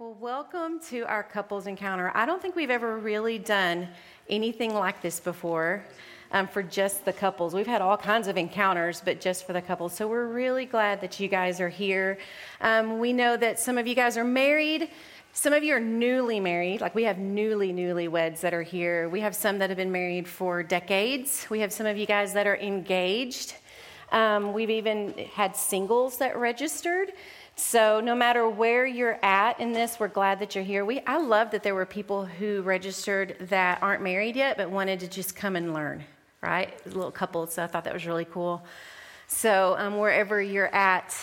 Well, 0.00 0.16
welcome 0.18 0.80
to 0.88 1.02
our 1.02 1.22
couples 1.22 1.66
encounter. 1.66 2.10
I 2.14 2.24
don't 2.24 2.40
think 2.40 2.56
we've 2.56 2.70
ever 2.70 2.96
really 2.96 3.38
done 3.38 3.86
anything 4.30 4.72
like 4.72 5.02
this 5.02 5.20
before 5.20 5.84
um, 6.32 6.48
for 6.48 6.62
just 6.62 7.04
the 7.04 7.12
couples. 7.12 7.52
We've 7.52 7.66
had 7.66 7.82
all 7.82 7.98
kinds 7.98 8.26
of 8.26 8.38
encounters, 8.38 9.02
but 9.04 9.20
just 9.20 9.46
for 9.46 9.52
the 9.52 9.60
couples. 9.60 9.94
So 9.94 10.08
we're 10.08 10.28
really 10.28 10.64
glad 10.64 11.02
that 11.02 11.20
you 11.20 11.28
guys 11.28 11.60
are 11.60 11.68
here. 11.68 12.16
Um, 12.62 12.98
we 12.98 13.12
know 13.12 13.36
that 13.36 13.60
some 13.60 13.76
of 13.76 13.86
you 13.86 13.94
guys 13.94 14.16
are 14.16 14.24
married. 14.24 14.88
Some 15.34 15.52
of 15.52 15.62
you 15.62 15.74
are 15.74 15.80
newly 15.80 16.40
married, 16.40 16.80
like 16.80 16.94
we 16.94 17.02
have 17.02 17.18
newly, 17.18 17.70
newlyweds 17.70 18.40
that 18.40 18.54
are 18.54 18.62
here. 18.62 19.06
We 19.10 19.20
have 19.20 19.36
some 19.36 19.58
that 19.58 19.68
have 19.68 19.76
been 19.76 19.92
married 19.92 20.26
for 20.26 20.62
decades. 20.62 21.46
We 21.50 21.60
have 21.60 21.74
some 21.74 21.84
of 21.84 21.98
you 21.98 22.06
guys 22.06 22.32
that 22.32 22.46
are 22.46 22.56
engaged. 22.56 23.54
Um, 24.12 24.54
we've 24.54 24.70
even 24.70 25.12
had 25.34 25.54
singles 25.54 26.16
that 26.18 26.38
registered. 26.38 27.12
So, 27.60 28.00
no 28.00 28.14
matter 28.14 28.48
where 28.48 28.86
you're 28.86 29.18
at 29.22 29.60
in 29.60 29.72
this, 29.72 30.00
we're 30.00 30.08
glad 30.08 30.38
that 30.40 30.54
you're 30.54 30.64
here. 30.64 30.84
We, 30.84 31.00
I 31.06 31.18
love 31.18 31.50
that 31.50 31.62
there 31.62 31.74
were 31.74 31.84
people 31.84 32.24
who 32.24 32.62
registered 32.62 33.36
that 33.48 33.82
aren't 33.82 34.02
married 34.02 34.34
yet 34.34 34.56
but 34.56 34.70
wanted 34.70 34.98
to 35.00 35.08
just 35.08 35.36
come 35.36 35.56
and 35.56 35.74
learn, 35.74 36.02
right? 36.40 36.72
A 36.86 36.88
little 36.88 37.10
couple, 37.10 37.46
so 37.46 37.62
I 37.62 37.66
thought 37.66 37.84
that 37.84 37.92
was 37.92 38.06
really 38.06 38.24
cool. 38.24 38.64
So, 39.26 39.76
um, 39.78 39.98
wherever 39.98 40.40
you're 40.40 40.74
at, 40.74 41.14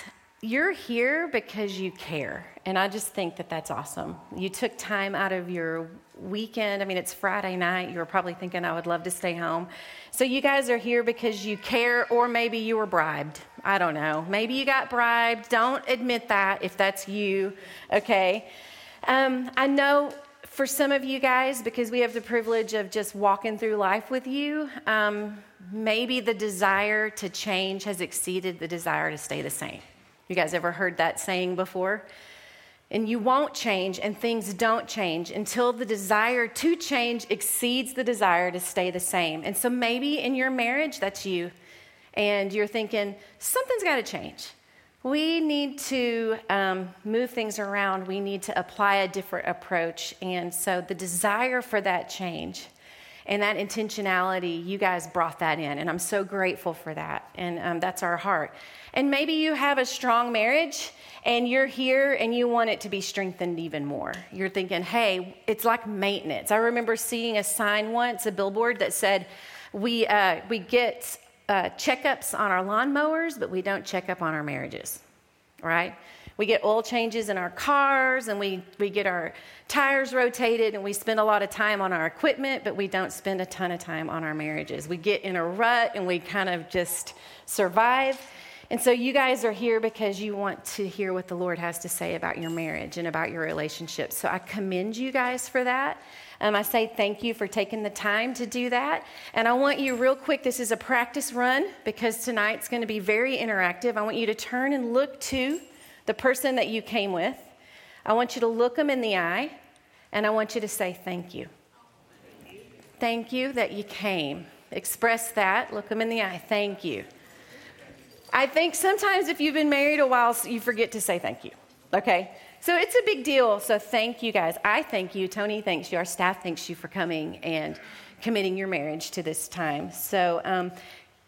you're 0.41 0.71
here 0.71 1.27
because 1.27 1.79
you 1.79 1.91
care. 1.91 2.45
And 2.67 2.77
I 2.77 2.87
just 2.87 3.07
think 3.07 3.35
that 3.37 3.49
that's 3.49 3.71
awesome. 3.71 4.15
You 4.35 4.49
took 4.49 4.77
time 4.77 5.15
out 5.15 5.33
of 5.33 5.49
your 5.49 5.89
weekend. 6.21 6.83
I 6.83 6.85
mean, 6.85 6.97
it's 6.97 7.13
Friday 7.15 7.55
night. 7.55 7.89
You 7.89 7.97
were 7.97 8.05
probably 8.05 8.35
thinking, 8.35 8.63
I 8.63 8.73
would 8.73 8.85
love 8.85 9.03
to 9.03 9.11
stay 9.11 9.33
home. 9.33 9.67
So, 10.11 10.23
you 10.23 10.41
guys 10.41 10.69
are 10.69 10.77
here 10.77 11.01
because 11.03 11.45
you 11.45 11.57
care, 11.57 12.07
or 12.11 12.27
maybe 12.27 12.59
you 12.59 12.77
were 12.77 12.85
bribed. 12.85 13.41
I 13.67 13.77
don't 13.79 13.95
know. 13.95 14.25
Maybe 14.29 14.53
you 14.53 14.63
got 14.63 14.89
bribed. 14.89 15.49
Don't 15.49 15.83
admit 15.89 16.29
that 16.29 16.63
if 16.63 16.77
that's 16.77 17.05
you, 17.09 17.51
okay? 17.91 18.47
Um, 19.05 19.51
I 19.57 19.67
know 19.67 20.13
for 20.43 20.65
some 20.65 20.93
of 20.93 21.03
you 21.03 21.19
guys, 21.19 21.61
because 21.61 21.91
we 21.91 21.99
have 21.99 22.13
the 22.13 22.21
privilege 22.21 22.73
of 22.73 22.89
just 22.89 23.13
walking 23.13 23.57
through 23.57 23.75
life 23.75 24.09
with 24.09 24.25
you, 24.25 24.69
um, 24.87 25.37
maybe 25.69 26.21
the 26.21 26.33
desire 26.33 27.09
to 27.09 27.27
change 27.27 27.83
has 27.83 27.99
exceeded 27.99 28.57
the 28.57 28.69
desire 28.69 29.11
to 29.11 29.17
stay 29.17 29.41
the 29.41 29.49
same. 29.49 29.81
You 30.29 30.35
guys 30.37 30.53
ever 30.53 30.71
heard 30.71 30.95
that 30.97 31.19
saying 31.19 31.57
before? 31.57 32.05
And 32.89 33.09
you 33.09 33.19
won't 33.19 33.53
change, 33.53 33.99
and 33.99 34.17
things 34.17 34.53
don't 34.53 34.87
change 34.87 35.29
until 35.29 35.73
the 35.73 35.83
desire 35.83 36.47
to 36.47 36.77
change 36.77 37.27
exceeds 37.29 37.93
the 37.93 38.03
desire 38.05 38.49
to 38.49 38.61
stay 38.61 38.91
the 38.91 39.01
same. 39.01 39.41
And 39.43 39.57
so 39.57 39.69
maybe 39.69 40.19
in 40.19 40.35
your 40.35 40.49
marriage, 40.49 41.01
that's 41.01 41.25
you. 41.25 41.51
And 42.17 42.51
you're 42.51 42.67
thinking, 42.67 43.15
something's 43.37 43.83
got 43.83 43.97
to 43.97 44.03
change. 44.03 44.49
We 45.03 45.39
need 45.39 45.77
to 45.79 46.37
um, 46.49 46.89
move 47.05 47.29
things 47.29 47.59
around. 47.59 48.07
We 48.07 48.19
need 48.19 48.41
to 48.43 48.59
apply 48.59 48.95
a 48.95 49.07
different 49.07 49.47
approach. 49.47 50.15
And 50.21 50.51
so 50.53 50.81
the 50.81 50.95
desire 50.95 51.61
for 51.61 51.79
that 51.79 52.09
change 52.09 52.67
and 53.27 53.41
that 53.43 53.57
intentionality, 53.57 54.65
you 54.65 54.79
guys 54.79 55.05
brought 55.05 55.37
that 55.39 55.59
in. 55.59 55.77
And 55.77 55.89
I'm 55.89 55.99
so 55.99 56.23
grateful 56.23 56.73
for 56.73 56.93
that. 56.95 57.29
And 57.35 57.59
um, 57.59 57.79
that's 57.79 58.01
our 58.01 58.17
heart. 58.17 58.53
And 58.95 59.11
maybe 59.11 59.33
you 59.33 59.53
have 59.53 59.77
a 59.77 59.85
strong 59.85 60.31
marriage 60.31 60.91
and 61.23 61.47
you're 61.47 61.67
here 61.67 62.13
and 62.13 62.33
you 62.33 62.47
want 62.47 62.71
it 62.71 62.81
to 62.81 62.89
be 62.89 62.99
strengthened 62.99 63.59
even 63.59 63.85
more. 63.85 64.13
You're 64.31 64.49
thinking, 64.49 64.81
hey, 64.81 65.37
it's 65.45 65.65
like 65.65 65.85
maintenance. 65.85 66.49
I 66.49 66.55
remember 66.55 66.95
seeing 66.95 67.37
a 67.37 67.43
sign 67.43 67.91
once, 67.91 68.25
a 68.25 68.31
billboard 68.31 68.79
that 68.79 68.93
said, 68.93 69.27
we, 69.71 70.07
uh, 70.07 70.39
we 70.49 70.57
get 70.59 71.19
uh, 71.49 71.69
checkups 71.77 72.37
on 72.37 72.51
our 72.51 72.63
lawnmowers, 72.63 73.39
but 73.39 73.49
we 73.49 73.61
don't 73.61 73.85
check 73.85 74.09
up 74.09 74.21
on 74.21 74.33
our 74.33 74.43
marriages, 74.43 74.99
right? 75.61 75.95
We 76.37 76.45
get 76.45 76.63
oil 76.63 76.83
changes 76.83 77.29
in 77.29 77.37
our 77.37 77.49
cars 77.49 78.27
and 78.27 78.39
we, 78.39 78.63
we 78.77 78.91
get 78.91 79.07
our 79.07 79.33
tires 79.67 80.13
rotated 80.13 80.75
and 80.75 80.83
we 80.83 80.93
spend 80.93 81.19
a 81.19 81.23
lot 81.23 81.41
of 81.41 81.49
time 81.49 81.81
on 81.81 81.91
our 81.91 82.05
equipment, 82.05 82.63
but 82.63 82.75
we 82.75 82.87
don't 82.87 83.11
spend 83.11 83.41
a 83.41 83.45
ton 83.45 83.71
of 83.71 83.79
time 83.79 84.07
on 84.09 84.23
our 84.23 84.35
marriages. 84.35 84.87
We 84.87 84.97
get 84.97 85.23
in 85.23 85.35
a 85.35 85.43
rut 85.43 85.91
and 85.95 86.05
we 86.05 86.19
kind 86.19 86.47
of 86.47 86.69
just 86.69 87.15
survive. 87.47 88.21
And 88.69 88.79
so 88.79 88.91
you 88.91 89.13
guys 89.13 89.45
are 89.45 89.51
here 89.51 89.79
because 89.79 90.19
you 90.19 90.35
want 90.35 90.63
to 90.65 90.87
hear 90.87 91.11
what 91.11 91.27
the 91.27 91.35
Lord 91.35 91.57
has 91.57 91.79
to 91.79 91.89
say 91.89 92.15
about 92.15 92.37
your 92.37 92.51
marriage 92.51 92.97
and 92.97 93.07
about 93.07 93.31
your 93.31 93.41
relationship. 93.41 94.11
So 94.11 94.27
I 94.27 94.39
commend 94.39 94.95
you 94.95 95.11
guys 95.11 95.49
for 95.49 95.63
that. 95.63 96.01
Um, 96.39 96.55
I 96.55 96.61
say 96.61 96.91
thank 96.95 97.23
you 97.23 97.33
for 97.33 97.47
taking 97.47 97.83
the 97.83 97.89
time 97.89 98.33
to 98.35 98.45
do 98.45 98.69
that. 98.69 99.05
And 99.33 99.47
I 99.47 99.53
want 99.53 99.79
you, 99.79 99.95
real 99.95 100.15
quick, 100.15 100.43
this 100.43 100.59
is 100.59 100.71
a 100.71 100.77
practice 100.77 101.33
run 101.33 101.67
because 101.83 102.23
tonight's 102.23 102.67
going 102.67 102.81
to 102.81 102.87
be 102.87 102.99
very 102.99 103.37
interactive. 103.37 103.97
I 103.97 104.01
want 104.03 104.17
you 104.17 104.27
to 104.27 104.35
turn 104.35 104.73
and 104.73 104.93
look 104.93 105.19
to 105.21 105.59
the 106.05 106.13
person 106.13 106.55
that 106.55 106.67
you 106.67 106.81
came 106.81 107.11
with. 107.11 107.37
I 108.05 108.13
want 108.13 108.35
you 108.35 108.39
to 108.41 108.47
look 108.47 108.75
them 108.75 108.89
in 108.89 109.01
the 109.01 109.17
eye 109.17 109.51
and 110.11 110.25
I 110.25 110.29
want 110.29 110.55
you 110.55 110.61
to 110.61 110.67
say 110.67 110.97
thank 111.03 111.33
you. 111.33 111.47
Thank 112.99 113.31
you 113.31 113.51
that 113.53 113.73
you 113.73 113.83
came. 113.83 114.45
Express 114.71 115.31
that. 115.31 115.73
Look 115.73 115.89
them 115.89 116.01
in 116.01 116.09
the 116.09 116.21
eye. 116.21 116.41
Thank 116.47 116.83
you. 116.83 117.03
I 118.31 118.45
think 118.47 118.75
sometimes 118.75 119.27
if 119.27 119.39
you've 119.39 119.53
been 119.53 119.69
married 119.69 119.99
a 119.99 120.07
while, 120.07 120.35
you 120.45 120.59
forget 120.59 120.91
to 120.93 121.01
say 121.01 121.19
thank 121.19 121.43
you. 121.43 121.51
Okay? 121.93 122.31
So 122.67 122.75
it's 122.75 122.95
a 122.95 123.01
big 123.05 123.23
deal. 123.23 123.61
So 123.61 123.79
thank 123.79 124.21
you 124.21 124.33
guys. 124.33 124.57
I 124.65 124.83
thank 124.83 125.15
you. 125.15 125.29
Tony 125.29 125.61
thanks 125.61 125.89
you. 125.89 125.97
Our 125.97 126.03
staff 126.03 126.43
thanks 126.43 126.67
you 126.67 126.75
for 126.75 126.89
coming 126.89 127.37
and 127.37 127.79
committing 128.21 128.57
your 128.57 128.67
marriage 128.67 129.11
to 129.11 129.23
this 129.23 129.47
time. 129.47 129.89
So 129.89 130.41
um, 130.43 130.73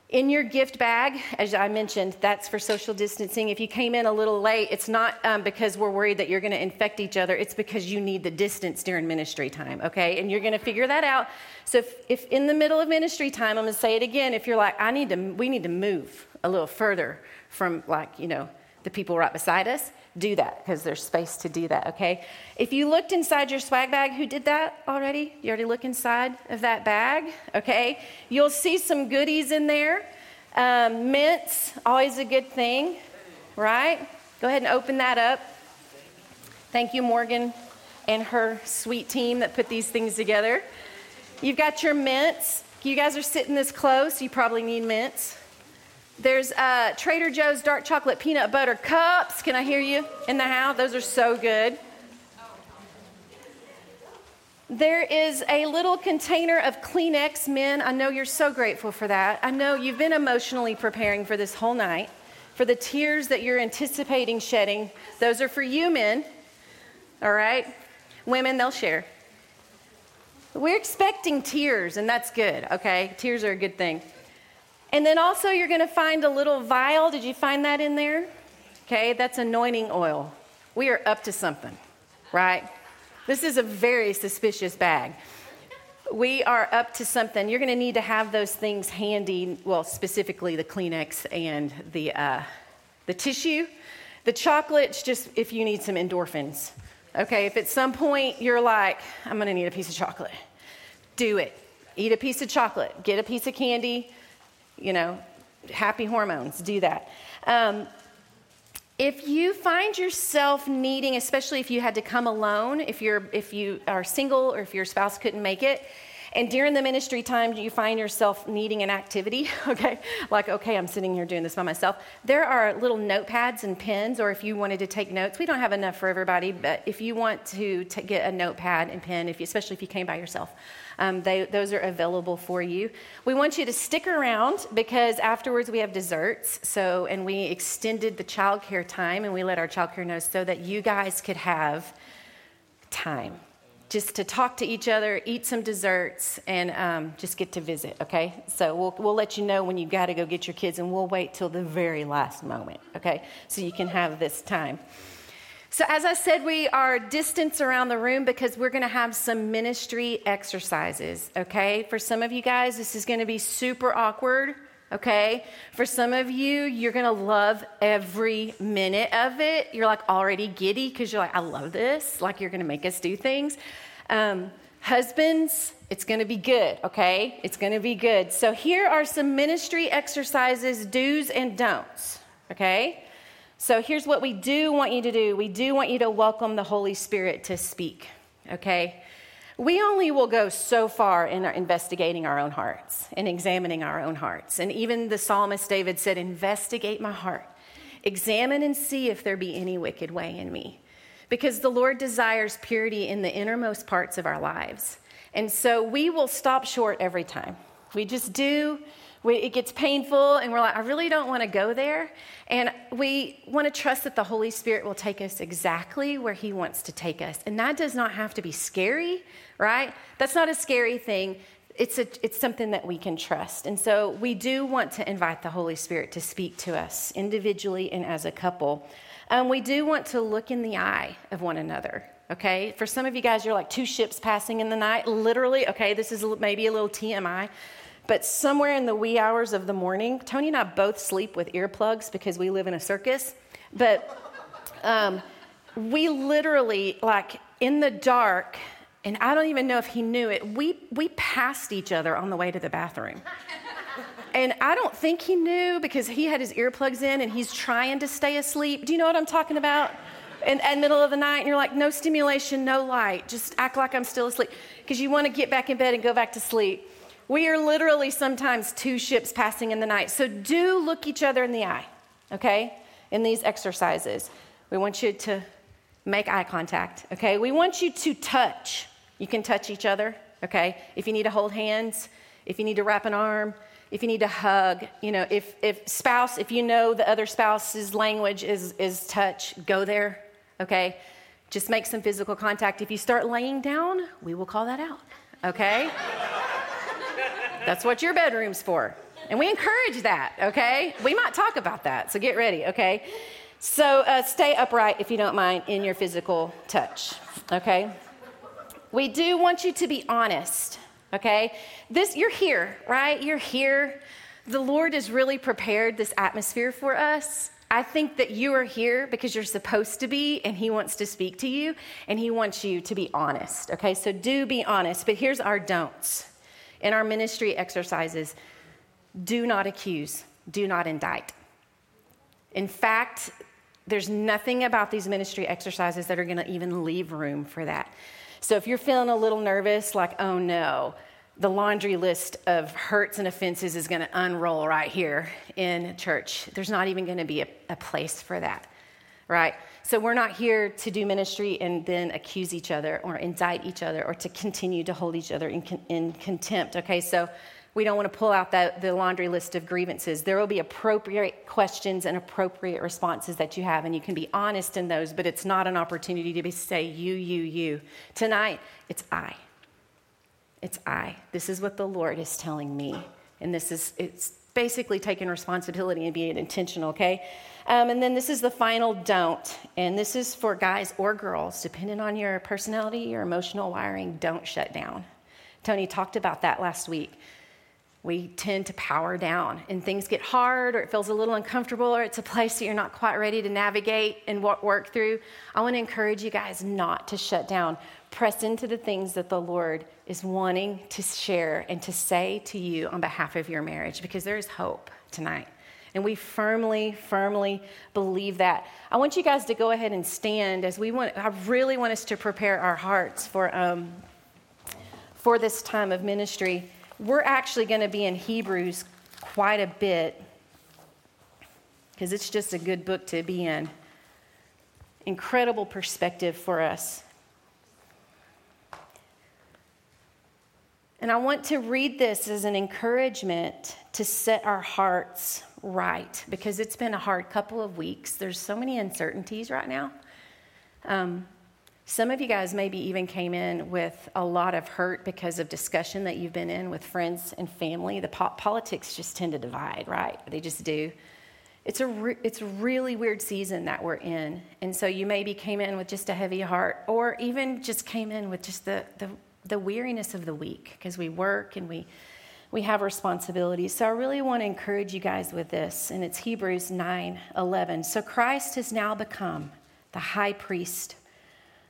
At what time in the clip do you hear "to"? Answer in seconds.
6.52-6.62, 10.52-10.60, 13.74-13.80, 15.08-15.16, 15.64-15.70, 21.38-21.50, 75.82-75.88, 81.26-81.32, 86.96-87.06, 87.69-87.75, 87.94-88.02, 99.48-99.54, 111.96-112.02, 124.80-124.88, 127.48-127.84, 133.66-133.74, 144.15-144.24, 144.57-144.65, 147.53-147.62, 150.06-150.13, 158.81-158.88, 163.19-163.25, 167.06-167.12, 172.62-172.65, 176.19-176.25, 177.74-177.80, 185.01-185.12, 186.00-186.09, 187.44-187.57, 211.42-211.48, 213.74-213.81, 216.83-216.92, 218.36-218.42, 224.94-225.10, 226.13-226.22, 226.57-226.77, 230.07-230.22, 252.50-252.60, 258.00-258.08, 265.28-265.32, 266.32-266.40, 275.14-275.42, 277.92-278.16, 281.24-281.30, 282.78-282.84, 284.22-284.28, 309.74-309.88, 320.00-320.07, 320.95-321.06, 321.38-321.48, 322.81-322.95, 336.38-336.50, 344.01-344.10, 347.18-347.25, 350.69-350.91, 354.13-354.29, 354.84-354.93, 358.05-358.15, 366.34-366.43, 388.68-388.74, 393.42-393.50, 395.76-395.80, 397.10-397.18, 400.90-401.02, 401.82-401.92, 402.46-402.58, 409.46-409.53, 412.05-412.17, 417.81-417.88, 423.08-423.24, 431.46-431.60, 433.93-434.03, 449.32-449.39, 464.41-464.46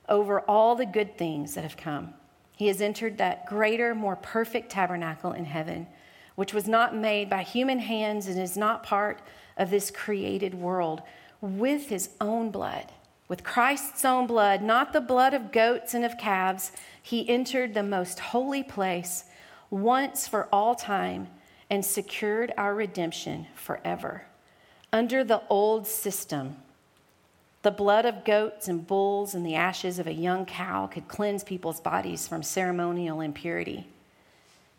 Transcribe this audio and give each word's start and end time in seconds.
over 0.08 0.42
all 0.42 0.76
the 0.76 0.86
good 0.86 1.18
things 1.18 1.54
that 1.56 1.64
have 1.64 1.78
come. 1.78 2.14
He 2.56 2.68
has 2.68 2.82
entered 2.82 3.18
that 3.18 3.46
greater, 3.46 3.94
more 3.94 4.16
perfect 4.16 4.70
tabernacle 4.72 5.32
in 5.34 5.46
heaven, 5.46 5.88
which 6.36 6.54
was 6.54 6.68
not 6.68 6.96
made 6.96 7.30
by 7.30 7.44
human 7.44 7.80
hands 7.80 8.28
and 8.28 8.40
is 8.40 8.58
not 8.58 8.84
part 8.84 9.22
of 9.58 9.70
this 9.70 9.92
created 9.92 10.54
world, 10.54 11.02
with 11.42 11.88
his 11.90 12.10
own 12.20 12.52
blood 12.52 12.92
with 13.30 13.44
Christ's 13.44 14.04
own 14.04 14.26
blood, 14.26 14.62
not 14.64 14.92
the 14.92 15.00
blood 15.00 15.36
of 15.36 15.52
goats 15.52 15.94
and 15.94 16.04
of 16.04 16.18
calves, 16.18 16.72
he 17.02 17.30
entered 17.30 17.74
the 17.74 17.84
most 17.84 18.20
holy 18.20 18.64
place 18.64 19.26
once 19.70 20.28
for 20.28 20.48
all 20.52 20.76
time 20.76 21.28
and 21.70 21.86
secured 21.86 22.54
our 22.58 22.74
redemption 22.74 23.48
forever. 23.56 24.24
Under 24.92 25.24
the 25.24 25.42
old 25.50 25.86
system, 25.86 26.58
the 27.62 27.72
blood 27.72 28.06
of 28.06 28.24
goats 28.24 28.68
and 28.68 28.88
bulls 28.88 29.36
and 29.36 29.46
the 29.46 29.56
ashes 29.56 30.00
of 30.00 30.08
a 30.08 30.14
young 30.14 30.46
cow 30.46 30.88
could 30.88 31.08
cleanse 31.08 31.44
people's 31.44 31.82
bodies 31.82 32.28
from 32.28 32.42
ceremonial 32.42 33.22
impurity. 33.22 33.86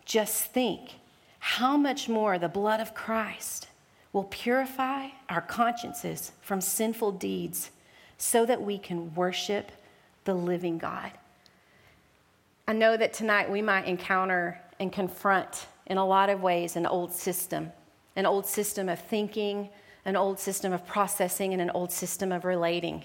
Just 0.04 0.46
think 0.46 0.94
how 1.38 1.76
much 1.76 2.08
more 2.08 2.38
the 2.38 2.48
blood 2.48 2.80
of 2.80 2.94
Christ 2.94 3.68
will 4.12 4.24
purify 4.24 5.08
our 5.28 5.40
consciences 5.40 6.32
from 6.40 6.60
sinful 6.60 7.12
deeds 7.12 7.70
so 8.18 8.44
that 8.44 8.60
we 8.62 8.78
can 8.78 9.14
worship 9.14 9.70
the 10.24 10.34
living 10.34 10.78
God. 10.78 11.12
I 12.66 12.72
know 12.72 12.96
that 12.96 13.12
tonight 13.12 13.50
we 13.50 13.62
might 13.62 13.86
encounter 13.86 14.60
and 14.80 14.92
confront, 14.92 15.66
in 15.86 15.98
a 15.98 16.06
lot 16.06 16.30
of 16.30 16.42
ways, 16.42 16.74
an 16.74 16.86
old 16.86 17.12
system, 17.12 17.70
an 18.16 18.26
old 18.26 18.46
system 18.46 18.88
of 18.88 18.98
thinking, 18.98 19.68
an 20.04 20.16
old 20.16 20.40
system 20.40 20.72
of 20.72 20.86
processing, 20.86 21.52
and 21.52 21.62
an 21.62 21.70
old 21.70 21.92
system 21.92 22.32
of 22.32 22.44
relating. 22.44 23.04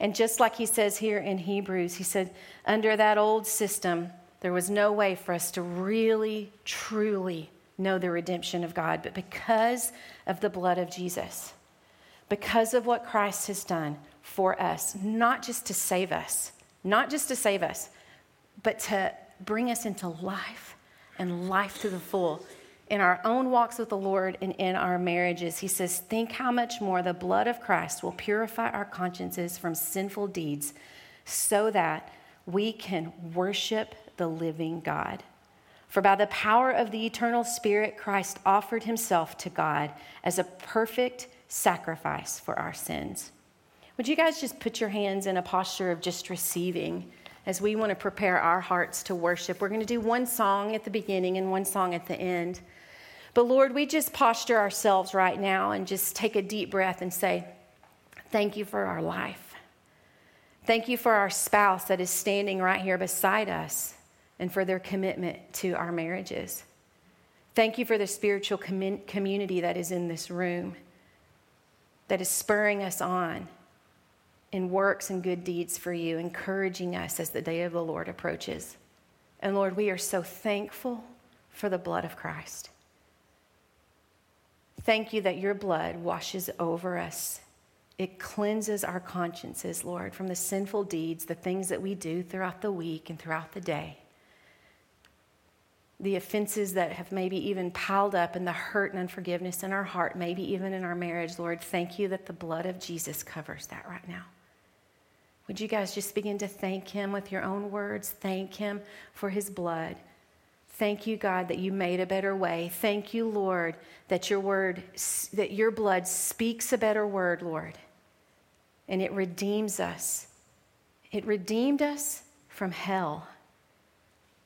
And 0.00 0.14
just 0.14 0.40
like 0.40 0.56
he 0.56 0.66
says 0.66 0.98
here 0.98 1.18
in 1.18 1.38
Hebrews, 1.38 1.94
he 1.94 2.04
said, 2.04 2.34
under 2.66 2.96
that 2.96 3.16
old 3.16 3.46
system, 3.46 4.10
there 4.40 4.52
was 4.52 4.68
no 4.68 4.92
way 4.92 5.14
for 5.14 5.32
us 5.32 5.52
to 5.52 5.62
really, 5.62 6.52
truly 6.64 7.48
know 7.78 7.98
the 7.98 8.10
redemption 8.10 8.64
of 8.64 8.74
God. 8.74 9.02
But 9.02 9.14
because 9.14 9.92
of 10.26 10.40
the 10.40 10.50
blood 10.50 10.78
of 10.78 10.90
Jesus, 10.90 11.54
because 12.28 12.74
of 12.74 12.86
what 12.86 13.06
Christ 13.06 13.46
has 13.46 13.64
done, 13.64 13.96
for 14.20 14.60
us, 14.60 14.96
not 15.02 15.42
just 15.42 15.66
to 15.66 15.74
save 15.74 16.10
us, 16.10 16.50
not 16.82 17.10
just 17.10 17.28
to 17.28 17.36
save 17.36 17.62
us, 17.62 17.90
but 18.62 18.78
to 18.80 19.12
bring 19.40 19.70
us 19.70 19.84
into 19.84 20.08
life 20.08 20.73
and 21.18 21.48
life 21.48 21.80
to 21.82 21.90
the 21.90 22.00
full 22.00 22.44
in 22.88 23.00
our 23.00 23.20
own 23.24 23.50
walks 23.50 23.78
with 23.78 23.88
the 23.88 23.96
Lord 23.96 24.36
and 24.40 24.52
in 24.52 24.76
our 24.76 24.98
marriages. 24.98 25.58
He 25.58 25.68
says, 25.68 26.00
Think 26.00 26.32
how 26.32 26.52
much 26.52 26.80
more 26.80 27.02
the 27.02 27.14
blood 27.14 27.46
of 27.46 27.60
Christ 27.60 28.02
will 28.02 28.12
purify 28.12 28.70
our 28.70 28.84
consciences 28.84 29.56
from 29.56 29.74
sinful 29.74 30.28
deeds 30.28 30.74
so 31.24 31.70
that 31.70 32.12
we 32.46 32.72
can 32.72 33.12
worship 33.32 33.94
the 34.16 34.26
living 34.26 34.80
God. 34.80 35.22
For 35.88 36.02
by 36.02 36.16
the 36.16 36.26
power 36.26 36.70
of 36.70 36.90
the 36.90 37.06
eternal 37.06 37.44
Spirit, 37.44 37.96
Christ 37.96 38.38
offered 38.44 38.82
himself 38.82 39.38
to 39.38 39.50
God 39.50 39.92
as 40.22 40.38
a 40.38 40.44
perfect 40.44 41.28
sacrifice 41.48 42.40
for 42.40 42.58
our 42.58 42.74
sins. 42.74 43.30
Would 43.96 44.08
you 44.08 44.16
guys 44.16 44.40
just 44.40 44.58
put 44.58 44.80
your 44.80 44.90
hands 44.90 45.26
in 45.26 45.36
a 45.36 45.42
posture 45.42 45.92
of 45.92 46.00
just 46.00 46.28
receiving 46.28 47.10
as 47.46 47.60
we 47.60 47.76
want 47.76 47.90
to 47.90 47.94
prepare 47.94 48.40
our 48.40 48.60
hearts 48.60 49.02
to 49.04 49.14
worship? 49.14 49.60
We're 49.60 49.68
going 49.68 49.80
to 49.80 49.86
do 49.86 50.00
one 50.00 50.26
song 50.26 50.74
at 50.74 50.84
the 50.84 50.90
beginning 50.90 51.36
and 51.36 51.50
one 51.50 51.64
song 51.64 51.94
at 51.94 52.06
the 52.06 52.16
end. 52.16 52.60
But 53.34 53.46
Lord, 53.46 53.74
we 53.74 53.86
just 53.86 54.12
posture 54.12 54.58
ourselves 54.58 55.14
right 55.14 55.38
now 55.38 55.72
and 55.72 55.86
just 55.86 56.14
take 56.16 56.36
a 56.36 56.42
deep 56.42 56.70
breath 56.70 57.02
and 57.02 57.12
say, 57.12 57.46
Thank 58.30 58.56
you 58.56 58.64
for 58.64 58.84
our 58.84 59.00
life. 59.00 59.54
Thank 60.66 60.88
you 60.88 60.96
for 60.96 61.12
our 61.12 61.30
spouse 61.30 61.84
that 61.84 62.00
is 62.00 62.10
standing 62.10 62.58
right 62.60 62.80
here 62.80 62.98
beside 62.98 63.48
us 63.48 63.94
and 64.38 64.52
for 64.52 64.64
their 64.64 64.78
commitment 64.78 65.38
to 65.54 65.72
our 65.72 65.92
marriages. 65.92 66.64
Thank 67.54 67.78
you 67.78 67.84
for 67.84 67.98
the 67.98 68.06
spiritual 68.06 68.58
community 68.58 69.60
that 69.60 69.76
is 69.76 69.92
in 69.92 70.08
this 70.08 70.30
room, 70.30 70.74
that 72.08 72.20
is 72.20 72.28
spurring 72.28 72.82
us 72.82 73.00
on 73.00 73.46
in 74.54 74.70
works 74.70 75.10
and 75.10 75.20
good 75.20 75.42
deeds 75.42 75.76
for 75.76 75.92
you, 75.92 76.16
encouraging 76.16 76.94
us 76.94 77.18
as 77.18 77.30
the 77.30 77.42
day 77.42 77.62
of 77.62 77.72
the 77.72 77.82
Lord 77.82 78.08
approaches. 78.08 78.76
And 79.40 79.56
Lord, 79.56 79.76
we 79.76 79.90
are 79.90 79.98
so 79.98 80.22
thankful 80.22 81.02
for 81.50 81.68
the 81.68 81.76
blood 81.76 82.04
of 82.04 82.14
Christ. 82.14 82.70
Thank 84.82 85.12
you 85.12 85.22
that 85.22 85.38
your 85.38 85.54
blood 85.54 85.96
washes 85.96 86.50
over 86.60 86.96
us. 86.96 87.40
It 87.98 88.20
cleanses 88.20 88.84
our 88.84 89.00
consciences, 89.00 89.84
Lord, 89.84 90.14
from 90.14 90.28
the 90.28 90.36
sinful 90.36 90.84
deeds, 90.84 91.24
the 91.24 91.34
things 91.34 91.68
that 91.68 91.82
we 91.82 91.96
do 91.96 92.22
throughout 92.22 92.62
the 92.62 92.70
week 92.70 93.10
and 93.10 93.18
throughout 93.18 93.50
the 93.50 93.60
day. 93.60 93.98
The 95.98 96.14
offenses 96.14 96.74
that 96.74 96.92
have 96.92 97.10
maybe 97.10 97.48
even 97.48 97.72
piled 97.72 98.14
up 98.14 98.36
and 98.36 98.46
the 98.46 98.52
hurt 98.52 98.92
and 98.92 99.00
unforgiveness 99.00 99.64
in 99.64 99.72
our 99.72 99.82
heart, 99.82 100.14
maybe 100.14 100.44
even 100.52 100.72
in 100.72 100.84
our 100.84 100.94
marriage, 100.94 101.40
Lord, 101.40 101.60
thank 101.60 101.98
you 101.98 102.06
that 102.08 102.26
the 102.26 102.32
blood 102.32 102.66
of 102.66 102.78
Jesus 102.78 103.24
covers 103.24 103.66
that 103.66 103.84
right 103.88 104.06
now. 104.06 104.22
Would 105.46 105.60
you 105.60 105.68
guys 105.68 105.94
just 105.94 106.14
begin 106.14 106.38
to 106.38 106.48
thank 106.48 106.88
Him 106.88 107.12
with 107.12 107.30
your 107.30 107.42
own 107.42 107.70
words? 107.70 108.10
Thank 108.10 108.54
Him 108.54 108.80
for 109.12 109.28
His 109.28 109.50
blood. 109.50 109.96
Thank 110.70 111.06
you, 111.06 111.16
God, 111.16 111.48
that 111.48 111.58
you 111.58 111.70
made 111.70 112.00
a 112.00 112.06
better 112.06 112.34
way. 112.34 112.70
Thank 112.80 113.14
you, 113.14 113.28
Lord, 113.28 113.76
that 114.08 114.28
your 114.28 114.40
word, 114.40 114.82
that 115.32 115.52
your 115.52 115.70
blood 115.70 116.08
speaks 116.08 116.72
a 116.72 116.78
better 116.78 117.06
word, 117.06 117.42
Lord. 117.42 117.78
And 118.88 119.00
it 119.00 119.12
redeems 119.12 119.78
us. 119.78 120.26
It 121.12 121.24
redeemed 121.26 121.80
us 121.80 122.22
from 122.48 122.72
hell. 122.72 123.28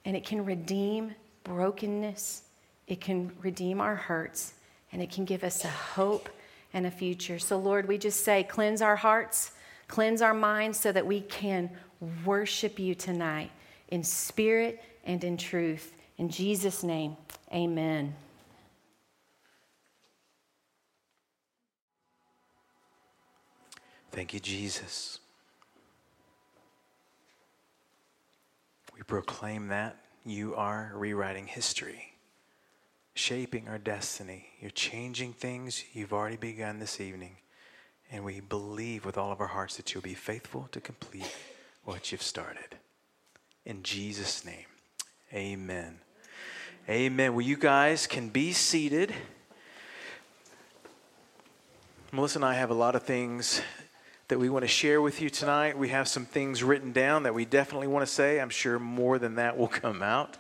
And 0.05 0.17
it 0.17 0.25
can 0.27 0.45
redeem 0.45 1.15
brokenness. 1.45 2.43
It 2.87 3.01
can 3.01 3.33
redeem 3.43 3.81
our 3.81 3.97
hurts. 3.97 4.53
And 4.93 5.01
it 5.01 5.11
can 5.11 5.25
give 5.25 5.45
us 5.45 5.65
a 5.65 5.69
hope 5.69 6.29
and 6.75 6.87
a 6.87 6.91
future. 6.91 7.39
So, 7.39 7.59
Lord, 7.59 7.89
we 7.89 7.97
just 7.97 8.23
say, 8.23 8.43
cleanse 8.43 8.83
our 8.83 8.97
hearts 8.97 9.53
Cleanse 9.89 10.23
our 10.23 10.35
minds 10.35 10.79
so 10.79 10.93
that 10.93 11.07
we 11.07 11.23
can 11.23 11.71
worship 12.25 12.79
you 12.79 12.95
tonight 12.95 13.51
in 13.89 14.05
spirit 14.05 14.81
and 15.05 15.25
in 15.25 15.37
truth. 15.37 15.95
In 16.19 16.29
Jesus' 16.29 16.83
name, 16.85 17.17
amen. 17.53 18.15
Thank 24.13 24.35
you, 24.35 24.41
Jesus. 24.41 25.21
We 28.97 29.03
proclaim 29.05 29.69
that 29.69 29.97
you 30.27 30.55
are 30.57 30.93
rewriting 30.95 31.47
history, 31.47 32.15
shaping 33.15 33.69
our 33.69 33.79
destiny. 33.79 34.49
You're 34.61 34.71
changing 34.73 35.35
things 35.35 35.85
you've 35.93 36.13
already 36.13 36.37
begun 36.37 36.81
this 36.81 37.01
evening. 37.01 37.37
And 38.11 38.25
we 38.25 38.41
believe 38.41 39.05
with 39.05 39.19
all 39.19 39.33
of 39.33 39.41
our 39.41 39.47
hearts 39.47 39.77
that 39.77 39.93
you'll 39.93 40.03
be 40.03 40.15
faithful 40.15 40.69
to 40.73 40.81
complete 40.81 41.31
what 41.85 42.11
you've 42.11 42.23
started. 42.23 42.77
In 43.67 43.83
Jesus' 43.83 44.45
name, 44.45 44.67
amen. 45.33 45.99
Amen. 46.89 47.35
Well, 47.35 47.45
you 47.45 47.57
guys 47.57 48.07
can 48.07 48.31
be 48.31 48.53
seated. 48.53 49.13
Melissa 52.13 52.39
and 52.39 52.45
I 52.47 52.55
have 52.55 52.71
a 52.71 52.75
lot 52.75 52.95
of 52.95 53.03
things 53.03 53.61
that 54.29 54.39
we 54.39 54.49
want 54.49 54.63
to 54.63 54.69
share 54.69 55.03
with 55.03 55.21
you 55.21 55.29
tonight. 55.29 55.77
We 55.77 55.91
have 55.91 56.09
some 56.09 56.25
things 56.25 56.63
written 56.63 56.93
down 56.93 57.25
that 57.25 57.35
we 57.35 57.45
definitely 57.45 57.89
want 57.89 58.07
to 58.07 58.13
say. 58.13 58.41
I'm 58.41 58.49
sure 58.49 58.79
more 58.79 59.19
than 59.19 59.35
that 59.35 59.59
will 59.59 59.69
come 59.69 60.03
out. 60.03 60.39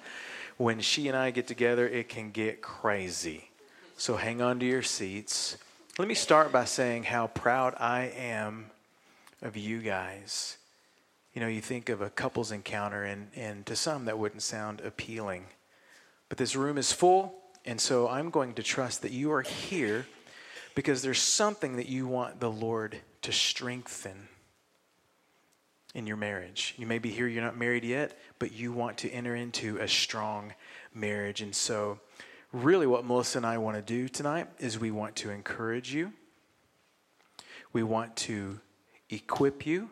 When 0.57 0.81
she 0.81 1.09
and 1.09 1.17
I 1.17 1.31
get 1.31 1.47
together, 1.47 1.87
it 1.87 2.09
can 2.09 2.31
get 2.31 2.63
crazy. 2.63 3.51
So 3.99 4.17
hang 4.17 4.41
on 4.41 4.59
to 4.61 4.67
your 4.67 4.83
seats. 4.83 5.59
Let 5.99 6.07
me 6.07 6.14
start 6.14 6.52
by 6.52 6.64
saying 6.64 7.02
how 7.02 7.26
proud 7.26 7.75
I 7.76 8.12
am 8.17 8.71
of 9.43 9.57
you 9.57 9.81
guys. 9.81 10.57
You 11.35 11.40
know, 11.40 11.49
you 11.49 11.61
think 11.61 11.88
of 11.88 12.00
a 12.00 12.09
couples 12.09 12.52
encounter, 12.52 13.02
and, 13.02 13.26
and 13.35 13.67
to 13.67 13.75
some 13.75 14.05
that 14.05 14.17
wouldn't 14.17 14.43
sound 14.43 14.81
appealing. 14.81 15.47
But 16.28 16.38
this 16.38 16.55
room 16.55 16.78
is 16.78 16.93
full, 16.93 17.35
and 17.64 17.81
so 17.81 18.09
I'm 18.09 18.31
going 18.31 18.55
to 18.55 18.62
trust 18.62 19.02
that 19.02 19.11
you 19.11 19.33
are 19.33 19.43
here 19.43 20.07
because 20.76 21.02
there's 21.02 21.19
something 21.19 21.75
that 21.75 21.88
you 21.88 22.07
want 22.07 22.38
the 22.38 22.50
Lord 22.50 22.99
to 23.23 23.33
strengthen 23.33 24.28
in 25.97 26.07
your 26.07 26.17
marriage. 26.17 26.76
You 26.78 26.87
may 26.87 27.00
be 27.00 27.11
here, 27.11 27.26
you're 27.26 27.43
not 27.43 27.59
married 27.59 27.83
yet, 27.83 28.17
but 28.38 28.52
you 28.52 28.71
want 28.71 28.99
to 28.99 29.11
enter 29.11 29.35
into 29.35 29.78
a 29.78 29.88
strong 29.88 30.55
marriage. 30.95 31.43
And 31.43 31.57
so, 31.57 31.99
really, 32.52 32.87
what 32.87 33.05
Melissa 33.05 33.38
and 33.38 33.47
I 33.47 33.59
want 33.59 33.76
to 33.76 33.83
do 33.83 34.09
tonight 34.09 34.49
is 34.59 34.78
we 34.78 34.90
want 34.90 35.17
to 35.17 35.31
encourage 35.31 35.93
you, 35.93 36.12
we 37.73 37.83
want 37.83 38.17
to 38.17 38.61
equip 39.11 39.67
you 39.67 39.90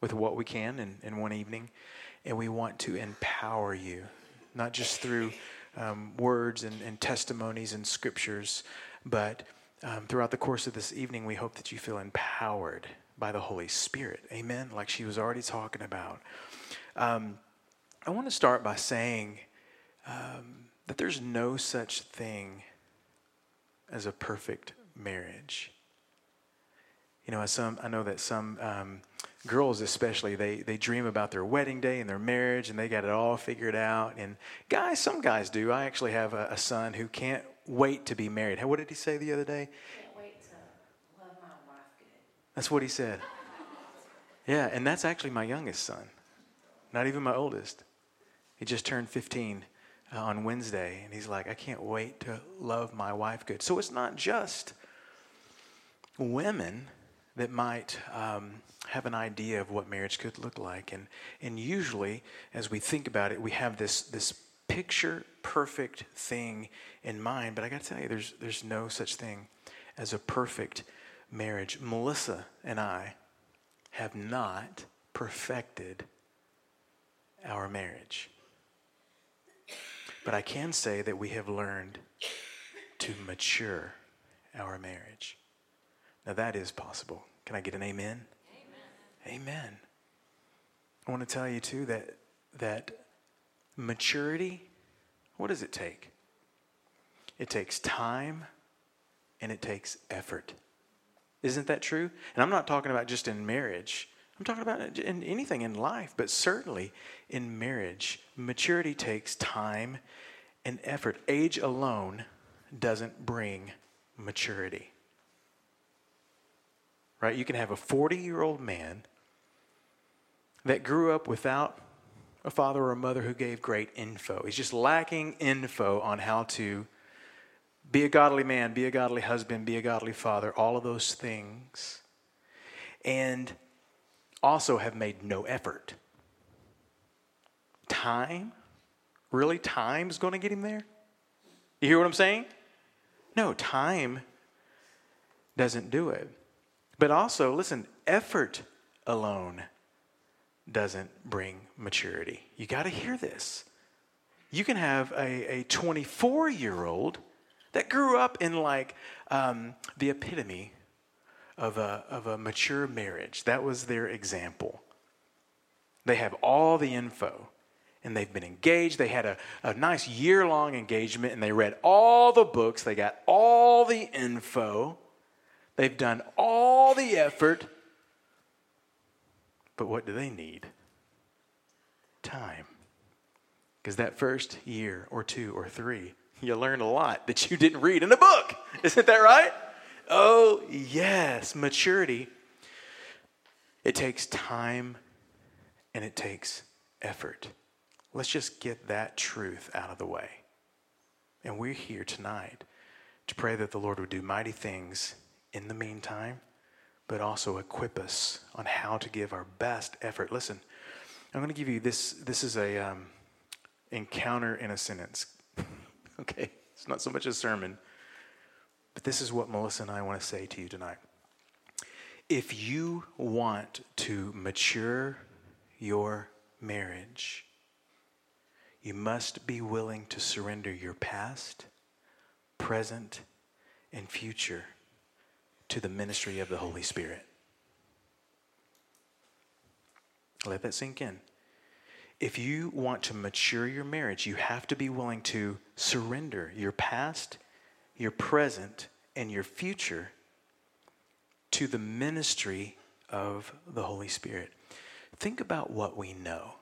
with 0.00 0.12
what 0.12 0.36
we 0.36 0.44
can 0.44 0.78
in, 0.78 0.96
in 1.02 1.16
one 1.16 1.32
evening, 1.32 1.70
and 2.24 2.36
we 2.36 2.48
want 2.48 2.78
to 2.80 2.96
empower 2.96 3.74
you, 3.74 4.04
not 4.54 4.72
just 4.72 5.00
through 5.00 5.32
um, 5.76 6.12
words 6.16 6.62
and, 6.62 6.80
and 6.82 7.00
testimonies 7.00 7.72
and 7.72 7.86
scriptures, 7.86 8.62
but 9.04 9.42
um, 9.82 10.06
throughout 10.06 10.30
the 10.30 10.36
course 10.36 10.66
of 10.66 10.72
this 10.72 10.92
evening, 10.92 11.26
we 11.26 11.34
hope 11.34 11.54
that 11.54 11.72
you 11.72 11.78
feel 11.78 11.98
empowered 11.98 12.86
by 13.18 13.32
the 13.32 13.40
Holy 13.40 13.68
Spirit. 13.68 14.20
Amen. 14.32 14.70
Like 14.74 14.88
she 14.88 15.04
was 15.04 15.18
already 15.18 15.42
talking 15.42 15.82
about. 15.82 16.20
Um, 16.96 17.38
I 18.06 18.10
want 18.10 18.26
to 18.26 18.30
start 18.30 18.62
by 18.62 18.76
saying 18.76 19.38
um, 20.06 20.66
that 20.86 20.98
there's 20.98 21.20
no 21.20 21.56
such 21.56 22.02
thing 22.02 22.62
as 23.90 24.06
a 24.06 24.12
perfect 24.12 24.72
marriage. 24.94 25.72
You 27.26 27.32
know, 27.32 27.44
some 27.46 27.78
I 27.82 27.88
know 27.88 28.02
that 28.02 28.20
some 28.20 28.58
um, 28.60 29.00
girls, 29.46 29.80
especially, 29.80 30.34
they 30.34 30.56
they 30.56 30.76
dream 30.76 31.06
about 31.06 31.30
their 31.30 31.44
wedding 31.44 31.80
day 31.80 32.00
and 32.00 32.08
their 32.08 32.18
marriage, 32.18 32.68
and 32.68 32.78
they 32.78 32.88
got 32.88 33.04
it 33.04 33.10
all 33.10 33.36
figured 33.36 33.74
out. 33.74 34.14
And 34.18 34.36
guys, 34.68 34.98
some 34.98 35.22
guys 35.22 35.48
do. 35.48 35.72
I 35.72 35.84
actually 35.84 36.12
have 36.12 36.34
a, 36.34 36.48
a 36.50 36.56
son 36.58 36.92
who 36.92 37.08
can't 37.08 37.42
wait 37.66 38.06
to 38.06 38.14
be 38.14 38.28
married. 38.28 38.62
What 38.62 38.78
did 38.78 38.90
he 38.90 38.94
say 38.94 39.16
the 39.16 39.32
other 39.32 39.44
day? 39.44 39.70
Can't 39.96 40.16
wait 40.18 40.42
to 40.42 40.50
love 41.18 41.36
my 41.40 41.48
wife 41.66 41.78
good. 41.98 42.06
That's 42.54 42.70
what 42.70 42.82
he 42.82 42.88
said. 42.88 43.20
Yeah, 44.46 44.68
and 44.70 44.86
that's 44.86 45.06
actually 45.06 45.30
my 45.30 45.44
youngest 45.44 45.82
son, 45.82 46.10
not 46.92 47.06
even 47.06 47.22
my 47.22 47.34
oldest. 47.34 47.82
He 48.56 48.66
just 48.66 48.84
turned 48.84 49.08
15 49.08 49.64
uh, 49.64 49.73
on 50.16 50.44
Wednesday, 50.44 51.02
and 51.04 51.12
he's 51.12 51.26
like, 51.26 51.48
I 51.48 51.54
can't 51.54 51.82
wait 51.82 52.20
to 52.20 52.40
love 52.60 52.94
my 52.94 53.12
wife 53.12 53.46
good. 53.46 53.62
So 53.62 53.78
it's 53.78 53.90
not 53.90 54.16
just 54.16 54.72
women 56.18 56.88
that 57.36 57.50
might 57.50 57.98
um, 58.12 58.62
have 58.88 59.06
an 59.06 59.14
idea 59.14 59.60
of 59.60 59.70
what 59.70 59.88
marriage 59.88 60.18
could 60.18 60.38
look 60.38 60.58
like. 60.58 60.92
And, 60.92 61.06
and 61.40 61.58
usually, 61.58 62.22
as 62.52 62.70
we 62.70 62.78
think 62.78 63.08
about 63.08 63.32
it, 63.32 63.40
we 63.40 63.50
have 63.50 63.76
this, 63.76 64.02
this 64.02 64.32
picture 64.68 65.24
perfect 65.42 66.04
thing 66.14 66.68
in 67.02 67.20
mind, 67.20 67.54
but 67.54 67.64
I 67.64 67.68
got 67.68 67.82
to 67.82 67.86
tell 67.86 68.00
you, 68.00 68.08
there's, 68.08 68.34
there's 68.40 68.64
no 68.64 68.88
such 68.88 69.16
thing 69.16 69.48
as 69.96 70.12
a 70.12 70.18
perfect 70.18 70.84
marriage. 71.30 71.78
Melissa 71.80 72.46
and 72.62 72.80
I 72.80 73.14
have 73.90 74.14
not 74.14 74.84
perfected 75.12 76.04
our 77.44 77.68
marriage. 77.68 78.30
But 80.24 80.34
I 80.34 80.42
can 80.42 80.72
say 80.72 81.02
that 81.02 81.18
we 81.18 81.30
have 81.30 81.48
learned 81.48 81.98
to 82.98 83.12
mature 83.26 83.94
our 84.56 84.78
marriage. 84.78 85.38
Now, 86.26 86.32
that 86.32 86.56
is 86.56 86.70
possible. 86.70 87.24
Can 87.44 87.56
I 87.56 87.60
get 87.60 87.74
an 87.74 87.82
amen? 87.82 88.24
Amen. 89.26 89.42
Amen. 89.42 89.76
I 91.06 91.10
want 91.10 91.26
to 91.26 91.32
tell 91.32 91.48
you, 91.48 91.60
too, 91.60 91.84
that, 91.86 92.16
that 92.58 92.90
maturity, 93.76 94.62
what 95.36 95.48
does 95.48 95.62
it 95.62 95.72
take? 95.72 96.10
It 97.38 97.50
takes 97.50 97.78
time 97.78 98.44
and 99.40 99.52
it 99.52 99.60
takes 99.60 99.98
effort. 100.10 100.54
Isn't 101.42 101.66
that 101.66 101.82
true? 101.82 102.10
And 102.34 102.42
I'm 102.42 102.48
not 102.48 102.66
talking 102.66 102.90
about 102.90 103.06
just 103.06 103.28
in 103.28 103.44
marriage. 103.44 104.08
I'm 104.38 104.44
talking 104.44 104.62
about 104.62 104.98
in 104.98 105.22
anything 105.22 105.62
in 105.62 105.74
life, 105.74 106.14
but 106.16 106.28
certainly 106.28 106.92
in 107.28 107.58
marriage. 107.58 108.20
Maturity 108.36 108.94
takes 108.94 109.36
time 109.36 109.98
and 110.64 110.80
effort. 110.82 111.18
Age 111.28 111.58
alone 111.58 112.24
doesn't 112.76 113.24
bring 113.24 113.70
maturity. 114.16 114.90
Right? 117.20 117.36
You 117.36 117.44
can 117.44 117.56
have 117.56 117.70
a 117.70 117.76
40 117.76 118.16
year 118.16 118.42
old 118.42 118.60
man 118.60 119.04
that 120.64 120.82
grew 120.82 121.12
up 121.12 121.28
without 121.28 121.78
a 122.44 122.50
father 122.50 122.82
or 122.82 122.92
a 122.92 122.96
mother 122.96 123.22
who 123.22 123.34
gave 123.34 123.62
great 123.62 123.90
info. 123.94 124.42
He's 124.44 124.56
just 124.56 124.72
lacking 124.72 125.34
info 125.34 126.00
on 126.00 126.18
how 126.18 126.44
to 126.44 126.86
be 127.90 128.04
a 128.04 128.08
godly 128.08 128.44
man, 128.44 128.74
be 128.74 128.86
a 128.86 128.90
godly 128.90 129.22
husband, 129.22 129.64
be 129.64 129.76
a 129.76 129.82
godly 129.82 130.12
father, 130.12 130.52
all 130.52 130.76
of 130.76 130.82
those 130.82 131.14
things. 131.14 132.00
And 133.04 133.52
also 134.44 134.76
have 134.76 134.94
made 134.94 135.24
no 135.24 135.44
effort. 135.44 135.94
Time? 137.88 138.52
Really? 139.32 139.58
Time's 139.58 140.18
going 140.18 140.32
to 140.32 140.38
get 140.38 140.52
him 140.52 140.60
there? 140.60 140.84
You 141.80 141.88
hear 141.88 141.98
what 141.98 142.06
I'm 142.06 142.12
saying? 142.12 142.44
No, 143.36 143.54
time 143.54 144.20
doesn't 145.56 145.90
do 145.90 146.10
it. 146.10 146.28
But 146.98 147.10
also, 147.10 147.54
listen, 147.54 147.86
effort 148.06 148.62
alone 149.06 149.62
doesn't 150.70 151.10
bring 151.24 151.60
maturity. 151.76 152.40
You 152.56 152.66
got 152.66 152.84
to 152.84 152.90
hear 152.90 153.16
this. 153.16 153.64
You 154.50 154.62
can 154.62 154.76
have 154.76 155.12
a 155.16 155.64
24 155.68 156.50
year 156.50 156.84
old 156.84 157.18
that 157.72 157.88
grew 157.88 158.18
up 158.18 158.38
in 158.40 158.54
like 158.54 158.94
um, 159.30 159.74
the 159.96 160.10
epitome 160.10 160.73
of 161.56 161.78
a, 161.78 162.04
of 162.08 162.26
a 162.26 162.38
mature 162.38 162.86
marriage. 162.86 163.44
That 163.44 163.62
was 163.62 163.84
their 163.84 164.06
example. 164.06 164.82
They 166.04 166.16
have 166.16 166.34
all 166.34 166.78
the 166.78 166.94
info 166.94 167.48
and 168.02 168.16
they've 168.16 168.32
been 168.32 168.44
engaged. 168.44 168.98
They 168.98 169.08
had 169.08 169.24
a, 169.24 169.36
a 169.62 169.72
nice 169.72 170.06
year 170.06 170.46
long 170.46 170.74
engagement 170.74 171.32
and 171.32 171.42
they 171.42 171.52
read 171.52 171.76
all 171.82 172.32
the 172.32 172.44
books. 172.44 172.82
They 172.82 172.94
got 172.94 173.16
all 173.26 173.84
the 173.84 174.10
info. 174.12 174.98
They've 175.76 175.96
done 175.96 176.22
all 176.36 176.94
the 176.94 177.16
effort. 177.16 177.66
But 179.76 179.88
what 179.88 180.06
do 180.06 180.12
they 180.12 180.30
need? 180.30 180.66
Time. 182.22 182.66
Because 183.82 183.96
that 183.96 184.18
first 184.18 184.58
year 184.64 185.08
or 185.10 185.24
two 185.24 185.52
or 185.54 185.68
three, 185.68 186.14
you 186.40 186.56
learn 186.56 186.80
a 186.80 186.90
lot 186.90 187.26
that 187.26 187.50
you 187.50 187.56
didn't 187.56 187.80
read 187.80 188.02
in 188.02 188.12
a 188.12 188.16
book. 188.16 188.54
Isn't 188.82 189.06
that 189.06 189.22
right? 189.22 189.52
Oh, 190.08 190.62
yes, 190.70 191.54
maturity. 191.54 192.28
It 193.84 193.94
takes 193.94 194.26
time 194.26 194.96
and 195.94 196.04
it 196.04 196.16
takes 196.16 196.62
effort. 197.02 197.48
Let's 198.12 198.28
just 198.28 198.60
get 198.60 198.88
that 198.88 199.16
truth 199.16 199.70
out 199.74 199.90
of 199.90 199.98
the 199.98 200.06
way. 200.06 200.28
And 201.42 201.58
we're 201.58 201.72
here 201.72 202.04
tonight 202.04 202.64
to 203.26 203.34
pray 203.34 203.56
that 203.56 203.70
the 203.70 203.78
Lord 203.78 204.00
would 204.00 204.08
do 204.08 204.22
mighty 204.22 204.52
things 204.52 205.14
in 205.52 205.68
the 205.68 205.74
meantime, 205.74 206.40
but 207.08 207.20
also 207.20 207.58
equip 207.58 207.98
us 207.98 208.40
on 208.54 208.64
how 208.64 208.98
to 208.98 209.08
give 209.08 209.32
our 209.32 209.46
best 209.58 209.96
effort. 210.02 210.32
Listen, 210.32 210.60
I'm 211.32 211.40
going 211.40 211.48
to 211.48 211.54
give 211.54 211.68
you 211.68 211.80
this. 211.80 212.12
This 212.12 212.44
is 212.44 212.56
a 212.56 212.78
um, 212.78 213.06
encounter 213.90 214.54
in 214.56 214.70
a 214.70 214.76
sentence. 214.76 215.26
okay, 216.20 216.50
it's 216.72 216.88
not 216.88 217.02
so 217.02 217.10
much 217.10 217.26
a 217.26 217.32
sermon, 217.32 217.78
but 218.94 219.04
this 219.04 219.20
is 219.20 219.32
what 219.32 219.50
Melissa 219.50 219.82
and 219.82 219.90
I 219.90 220.02
want 220.02 220.20
to 220.20 220.26
say 220.26 220.46
to 220.46 220.60
you 220.62 220.68
tonight. 220.68 220.98
If 222.28 222.58
you 222.68 223.04
want 223.18 223.82
to 223.96 224.32
mature 224.34 225.18
your 225.78 226.30
marriage, 226.60 227.44
you 228.82 228.94
must 228.94 229.46
be 229.46 229.60
willing 229.60 230.06
to 230.06 230.20
surrender 230.20 230.72
your 230.72 230.94
past, 230.94 231.66
present, 232.56 233.20
and 233.92 234.08
future 234.08 234.64
to 235.68 235.80
the 235.80 235.88
ministry 235.88 236.40
of 236.40 236.48
the 236.48 236.58
Holy 236.58 236.82
Spirit. 236.82 237.26
Let 240.46 240.62
that 240.62 240.74
sink 240.74 241.00
in. 241.00 241.20
If 242.20 242.38
you 242.38 242.70
want 242.74 243.02
to 243.04 243.14
mature 243.14 243.66
your 243.66 243.84
marriage, 243.84 244.26
you 244.26 244.34
have 244.34 244.66
to 244.68 244.76
be 244.76 244.88
willing 244.88 245.20
to 245.22 245.58
surrender 245.76 246.52
your 246.56 246.72
past, 246.72 247.38
your 247.96 248.10
present, 248.10 248.88
and 249.16 249.30
your 249.30 249.44
future 249.44 250.10
to 251.52 251.66
the 251.66 251.78
ministry 251.78 252.76
of 253.08 253.54
the 253.66 253.82
Holy 253.82 254.08
Spirit. 254.08 254.50
Think 255.18 255.40
about 255.40 255.70
what 255.70 255.96
we 255.96 256.12
know. 256.12 256.54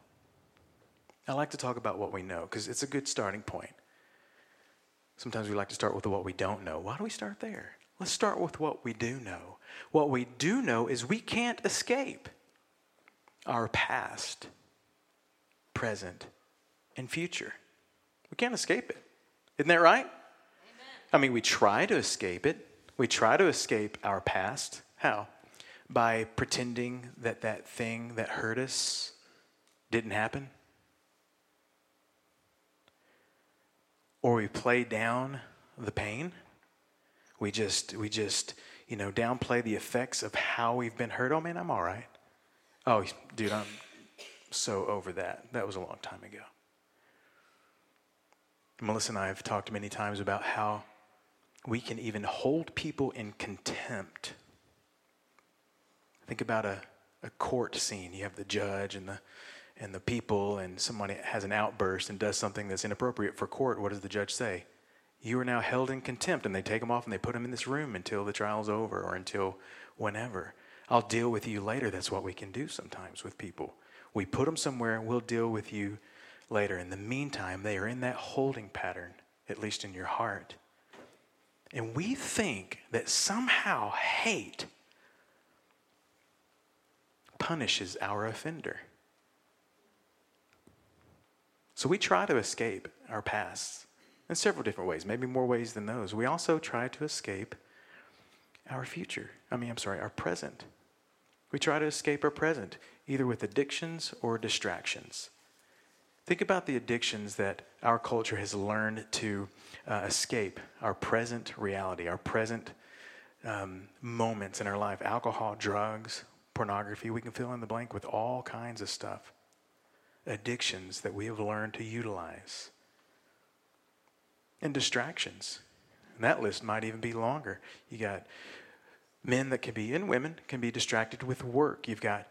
I 1.27 1.33
like 1.33 1.51
to 1.51 1.57
talk 1.57 1.77
about 1.77 1.99
what 1.99 2.12
we 2.12 2.23
know 2.23 2.42
because 2.42 2.68
it's 2.68 2.83
a 2.83 2.87
good 2.87 3.09
starting 3.09 3.42
point. 3.42 3.73
Sometimes 5.16 5.49
we 5.49 5.55
like 5.55 5.68
to 5.68 5.75
start 5.75 5.95
with 5.95 6.07
what 6.07 6.25
we 6.25 6.33
don't 6.33 6.64
know. 6.64 6.79
Why 6.79 6.97
do 6.99 7.05
we 7.05 7.11
start 7.11 7.40
there? 7.40 7.77
Let's 7.99 8.12
start 8.12 8.40
with 8.40 8.59
what 8.59 8.85
we 8.85 8.92
do 8.92 9.21
know. 9.21 9.59
What 9.92 10.11
we 10.11 10.27
do 10.38 10.61
know 10.61 10.88
is 10.88 11.09
we 11.09 11.21
can't 11.21 11.61
escape 11.64 12.29
our 13.47 13.68
past, 13.68 14.49
present, 15.75 16.27
and 16.97 17.11
future. 17.11 17.55
We 18.31 18.37
can't 18.37 18.55
escape 18.55 18.90
it. 18.90 19.03
Isn't 19.59 19.68
that 19.68 19.81
right? 19.81 20.07
I 21.12 21.18
mean, 21.18 21.33
we 21.33 21.40
try 21.40 21.87
to 21.87 21.96
escape 21.96 22.46
it. 22.46 22.66
We 22.96 23.07
try 23.07 23.37
to 23.37 23.46
escape 23.46 23.98
our 24.03 24.20
past. 24.20 24.83
How? 24.96 25.29
By 25.90 26.25
pretending 26.25 27.11
that 27.18 27.42
that 27.42 27.68
thing 27.68 28.14
that 28.14 28.29
hurt 28.29 28.59
us 28.59 29.12
didn't 29.90 30.12
happen. 30.12 30.48
Or 34.22 34.37
we 34.37 34.48
play 34.48 34.85
down 34.85 35.40
the 35.77 35.90
pain 35.90 36.33
we 37.42 37.51
just, 37.51 37.96
we 37.96 38.09
just, 38.09 38.55
you 38.87 38.96
know, 38.96 39.11
downplay 39.11 39.64
the 39.64 39.75
effects 39.75 40.22
of 40.22 40.33
how 40.33 40.77
we've 40.77 40.96
been 40.96 41.11
hurt. 41.11 41.33
Oh 41.33 41.40
man, 41.40 41.57
I'm 41.57 41.72
all 41.72 41.83
right. 41.83 42.07
Oh, 42.87 43.05
dude, 43.35 43.51
I'm 43.51 43.66
so 44.53 44.87
over 44.87 45.11
that. 45.14 45.48
That 45.51 45.66
was 45.66 45.75
a 45.75 45.81
long 45.81 45.98
time 46.03 46.22
ago. 46.22 46.38
Melissa 48.81 49.11
and 49.11 49.18
I 49.18 49.27
have 49.27 49.42
talked 49.42 49.72
many 49.72 49.88
times 49.88 50.20
about 50.20 50.44
how 50.44 50.85
we 51.66 51.81
can 51.81 51.98
even 51.98 52.25
hold 52.25 52.75
people 52.75 53.11
in 53.12 53.33
contempt. 53.38 54.35
Think 56.27 56.40
about 56.40 56.64
a, 56.64 56.81
a 57.22 57.31
court 57.31 57.77
scene. 57.77 58.12
You 58.12 58.25
have 58.25 58.37
the 58.37 58.44
judge 58.44 58.94
and 58.94 59.09
the 59.09 59.20
and 59.79 59.94
the 59.94 60.01
people, 60.01 60.59
and 60.59 60.79
somebody 60.79 61.14
has 61.25 61.44
an 61.44 61.51
outburst 61.51 62.11
and 62.11 62.18
does 62.18 62.37
something 62.37 62.68
that's 62.68 62.85
inappropriate 62.85 63.37
for 63.37 63.46
court. 63.46 63.81
What 63.81 63.88
does 63.88 64.01
the 64.01 64.09
judge 64.09 64.33
say? 64.33 64.64
you 65.22 65.38
are 65.38 65.44
now 65.44 65.61
held 65.61 65.88
in 65.88 66.01
contempt. 66.01 66.44
And 66.44 66.55
they 66.55 66.62
take 66.62 66.83
him 66.83 66.90
off 66.90 67.05
and 67.05 67.12
they 67.12 67.18
put 67.18 67.35
him 67.35 67.44
in 67.44 67.51
this 67.51 67.66
room 67.66 67.94
until 67.94 68.25
the 68.25 68.33
trial's 68.33 68.68
over 68.68 69.01
or 69.01 69.14
until 69.14 69.57
whenever. 69.96 70.55
I'll 70.90 71.01
deal 71.01 71.31
with 71.31 71.46
you 71.46 71.61
later. 71.61 71.90
That's 71.90 72.11
what 72.11 72.25
we 72.25 72.35
can 72.35 72.51
do 72.51 72.68
sometimes 72.68 73.25
with 73.25 73.38
people. 73.38 73.75
We 74.12 74.27
put 74.27 74.44
them 74.44 74.57
somewhere 74.57 74.96
and 74.96 75.07
we'll 75.07 75.20
deal 75.20 75.48
with 75.48 75.72
you 75.72 75.98
later. 76.51 76.77
In 76.77 76.90
the 76.90 76.96
meantime, 76.96 77.62
they 77.62 77.79
are 77.79 77.88
in 77.88 78.01
that 78.01 78.16
holding 78.16 78.68
pattern, 78.68 79.14
at 79.48 79.61
least 79.61 79.85
in 79.85 79.94
your 79.94 80.07
heart. 80.07 80.57
And 81.72 81.94
we 81.94 82.14
think 82.14 82.80
that 82.90 83.08
somehow 83.08 83.92
hate 83.92 84.66
punishes 87.38 87.96
our 88.00 88.26
offender. 88.26 88.80
So 91.74 91.88
we 91.88 91.98
try 91.98 92.26
to 92.26 92.37
escape 92.37 92.88
our 93.08 93.22
pasts 93.22 93.87
in 94.28 94.37
several 94.37 94.62
different 94.62 94.88
ways, 94.88 95.04
maybe 95.04 95.26
more 95.26 95.46
ways 95.46 95.72
than 95.72 95.87
those. 95.87 96.14
We 96.14 96.26
also 96.26 96.58
try 96.58 96.88
to 96.88 97.04
escape 97.04 97.54
our 98.70 98.85
future. 98.85 99.30
I 99.50 99.56
mean, 99.56 99.70
I'm 99.70 99.78
sorry, 99.78 99.98
our 99.98 100.11
present. 100.11 100.64
We 101.50 101.58
try 101.58 101.78
to 101.78 101.87
escape 101.87 102.22
our 102.22 102.30
present, 102.30 102.76
either 103.08 103.26
with 103.26 103.42
addictions 103.42 104.14
or 104.22 104.38
distractions. 104.38 105.30
Think 106.24 106.40
about 106.40 106.66
the 106.66 106.76
addictions 106.76 107.37
that 107.37 107.62
our 107.82 107.98
culture 107.98 108.37
has 108.37 108.54
learned 108.54 109.06
to 109.12 109.48
uh, 109.87 110.05
escape 110.07 110.61
our 110.81 110.95
present 110.95 111.57
reality, 111.57 112.09
our 112.09 112.18
present 112.18 112.73
um, 113.45 113.88
moments 114.01 114.61
in 114.61 114.66
our 114.66 114.79
life 114.79 115.03
alcohol, 115.03 115.57
drugs, 115.59 116.25
pornography. 116.55 117.11
We 117.11 117.21
can 117.21 117.33
fill 117.33 117.53
in 117.53 117.61
the 117.61 117.66
blank 117.66 117.92
with 117.92 118.05
all 118.05 118.42
kinds 118.42 118.81
of 118.81 118.88
stuff. 118.88 119.33
Addictions 120.27 121.01
that 121.01 121.14
we 121.14 121.27
have 121.27 121.40
learned 121.40 121.75
to 121.75 121.85
utilize 121.85 122.71
and 124.61 124.73
distractions. 124.73 125.61
And 126.14 126.25
that 126.25 126.40
list 126.40 126.62
might 126.62 126.85
even 126.85 127.01
be 127.01 127.12
longer. 127.12 127.61
You 127.90 127.99
got 127.99 128.27
men 129.25 129.51
that 129.51 129.62
can 129.62 129.75
be, 129.75 129.92
and 129.95 130.09
women 130.09 130.37
can 130.47 130.61
be 130.61 130.71
distracted 130.71 131.23
with 131.23 131.45
work. 131.45 131.88
You've 131.88 132.01
got 132.01 132.29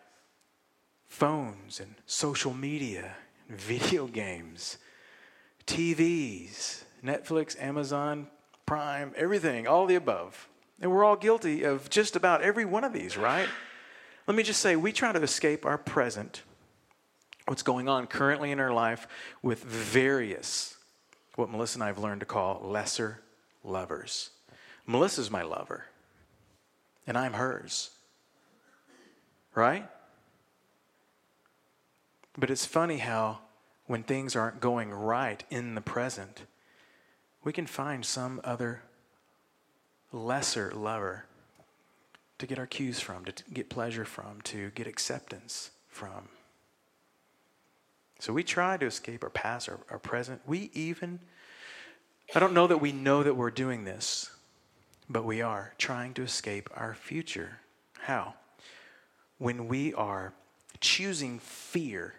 phones 1.08 1.80
and 1.82 1.96
social 2.06 2.54
media, 2.54 3.16
video 3.50 4.08
games, 4.08 4.78
TVs, 5.68 6.84
Netflix, 7.04 7.62
Amazon, 7.62 8.28
Prime, 8.66 9.14
everything, 9.16 9.68
all 9.68 9.86
the 9.86 9.96
above. 9.96 10.48
And 10.80 10.92
we're 10.92 11.04
all 11.04 11.16
guilty 11.16 11.64
of 11.64 11.90
just 11.90 12.16
about 12.16 12.42
every 12.42 12.66
one 12.66 12.84
of 12.84 12.94
these, 12.94 13.18
right? 13.18 13.50
Let 14.28 14.36
me 14.38 14.44
just 14.44 14.62
say, 14.62 14.76
we 14.76 14.92
try 14.92 15.12
to 15.12 15.22
escape 15.22 15.66
our 15.66 15.78
present, 15.78 16.44
what's 17.48 17.64
going 17.64 17.90
on 17.90 18.08
currently 18.08 18.52
in 18.52 18.60
our 18.60 18.72
life, 18.72 19.08
with 19.42 19.64
various 19.64 20.78
what 21.36 21.50
Melissa 21.50 21.78
and 21.78 21.84
I 21.84 21.88
have 21.88 21.98
learned 21.98 22.20
to 22.22 22.26
call 22.26 22.62
lesser 22.64 23.22
lovers. 23.64 24.30
Melissa's 24.86 25.32
my 25.32 25.42
lover, 25.42 25.86
and 27.08 27.18
I'm 27.18 27.34
hers. 27.34 27.92
Right? 29.56 29.88
But 32.38 32.50
it's 32.50 32.66
funny 32.66 32.98
how 32.98 33.40
when 33.86 34.04
things 34.04 34.36
aren't 34.36 34.62
going 34.62 34.92
right 34.92 35.44
in 35.50 35.76
the 35.76 35.82
present, 35.82 36.44
we 37.44 37.54
can 37.54 37.66
find 37.66 38.06
some 38.06 38.40
other 38.44 38.84
lesser 40.12 40.72
lover 40.76 41.26
to 42.38 42.46
get 42.46 42.60
our 42.60 42.66
cues 42.66 43.00
from, 43.00 43.26
to 43.26 43.44
get 43.54 43.70
pleasure 43.70 44.06
from, 44.06 44.42
to 44.42 44.72
get 44.72 44.88
acceptance 44.88 45.72
from. 45.88 46.28
So 48.20 48.34
we 48.34 48.44
try 48.44 48.78
to 48.78 48.86
escape 48.86 49.24
our 49.24 49.30
past, 49.30 49.70
our, 49.70 49.80
our 49.90 50.00
present. 50.00 50.42
We 50.46 50.70
even, 50.74 51.20
I 52.36 52.40
don't 52.40 52.54
know 52.54 52.68
that 52.68 52.78
we 52.78 52.92
know 52.92 53.24
that 53.24 53.36
we're 53.36 53.52
doing 53.52 53.84
this, 53.84 54.30
but 55.10 55.24
we 55.24 55.42
are 55.42 55.74
trying 55.78 56.14
to 56.16 56.24
escape 56.24 56.70
our 56.76 56.94
future. 56.94 57.60
How? 58.00 58.36
When 59.38 59.68
we 59.68 59.94
are 59.94 60.34
choosing 60.80 61.40
fear 61.40 62.16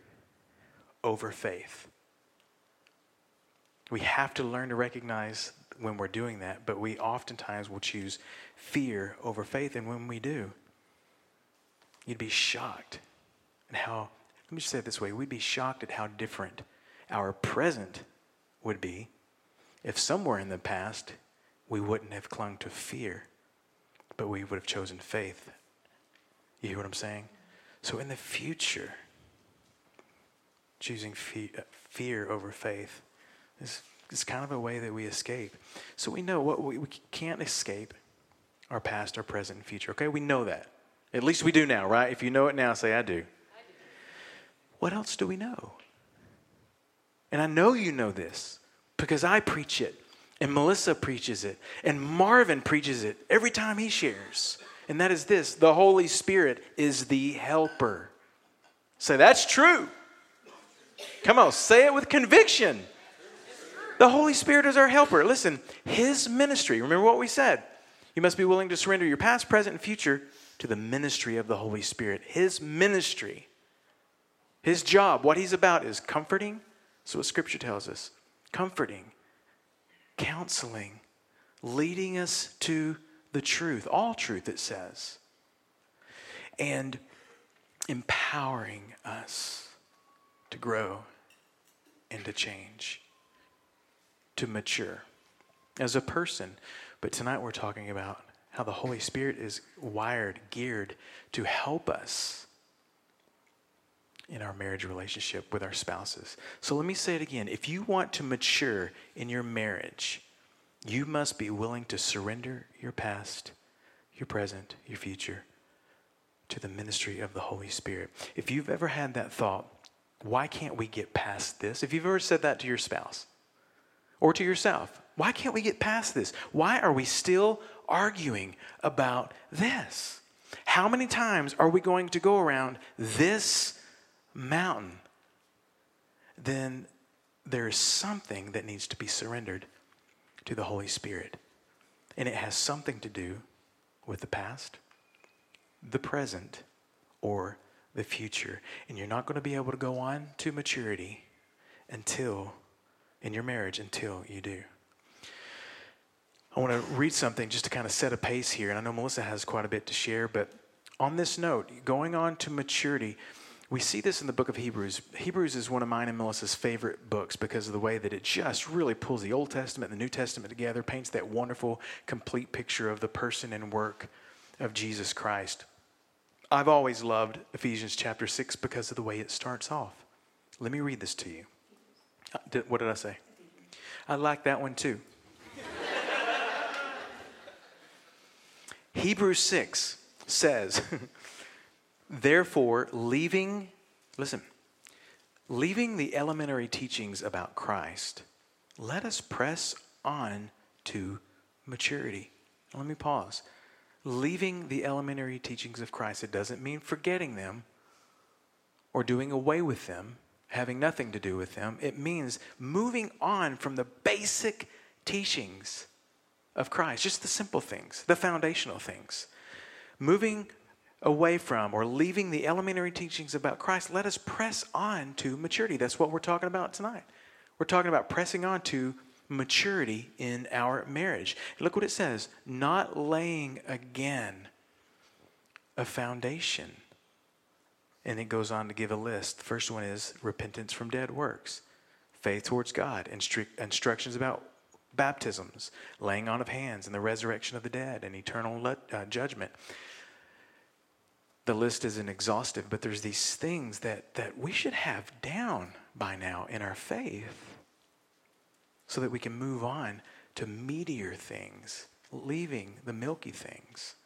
over 1.04 1.30
faith. 1.30 1.88
We 3.92 4.00
have 4.00 4.33
to 4.35 4.42
learn 4.42 4.70
to 4.70 4.74
recognize 4.74 5.52
when 5.78 5.98
we're 5.98 6.09
doing 6.09 6.38
that, 6.38 6.64
but 6.64 6.81
we 6.81 6.98
oftentimes 6.98 7.68
will 7.68 7.78
choose 7.78 8.18
fear 8.57 9.16
over 9.22 9.44
faith. 9.44 9.76
And 9.76 9.87
when 9.87 10.09
we 10.09 10.18
do, 10.18 10.50
you'd 12.07 12.16
be 12.16 12.31
shocked 12.31 13.00
at 13.68 13.76
how 13.76 14.09
let 14.46 14.52
me 14.52 14.61
just 14.61 14.70
say 14.70 14.78
it 14.78 14.87
this 14.87 14.98
way 14.98 15.12
we'd 15.12 15.28
be 15.28 15.38
shocked 15.38 15.83
at 15.83 15.90
how 15.90 16.07
different 16.07 16.62
our 17.11 17.35
present 17.35 18.05
would 18.62 18.81
be 18.81 19.09
if 19.85 19.98
somewhere 19.98 20.38
in 20.38 20.48
the 20.48 20.57
past 20.57 21.12
we 21.68 21.78
wouldn't 21.78 22.14
have 22.14 22.31
clung 22.31 22.57
to 22.59 22.70
fear, 22.70 23.24
but 24.16 24.26
we 24.26 24.42
would 24.42 24.57
have 24.57 24.66
chosen 24.66 24.98
faith. 24.98 25.50
You 26.62 26.70
hear 26.70 26.78
what 26.78 26.87
I'm 26.87 26.94
saying? 26.94 27.28
So 27.83 27.98
in 27.98 28.09
the 28.09 28.16
future, 28.16 28.94
choosing 30.81 31.12
fe- 31.12 31.50
uh, 31.59 31.62
fear 31.90 32.31
over 32.31 32.50
faith 32.52 33.02
is, 33.62 33.83
is 34.11 34.25
kind 34.25 34.44
of 34.44 34.53
a 34.53 34.61
way 34.61 34.79
that 34.79 34.92
we 34.92 35.07
escape. 35.07 35.55
So 35.96 36.11
we 36.11 36.22
know 36.22 36.40
what 36.40 36.62
we, 36.62 36.79
we 36.79 36.88
can't 37.11 37.40
escape 37.40 37.94
our 38.70 38.81
past, 38.81 39.16
our 39.16 39.25
present, 39.25 39.59
and 39.59 39.66
future. 39.66 39.92
Okay, 39.92 40.09
we 40.09 40.20
know 40.20 40.44
that. 40.44 40.66
At 41.14 41.22
least 41.22 41.44
we 41.44 41.53
do 41.53 41.66
now, 41.66 41.87
right? 41.87 42.11
If 42.11 42.22
you 42.22 42.31
know 42.31 42.46
it 42.48 42.55
now, 42.55 42.72
say, 42.75 42.94
I 42.94 43.03
do. 43.03 43.25
What 44.79 44.92
else 44.92 45.14
do 45.16 45.27
we 45.27 45.37
know? 45.37 45.72
And 47.31 47.40
I 47.40 47.46
know 47.46 47.72
you 47.75 47.92
know 47.92 48.11
this 48.11 48.59
because 48.96 49.25
I 49.25 49.40
preach 49.40 49.81
it, 49.81 49.94
and 50.40 50.53
Melissa 50.53 50.94
preaches 50.94 51.44
it, 51.44 51.59
and 51.85 52.01
Marvin 52.01 52.62
preaches 52.62 53.05
it 53.05 53.16
every 53.31 53.51
time 53.51 53.79
he 53.79 53.88
shares. 53.88 54.59
And 54.88 55.01
that 55.01 55.12
is 55.12 55.27
this 55.27 55.55
the 55.55 55.75
Holy 55.75 56.09
Spirit 56.09 56.62
is 56.77 57.07
the 57.07 57.33
helper. 57.33 58.11
Say, 58.98 59.16
that's 59.16 59.46
true. 59.46 59.88
Come 61.25 61.38
on, 61.38 61.53
say 61.53 61.87
it 61.87 61.94
with 61.94 62.09
conviction. 62.09 62.85
The 64.03 64.09
Holy 64.09 64.35
Spirit 64.35 64.67
is 64.67 64.77
our 64.77 64.88
helper. 64.88 65.25
Listen, 65.25 65.61
His 65.85 66.29
ministry, 66.29 66.83
remember 66.83 67.05
what 67.05 67.19
we 67.19 67.29
said. 67.29 67.62
You 68.17 68.23
must 68.23 68.37
be 68.37 68.45
willing 68.45 68.69
to 68.71 68.77
surrender 68.77 69.07
your 69.07 69.17
past, 69.17 69.49
present, 69.49 69.75
and 69.75 69.81
future 69.81 70.23
to 70.59 70.67
the 70.67 70.75
ministry 70.75 71.37
of 71.37 71.47
the 71.47 71.59
Holy 71.59 71.83
Spirit. 71.83 72.23
His 72.27 72.61
ministry 72.61 73.47
his 74.62 74.83
job, 74.83 75.25
what 75.25 75.37
he's 75.37 75.53
about, 75.53 75.85
is 75.85 76.01
comforting. 76.01 76.61
So, 77.05 77.19
what 77.19 77.27
scripture 77.27 77.59
tells 77.59 77.88
us 77.88 78.11
comforting, 78.53 79.12
counseling, 80.17 81.01
leading 81.62 82.17
us 82.19 82.55
to 82.61 82.97
the 83.33 83.41
truth, 83.41 83.88
all 83.91 84.15
truth, 84.15 84.49
it 84.49 84.59
says, 84.59 85.19
and 86.59 86.99
empowering 87.88 88.95
us 89.05 89.69
to 90.51 90.59
grow 90.59 91.05
and 92.11 92.25
to 92.25 92.33
change, 92.33 93.02
to 94.42 94.48
mature 94.48 95.05
as 95.78 95.94
a 95.94 96.00
person. 96.00 96.57
But 97.00 97.12
tonight 97.12 97.40
we're 97.40 97.52
talking 97.52 97.90
about 97.90 98.24
how 98.50 98.64
the 98.64 98.72
Holy 98.72 98.98
Spirit 98.98 99.38
is 99.38 99.61
wired, 99.81 100.40
geared 100.50 100.96
to 101.31 101.44
help 101.44 101.88
us 101.88 102.48
in 104.28 104.42
our 104.42 104.52
marriage 104.52 104.85
relationship 104.85 105.52
with 105.52 105.62
our 105.62 105.72
spouses. 105.72 106.37
So 106.61 106.74
let 106.74 106.85
me 106.85 106.94
say 106.94 107.14
it 107.14 107.22
again. 107.22 107.46
If 107.46 107.68
you 107.68 107.83
want 107.83 108.12
to 108.14 108.24
mature 108.24 108.90
in 109.14 109.28
your 109.28 109.44
marriage, 109.44 110.22
you 110.85 111.07
must 111.07 111.38
be 111.38 111.48
willing 111.48 111.85
to 111.85 111.96
surrender 111.96 112.66
your 112.81 112.90
past, 112.90 113.52
your 114.16 114.26
present, 114.26 114.74
your 114.88 114.98
future 114.98 115.44
to 116.48 116.59
the 116.59 116.68
ministry 116.68 117.20
of 117.20 117.33
the 117.33 117.40
Holy 117.40 117.68
Spirit. 117.68 118.11
If 118.35 118.50
you've 118.50 118.70
ever 118.70 118.88
had 118.88 119.14
that 119.14 119.33
thought, 119.33 119.68
why 120.20 120.48
can't 120.48 120.76
we 120.76 120.88
get 120.88 121.14
past 121.14 121.61
this? 121.61 121.85
If 121.85 121.92
you've 121.92 122.07
ever 122.07 122.18
said 122.18 122.42
that 122.42 122.59
to 122.59 122.66
your 122.66 122.76
spouse 122.76 123.26
or 124.22 124.32
to 124.32 124.44
yourself, 124.44 125.02
why 125.16 125.32
can't 125.32 125.52
we 125.52 125.61
get 125.61 125.80
past 125.80 126.14
this? 126.14 126.32
Why 126.52 126.78
are 126.78 126.92
we 126.92 127.04
still 127.04 127.61
arguing 127.88 128.54
about 128.80 129.35
this? 129.50 130.20
How 130.64 130.88
many 130.88 131.08
times 131.08 131.56
are 131.58 131.68
we 131.68 131.80
going 131.80 132.08
to 132.11 132.20
go 132.20 132.38
around 132.38 132.78
this 132.96 133.80
mountain? 134.32 135.00
Then 136.38 136.87
there 137.44 137.66
is 137.66 137.76
something 137.76 138.52
that 138.52 138.64
needs 138.64 138.87
to 138.88 138.96
be 138.96 139.08
surrendered 139.08 139.66
to 140.44 140.54
the 140.54 140.64
Holy 140.64 140.87
Spirit. 140.87 141.37
And 142.16 142.28
it 142.28 142.37
has 142.37 142.54
something 142.54 143.00
to 143.00 143.08
do 143.08 143.42
with 144.06 144.20
the 144.20 144.28
past, 144.28 144.78
the 145.82 145.98
present, 145.98 146.62
or 147.22 147.58
the 147.92 148.04
future. 148.04 148.61
And 148.88 148.96
you're 148.96 149.08
not 149.08 149.26
going 149.26 149.35
to 149.35 149.40
be 149.40 149.56
able 149.56 149.72
to 149.72 149.76
go 149.76 149.98
on 149.98 150.28
to 150.38 150.52
maturity 150.52 151.24
until, 151.90 152.54
in 153.22 153.32
your 153.32 153.42
marriage, 153.42 153.78
until 153.78 154.24
you 154.28 154.40
do. 154.40 154.62
I 156.54 156.61
want 156.61 156.72
to 156.72 156.94
read 156.94 157.12
something 157.14 157.48
just 157.48 157.64
to 157.64 157.70
kind 157.70 157.87
of 157.87 157.92
set 157.92 158.12
a 158.12 158.16
pace 158.16 158.50
here. 158.50 158.68
And 158.68 158.78
I 158.78 158.82
know 158.82 158.92
Melissa 158.92 159.22
has 159.22 159.44
quite 159.44 159.64
a 159.64 159.68
bit 159.68 159.87
to 159.87 159.94
share, 159.94 160.28
but 160.28 160.50
on 161.00 161.16
this 161.16 161.38
note, 161.38 161.70
going 161.85 162.14
on 162.14 162.37
to 162.37 162.50
maturity, 162.50 163.16
we 163.70 163.80
see 163.80 164.02
this 164.02 164.20
in 164.20 164.26
the 164.26 164.35
book 164.35 164.50
of 164.50 164.56
Hebrews. 164.56 165.00
Hebrews 165.16 165.56
is 165.56 165.70
one 165.70 165.82
of 165.82 165.88
mine 165.88 166.08
and 166.08 166.18
Melissa's 166.18 166.54
favorite 166.54 167.08
books 167.08 167.37
because 167.37 167.68
of 167.68 167.72
the 167.72 167.78
way 167.78 167.96
that 167.96 168.12
it 168.12 168.22
just 168.22 168.68
really 168.68 168.92
pulls 168.92 169.22
the 169.22 169.32
Old 169.32 169.50
Testament 169.50 169.90
and 169.90 169.98
the 169.98 170.04
New 170.04 170.11
Testament 170.11 170.50
together, 170.50 170.82
paints 170.82 171.08
that 171.11 171.26
wonderful, 171.26 171.80
complete 172.06 172.52
picture 172.52 172.90
of 172.90 173.00
the 173.00 173.08
person 173.08 173.54
and 173.54 173.72
work 173.72 174.11
of 174.61 174.74
Jesus 174.74 175.14
Christ. 175.14 175.64
I've 176.50 176.68
always 176.68 177.02
loved 177.02 177.38
Ephesians 177.54 177.96
chapter 177.96 178.26
6 178.26 178.56
because 178.56 178.90
of 178.90 178.96
the 178.96 179.02
way 179.02 179.20
it 179.20 179.30
starts 179.30 179.72
off. 179.72 180.04
Let 180.61 180.70
me 180.70 180.80
read 180.80 181.00
this 181.00 181.14
to 181.14 181.30
you. 181.30 181.46
Uh, 182.35 182.61
what 182.68 182.79
did 182.79 182.88
I 182.88 182.95
say? 182.95 183.18
I 184.09 184.16
like 184.16 184.45
that 184.45 184.61
one 184.61 184.75
too. 184.75 185.01
Hebrews 188.95 189.40
6 189.40 189.97
says, 190.27 190.83
Therefore, 192.11 192.88
leaving, 192.92 193.68
listen, 194.18 194.42
leaving 195.49 195.97
the 195.97 196.14
elementary 196.14 196.68
teachings 196.68 197.23
about 197.23 197.55
Christ, 197.55 198.23
let 198.79 199.05
us 199.05 199.21
press 199.21 199.75
on 200.05 200.51
to 200.85 201.21
maturity. 201.66 202.31
Let 202.75 202.87
me 202.87 202.95
pause. 202.95 203.42
Leaving 204.05 204.68
the 204.68 204.85
elementary 204.85 205.38
teachings 205.38 205.81
of 205.81 205.92
Christ, 205.92 206.25
it 206.25 206.33
doesn't 206.33 206.62
mean 206.62 206.81
forgetting 206.81 207.37
them 207.37 207.64
or 208.92 209.03
doing 209.03 209.33
away 209.33 209.62
with 209.62 209.87
them, 209.87 210.16
having 210.53 210.79
nothing 210.79 211.11
to 211.12 211.19
do 211.19 211.35
with 211.35 211.55
them. 211.55 211.79
It 211.81 211.99
means 211.99 212.38
moving 212.59 213.11
on 213.23 213.57
from 213.57 213.77
the 213.77 213.87
basic 214.05 214.69
teachings 215.07 215.87
of 216.55 216.69
Christ, 216.69 217.03
just 217.03 217.23
the 217.23 217.29
simple 217.29 217.61
things, 217.61 218.05
the 218.07 218.17
foundational 218.17 218.79
things. 218.79 219.29
Moving 219.99 220.49
away 221.01 221.38
from 221.38 221.73
or 221.73 221.87
leaving 221.87 222.31
the 222.31 222.47
elementary 222.47 222.91
teachings 222.91 223.35
about 223.35 223.59
Christ, 223.59 223.91
let 223.91 224.05
us 224.05 224.19
press 224.19 224.62
on 224.75 225.15
to 225.15 225.38
maturity. 225.38 225.79
That's 225.79 225.99
what 225.99 226.11
we're 226.11 226.19
talking 226.19 226.49
about 226.49 226.75
tonight. 226.75 227.05
We're 227.59 227.65
talking 227.65 227.88
about 227.88 228.11
pressing 228.11 228.45
on 228.45 228.61
to 228.62 228.95
maturity 229.31 230.11
in 230.19 230.47
our 230.53 230.85
marriage. 230.85 231.35
Look 231.61 231.77
what 231.77 231.85
it 231.85 231.91
says 231.91 232.29
not 232.45 232.99
laying 232.99 233.61
again 233.67 234.49
a 235.79 235.87
foundation. 235.87 236.73
And 238.05 238.19
it 238.19 238.25
goes 238.25 238.51
on 238.51 238.69
to 238.69 238.75
give 238.75 238.91
a 238.91 238.97
list. 238.97 239.38
The 239.38 239.45
first 239.45 239.71
one 239.71 239.85
is 239.85 240.15
repentance 240.23 240.73
from 240.73 240.91
dead 240.91 241.11
works, 241.11 241.62
faith 242.12 242.45
towards 242.45 242.73
God, 242.73 243.09
instructions 243.09 244.17
about 244.17 244.43
baptisms, 244.95 245.71
laying 246.01 246.29
on 246.29 246.41
of 246.41 246.49
hands, 246.49 246.87
and 246.87 246.95
the 246.95 247.01
resurrection 247.01 247.57
of 247.57 247.62
the 247.62 247.71
dead, 247.71 248.05
and 248.05 248.15
eternal 248.15 248.77
uh, 248.93 249.05
judgment 249.07 249.53
the 251.45 251.55
list 251.55 251.85
isn't 251.85 252.09
exhaustive, 252.09 252.71
but 252.71 252.83
there's 252.83 253.01
these 253.01 253.35
things 253.35 253.81
that, 253.81 254.15
that 254.15 254.38
we 254.38 254.53
should 254.53 254.73
have 254.73 255.12
down 255.21 255.73
by 255.95 256.15
now 256.15 256.47
in 256.49 256.62
our 256.62 256.75
faith 256.75 257.59
so 258.87 259.01
that 259.01 259.11
we 259.11 259.19
can 259.19 259.33
move 259.33 259.65
on 259.65 260.03
to 260.37 260.47
meatier 260.47 261.17
things, 261.17 261.88
leaving 262.12 262.77
the 262.85 262.93
milky 262.93 263.31
things. 263.31 263.97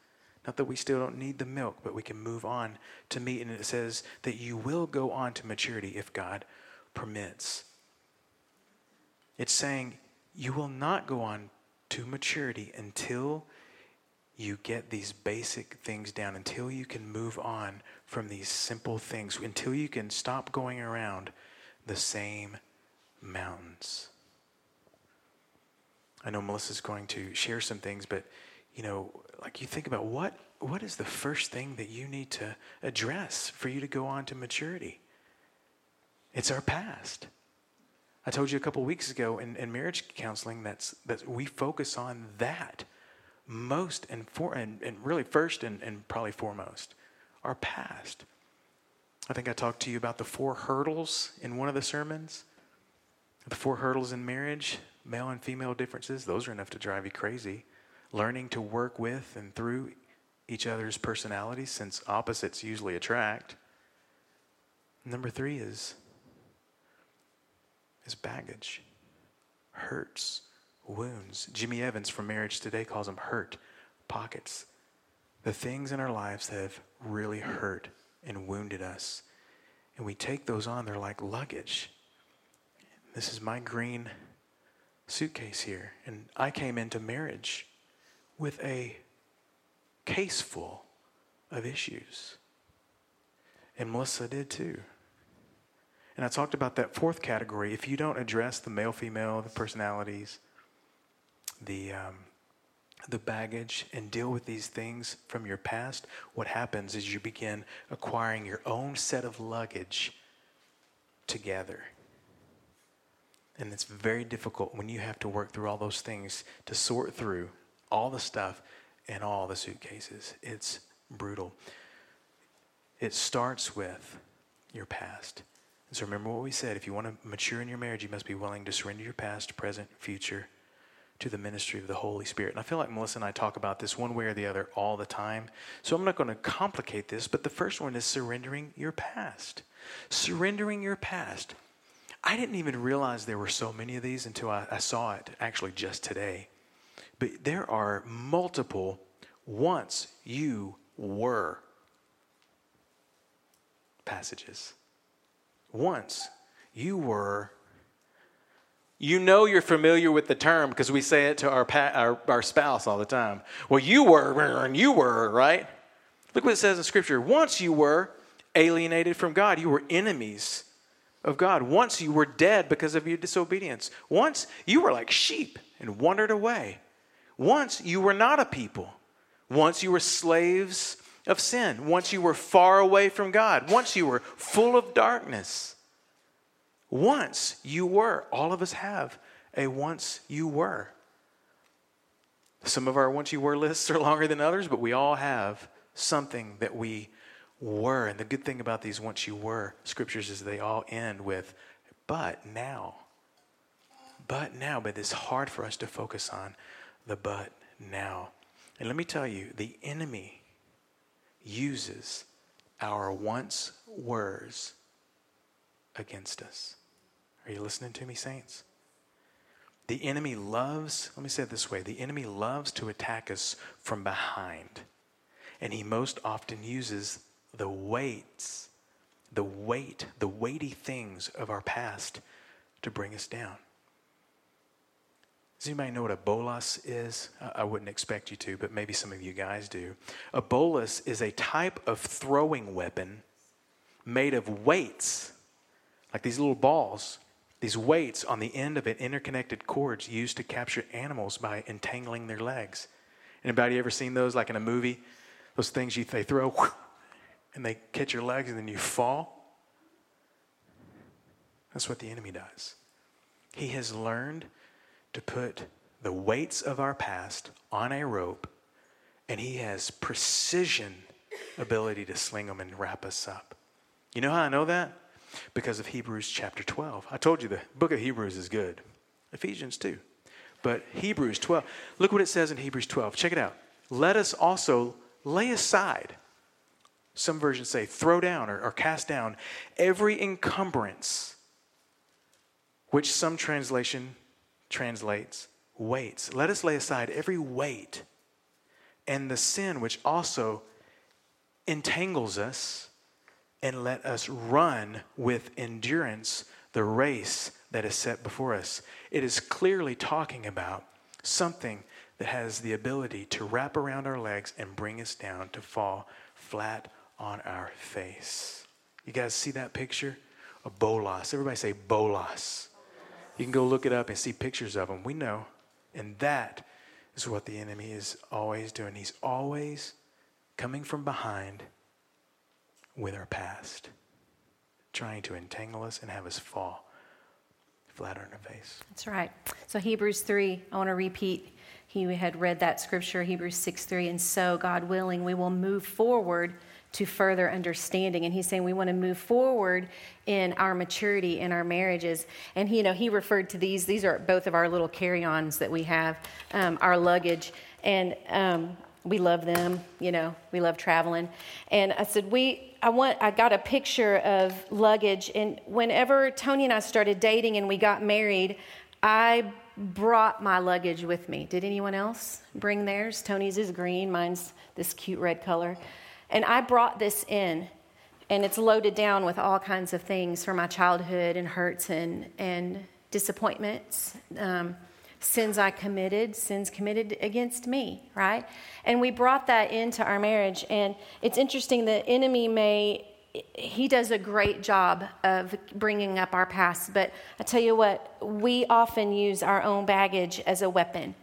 Not 0.46 0.56
that 0.56 0.64
we 0.64 0.76
still 0.76 1.00
don't 1.00 1.18
need 1.18 1.38
the 1.38 1.44
milk, 1.44 1.78
but 1.82 1.94
we 1.94 2.02
can 2.02 2.16
move 2.16 2.44
on 2.44 2.78
to 3.08 3.20
meat. 3.20 3.42
And 3.42 3.50
it 3.50 3.64
says 3.64 4.04
that 4.22 4.36
you 4.36 4.56
will 4.56 4.86
go 4.86 5.10
on 5.10 5.32
to 5.34 5.46
maturity 5.46 5.96
if 5.96 6.12
God 6.12 6.44
permits. 6.94 7.64
It's 9.38 9.52
saying 9.52 9.98
you 10.34 10.52
will 10.52 10.68
not 10.68 11.06
go 11.06 11.20
on 11.20 11.50
to 11.90 12.06
maturity 12.06 12.72
until 12.76 13.44
you 14.36 14.58
get 14.62 14.90
these 14.90 15.12
basic 15.12 15.78
things 15.82 16.12
down 16.12 16.36
until 16.36 16.70
you 16.70 16.84
can 16.84 17.10
move 17.10 17.38
on 17.38 17.82
from 18.04 18.28
these 18.28 18.48
simple 18.48 18.98
things, 18.98 19.38
until 19.42 19.74
you 19.74 19.88
can 19.88 20.10
stop 20.10 20.52
going 20.52 20.78
around 20.78 21.32
the 21.86 21.96
same 21.96 22.58
mountains. 23.22 24.08
I 26.24 26.30
know 26.30 26.42
Melissa's 26.42 26.80
going 26.80 27.06
to 27.08 27.34
share 27.34 27.60
some 27.60 27.78
things, 27.78 28.04
but 28.04 28.24
you 28.76 28.82
know, 28.82 29.10
like 29.42 29.60
you 29.60 29.66
think 29.66 29.86
about 29.86 30.04
what 30.04 30.38
what 30.58 30.82
is 30.82 30.96
the 30.96 31.04
first 31.04 31.50
thing 31.50 31.76
that 31.76 31.90
you 31.90 32.08
need 32.08 32.30
to 32.30 32.56
address 32.82 33.50
for 33.50 33.68
you 33.68 33.80
to 33.80 33.86
go 33.86 34.06
on 34.06 34.24
to 34.26 34.34
maturity? 34.34 35.00
It's 36.32 36.50
our 36.50 36.60
past. 36.60 37.26
I 38.24 38.30
told 38.30 38.50
you 38.50 38.56
a 38.56 38.60
couple 38.60 38.84
weeks 38.84 39.10
ago 39.10 39.38
in, 39.38 39.56
in 39.56 39.70
marriage 39.70 40.04
counseling 40.14 40.62
that's 40.62 40.94
that 41.06 41.28
we 41.28 41.46
focus 41.46 41.96
on 41.96 42.26
that 42.38 42.84
most 43.46 44.06
and, 44.10 44.28
for, 44.28 44.54
and, 44.54 44.82
and 44.82 44.96
really 45.04 45.22
first 45.22 45.62
and, 45.62 45.82
and 45.82 46.06
probably 46.08 46.32
foremost 46.32 46.94
our 47.44 47.54
past. 47.54 48.24
I 49.28 49.32
think 49.32 49.48
I 49.48 49.52
talked 49.52 49.80
to 49.82 49.90
you 49.90 49.96
about 49.96 50.18
the 50.18 50.24
four 50.24 50.54
hurdles 50.54 51.32
in 51.40 51.56
one 51.56 51.68
of 51.68 51.74
the 51.74 51.82
sermons. 51.82 52.44
The 53.48 53.54
four 53.54 53.76
hurdles 53.76 54.12
in 54.12 54.26
marriage, 54.26 54.78
male 55.04 55.28
and 55.28 55.40
female 55.40 55.74
differences, 55.74 56.24
those 56.24 56.48
are 56.48 56.52
enough 56.52 56.70
to 56.70 56.78
drive 56.78 57.04
you 57.04 57.12
crazy. 57.12 57.64
Learning 58.16 58.48
to 58.48 58.62
work 58.62 58.98
with 58.98 59.36
and 59.36 59.54
through 59.54 59.92
each 60.48 60.66
other's 60.66 60.96
personalities, 60.96 61.70
since 61.70 62.02
opposites 62.06 62.64
usually 62.64 62.96
attract. 62.96 63.56
Number 65.04 65.28
three 65.28 65.58
is, 65.58 65.96
is 68.06 68.14
baggage, 68.14 68.82
hurts, 69.72 70.40
wounds. 70.86 71.50
Jimmy 71.52 71.82
Evans 71.82 72.08
from 72.08 72.26
Marriage 72.26 72.60
Today 72.60 72.86
calls 72.86 73.04
them 73.04 73.18
hurt 73.18 73.58
pockets. 74.08 74.64
The 75.42 75.52
things 75.52 75.92
in 75.92 76.00
our 76.00 76.10
lives 76.10 76.48
that 76.48 76.62
have 76.62 76.80
really 77.04 77.40
hurt 77.40 77.88
and 78.24 78.48
wounded 78.48 78.80
us. 78.80 79.24
And 79.98 80.06
we 80.06 80.14
take 80.14 80.46
those 80.46 80.66
on, 80.66 80.86
they're 80.86 80.96
like 80.96 81.20
luggage. 81.20 81.90
This 83.14 83.30
is 83.30 83.42
my 83.42 83.60
green 83.60 84.08
suitcase 85.06 85.60
here. 85.60 85.92
And 86.06 86.30
I 86.34 86.50
came 86.50 86.78
into 86.78 86.98
marriage 86.98 87.66
with 88.38 88.62
a 88.62 88.96
case 90.04 90.40
full 90.40 90.84
of 91.50 91.66
issues. 91.66 92.36
And 93.78 93.90
Melissa 93.90 94.28
did 94.28 94.50
too. 94.50 94.80
And 96.16 96.24
I 96.24 96.28
talked 96.28 96.54
about 96.54 96.76
that 96.76 96.94
fourth 96.94 97.20
category. 97.20 97.74
If 97.74 97.86
you 97.88 97.96
don't 97.96 98.18
address 98.18 98.58
the 98.58 98.70
male 98.70 98.92
female, 98.92 99.42
the 99.42 99.50
personalities, 99.50 100.38
the 101.60 101.92
um, 101.92 102.14
the 103.08 103.18
baggage 103.18 103.86
and 103.92 104.10
deal 104.10 104.30
with 104.30 104.46
these 104.46 104.66
things 104.66 105.16
from 105.28 105.46
your 105.46 105.56
past, 105.56 106.06
what 106.34 106.46
happens 106.46 106.94
is 106.94 107.12
you 107.12 107.20
begin 107.20 107.64
acquiring 107.90 108.46
your 108.46 108.60
own 108.66 108.96
set 108.96 109.24
of 109.24 109.38
luggage 109.38 110.12
together. 111.26 111.84
And 113.58 113.72
it's 113.72 113.84
very 113.84 114.24
difficult 114.24 114.74
when 114.74 114.88
you 114.88 114.98
have 114.98 115.18
to 115.20 115.28
work 115.28 115.52
through 115.52 115.68
all 115.68 115.78
those 115.78 116.00
things 116.00 116.44
to 116.66 116.74
sort 116.74 117.14
through 117.14 117.50
all 117.90 118.10
the 118.10 118.18
stuff 118.18 118.62
in 119.08 119.22
all 119.22 119.46
the 119.46 119.56
suitcases. 119.56 120.34
It's 120.42 120.80
brutal. 121.10 121.54
It 123.00 123.14
starts 123.14 123.76
with 123.76 124.18
your 124.72 124.86
past. 124.86 125.42
so 125.92 126.04
remember 126.04 126.30
what 126.30 126.42
we 126.42 126.50
said 126.50 126.76
if 126.76 126.86
you 126.86 126.92
want 126.92 127.06
to 127.06 127.28
mature 127.28 127.62
in 127.62 127.68
your 127.68 127.78
marriage, 127.78 128.02
you 128.02 128.08
must 128.08 128.26
be 128.26 128.34
willing 128.34 128.64
to 128.64 128.72
surrender 128.72 129.04
your 129.04 129.12
past, 129.12 129.56
present, 129.56 129.88
future 129.98 130.48
to 131.18 131.28
the 131.28 131.38
ministry 131.38 131.80
of 131.80 131.86
the 131.86 131.94
Holy 131.94 132.24
Spirit. 132.24 132.52
And 132.52 132.60
I 132.60 132.62
feel 132.62 132.78
like 132.78 132.90
Melissa 132.90 133.18
and 133.18 133.24
I 133.24 133.32
talk 133.32 133.56
about 133.56 133.78
this 133.78 133.96
one 133.96 134.14
way 134.14 134.26
or 134.26 134.34
the 134.34 134.46
other 134.46 134.68
all 134.74 134.96
the 134.96 135.06
time. 135.06 135.50
So 135.82 135.96
I'm 135.96 136.04
not 136.04 136.16
going 136.16 136.28
to 136.28 136.34
complicate 136.34 137.08
this, 137.08 137.26
but 137.26 137.42
the 137.42 137.50
first 137.50 137.80
one 137.80 137.96
is 137.96 138.04
surrendering 138.04 138.74
your 138.76 138.92
past. 138.92 139.62
Surrendering 140.10 140.82
your 140.82 140.96
past. 140.96 141.54
I 142.22 142.36
didn't 142.36 142.56
even 142.56 142.82
realize 142.82 143.24
there 143.24 143.38
were 143.38 143.46
so 143.46 143.72
many 143.72 143.96
of 143.96 144.02
these 144.02 144.26
until 144.26 144.50
I, 144.50 144.66
I 144.70 144.78
saw 144.78 145.14
it 145.14 145.30
actually 145.40 145.72
just 145.72 146.04
today. 146.04 146.48
But 147.18 147.44
there 147.44 147.68
are 147.70 148.02
multiple 148.06 149.00
once 149.46 150.08
you 150.24 150.76
were 150.96 151.58
passages. 154.04 154.74
Once 155.72 156.28
you 156.74 156.96
were 156.96 157.50
you 158.98 159.18
know 159.18 159.44
you're 159.44 159.60
familiar 159.60 160.10
with 160.10 160.26
the 160.26 160.34
term 160.34 160.70
because 160.70 160.90
we 160.90 161.02
say 161.02 161.26
it 161.26 161.38
to 161.38 161.50
our, 161.50 161.66
pa- 161.66 161.92
our, 161.94 162.18
our 162.28 162.42
spouse 162.42 162.86
all 162.86 162.96
the 162.96 163.04
time. 163.04 163.42
Well, 163.68 163.78
you 163.78 164.04
were, 164.04 164.40
and 164.64 164.74
you 164.74 164.92
were, 164.92 165.28
right? 165.28 165.66
Look 166.34 166.44
what 166.44 166.54
it 166.54 166.56
says 166.56 166.78
in 166.78 166.84
Scripture. 166.84 167.20
Once 167.20 167.60
you 167.60 167.72
were 167.72 168.10
alienated 168.54 169.16
from 169.16 169.34
God, 169.34 169.58
you 169.58 169.68
were 169.68 169.82
enemies 169.90 170.64
of 171.22 171.36
God. 171.36 171.62
Once 171.62 172.00
you 172.00 172.10
were 172.10 172.24
dead 172.24 172.70
because 172.70 172.94
of 172.94 173.06
your 173.06 173.18
disobedience. 173.18 173.90
Once 174.08 174.46
you 174.64 174.80
were 174.80 174.92
like 174.92 175.10
sheep 175.10 175.58
and 175.78 175.98
wandered 175.98 176.30
away. 176.30 176.78
Once 177.38 177.80
you 177.82 178.00
were 178.00 178.14
not 178.14 178.40
a 178.40 178.44
people. 178.44 178.92
Once 179.50 179.82
you 179.82 179.92
were 179.92 180.00
slaves 180.00 180.96
of 181.26 181.40
sin. 181.40 181.86
Once 181.86 182.12
you 182.12 182.22
were 182.22 182.34
far 182.34 182.78
away 182.78 183.08
from 183.08 183.30
God. 183.30 183.70
Once 183.70 183.96
you 183.96 184.06
were 184.06 184.20
full 184.36 184.76
of 184.76 184.94
darkness. 184.94 185.76
Once 186.90 187.56
you 187.62 187.86
were. 187.86 188.24
All 188.32 188.52
of 188.52 188.62
us 188.62 188.72
have 188.72 189.18
a 189.56 189.66
once 189.66 190.20
you 190.28 190.46
were. 190.46 190.90
Some 192.64 192.88
of 192.88 192.96
our 192.96 193.10
once 193.10 193.32
you 193.32 193.40
were 193.40 193.56
lists 193.56 193.90
are 193.90 193.98
longer 193.98 194.26
than 194.26 194.40
others, 194.40 194.68
but 194.68 194.80
we 194.80 194.92
all 194.92 195.14
have 195.14 195.68
something 195.94 196.56
that 196.58 196.74
we 196.74 197.08
were. 197.60 198.06
And 198.06 198.18
the 198.18 198.24
good 198.24 198.44
thing 198.44 198.60
about 198.60 198.82
these 198.82 199.00
once 199.00 199.26
you 199.26 199.34
were 199.34 199.74
scriptures 199.84 200.30
is 200.30 200.42
they 200.42 200.58
all 200.58 200.84
end 200.88 201.20
with, 201.20 201.54
but 202.06 202.44
now. 202.44 202.96
But 204.28 204.54
now. 204.54 204.80
But 204.80 204.98
it's 204.98 205.12
hard 205.12 205.48
for 205.48 205.64
us 205.64 205.76
to 205.78 205.86
focus 205.86 206.28
on 206.28 206.54
the 207.06 207.16
but 207.16 207.52
now. 207.78 208.30
And 208.78 208.88
let 208.88 208.96
me 208.96 209.04
tell 209.04 209.26
you, 209.26 209.52
the 209.56 209.76
enemy 209.82 210.42
uses 211.42 212.24
our 212.80 213.12
once 213.12 213.72
words 213.86 214.74
against 215.96 216.42
us. 216.42 216.76
Are 217.46 217.52
you 217.52 217.60
listening 217.60 217.92
to 217.94 218.06
me, 218.06 218.14
saints? 218.14 218.64
The 219.86 220.04
enemy 220.04 220.34
loves, 220.34 221.10
let 221.16 221.22
me 221.22 221.28
say 221.28 221.44
it 221.44 221.50
this 221.50 221.70
way 221.70 221.82
the 221.82 222.00
enemy 222.00 222.24
loves 222.24 222.72
to 222.72 222.88
attack 222.88 223.30
us 223.30 223.56
from 223.78 224.02
behind. 224.02 224.80
And 225.60 225.72
he 225.72 225.82
most 225.82 226.18
often 226.24 226.62
uses 226.62 227.20
the 227.56 227.68
weights, 227.68 228.68
the 229.32 229.44
weight, 229.44 230.06
the 230.18 230.28
weighty 230.28 230.70
things 230.70 231.28
of 231.28 231.50
our 231.50 231.62
past 231.62 232.20
to 232.82 232.90
bring 232.90 233.14
us 233.14 233.26
down. 233.26 233.56
Does 235.58 235.68
anybody 235.68 235.90
know 235.90 236.02
what 236.02 236.10
a 236.10 236.16
bolas 236.16 236.78
is? 236.84 237.30
I 237.54 237.64
wouldn't 237.64 237.88
expect 237.88 238.30
you 238.30 238.36
to, 238.38 238.56
but 238.56 238.72
maybe 238.72 238.92
some 238.92 239.12
of 239.12 239.22
you 239.22 239.32
guys 239.32 239.68
do. 239.68 239.96
A 240.32 240.42
bolas 240.42 241.00
is 241.00 241.22
a 241.22 241.30
type 241.32 241.80
of 241.88 241.98
throwing 241.98 242.74
weapon 242.74 243.22
made 244.04 244.34
of 244.34 244.64
weights 244.66 245.32
like 246.16 246.22
these 246.22 246.38
little 246.38 246.54
balls, 246.54 247.18
these 247.60 247.76
weights 247.76 248.24
on 248.24 248.38
the 248.38 248.54
end 248.54 248.78
of 248.78 248.86
it, 248.86 248.96
interconnected 248.98 249.66
cords 249.66 250.08
used 250.08 250.38
to 250.38 250.42
capture 250.42 250.84
animals 250.92 251.36
by 251.36 251.62
entangling 251.66 252.26
their 252.26 252.40
legs. 252.40 252.88
Anybody 253.44 253.78
ever 253.78 253.90
seen 253.90 254.14
those 254.14 254.34
like 254.34 254.48
in 254.48 254.56
a 254.56 254.60
movie? 254.60 255.00
Those 255.56 255.68
things 255.70 255.96
you 255.96 256.04
they 256.04 256.22
throw 256.22 256.54
and 257.54 257.64
they 257.64 257.78
catch 257.92 258.12
your 258.14 258.22
legs 258.22 258.48
and 258.48 258.58
then 258.58 258.68
you 258.68 258.78
fall. 258.78 259.58
That's 261.74 261.86
what 261.86 261.98
the 261.98 262.10
enemy 262.10 262.30
does. 262.30 262.76
He 263.52 263.68
has 263.68 263.94
learned 263.94 264.46
to 265.16 265.22
put 265.22 265.64
the 266.02 266.12
weights 266.12 266.62
of 266.62 266.78
our 266.78 266.94
past 266.94 267.50
on 267.72 267.90
a 267.90 268.06
rope, 268.06 268.46
and 269.28 269.40
he 269.40 269.56
has 269.56 269.90
precision 269.90 270.94
ability 271.58 272.04
to 272.04 272.16
sling 272.16 272.46
them 272.46 272.60
and 272.60 272.78
wrap 272.78 273.04
us 273.04 273.26
up. 273.26 273.54
You 274.14 274.20
know 274.20 274.30
how 274.30 274.42
I 274.42 274.48
know 274.48 274.64
that? 274.66 274.92
because 275.54 275.78
of 275.78 275.86
Hebrews 275.86 276.28
chapter 276.28 276.62
12. 276.62 277.06
I 277.10 277.16
told 277.16 277.42
you 277.42 277.48
the 277.48 277.60
book 277.78 277.92
of 277.92 277.98
Hebrews 277.98 278.36
is 278.36 278.48
good. 278.48 278.80
Ephesians 279.32 279.76
too. 279.76 279.98
But 280.62 280.84
Hebrews 280.94 281.38
12, 281.38 281.64
look 281.98 282.12
what 282.12 282.20
it 282.20 282.28
says 282.28 282.50
in 282.50 282.56
Hebrews 282.56 282.86
12. 282.86 283.14
Check 283.16 283.32
it 283.32 283.38
out. 283.38 283.56
Let 283.90 284.16
us 284.16 284.34
also 284.34 284.94
lay 285.24 285.50
aside, 285.50 286.16
some 287.14 287.38
versions 287.38 287.68
say 287.68 287.86
throw 287.86 288.20
down 288.20 288.50
or, 288.50 288.60
or 288.60 288.72
cast 288.72 289.06
down, 289.06 289.36
every 289.76 290.20
encumbrance, 290.20 291.36
which 292.88 293.12
some 293.12 293.36
translation 293.36 294.16
translates 294.68 295.48
weights. 295.76 296.34
Let 296.34 296.50
us 296.50 296.64
lay 296.64 296.76
aside 296.76 297.10
every 297.10 297.38
weight 297.38 298.02
and 299.06 299.30
the 299.30 299.36
sin 299.36 299.80
which 299.80 300.00
also 300.04 300.62
entangles 301.66 302.38
us 302.38 302.88
and 303.62 303.84
let 303.84 304.04
us 304.04 304.28
run 304.28 305.00
with 305.16 305.50
endurance 305.56 306.44
the 306.72 306.84
race 306.84 307.52
that 307.70 307.84
is 307.84 307.94
set 307.94 308.22
before 308.22 308.54
us. 308.54 308.82
It 309.10 309.24
is 309.24 309.40
clearly 309.40 309.94
talking 309.94 310.46
about 310.46 310.84
something 311.22 311.82
that 312.18 312.28
has 312.28 312.60
the 312.60 312.72
ability 312.72 313.24
to 313.26 313.44
wrap 313.44 313.76
around 313.76 314.06
our 314.06 314.18
legs 314.18 314.52
and 314.58 314.76
bring 314.76 315.00
us 315.00 315.14
down 315.14 315.48
to 315.50 315.60
fall 315.60 316.08
flat 316.34 316.92
on 317.18 317.40
our 317.42 317.70
face. 317.78 318.66
You 319.04 319.12
guys 319.12 319.34
see 319.34 319.50
that 319.52 319.72
picture? 319.72 320.16
A 320.64 320.70
bolas. 320.70 321.32
Everybody 321.32 321.56
say 321.56 321.72
bolas. 321.72 322.68
You 323.38 323.44
can 323.44 323.52
go 323.52 323.66
look 323.66 323.86
it 323.86 323.92
up 323.92 324.08
and 324.08 324.18
see 324.18 324.32
pictures 324.32 324.76
of 324.76 324.88
them. 324.88 325.02
We 325.02 325.14
know. 325.14 325.46
And 325.94 326.18
that 326.18 326.66
is 327.14 327.28
what 327.28 327.46
the 327.46 327.58
enemy 327.58 327.92
is 327.92 328.16
always 328.30 328.72
doing. 328.72 328.94
He's 328.94 329.12
always 329.22 329.94
coming 330.56 330.84
from 330.84 331.04
behind 331.04 331.62
with 332.96 333.14
our 333.14 333.26
past, 333.26 333.90
trying 334.92 335.22
to 335.22 335.34
entangle 335.34 335.82
us 335.82 336.00
and 336.00 336.10
have 336.10 336.26
us 336.26 336.38
fall 336.38 336.88
flat 337.88 338.18
on 338.18 338.26
our 338.32 338.38
face. 338.38 338.80
That's 338.90 339.06
right. 339.06 339.30
So, 339.66 339.78
Hebrews 339.78 340.20
3, 340.20 340.62
I 340.70 340.76
want 340.76 340.88
to 340.88 340.94
repeat. 340.94 341.56
He 341.86 342.02
had 342.02 342.38
read 342.38 342.60
that 342.60 342.80
scripture, 342.80 343.22
Hebrews 343.22 343.56
6 343.56 343.84
3. 343.86 344.08
And 344.08 344.20
so, 344.20 344.58
God 344.58 344.84
willing, 344.84 345.24
we 345.24 345.34
will 345.34 345.50
move 345.50 345.84
forward 345.84 346.54
to 346.96 347.04
further 347.04 347.50
understanding. 347.50 348.24
And 348.24 348.32
he's 348.32 348.46
saying 348.46 348.64
we 348.64 348.72
want 348.72 348.88
to 348.88 348.94
move 348.94 349.18
forward 349.18 349.88
in 350.24 350.54
our 350.54 350.74
maturity 350.74 351.40
in 351.40 351.52
our 351.52 351.62
marriages. 351.62 352.26
And 352.54 352.68
he, 352.68 352.78
you 352.78 352.82
know, 352.82 352.94
he 352.94 353.10
referred 353.10 353.50
to 353.50 353.58
these. 353.58 353.84
These 353.84 354.04
are 354.04 354.18
both 354.18 354.46
of 354.46 354.54
our 354.54 354.66
little 354.66 354.88
carry-ons 354.88 355.58
that 355.58 355.70
we 355.70 355.82
have, 355.82 356.16
um, 356.52 356.78
our 356.80 356.96
luggage. 356.96 357.52
And 357.84 358.16
um, 358.30 358.76
we 359.04 359.18
love 359.18 359.44
them, 359.44 359.80
you 360.00 360.10
know, 360.10 360.34
we 360.52 360.60
love 360.60 360.78
traveling. 360.78 361.28
And 361.70 361.92
I 361.92 362.02
said, 362.02 362.30
we, 362.32 362.74
I 362.82 362.88
want, 362.88 363.18
I 363.20 363.30
got 363.30 363.52
a 363.52 363.58
picture 363.58 364.16
of 364.18 364.54
luggage. 364.70 365.30
And 365.34 365.60
whenever 365.66 366.30
Tony 366.30 366.64
and 366.64 366.72
I 366.72 366.80
started 366.80 367.20
dating 367.20 367.58
and 367.58 367.68
we 367.68 367.76
got 367.76 368.02
married, 368.02 368.56
I 369.02 369.52
brought 369.76 370.42
my 370.42 370.58
luggage 370.58 371.04
with 371.04 371.28
me. 371.28 371.46
Did 371.48 371.62
anyone 371.62 371.94
else 371.94 372.40
bring 372.54 372.86
theirs? 372.86 373.22
Tony's 373.22 373.58
is 373.58 373.70
green, 373.70 374.10
mine's 374.10 374.54
this 374.74 374.94
cute 374.94 375.18
red 375.18 375.44
color. 375.44 375.76
And 376.30 376.44
I 376.44 376.60
brought 376.60 376.98
this 376.98 377.24
in, 377.28 377.68
and 378.28 378.44
it's 378.44 378.58
loaded 378.58 378.94
down 378.94 379.24
with 379.24 379.38
all 379.38 379.58
kinds 379.58 379.92
of 379.92 380.02
things 380.02 380.44
from 380.44 380.56
my 380.56 380.66
childhood 380.66 381.36
and 381.36 381.46
hurts 381.46 381.90
and, 381.90 382.26
and 382.38 382.84
disappointments. 383.10 384.16
Um, 384.38 384.76
sins 385.20 385.58
I 385.58 385.70
committed, 385.70 386.36
sins 386.36 386.70
committed 386.70 387.16
against 387.20 387.66
me, 387.66 388.10
right? 388.14 388.46
And 388.84 389.00
we 389.00 389.10
brought 389.10 389.46
that 389.46 389.70
into 389.70 390.04
our 390.04 390.18
marriage. 390.18 390.64
And 390.70 390.94
it's 391.22 391.38
interesting, 391.38 391.84
the 391.84 392.06
enemy 392.06 392.48
may, 392.48 393.06
he 393.54 393.88
does 393.88 394.10
a 394.10 394.18
great 394.18 394.62
job 394.62 395.04
of 395.24 395.56
bringing 395.74 396.18
up 396.18 396.34
our 396.34 396.46
past. 396.46 396.92
But 396.92 397.12
I 397.40 397.44
tell 397.44 397.60
you 397.60 397.74
what, 397.74 398.16
we 398.22 398.66
often 398.66 399.12
use 399.12 399.42
our 399.42 399.62
own 399.62 399.86
baggage 399.86 400.40
as 400.46 400.62
a 400.62 400.70
weapon 400.70 401.14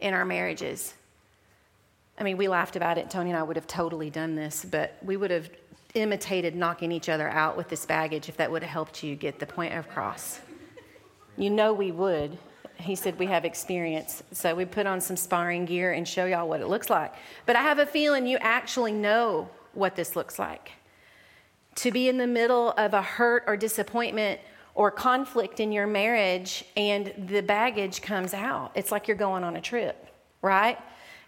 in 0.00 0.14
our 0.14 0.24
marriages. 0.24 0.94
I 2.18 2.22
mean, 2.22 2.36
we 2.36 2.48
laughed 2.48 2.76
about 2.76 2.98
it. 2.98 3.10
Tony 3.10 3.30
and 3.30 3.38
I 3.38 3.42
would 3.42 3.56
have 3.56 3.66
totally 3.66 4.10
done 4.10 4.34
this, 4.34 4.64
but 4.64 4.96
we 5.02 5.16
would 5.16 5.30
have 5.30 5.50
imitated 5.94 6.54
knocking 6.54 6.92
each 6.92 7.08
other 7.08 7.28
out 7.28 7.56
with 7.56 7.68
this 7.68 7.84
baggage 7.84 8.28
if 8.28 8.36
that 8.36 8.50
would 8.50 8.62
have 8.62 8.70
helped 8.70 9.02
you 9.02 9.14
get 9.16 9.38
the 9.38 9.46
point 9.46 9.74
across. 9.74 10.40
You 11.36 11.50
know 11.50 11.72
we 11.72 11.92
would 11.92 12.38
he 12.82 12.94
said 12.94 13.18
we 13.18 13.26
have 13.26 13.44
experience. 13.44 14.22
So 14.32 14.54
we 14.54 14.64
put 14.64 14.86
on 14.86 15.00
some 15.00 15.16
sparring 15.16 15.64
gear 15.64 15.92
and 15.92 16.06
show 16.06 16.26
y'all 16.26 16.48
what 16.48 16.60
it 16.60 16.68
looks 16.68 16.90
like. 16.90 17.14
But 17.46 17.56
I 17.56 17.62
have 17.62 17.78
a 17.78 17.86
feeling 17.86 18.26
you 18.26 18.38
actually 18.40 18.92
know 18.92 19.48
what 19.72 19.96
this 19.96 20.16
looks 20.16 20.38
like. 20.38 20.72
To 21.76 21.90
be 21.90 22.08
in 22.08 22.18
the 22.18 22.26
middle 22.26 22.72
of 22.72 22.92
a 22.92 23.02
hurt 23.02 23.44
or 23.46 23.56
disappointment 23.56 24.40
or 24.74 24.90
conflict 24.90 25.60
in 25.60 25.72
your 25.72 25.86
marriage 25.86 26.64
and 26.76 27.12
the 27.28 27.40
baggage 27.42 28.02
comes 28.02 28.34
out. 28.34 28.72
It's 28.74 28.90
like 28.90 29.08
you're 29.08 29.16
going 29.16 29.44
on 29.44 29.56
a 29.56 29.60
trip, 29.60 30.08
right? 30.42 30.78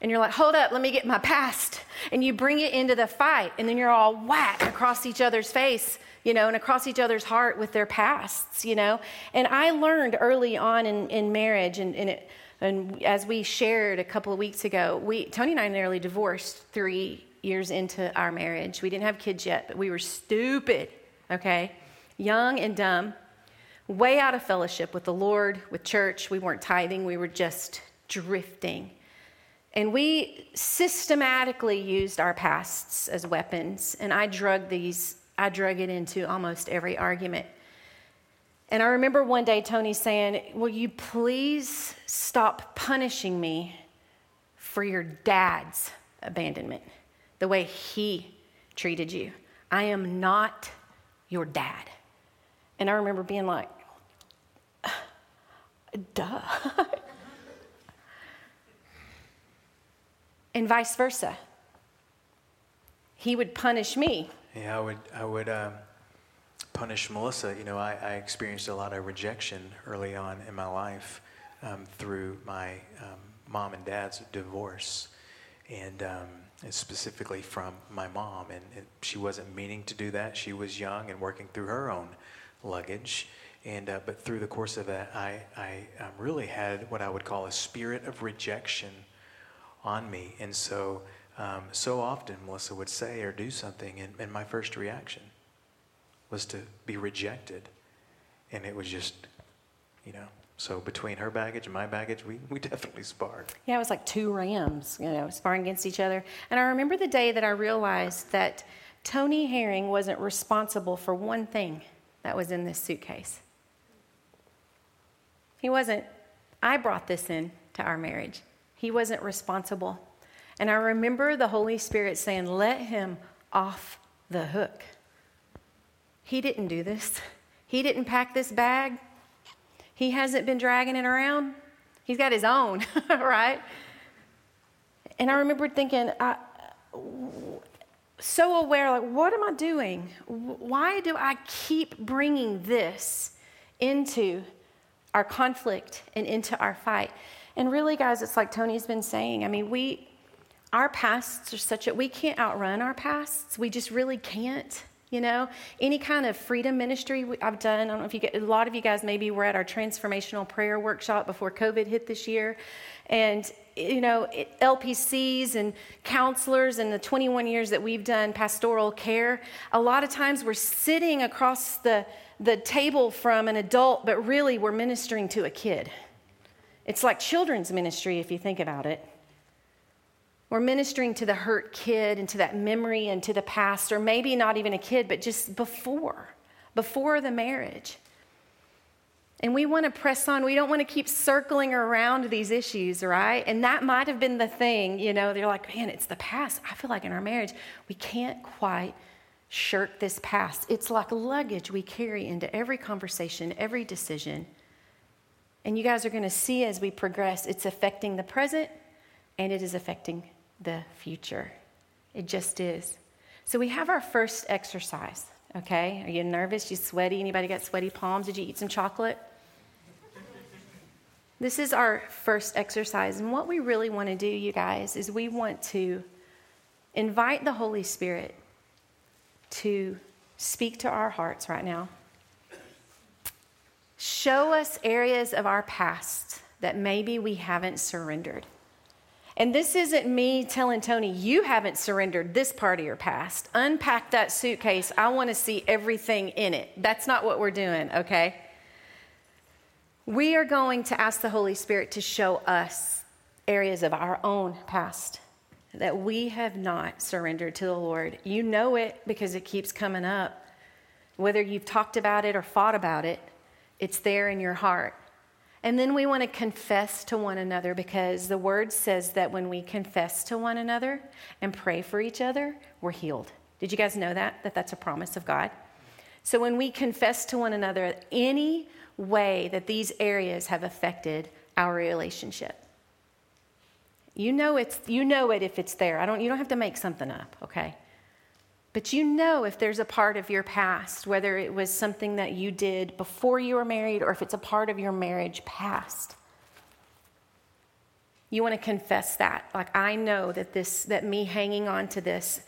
And 0.04 0.10
you're 0.10 0.20
like, 0.20 0.32
hold 0.32 0.54
up, 0.54 0.70
let 0.70 0.82
me 0.82 0.90
get 0.90 1.06
my 1.06 1.16
past. 1.16 1.80
And 2.12 2.22
you 2.22 2.34
bring 2.34 2.60
it 2.60 2.74
into 2.74 2.94
the 2.94 3.06
fight, 3.06 3.52
and 3.58 3.66
then 3.66 3.78
you're 3.78 3.88
all 3.88 4.14
whack 4.14 4.62
across 4.62 5.06
each 5.06 5.22
other's 5.22 5.50
face, 5.50 5.98
you 6.24 6.34
know, 6.34 6.46
and 6.46 6.54
across 6.54 6.86
each 6.86 7.00
other's 7.00 7.24
heart 7.24 7.58
with 7.58 7.72
their 7.72 7.86
pasts, 7.86 8.66
you 8.66 8.74
know. 8.74 9.00
And 9.32 9.46
I 9.46 9.70
learned 9.70 10.18
early 10.20 10.58
on 10.58 10.84
in, 10.84 11.08
in 11.08 11.32
marriage, 11.32 11.78
and, 11.78 11.96
and, 11.96 12.10
it, 12.10 12.28
and 12.60 13.02
as 13.02 13.24
we 13.24 13.42
shared 13.42 13.98
a 13.98 14.04
couple 14.04 14.30
of 14.30 14.38
weeks 14.38 14.66
ago, 14.66 15.00
we, 15.02 15.24
Tony 15.30 15.52
and 15.52 15.60
I 15.60 15.68
nearly 15.68 16.00
divorced 16.00 16.58
three 16.70 17.24
years 17.40 17.70
into 17.70 18.14
our 18.14 18.30
marriage. 18.30 18.82
We 18.82 18.90
didn't 18.90 19.04
have 19.04 19.18
kids 19.18 19.46
yet, 19.46 19.68
but 19.68 19.78
we 19.78 19.88
were 19.88 19.98
stupid, 19.98 20.90
okay? 21.30 21.72
Young 22.18 22.60
and 22.60 22.76
dumb 22.76 23.14
way 23.88 24.18
out 24.18 24.34
of 24.34 24.42
fellowship 24.42 24.92
with 24.92 25.04
the 25.04 25.14
Lord, 25.14 25.62
with 25.70 25.82
church. 25.82 26.28
We 26.28 26.40
weren't 26.40 26.60
tithing, 26.60 27.06
we 27.06 27.16
were 27.16 27.26
just 27.26 27.80
drifting. 28.06 28.90
And 29.74 29.92
we 29.92 30.48
systematically 30.54 31.80
used 31.80 32.20
our 32.20 32.32
pasts 32.32 33.08
as 33.08 33.26
weapons. 33.26 33.96
And 33.98 34.12
I 34.12 34.26
drug 34.26 34.68
these, 34.68 35.16
I 35.36 35.48
drug 35.48 35.80
it 35.80 35.90
into 35.90 36.28
almost 36.28 36.68
every 36.68 36.96
argument. 36.96 37.46
And 38.68 38.82
I 38.82 38.86
remember 38.86 39.22
one 39.22 39.44
day 39.44 39.60
Tony 39.60 39.92
saying, 39.92 40.52
Will 40.54 40.68
you 40.68 40.88
please 40.88 41.94
stop 42.06 42.76
punishing 42.76 43.40
me 43.40 43.78
for 44.56 44.82
your 44.82 45.02
dad's 45.02 45.90
abandonment, 46.22 46.82
the 47.40 47.48
way 47.48 47.64
he 47.64 48.34
treated 48.76 49.12
you? 49.12 49.32
I 49.70 49.84
am 49.84 50.20
not 50.20 50.70
your 51.28 51.44
dad. 51.44 51.90
And 52.78 52.88
I 52.88 52.94
remember 52.94 53.24
being 53.24 53.46
like, 53.46 53.70
duh. 56.14 56.40
and 60.54 60.68
vice 60.68 60.96
versa. 60.96 61.36
He 63.16 63.36
would 63.36 63.54
punish 63.54 63.96
me. 63.96 64.30
Yeah, 64.54 64.76
I 64.76 64.80
would, 64.80 64.98
I 65.14 65.24
would 65.24 65.48
um, 65.48 65.72
punish 66.72 67.10
Melissa. 67.10 67.54
You 67.56 67.64
know, 67.64 67.78
I, 67.78 67.96
I, 68.02 68.14
experienced 68.14 68.68
a 68.68 68.74
lot 68.74 68.92
of 68.92 69.06
rejection 69.06 69.70
early 69.86 70.14
on 70.14 70.40
in 70.46 70.54
my 70.54 70.66
life 70.66 71.20
um, 71.62 71.86
through 71.98 72.38
my 72.44 72.72
um, 73.00 73.18
mom 73.48 73.74
and 73.74 73.84
dad's 73.84 74.22
divorce. 74.32 75.08
And 75.68 76.02
um, 76.02 76.28
specifically 76.70 77.42
from 77.42 77.74
my 77.90 78.08
mom. 78.08 78.46
And, 78.50 78.62
and 78.76 78.86
she 79.02 79.18
wasn't 79.18 79.54
meaning 79.54 79.82
to 79.84 79.94
do 79.94 80.10
that. 80.12 80.36
She 80.36 80.52
was 80.52 80.78
young 80.78 81.10
and 81.10 81.20
working 81.20 81.48
through 81.52 81.66
her 81.66 81.90
own 81.90 82.08
luggage. 82.62 83.28
And, 83.64 83.88
uh, 83.88 84.00
but 84.04 84.20
through 84.20 84.40
the 84.40 84.46
course 84.46 84.76
of 84.76 84.86
that, 84.86 85.10
I, 85.14 85.40
I 85.56 85.86
um, 86.00 86.10
really 86.18 86.46
had 86.46 86.90
what 86.90 87.00
I 87.00 87.08
would 87.08 87.24
call 87.24 87.46
a 87.46 87.52
spirit 87.52 88.04
of 88.06 88.22
rejection 88.22 88.90
on 89.84 90.10
me. 90.10 90.34
And 90.40 90.54
so, 90.54 91.02
um, 91.38 91.64
so 91.72 92.00
often 92.00 92.36
Melissa 92.46 92.74
would 92.74 92.88
say 92.88 93.22
or 93.22 93.32
do 93.32 93.50
something, 93.50 94.00
and, 94.00 94.14
and 94.18 94.32
my 94.32 94.44
first 94.44 94.76
reaction 94.76 95.22
was 96.30 96.46
to 96.46 96.58
be 96.86 96.96
rejected. 96.96 97.68
And 98.50 98.64
it 98.64 98.74
was 98.74 98.88
just, 98.88 99.14
you 100.06 100.12
know, 100.12 100.26
so 100.56 100.80
between 100.80 101.16
her 101.16 101.30
baggage 101.30 101.66
and 101.66 101.74
my 101.74 101.86
baggage, 101.86 102.24
we, 102.24 102.38
we 102.48 102.58
definitely 102.58 103.02
sparred. 103.02 103.46
Yeah, 103.66 103.76
it 103.76 103.78
was 103.78 103.90
like 103.90 104.06
two 104.06 104.32
rams, 104.32 104.98
you 105.00 105.10
know, 105.10 105.28
sparring 105.28 105.62
against 105.62 105.84
each 105.84 106.00
other. 106.00 106.24
And 106.50 106.60
I 106.60 106.64
remember 106.64 106.96
the 106.96 107.08
day 107.08 107.32
that 107.32 107.44
I 107.44 107.50
realized 107.50 108.30
that 108.32 108.64
Tony 109.02 109.46
Herring 109.46 109.88
wasn't 109.88 110.18
responsible 110.18 110.96
for 110.96 111.14
one 111.14 111.46
thing 111.46 111.82
that 112.22 112.36
was 112.36 112.50
in 112.50 112.64
this 112.64 112.78
suitcase. 112.78 113.40
He 115.60 115.68
wasn't, 115.68 116.04
I 116.62 116.76
brought 116.76 117.06
this 117.06 117.28
in 117.28 117.50
to 117.74 117.82
our 117.82 117.98
marriage. 117.98 118.40
He 118.84 118.90
wasn't 118.90 119.22
responsible. 119.22 119.98
And 120.60 120.70
I 120.70 120.74
remember 120.74 121.38
the 121.38 121.48
Holy 121.48 121.78
Spirit 121.78 122.18
saying, 122.18 122.44
Let 122.44 122.82
him 122.82 123.16
off 123.50 123.98
the 124.28 124.48
hook. 124.48 124.82
He 126.22 126.42
didn't 126.42 126.68
do 126.68 126.82
this. 126.82 127.18
He 127.66 127.82
didn't 127.82 128.04
pack 128.04 128.34
this 128.34 128.52
bag. 128.52 128.98
He 129.94 130.10
hasn't 130.10 130.44
been 130.44 130.58
dragging 130.58 130.96
it 130.96 131.06
around. 131.06 131.54
He's 132.04 132.18
got 132.18 132.30
his 132.30 132.44
own, 132.44 132.84
right? 133.08 133.58
And 135.18 135.30
I 135.30 135.36
remember 135.36 135.66
thinking, 135.66 136.10
I, 136.20 136.36
so 138.18 138.60
aware, 138.60 138.90
like, 138.90 139.10
what 139.10 139.32
am 139.32 139.44
I 139.44 139.52
doing? 139.54 140.10
Why 140.26 141.00
do 141.00 141.16
I 141.16 141.36
keep 141.46 141.96
bringing 141.96 142.62
this 142.64 143.32
into 143.80 144.44
our 145.14 145.24
conflict 145.24 146.02
and 146.14 146.26
into 146.26 146.58
our 146.58 146.74
fight. 146.74 147.10
And 147.56 147.70
really, 147.70 147.96
guys, 147.96 148.22
it's 148.22 148.36
like 148.36 148.50
Tony's 148.50 148.86
been 148.86 149.02
saying. 149.02 149.44
I 149.44 149.48
mean, 149.48 149.70
we, 149.70 150.08
our 150.72 150.88
pasts 150.88 151.54
are 151.54 151.58
such 151.58 151.84
that 151.84 151.96
we 151.96 152.08
can't 152.08 152.38
outrun 152.38 152.82
our 152.82 152.94
pasts. 152.94 153.58
We 153.58 153.70
just 153.70 153.90
really 153.90 154.16
can't. 154.16 154.82
You 155.10 155.20
know, 155.20 155.48
any 155.80 155.98
kind 155.98 156.26
of 156.26 156.36
freedom 156.36 156.76
ministry 156.76 157.24
I've 157.40 157.60
done. 157.60 157.78
I 157.78 157.84
don't 157.84 158.00
know 158.00 158.04
if 158.04 158.14
you 158.14 158.18
get 158.18 158.34
a 158.34 158.40
lot 158.40 158.66
of 158.66 158.74
you 158.74 158.80
guys 158.80 159.04
maybe 159.04 159.30
were 159.30 159.44
at 159.44 159.54
our 159.54 159.62
transformational 159.62 160.48
prayer 160.48 160.80
workshop 160.80 161.26
before 161.26 161.52
COVID 161.52 161.86
hit 161.86 162.08
this 162.08 162.26
year, 162.26 162.56
and 163.06 163.48
you 163.76 164.00
know, 164.00 164.26
LPCs 164.60 165.54
and 165.54 165.72
counselors 166.02 166.80
and 166.80 166.92
the 166.92 166.98
21 166.98 167.46
years 167.46 167.70
that 167.70 167.80
we've 167.80 168.02
done 168.02 168.32
pastoral 168.32 168.90
care, 168.90 169.40
a 169.72 169.80
lot 169.80 170.02
of 170.02 170.10
times 170.10 170.42
we're 170.42 170.52
sitting 170.52 171.22
across 171.22 171.76
the 171.76 172.04
the 172.40 172.56
table 172.56 173.12
from 173.12 173.46
an 173.46 173.54
adult, 173.56 174.04
but 174.04 174.26
really 174.26 174.58
we're 174.58 174.72
ministering 174.72 175.28
to 175.28 175.44
a 175.44 175.50
kid. 175.50 175.90
It's 176.84 177.02
like 177.02 177.18
children's 177.18 177.72
ministry 177.72 178.18
if 178.18 178.30
you 178.30 178.38
think 178.38 178.60
about 178.60 178.86
it. 178.86 179.04
We're 180.50 180.60
ministering 180.60 181.14
to 181.14 181.26
the 181.26 181.34
hurt 181.34 181.72
kid 181.72 182.18
and 182.18 182.28
to 182.28 182.38
that 182.38 182.56
memory 182.56 183.08
and 183.08 183.22
to 183.24 183.32
the 183.32 183.42
past, 183.42 183.90
or 183.90 183.98
maybe 183.98 184.36
not 184.36 184.56
even 184.56 184.72
a 184.72 184.78
kid, 184.78 185.08
but 185.08 185.20
just 185.20 185.56
before, 185.56 186.28
before 186.74 187.20
the 187.20 187.30
marriage. 187.30 187.98
And 189.40 189.52
we 189.52 189.66
want 189.66 189.84
to 189.84 189.90
press 189.90 190.28
on. 190.28 190.44
We 190.44 190.54
don't 190.54 190.68
want 190.68 190.80
to 190.80 190.84
keep 190.84 191.08
circling 191.08 191.74
around 191.74 192.30
these 192.30 192.50
issues, 192.50 193.02
right? 193.02 193.42
And 193.46 193.64
that 193.64 193.82
might 193.82 194.06
have 194.06 194.20
been 194.20 194.38
the 194.38 194.48
thing, 194.48 194.98
you 194.98 195.12
know, 195.12 195.32
they're 195.32 195.46
like, 195.46 195.74
man, 195.74 195.90
it's 195.90 196.06
the 196.06 196.16
past. 196.16 196.60
I 196.70 196.74
feel 196.74 196.88
like 196.88 197.04
in 197.04 197.12
our 197.12 197.20
marriage, 197.20 197.52
we 197.88 197.94
can't 197.96 198.42
quite 198.42 198.94
shirk 199.48 199.98
this 199.98 200.20
past. 200.22 200.66
It's 200.70 200.90
like 200.90 201.10
luggage 201.10 201.70
we 201.70 201.82
carry 201.82 202.26
into 202.26 202.54
every 202.54 202.78
conversation, 202.78 203.54
every 203.58 203.84
decision. 203.84 204.46
And 205.64 205.78
you 205.78 205.84
guys 205.84 206.04
are 206.04 206.10
going 206.10 206.22
to 206.22 206.30
see 206.30 206.64
as 206.64 206.80
we 206.80 206.90
progress, 206.90 207.46
it's 207.46 207.66
affecting 207.66 208.16
the 208.16 208.22
present 208.22 208.68
and 209.38 209.52
it 209.52 209.62
is 209.62 209.74
affecting 209.74 210.22
the 210.60 210.82
future. 210.96 211.52
It 212.12 212.26
just 212.26 212.60
is. 212.60 212.98
So 213.44 213.58
we 213.58 213.68
have 213.68 213.88
our 213.88 214.00
first 214.00 214.46
exercise, 214.48 215.26
okay? 215.56 216.02
Are 216.06 216.10
you 216.10 216.24
nervous? 216.24 216.70
You 216.70 216.76
sweaty? 216.76 217.20
Anybody 217.20 217.48
got 217.48 217.62
sweaty 217.62 217.90
palms? 217.90 218.26
Did 218.26 218.36
you 218.36 218.44
eat 218.44 218.58
some 218.58 218.68
chocolate? 218.68 219.18
This 221.40 221.58
is 221.58 221.72
our 221.72 222.02
first 222.08 222.56
exercise. 222.56 223.20
And 223.20 223.32
what 223.32 223.48
we 223.48 223.58
really 223.58 223.90
want 223.90 224.08
to 224.08 224.14
do, 224.14 224.26
you 224.26 224.52
guys, 224.52 224.96
is 224.96 225.10
we 225.10 225.28
want 225.28 225.62
to 225.64 226.02
invite 226.94 227.44
the 227.44 227.52
Holy 227.52 227.82
Spirit 227.82 228.34
to 229.50 229.98
speak 230.36 230.78
to 230.78 230.88
our 230.88 231.10
hearts 231.10 231.48
right 231.48 231.64
now. 231.64 231.88
Show 234.06 234.52
us 234.52 234.78
areas 234.84 235.32
of 235.32 235.46
our 235.46 235.62
past 235.62 236.42
that 236.60 236.76
maybe 236.76 237.18
we 237.18 237.36
haven't 237.36 237.80
surrendered. 237.80 238.44
And 239.34 239.54
this 239.54 239.74
isn't 239.74 240.06
me 240.06 240.44
telling 240.44 240.82
Tony, 240.82 241.10
you 241.10 241.42
haven't 241.42 241.78
surrendered 241.78 242.34
this 242.34 242.52
part 242.52 242.80
of 242.80 242.84
your 242.84 242.96
past. 242.96 243.48
Unpack 243.54 244.10
that 244.10 244.30
suitcase. 244.30 244.92
I 244.98 245.08
want 245.08 245.30
to 245.30 245.34
see 245.34 245.64
everything 245.66 246.28
in 246.28 246.52
it. 246.52 246.68
That's 246.76 247.06
not 247.06 247.24
what 247.24 247.40
we're 247.40 247.50
doing, 247.50 247.90
okay? 247.92 248.34
We 250.04 250.36
are 250.36 250.44
going 250.44 250.84
to 250.84 251.00
ask 251.00 251.22
the 251.22 251.30
Holy 251.30 251.54
Spirit 251.54 251.90
to 251.92 252.02
show 252.02 252.42
us 252.46 253.04
areas 253.48 253.82
of 253.82 253.94
our 253.94 254.20
own 254.22 254.54
past 254.66 255.20
that 255.72 255.96
we 255.96 256.28
have 256.28 256.56
not 256.56 257.00
surrendered 257.00 257.54
to 257.54 257.64
the 257.64 257.72
Lord. 257.72 258.18
You 258.22 258.42
know 258.42 258.76
it 258.76 259.00
because 259.06 259.34
it 259.34 259.46
keeps 259.46 259.72
coming 259.72 260.04
up. 260.04 260.44
Whether 261.16 261.40
you've 261.40 261.64
talked 261.64 261.96
about 261.96 262.26
it 262.26 262.36
or 262.36 262.42
fought 262.42 262.74
about 262.74 263.06
it, 263.06 263.18
it's 263.78 263.98
there 263.98 264.28
in 264.28 264.40
your 264.40 264.54
heart. 264.54 264.94
And 265.62 265.78
then 265.78 265.94
we 265.94 266.04
want 266.04 266.22
to 266.22 266.26
confess 266.26 267.04
to 267.04 267.16
one 267.16 267.38
another 267.38 267.74
because 267.74 268.28
the 268.28 268.36
word 268.36 268.70
says 268.70 269.12
that 269.12 269.30
when 269.30 269.48
we 269.48 269.62
confess 269.62 270.22
to 270.24 270.36
one 270.36 270.58
another 270.58 271.00
and 271.40 271.54
pray 271.54 271.80
for 271.80 272.02
each 272.02 272.20
other, 272.20 272.54
we're 272.82 272.90
healed. 272.90 273.32
Did 273.60 273.72
you 273.72 273.78
guys 273.78 273.96
know 273.96 274.12
that? 274.12 274.42
That 274.42 274.54
that's 274.54 274.74
a 274.74 274.76
promise 274.76 275.16
of 275.16 275.24
God? 275.24 275.50
So 276.22 276.38
when 276.38 276.58
we 276.58 276.70
confess 276.70 277.24
to 277.26 277.38
one 277.38 277.54
another 277.54 277.94
any 278.12 278.68
way 278.98 279.48
that 279.52 279.66
these 279.66 279.90
areas 279.98 280.46
have 280.48 280.64
affected 280.64 281.30
our 281.56 281.74
relationship, 281.74 282.62
you 284.14 284.32
know 284.32 284.56
it's 284.56 284.80
you 284.86 285.04
know 285.04 285.30
it 285.30 285.42
if 285.42 285.58
it's 285.58 285.74
there. 285.74 285.98
I 285.98 286.06
don't 286.06 286.20
you 286.20 286.28
don't 286.28 286.38
have 286.38 286.48
to 286.48 286.56
make 286.56 286.76
something 286.76 287.10
up, 287.10 287.36
okay? 287.42 287.74
But 288.74 288.92
you 288.92 289.04
know 289.04 289.44
if 289.44 289.58
there's 289.58 289.78
a 289.78 289.84
part 289.84 290.16
of 290.16 290.28
your 290.28 290.42
past, 290.42 291.06
whether 291.06 291.38
it 291.38 291.54
was 291.54 291.72
something 291.72 292.16
that 292.16 292.32
you 292.32 292.50
did 292.50 292.96
before 292.96 293.38
you 293.38 293.54
were 293.54 293.64
married 293.64 294.02
or 294.02 294.10
if 294.10 294.20
it's 294.20 294.34
a 294.34 294.38
part 294.38 294.68
of 294.68 294.78
your 294.78 294.92
marriage 294.92 295.44
past. 295.44 296.16
You 298.30 298.42
want 298.42 298.54
to 298.54 298.60
confess 298.60 299.14
that. 299.16 299.48
Like 299.54 299.74
I 299.76 299.94
know 299.94 300.32
that 300.32 300.52
this 300.52 300.82
that 300.84 301.04
me 301.04 301.24
hanging 301.24 301.68
on 301.68 301.86
to 301.88 302.00
this 302.00 302.40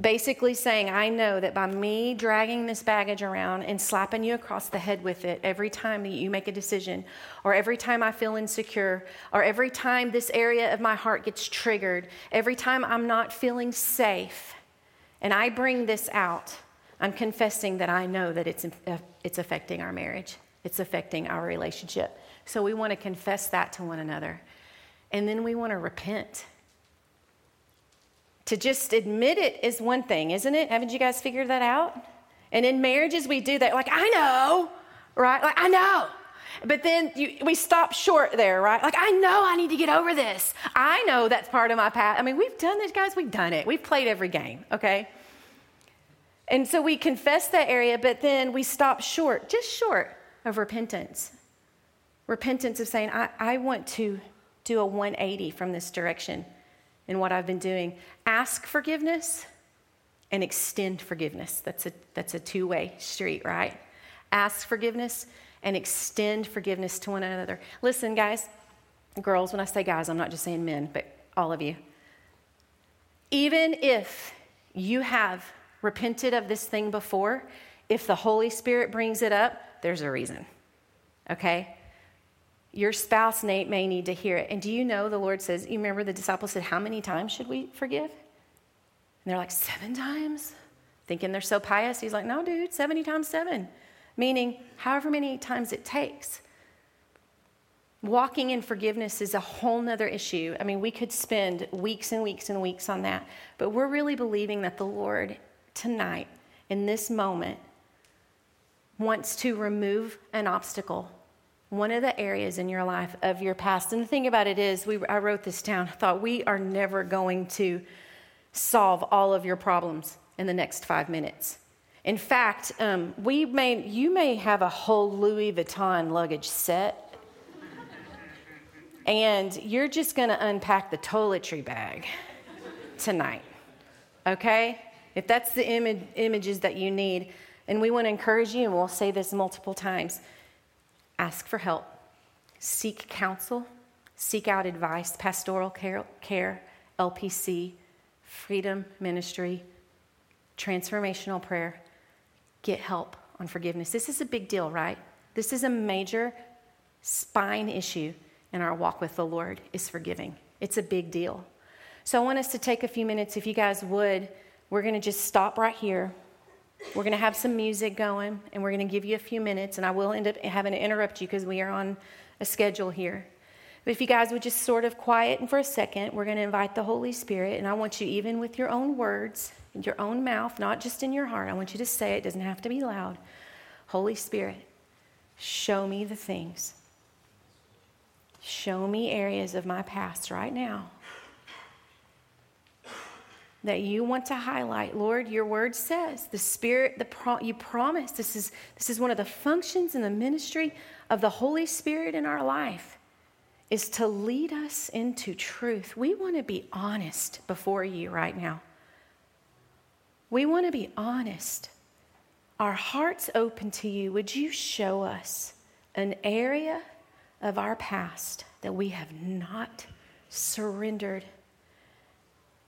basically 0.00 0.54
saying, 0.54 0.90
I 0.90 1.08
know 1.08 1.40
that 1.40 1.54
by 1.54 1.66
me 1.66 2.14
dragging 2.14 2.66
this 2.66 2.82
baggage 2.82 3.22
around 3.22 3.62
and 3.64 3.80
slapping 3.80 4.24
you 4.24 4.34
across 4.34 4.68
the 4.68 4.78
head 4.78 5.02
with 5.02 5.24
it 5.24 5.40
every 5.42 5.70
time 5.70 6.02
that 6.02 6.12
you 6.12 6.30
make 6.30 6.48
a 6.48 6.52
decision, 6.52 7.04
or 7.44 7.54
every 7.54 7.76
time 7.76 8.02
I 8.02 8.12
feel 8.12 8.36
insecure, 8.36 9.06
or 9.32 9.42
every 9.42 9.70
time 9.70 10.10
this 10.10 10.30
area 10.34 10.72
of 10.72 10.80
my 10.80 10.94
heart 10.94 11.24
gets 11.24 11.46
triggered, 11.46 12.08
every 12.30 12.56
time 12.56 12.84
I'm 12.84 13.06
not 13.06 13.32
feeling 13.32 13.72
safe, 13.72 14.54
and 15.22 15.32
I 15.32 15.48
bring 15.48 15.86
this 15.86 16.10
out, 16.12 16.54
I'm 17.00 17.12
confessing 17.12 17.78
that 17.78 17.88
I 17.88 18.04
know 18.04 18.32
that 18.32 18.46
it's, 18.46 18.64
uh, 18.64 18.98
it's 19.24 19.38
affecting 19.38 19.80
our 19.80 19.92
marriage, 19.92 20.36
it's 20.64 20.78
affecting 20.78 21.28
our 21.28 21.46
relationship. 21.46 22.18
So 22.44 22.62
we 22.62 22.74
want 22.74 22.90
to 22.90 22.96
confess 22.96 23.46
that 23.48 23.72
to 23.74 23.84
one 23.84 24.00
another. 24.00 24.40
And 25.12 25.26
then 25.26 25.44
we 25.44 25.54
want 25.54 25.70
to 25.70 25.78
repent. 25.78 26.44
To 28.46 28.56
just 28.56 28.92
admit 28.92 29.38
it 29.38 29.62
is 29.62 29.80
one 29.80 30.02
thing, 30.02 30.32
isn't 30.32 30.54
it? 30.54 30.68
Haven't 30.68 30.92
you 30.92 30.98
guys 30.98 31.20
figured 31.22 31.48
that 31.48 31.62
out? 31.62 31.96
And 32.50 32.66
in 32.66 32.80
marriages, 32.80 33.26
we 33.26 33.40
do 33.40 33.58
that. 33.58 33.72
Like, 33.74 33.88
I 33.90 34.08
know, 34.10 34.68
right? 35.14 35.42
Like, 35.42 35.54
I 35.56 35.68
know. 35.68 36.08
But 36.64 36.82
then 36.82 37.12
you, 37.16 37.38
we 37.44 37.54
stop 37.54 37.92
short 37.92 38.32
there, 38.32 38.60
right? 38.60 38.82
Like, 38.82 38.94
I 38.96 39.10
know 39.10 39.42
I 39.44 39.56
need 39.56 39.70
to 39.70 39.76
get 39.76 39.88
over 39.88 40.14
this. 40.14 40.54
I 40.74 41.02
know 41.04 41.28
that's 41.28 41.48
part 41.48 41.70
of 41.70 41.76
my 41.76 41.90
path. 41.90 42.18
I 42.18 42.22
mean, 42.22 42.36
we've 42.36 42.56
done 42.58 42.78
this, 42.78 42.92
guys. 42.92 43.16
We've 43.16 43.30
done 43.30 43.52
it. 43.52 43.66
We've 43.66 43.82
played 43.82 44.08
every 44.08 44.28
game, 44.28 44.64
okay? 44.70 45.08
And 46.48 46.66
so 46.68 46.82
we 46.82 46.96
confess 46.96 47.48
that 47.48 47.68
area, 47.68 47.98
but 47.98 48.20
then 48.20 48.52
we 48.52 48.62
stop 48.62 49.00
short, 49.00 49.48
just 49.48 49.68
short 49.70 50.16
of 50.44 50.58
repentance. 50.58 51.32
Repentance 52.26 52.80
of 52.80 52.88
saying, 52.88 53.10
I, 53.10 53.30
I 53.38 53.56
want 53.56 53.86
to 53.88 54.20
do 54.64 54.80
a 54.80 54.86
180 54.86 55.50
from 55.50 55.72
this 55.72 55.90
direction 55.90 56.44
in 57.08 57.18
what 57.18 57.32
I've 57.32 57.46
been 57.46 57.58
doing. 57.58 57.96
Ask 58.26 58.66
forgiveness 58.66 59.46
and 60.30 60.42
extend 60.42 61.00
forgiveness. 61.00 61.60
That's 61.64 61.86
a, 61.86 61.92
that's 62.14 62.34
a 62.34 62.40
two 62.40 62.66
way 62.66 62.94
street, 62.98 63.42
right? 63.44 63.78
Ask 64.30 64.66
forgiveness 64.66 65.26
and 65.62 65.76
extend 65.76 66.46
forgiveness 66.46 66.98
to 67.00 67.10
one 67.10 67.22
another. 67.22 67.60
Listen, 67.82 68.14
guys, 68.14 68.48
girls, 69.20 69.52
when 69.52 69.60
I 69.60 69.64
say 69.64 69.82
guys, 69.82 70.08
I'm 70.08 70.16
not 70.16 70.30
just 70.30 70.42
saying 70.42 70.64
men, 70.64 70.88
but 70.92 71.06
all 71.36 71.52
of 71.52 71.62
you. 71.62 71.76
Even 73.30 73.76
if 73.80 74.34
you 74.74 75.00
have 75.00 75.44
repented 75.80 76.34
of 76.34 76.48
this 76.48 76.64
thing 76.64 76.90
before, 76.90 77.44
if 77.88 78.06
the 78.06 78.14
Holy 78.14 78.50
Spirit 78.50 78.90
brings 78.90 79.22
it 79.22 79.32
up, 79.32 79.60
there's 79.82 80.00
a 80.00 80.10
reason. 80.10 80.44
Okay? 81.30 81.76
Your 82.72 82.92
spouse 82.92 83.42
Nate 83.42 83.68
may 83.68 83.86
need 83.86 84.06
to 84.06 84.14
hear 84.14 84.36
it. 84.36 84.48
And 84.50 84.60
do 84.60 84.72
you 84.72 84.84
know 84.84 85.08
the 85.08 85.18
Lord 85.18 85.42
says, 85.42 85.66
you 85.66 85.78
remember 85.78 86.04
the 86.04 86.12
disciples 86.12 86.52
said, 86.52 86.62
How 86.62 86.78
many 86.78 87.00
times 87.00 87.32
should 87.32 87.48
we 87.48 87.68
forgive? 87.74 88.10
And 88.10 88.10
they're 89.26 89.36
like, 89.36 89.50
Seven 89.50 89.94
times? 89.94 90.52
Thinking 91.06 91.32
they're 91.32 91.40
so 91.40 91.60
pious. 91.60 92.00
He's 92.00 92.12
like, 92.12 92.24
No, 92.24 92.44
dude, 92.44 92.72
70 92.72 93.02
times 93.02 93.28
seven 93.28 93.68
meaning 94.16 94.58
however 94.76 95.10
many 95.10 95.38
times 95.38 95.72
it 95.72 95.84
takes. 95.84 96.40
Walking 98.02 98.50
in 98.50 98.62
forgiveness 98.62 99.20
is 99.20 99.34
a 99.34 99.40
whole 99.40 99.80
nother 99.80 100.08
issue. 100.08 100.56
I 100.58 100.64
mean, 100.64 100.80
we 100.80 100.90
could 100.90 101.12
spend 101.12 101.68
weeks 101.70 102.10
and 102.10 102.22
weeks 102.22 102.50
and 102.50 102.60
weeks 102.60 102.88
on 102.88 103.02
that, 103.02 103.26
but 103.58 103.70
we're 103.70 103.86
really 103.86 104.16
believing 104.16 104.62
that 104.62 104.76
the 104.76 104.86
Lord 104.86 105.36
tonight, 105.74 106.26
in 106.68 106.84
this 106.84 107.10
moment, 107.10 107.58
wants 108.98 109.36
to 109.36 109.54
remove 109.54 110.18
an 110.32 110.46
obstacle, 110.46 111.10
one 111.70 111.90
of 111.90 112.02
the 112.02 112.18
areas 112.18 112.58
in 112.58 112.68
your 112.68 112.84
life 112.84 113.16
of 113.22 113.40
your 113.40 113.54
past. 113.54 113.92
And 113.92 114.02
the 114.02 114.06
thing 114.06 114.26
about 114.26 114.46
it 114.46 114.58
is, 114.58 114.84
we, 114.84 115.04
I 115.06 115.18
wrote 115.18 115.44
this 115.44 115.62
down. 115.62 115.86
I 115.86 115.92
thought 115.92 116.20
we 116.20 116.42
are 116.44 116.58
never 116.58 117.04
going 117.04 117.46
to 117.46 117.80
solve 118.52 119.04
all 119.10 119.32
of 119.32 119.44
your 119.44 119.56
problems 119.56 120.18
in 120.38 120.46
the 120.46 120.54
next 120.54 120.84
five 120.84 121.08
minutes. 121.08 121.58
In 122.04 122.16
fact, 122.16 122.72
um, 122.80 123.14
we 123.22 123.44
may, 123.44 123.86
you 123.86 124.12
may 124.12 124.34
have 124.34 124.60
a 124.60 124.68
whole 124.68 125.10
Louis 125.10 125.52
Vuitton 125.52 126.10
luggage 126.10 126.48
set, 126.48 127.14
and 129.06 129.54
you're 129.62 129.88
just 129.88 130.16
going 130.16 130.28
to 130.28 130.46
unpack 130.46 130.90
the 130.90 130.98
toiletry 130.98 131.64
bag 131.64 132.06
tonight, 132.98 133.42
okay? 134.26 134.80
If 135.14 135.28
that's 135.28 135.52
the 135.52 135.64
Im- 135.64 136.08
images 136.16 136.58
that 136.60 136.74
you 136.76 136.90
need, 136.90 137.32
and 137.68 137.80
we 137.80 137.92
want 137.92 138.06
to 138.06 138.08
encourage 138.08 138.52
you, 138.52 138.64
and 138.64 138.74
we'll 138.74 138.88
say 138.88 139.12
this 139.12 139.32
multiple 139.32 139.74
times 139.74 140.20
ask 141.20 141.46
for 141.46 141.58
help, 141.58 141.84
seek 142.58 143.06
counsel, 143.08 143.64
seek 144.16 144.48
out 144.48 144.66
advice, 144.66 145.16
pastoral 145.16 145.70
care, 145.70 146.04
care 146.20 146.62
LPC, 146.98 147.74
freedom 148.24 148.84
ministry, 148.98 149.62
transformational 150.56 151.40
prayer 151.40 151.81
get 152.62 152.80
help 152.80 153.16
on 153.38 153.46
forgiveness. 153.46 153.90
This 153.90 154.08
is 154.08 154.20
a 154.20 154.24
big 154.24 154.48
deal, 154.48 154.70
right? 154.70 154.98
This 155.34 155.52
is 155.52 155.64
a 155.64 155.68
major 155.68 156.32
spine 157.00 157.68
issue 157.68 158.12
in 158.52 158.60
our 158.60 158.74
walk 158.74 159.00
with 159.00 159.16
the 159.16 159.26
Lord 159.26 159.60
is 159.72 159.88
forgiving. 159.88 160.36
It's 160.60 160.78
a 160.78 160.82
big 160.82 161.10
deal. 161.10 161.44
So 162.04 162.20
I 162.20 162.24
want 162.24 162.38
us 162.38 162.48
to 162.48 162.58
take 162.58 162.82
a 162.82 162.88
few 162.88 163.06
minutes 163.06 163.36
if 163.36 163.46
you 163.46 163.54
guys 163.54 163.82
would. 163.82 164.28
We're 164.70 164.82
going 164.82 164.94
to 164.94 165.00
just 165.00 165.22
stop 165.22 165.58
right 165.58 165.74
here. 165.74 166.14
We're 166.94 167.04
going 167.04 167.12
to 167.12 167.18
have 167.18 167.36
some 167.36 167.56
music 167.56 167.96
going 167.96 168.40
and 168.52 168.62
we're 168.62 168.70
going 168.70 168.86
to 168.86 168.90
give 168.90 169.04
you 169.04 169.14
a 169.14 169.20
few 169.20 169.40
minutes 169.40 169.78
and 169.78 169.86
I 169.86 169.90
will 169.92 170.12
end 170.12 170.26
up 170.26 170.36
having 170.38 170.72
to 170.72 170.82
interrupt 170.82 171.20
you 171.20 171.26
because 171.26 171.46
we 171.46 171.60
are 171.60 171.70
on 171.70 171.96
a 172.40 172.44
schedule 172.44 172.90
here. 172.90 173.26
But 173.84 173.90
if 173.90 174.00
you 174.00 174.06
guys 174.06 174.30
would 174.30 174.42
just 174.42 174.58
sort 174.58 174.84
of 174.84 174.96
quiet 174.96 175.40
and 175.40 175.50
for 175.50 175.58
a 175.58 175.64
second, 175.64 176.12
we're 176.12 176.24
going 176.24 176.36
to 176.36 176.42
invite 176.42 176.74
the 176.74 176.84
Holy 176.84 177.12
Spirit 177.12 177.58
and 177.58 177.66
I 177.66 177.72
want 177.72 178.00
you 178.00 178.06
even 178.06 178.38
with 178.38 178.58
your 178.58 178.68
own 178.68 178.96
words 178.96 179.52
in 179.74 179.82
your 179.82 180.00
own 180.00 180.22
mouth, 180.22 180.58
not 180.58 180.80
just 180.80 181.02
in 181.02 181.12
your 181.12 181.26
heart. 181.26 181.48
I 181.48 181.52
want 181.52 181.72
you 181.72 181.78
to 181.78 181.86
say 181.86 182.14
it, 182.14 182.18
it 182.18 182.24
doesn't 182.24 182.40
have 182.40 182.62
to 182.62 182.68
be 182.68 182.82
loud. 182.82 183.18
Holy 183.88 184.14
Spirit, 184.14 184.66
show 185.36 185.88
me 185.88 186.04
the 186.04 186.16
things. 186.16 186.74
Show 188.40 188.86
me 188.86 189.10
areas 189.10 189.54
of 189.54 189.66
my 189.66 189.82
past 189.82 190.30
right 190.30 190.52
now 190.52 190.90
that 193.64 193.80
you 193.80 194.02
want 194.02 194.26
to 194.26 194.34
highlight. 194.34 194.96
Lord, 194.96 195.28
your 195.28 195.44
word 195.44 195.74
says 195.74 196.26
the 196.26 196.38
Spirit, 196.38 196.98
the 196.98 197.04
pro- 197.04 197.40
you 197.40 197.54
promise 197.54 198.10
this 198.12 198.34
is, 198.34 198.52
this 198.76 198.90
is 198.90 198.98
one 198.98 199.10
of 199.10 199.16
the 199.16 199.24
functions 199.24 199.94
in 199.94 200.02
the 200.02 200.10
ministry 200.10 200.74
of 201.10 201.20
the 201.20 201.28
Holy 201.28 201.66
Spirit 201.66 202.14
in 202.14 202.26
our 202.26 202.42
life 202.42 202.98
is 203.72 203.88
to 203.88 204.06
lead 204.06 204.52
us 204.52 204.90
into 204.90 205.34
truth. 205.34 205.96
We 205.96 206.14
want 206.14 206.36
to 206.36 206.42
be 206.42 206.68
honest 206.74 207.40
before 207.46 207.82
you 207.82 208.10
right 208.10 208.36
now. 208.36 208.60
We 210.28 210.44
want 210.44 210.66
to 210.66 210.70
be 210.70 210.90
honest. 210.94 211.70
Our 212.60 212.74
hearts 212.74 213.30
open 213.34 213.70
to 213.70 213.88
you. 213.88 214.12
Would 214.12 214.36
you 214.36 214.52
show 214.52 215.00
us 215.00 215.54
an 215.94 216.16
area 216.22 216.82
of 217.40 217.56
our 217.56 217.74
past 217.76 218.44
that 218.60 218.74
we 218.74 218.90
have 218.90 219.10
not 219.10 219.86
surrendered? 220.28 221.24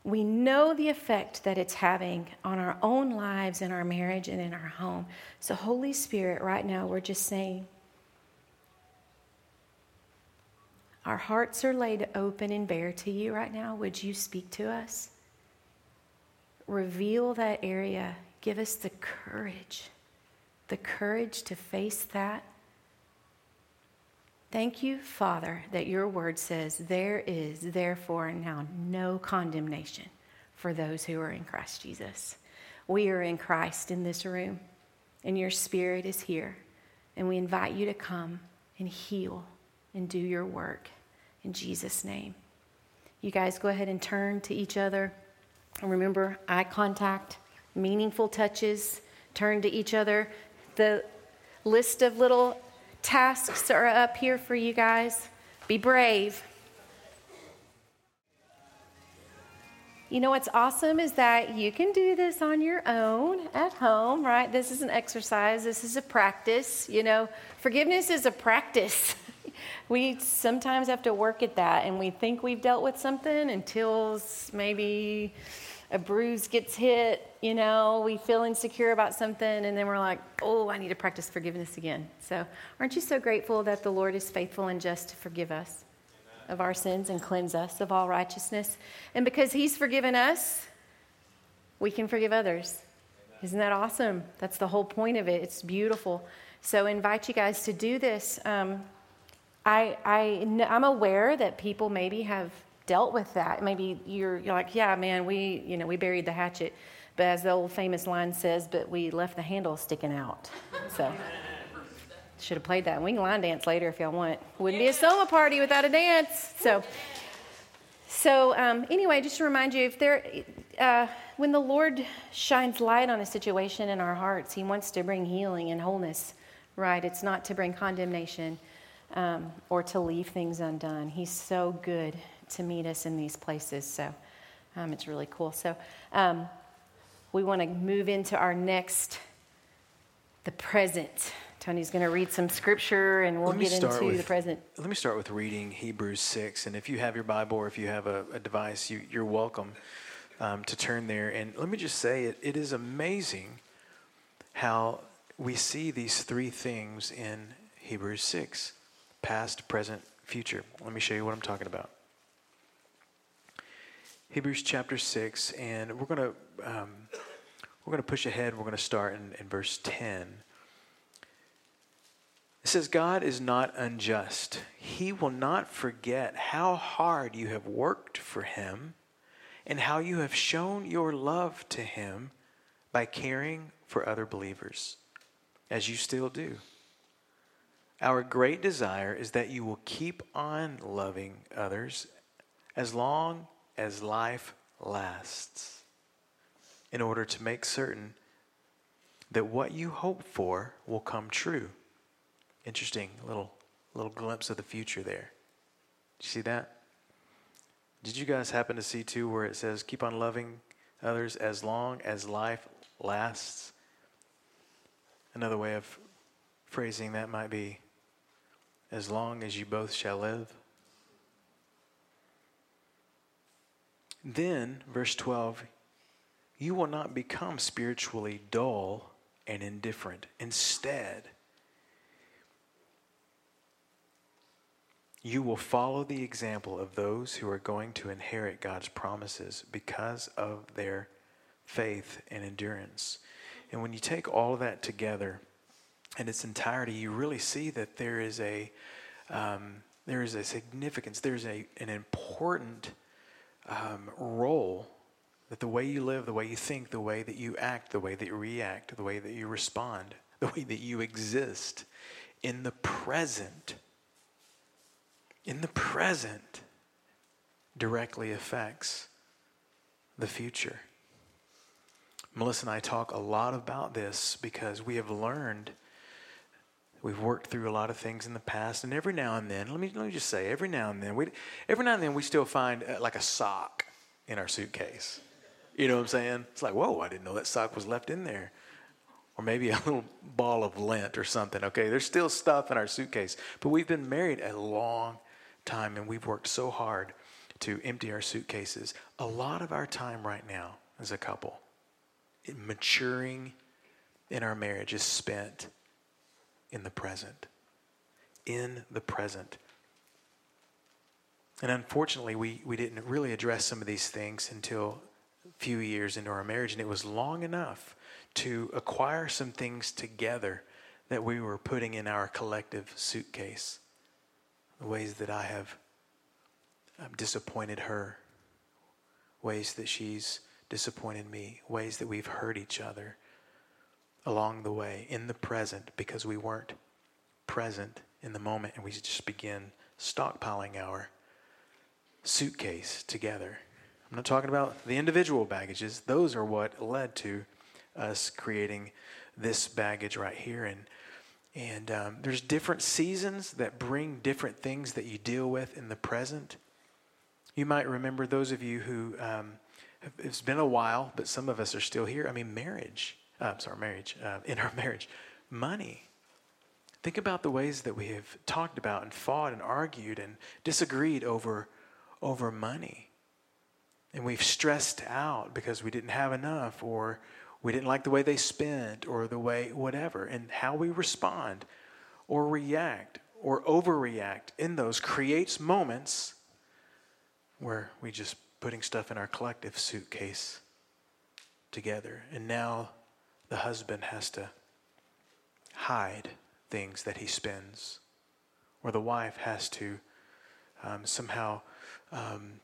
We 0.05 0.25
know 0.25 0.73
the 0.73 0.89
effect 0.89 1.45
that 1.45 1.59
it's 1.59 1.75
having 1.75 2.29
on 2.43 2.59
our 2.59 2.79
own 2.83 3.11
lives, 3.11 3.61
in 3.61 3.73
our 3.73 3.85
marriage, 3.85 4.29
and 4.29 4.41
in 4.41 4.55
our 4.55 4.73
home. 4.79 5.05
So, 5.39 5.55
Holy 5.55 5.93
Spirit, 5.93 6.41
right 6.41 6.65
now, 6.65 6.87
we're 6.87 7.01
just 7.01 7.27
saying, 7.27 7.67
our 11.05 11.17
hearts 11.17 11.65
are 11.65 11.75
laid 11.75 12.09
open 12.15 12.51
and 12.51 12.67
bare 12.67 12.93
to 12.93 13.11
you 13.11 13.35
right 13.35 13.53
now. 13.53 13.75
Would 13.75 14.03
you 14.03 14.15
speak 14.15 14.51
to 14.53 14.71
us? 14.71 15.11
reveal 16.67 17.35
that 17.35 17.61
area. 17.63 18.17
Give 18.41 18.59
us 18.59 18.75
the 18.75 18.91
courage, 18.91 19.91
the 20.69 20.77
courage 20.77 21.43
to 21.45 21.57
face 21.57 22.05
that. 22.13 22.45
Thank 24.51 24.83
you, 24.83 24.99
Father, 24.99 25.65
that 25.73 25.87
your 25.87 26.09
word 26.09 26.39
says 26.39 26.79
there 26.79 27.23
is 27.27 27.61
therefore 27.61 28.31
now 28.33 28.67
no 28.87 29.19
condemnation 29.19 30.09
for 30.55 30.73
those 30.73 31.05
who 31.05 31.21
are 31.21 31.31
in 31.31 31.45
Christ 31.45 31.83
Jesus. 31.83 32.37
We 32.87 33.09
are 33.09 33.23
in 33.23 33.39
Christ 33.39 33.91
in 33.91 34.05
this 34.05 34.25
room, 34.25 34.61
and 35.25 35.39
your 35.39 35.51
spirit 35.51 36.07
is 36.07 36.21
here. 36.21 36.57
And 37.17 37.29
we 37.29 37.37
invite 37.37 37.75
you 37.75 37.87
to 37.87 37.95
come 37.95 38.41
and 38.79 38.89
heal 38.89 39.45
and 39.95 40.09
do 40.09 40.19
your 40.19 40.45
work 40.45 40.89
in 41.45 41.53
Jesus' 41.53 42.05
name. 42.05 42.35
You 43.21 43.31
guys 43.31 43.59
go 43.59 43.69
ahead 43.69 43.89
and 43.89 44.01
turn 44.03 44.41
to 44.43 44.55
each 44.55 44.77
other. 44.77 45.13
And 45.81 45.91
remember, 45.91 46.39
eye 46.49 46.65
contact, 46.65 47.39
meaningful 47.75 48.29
touches, 48.29 49.01
turn 49.33 49.63
to 49.63 49.69
each 49.69 49.95
other. 49.95 50.31
The 50.77 51.05
list 51.65 52.03
of 52.03 52.19
little 52.19 52.61
tasks 53.03 53.71
are 53.71 53.87
up 53.87 54.17
here 54.17 54.39
for 54.39 54.55
you 54.55 54.73
guys. 54.73 55.29
Be 55.67 55.79
brave. 55.79 56.43
you 60.15 60.21
know 60.21 60.31
what's 60.31 60.49
awesome 60.55 61.01
is 61.01 61.11
that 61.15 61.57
you 61.57 61.73
can 61.73 61.91
do 61.91 62.15
this 62.15 62.41
on 62.41 62.61
your 62.61 62.87
own 62.89 63.49
at 63.53 63.73
home, 63.75 64.25
right? 64.25 64.53
This 64.53 64.71
is 64.71 64.81
an 64.81 64.89
exercise, 64.89 65.65
this 65.65 65.83
is 65.83 65.97
a 65.97 66.03
practice. 66.03 66.89
You 66.89 67.03
know, 67.03 67.29
forgiveness 67.59 68.11
is 68.11 68.25
a 68.25 68.31
practice. 68.31 69.17
we 69.89 70.19
sometimes 70.19 70.89
have 70.89 71.03
to 71.03 71.15
work 71.15 71.43
at 71.43 71.57
that, 71.57 71.85
and 71.87 71.99
we 71.99 72.11
think 72.11 72.43
we've 72.43 72.61
dealt 72.61 72.83
with 72.83 72.97
something 72.99 73.51
until 73.51 74.21
maybe 74.53 75.35
a 75.95 75.99
bruise 75.99 76.49
gets 76.49 76.75
hit, 76.75 77.31
you 77.41 77.55
know, 77.55 78.03
we 78.05 78.17
feel 78.17 78.43
insecure 78.43 78.91
about 78.91 79.15
something, 79.15 79.65
and 79.65 79.77
then 79.77 79.87
we're 79.87 79.99
like, 79.99 80.19
oh, 80.43 80.69
I 80.69 80.77
need 80.77 80.89
to 80.89 80.95
practice 80.95 81.31
forgiveness 81.31 81.77
again. 81.77 82.09
So, 82.21 82.45
aren't 82.81 82.97
you 82.97 83.01
so 83.01 83.21
grateful 83.21 83.63
that 83.63 83.83
the 83.83 83.93
Lord 83.93 84.17
is 84.17 84.29
faithful 84.29 84.69
and 84.69 84.81
just 84.81 85.11
to 85.11 85.17
forgive 85.17 85.53
us 85.53 85.85
Amen. 86.45 86.55
of 86.55 86.61
our 86.61 86.75
sins 86.75 87.11
and 87.11 87.23
cleanse 87.23 87.55
us 87.55 87.81
of 87.81 87.93
all 87.93 88.09
righteousness? 88.09 88.77
And 89.15 89.25
because 89.25 89.53
He's 89.53 89.77
forgiven 89.77 90.17
us, 90.17 90.67
we 91.79 91.93
can 91.93 92.09
forgive 92.09 92.33
others. 92.33 92.83
Amen. 93.29 93.39
Isn't 93.43 93.59
that 93.61 93.73
awesome? 93.73 94.25
That's 94.39 94.59
the 94.59 94.69
whole 94.69 94.85
point 94.85 95.17
of 95.17 95.29
it. 95.29 95.43
It's 95.43 95.63
beautiful. 95.63 96.27
So, 96.61 96.87
I 96.87 96.91
invite 96.91 97.29
you 97.29 97.35
guys 97.35 97.63
to 97.65 97.73
do 97.73 98.01
this. 98.01 98.41
Um, 98.45 98.83
I, 99.67 99.97
I, 100.05 100.67
I'm 100.69 100.85
aware 100.85 101.37
that 101.37 101.57
people 101.57 101.89
maybe 101.89 102.23
have 102.23 102.51
dealt 102.87 103.15
with 103.15 103.33
that. 103.35 103.63
Maybe 103.63 103.99
you're, 104.07 104.39
you're 104.39 104.55
like, 104.55 104.75
yeah, 104.75 104.95
man, 104.95 105.25
we, 105.25 105.63
you 105.67 105.77
know, 105.77 105.87
we 105.87 105.97
buried 105.97 106.27
the 106.27 106.33
hatchet. 106.33 106.75
But 107.17 107.27
as 107.27 107.43
the 107.43 107.51
old 107.51 107.73
famous 107.73 108.07
line 108.07 108.33
says, 108.33 108.69
but 108.69 108.89
we 108.89 109.11
left 109.11 109.37
the 109.37 109.43
handle 109.43 109.77
sticking 109.77 110.13
out. 110.13 110.51
So 110.89 111.13
should 112.41 112.57
have 112.57 112.65
played 112.65 112.85
that. 112.85 113.01
We 113.01 113.13
can 113.13 113.23
line 113.23 113.41
dance 113.41 113.67
later 113.67 113.89
if 113.89 114.01
y'all 114.01 114.13
want. 114.13 114.39
Wouldn't 114.59 114.81
be 114.81 114.89
a 114.89 114.93
solo 114.93 115.25
party 115.25 115.61
without 115.61 115.85
a 115.85 115.89
dance. 115.89 116.53
So, 116.59 116.83
so 118.07 118.57
um, 118.59 118.85
anyway, 118.91 119.23
just 119.23 119.39
to 119.39 119.45
remind 119.45 119.73
you, 119.73 119.87
if 119.87 119.99
there, 119.99 120.25
uh, 120.79 121.07
when 121.37 121.53
the 121.53 121.61
Lord 121.61 122.05
shines 122.33 122.81
light 122.81 123.09
on 123.09 123.21
a 123.21 123.27
situation 123.27 123.89
in 123.89 124.01
our 124.01 124.15
hearts, 124.15 124.53
He 124.53 124.63
wants 124.63 124.91
to 124.91 125.03
bring 125.03 125.25
healing 125.25 125.71
and 125.71 125.81
wholeness. 125.81 126.35
Right? 126.77 127.05
It's 127.05 127.23
not 127.23 127.45
to 127.47 127.55
bring 127.55 127.73
condemnation 127.73 128.59
um, 129.15 129.53
or 129.71 129.83
to 129.83 130.01
leave 130.01 130.29
things 130.29 130.61
undone. 130.61 131.09
He's 131.09 131.31
so 131.31 131.79
good 131.83 132.17
to 132.51 132.63
meet 132.63 132.87
us 132.87 133.07
in 133.07 133.17
these 133.17 133.37
places. 133.37 133.87
So 133.87 134.13
um, 134.77 134.93
it's 134.93 135.07
really 135.07 135.29
cool. 135.31 135.53
So 135.53 135.77
um, 136.13 136.49
we 137.33 137.43
want 137.45 137.63
to 137.63 137.67
move 137.67 138.09
into 138.09 138.37
our 138.37 138.55
next, 138.55 139.19
the 140.43 140.53
present. 140.53 141.33
Tony's 141.61 141.91
going 141.91 142.05
to 142.05 142.11
read 142.11 142.31
some 142.31 142.49
scripture 142.49 143.23
and 143.23 143.43
we'll 143.43 143.53
get 143.53 143.73
into 143.73 144.05
with, 144.05 144.19
the 144.19 144.23
present. 144.23 144.61
Let 144.77 144.89
me 144.89 144.95
start 144.95 145.17
with 145.17 145.31
reading 145.31 145.71
Hebrews 145.71 146.21
6. 146.21 146.67
And 146.67 146.77
if 146.77 146.89
you 146.89 146.99
have 146.99 147.15
your 147.15 147.25
Bible 147.25 147.57
or 147.57 147.67
if 147.67 147.79
you 147.79 147.87
have 147.87 148.07
a, 148.07 148.25
a 148.33 148.39
device, 148.39 148.91
you, 148.91 149.03
are 149.15 149.25
welcome 149.25 149.73
um, 150.41 150.65
to 150.65 150.77
turn 150.77 151.07
there. 151.07 151.31
And 151.31 151.57
let 151.57 151.69
me 151.69 151.79
just 151.79 151.99
say 151.99 152.25
it, 152.25 152.39
it 152.43 152.57
is 152.57 152.73
amazing 152.73 153.61
how 154.53 155.01
we 155.39 155.55
see 155.55 155.91
these 155.91 156.23
three 156.23 156.51
things 156.51 157.11
in 157.11 157.55
Hebrews 157.77 158.23
6 158.23 158.74
past, 159.25 159.67
present, 159.69 160.03
future. 160.23 160.63
Let 160.83 160.93
me 160.93 161.01
show 161.01 161.15
you 161.15 161.25
what 161.25 161.33
I'm 161.33 161.41
talking 161.41 161.67
about. 161.67 161.89
Hebrews 164.29 164.63
chapter 164.63 164.99
6, 164.99 165.53
and 165.53 165.99
we're 165.99 166.05
going 166.05 166.21
to 166.21 166.69
um, 166.69 166.91
we're 167.85 167.93
going 167.93 168.03
to 168.03 168.07
push 168.07 168.27
ahead. 168.27 168.55
We're 168.55 168.65
going 168.65 168.77
to 168.77 168.83
start 168.83 169.15
in, 169.15 169.35
in 169.41 169.49
verse 169.49 169.81
10. 169.83 170.27
It 172.63 172.69
says, 172.69 172.87
God 172.87 173.23
is 173.23 173.41
not 173.41 173.73
unjust. 173.79 174.61
He 174.77 175.11
will 175.11 175.31
not 175.31 175.71
forget 175.71 176.37
how 176.37 176.77
hard 176.77 177.35
you 177.35 177.49
have 177.49 177.67
worked 177.67 178.19
for 178.19 178.43
Him 178.43 178.93
and 179.67 179.81
how 179.81 180.01
you 180.01 180.19
have 180.19 180.35
shown 180.35 180.85
your 180.85 181.15
love 181.15 181.67
to 181.71 181.81
Him 181.81 182.31
by 182.93 183.07
caring 183.07 183.73
for 183.87 184.07
other 184.07 184.27
believers, 184.27 184.99
as 185.71 185.89
you 185.89 185.97
still 185.97 186.29
do. 186.29 186.57
Our 188.05 188.23
great 188.23 188.61
desire 188.61 189.15
is 189.15 189.31
that 189.31 189.49
you 189.49 189.65
will 189.65 189.81
keep 189.87 190.23
on 190.35 190.79
loving 190.83 191.37
others 191.57 192.07
as 192.77 192.93
long 192.93 193.47
as 193.79 194.03
life 194.03 194.55
lasts 194.79 195.85
in 196.93 197.01
order 197.01 197.25
to 197.25 197.43
make 197.43 197.65
certain 197.65 198.13
that 199.31 199.47
what 199.47 199.73
you 199.73 199.89
hope 199.89 200.23
for 200.23 200.75
will 200.87 201.01
come 201.01 201.31
true. 201.31 201.71
Interesting 202.67 203.09
little 203.27 203.55
little 203.95 204.13
glimpse 204.13 204.51
of 204.51 204.59
the 204.59 204.63
future 204.63 205.03
there. 205.03 205.31
You 206.21 206.29
see 206.29 206.43
that? 206.43 206.77
Did 208.03 208.19
you 208.19 208.27
guys 208.27 208.51
happen 208.51 208.77
to 208.77 208.83
see 208.83 209.03
too 209.03 209.31
where 209.31 209.47
it 209.47 209.57
says 209.57 209.83
keep 209.83 210.03
on 210.03 210.19
loving 210.19 210.61
others 211.03 211.37
as 211.37 211.65
long 211.65 212.03
as 212.03 212.29
life 212.29 212.69
lasts? 213.01 213.73
Another 215.33 215.57
way 215.57 215.73
of 215.73 215.99
phrasing 216.67 217.13
that 217.13 217.31
might 217.31 217.49
be 217.49 217.79
as 218.91 219.11
long 219.11 219.43
as 219.43 219.59
you 219.59 219.65
both 219.65 219.93
shall 219.93 220.19
live. 220.19 220.53
Then, 224.25 224.83
verse 224.93 225.15
12, 225.15 225.65
you 226.59 226.75
will 226.75 226.87
not 226.87 227.15
become 227.15 227.59
spiritually 227.59 228.41
dull 228.51 229.13
and 229.47 229.63
indifferent. 229.63 230.27
Instead, 230.41 231.25
you 235.23 235.43
will 235.43 235.57
follow 235.57 236.05
the 236.05 236.23
example 236.23 236.79
of 236.79 236.95
those 236.95 237.35
who 237.35 237.49
are 237.49 237.59
going 237.59 237.93
to 237.95 238.11
inherit 238.11 238.61
God's 238.61 238.89
promises 238.89 239.65
because 239.73 240.29
of 240.37 240.67
their 240.75 241.09
faith 241.65 242.23
and 242.31 242.45
endurance. 242.45 243.19
And 243.73 243.83
when 243.83 243.93
you 243.93 243.99
take 243.99 244.29
all 244.29 244.55
of 244.55 244.61
that 244.61 244.83
together 244.83 245.41
in 246.19 246.29
its 246.29 246.45
entirety, 246.45 246.93
you 246.93 247.11
really 247.11 247.39
see 247.39 247.71
that 247.71 247.97
there 247.97 248.21
is 248.21 248.41
a 248.41 248.71
um, 249.31 249.83
there 250.07 250.23
is 250.23 250.35
a 250.35 250.45
significance. 250.45 251.21
There's 251.21 251.47
a 251.47 251.67
an 251.79 251.89
important 251.89 252.93
um, 253.69 254.11
role 254.19 254.89
that 255.51 255.61
the 255.61 255.69
way 255.69 255.85
you 255.85 256.05
live, 256.05 256.27
the 256.27 256.33
way 256.33 256.47
you 256.47 256.57
think, 256.57 256.91
the 256.91 257.01
way 257.01 257.23
that 257.23 257.37
you 257.37 257.57
act, 257.57 257.93
the 257.93 258.01
way 258.01 258.15
that 258.15 258.27
you 258.27 258.37
react, 258.37 258.97
the 258.97 259.03
way 259.03 259.19
that 259.19 259.33
you 259.33 259.47
respond, 259.47 260.15
the 260.41 260.49
way 260.49 260.63
that 260.65 260.81
you 260.81 261.01
exist 261.01 261.85
in 262.43 262.63
the 262.63 262.73
present, 262.73 263.77
in 265.45 265.61
the 265.61 265.69
present, 265.69 266.61
directly 267.77 268.33
affects 268.33 269.09
the 270.19 270.27
future. 270.27 270.81
Melissa 272.35 272.67
and 272.67 272.71
I 272.71 272.81
talk 272.81 273.13
a 273.13 273.19
lot 273.19 273.55
about 273.55 273.95
this 273.95 274.37
because 274.41 274.85
we 274.85 274.97
have 274.97 275.11
learned 275.11 275.71
We've 277.05 277.21
worked 277.21 277.49
through 277.49 277.69
a 277.69 277.71
lot 277.71 277.91
of 277.91 277.99
things 277.99 278.27
in 278.27 278.33
the 278.33 278.41
past, 278.41 278.83
and 278.83 278.95
every 278.95 279.13
now 279.13 279.37
and 279.37 279.51
then, 279.51 279.71
let 279.71 279.79
me, 279.79 279.93
let 279.95 280.07
me 280.07 280.11
just 280.11 280.31
say, 280.31 280.47
every 280.47 280.69
now 280.69 280.91
and 280.91 281.03
then, 281.03 281.15
we, 281.15 281.27
every 281.69 281.85
now 281.85 281.93
and 281.93 282.03
then 282.03 282.15
we 282.15 282.23
still 282.23 282.47
find 282.47 282.83
uh, 282.83 282.97
like 282.99 283.15
a 283.15 283.21
sock 283.21 283.85
in 284.27 284.39
our 284.39 284.49
suitcase. 284.49 285.21
You 285.77 285.87
know 285.87 285.97
what 285.97 286.01
I'm 286.01 286.07
saying? 286.07 286.47
It's 286.53 286.63
like, 286.63 286.73
whoa, 286.73 287.01
I 287.01 287.11
didn't 287.11 287.25
know 287.25 287.35
that 287.35 287.47
sock 287.47 287.75
was 287.75 287.87
left 287.87 288.09
in 288.09 288.25
there. 288.25 288.53
Or 289.37 289.45
maybe 289.45 289.69
a 289.69 289.75
little 289.85 290.07
ball 290.35 290.65
of 290.65 290.79
lint 290.79 291.19
or 291.19 291.25
something. 291.25 291.63
Okay, 291.63 291.91
there's 291.91 292.07
still 292.07 292.31
stuff 292.31 292.71
in 292.71 292.79
our 292.79 292.87
suitcase. 292.87 293.37
But 293.61 293.69
we've 293.69 293.87
been 293.87 294.09
married 294.09 294.41
a 294.41 294.59
long 294.59 295.19
time, 295.67 295.99
and 295.99 296.07
we've 296.07 296.25
worked 296.25 296.47
so 296.47 296.71
hard 296.71 297.13
to 297.61 297.83
empty 297.85 298.13
our 298.13 298.23
suitcases. 298.23 298.95
A 299.19 299.27
lot 299.27 299.61
of 299.61 299.73
our 299.73 299.87
time 299.87 300.27
right 300.27 300.49
now 300.49 300.77
as 300.99 301.13
a 301.13 301.19
couple, 301.19 301.61
maturing 302.57 303.53
in 304.31 304.43
our 304.43 304.55
marriage, 304.55 304.95
is 304.95 305.03
spent 305.03 305.69
in 306.75 306.83
the 306.83 306.91
present. 306.91 307.47
In 308.45 308.85
the 308.91 309.01
present. 309.01 309.57
And 311.63 311.71
unfortunately, 311.71 312.35
we, 312.35 312.61
we 312.67 312.77
didn't 312.77 313.05
really 313.07 313.33
address 313.33 313.65
some 313.65 313.81
of 313.81 313.87
these 313.87 314.09
things 314.09 314.51
until 314.53 315.01
a 315.49 315.53
few 315.57 315.79
years 315.79 316.17
into 316.17 316.31
our 316.31 316.43
marriage, 316.43 316.73
and 316.73 316.81
it 316.81 316.89
was 316.89 317.05
long 317.05 317.45
enough 317.45 317.95
to 318.35 318.71
acquire 318.75 319.29
some 319.29 319.53
things 319.53 319.93
together 319.93 320.65
that 321.09 321.23
we 321.23 321.41
were 321.41 321.59
putting 321.59 321.95
in 321.95 322.09
our 322.09 322.27
collective 322.27 322.93
suitcase. 322.97 323.79
The 324.81 324.89
ways 324.89 325.15
that 325.15 325.31
I 325.31 325.43
have 325.43 325.77
um, 326.99 327.13
disappointed 327.17 327.79
her, 327.81 328.19
ways 329.43 329.75
that 329.75 329.89
she's 329.89 330.41
disappointed 330.69 331.31
me, 331.31 331.61
ways 331.69 331.99
that 331.99 332.09
we've 332.09 332.27
hurt 332.27 332.59
each 332.59 332.81
other, 332.81 333.17
along 334.27 334.63
the 334.63 334.73
way 334.73 335.07
in 335.09 335.27
the 335.27 335.35
present 335.35 335.91
because 335.97 336.25
we 336.25 336.37
weren't 336.37 336.73
present 337.47 338.01
in 338.23 338.33
the 338.33 338.39
moment 338.39 338.75
and 338.75 338.85
we 338.85 338.91
just 338.91 339.27
begin 339.27 339.73
stockpiling 339.99 340.77
our 340.77 341.11
suitcase 342.23 343.03
together. 343.07 343.59
I'm 344.11 344.17
not 344.17 344.25
talking 344.25 344.49
about 344.49 344.87
the 344.87 344.97
individual 344.97 345.45
baggages, 345.45 346.01
those 346.01 346.35
are 346.35 346.45
what 346.45 346.83
led 346.83 347.15
to 347.17 347.45
us 347.97 348.31
creating 348.31 348.93
this 349.37 349.69
baggage 349.69 350.17
right 350.17 350.37
here. 350.37 350.65
And, 350.65 350.81
and 351.55 351.91
um, 351.91 352.17
there's 352.23 352.41
different 352.41 352.83
seasons 352.83 353.53
that 353.53 353.79
bring 353.79 354.21
different 354.23 354.57
things 354.57 354.95
that 354.95 355.05
you 355.05 355.19
deal 355.19 355.51
with 355.51 355.77
in 355.77 355.89
the 355.89 355.97
present. 355.97 356.57
You 357.55 357.67
might 357.67 357.89
remember 357.89 358.27
those 358.27 358.53
of 358.53 358.63
you 358.63 358.81
who 358.81 359.15
um, 359.21 359.53
it's 360.19 360.43
been 360.43 360.59
a 360.59 360.67
while, 360.67 361.13
but 361.17 361.29
some 361.29 361.49
of 361.49 361.61
us 361.61 361.75
are 361.75 361.81
still 361.81 362.05
here. 362.05 362.27
I 362.29 362.33
mean, 362.33 362.55
marriage. 362.55 363.17
Uh, 363.45 363.59
sorry, 363.59 363.77
marriage. 363.77 364.17
Uh, 364.25 364.39
in 364.47 364.59
our 364.59 364.73
marriage, 364.77 365.07
money. 365.51 366.09
Think 367.03 367.19
about 367.19 367.43
the 367.43 367.51
ways 367.51 367.83
that 367.83 367.95
we 367.95 368.07
have 368.07 368.39
talked 368.47 368.79
about 368.79 369.03
and 369.03 369.13
fought 369.13 369.53
and 369.53 369.61
argued 369.61 370.19
and 370.19 370.37
disagreed 370.65 371.23
over, 371.23 371.69
over 372.23 372.51
money. 372.51 373.11
And 374.15 374.25
we've 374.25 374.43
stressed 374.43 375.03
out 375.07 375.53
because 375.53 375.85
we 375.85 375.91
didn't 375.91 376.09
have 376.09 376.33
enough 376.33 376.83
or 376.83 377.21
we 377.63 377.71
didn't 377.71 377.87
like 377.87 378.05
the 378.05 378.11
way 378.11 378.23
they 378.23 378.39
spent 378.39 379.07
or 379.07 379.27
the 379.27 379.39
way 379.39 379.73
whatever. 379.73 380.25
And 380.25 380.51
how 380.51 380.75
we 380.75 380.89
respond 380.89 381.67
or 382.29 382.49
react 382.49 383.19
or 383.43 383.63
overreact 383.65 384.53
in 384.59 384.77
those 384.77 385.01
creates 385.01 385.61
moments 385.61 386.33
where 387.59 387.91
we 388.01 388.11
just 388.11 388.37
putting 388.61 388.81
stuff 388.81 389.11
in 389.11 389.19
our 389.19 389.27
collective 389.27 389.79
suitcase 389.79 390.61
together. 391.73 392.23
And 392.33 392.49
now 392.49 392.89
the 393.49 393.57
husband 393.57 394.05
has 394.05 394.31
to 394.31 394.51
hide 395.75 396.31
things 396.71 397.03
that 397.03 397.19
he 397.19 397.27
spends, 397.27 398.01
or 398.83 398.91
the 398.91 399.01
wife 399.01 399.37
has 399.39 399.69
to 399.71 399.99
um, 400.83 401.05
somehow, 401.05 401.61
um, 402.13 402.61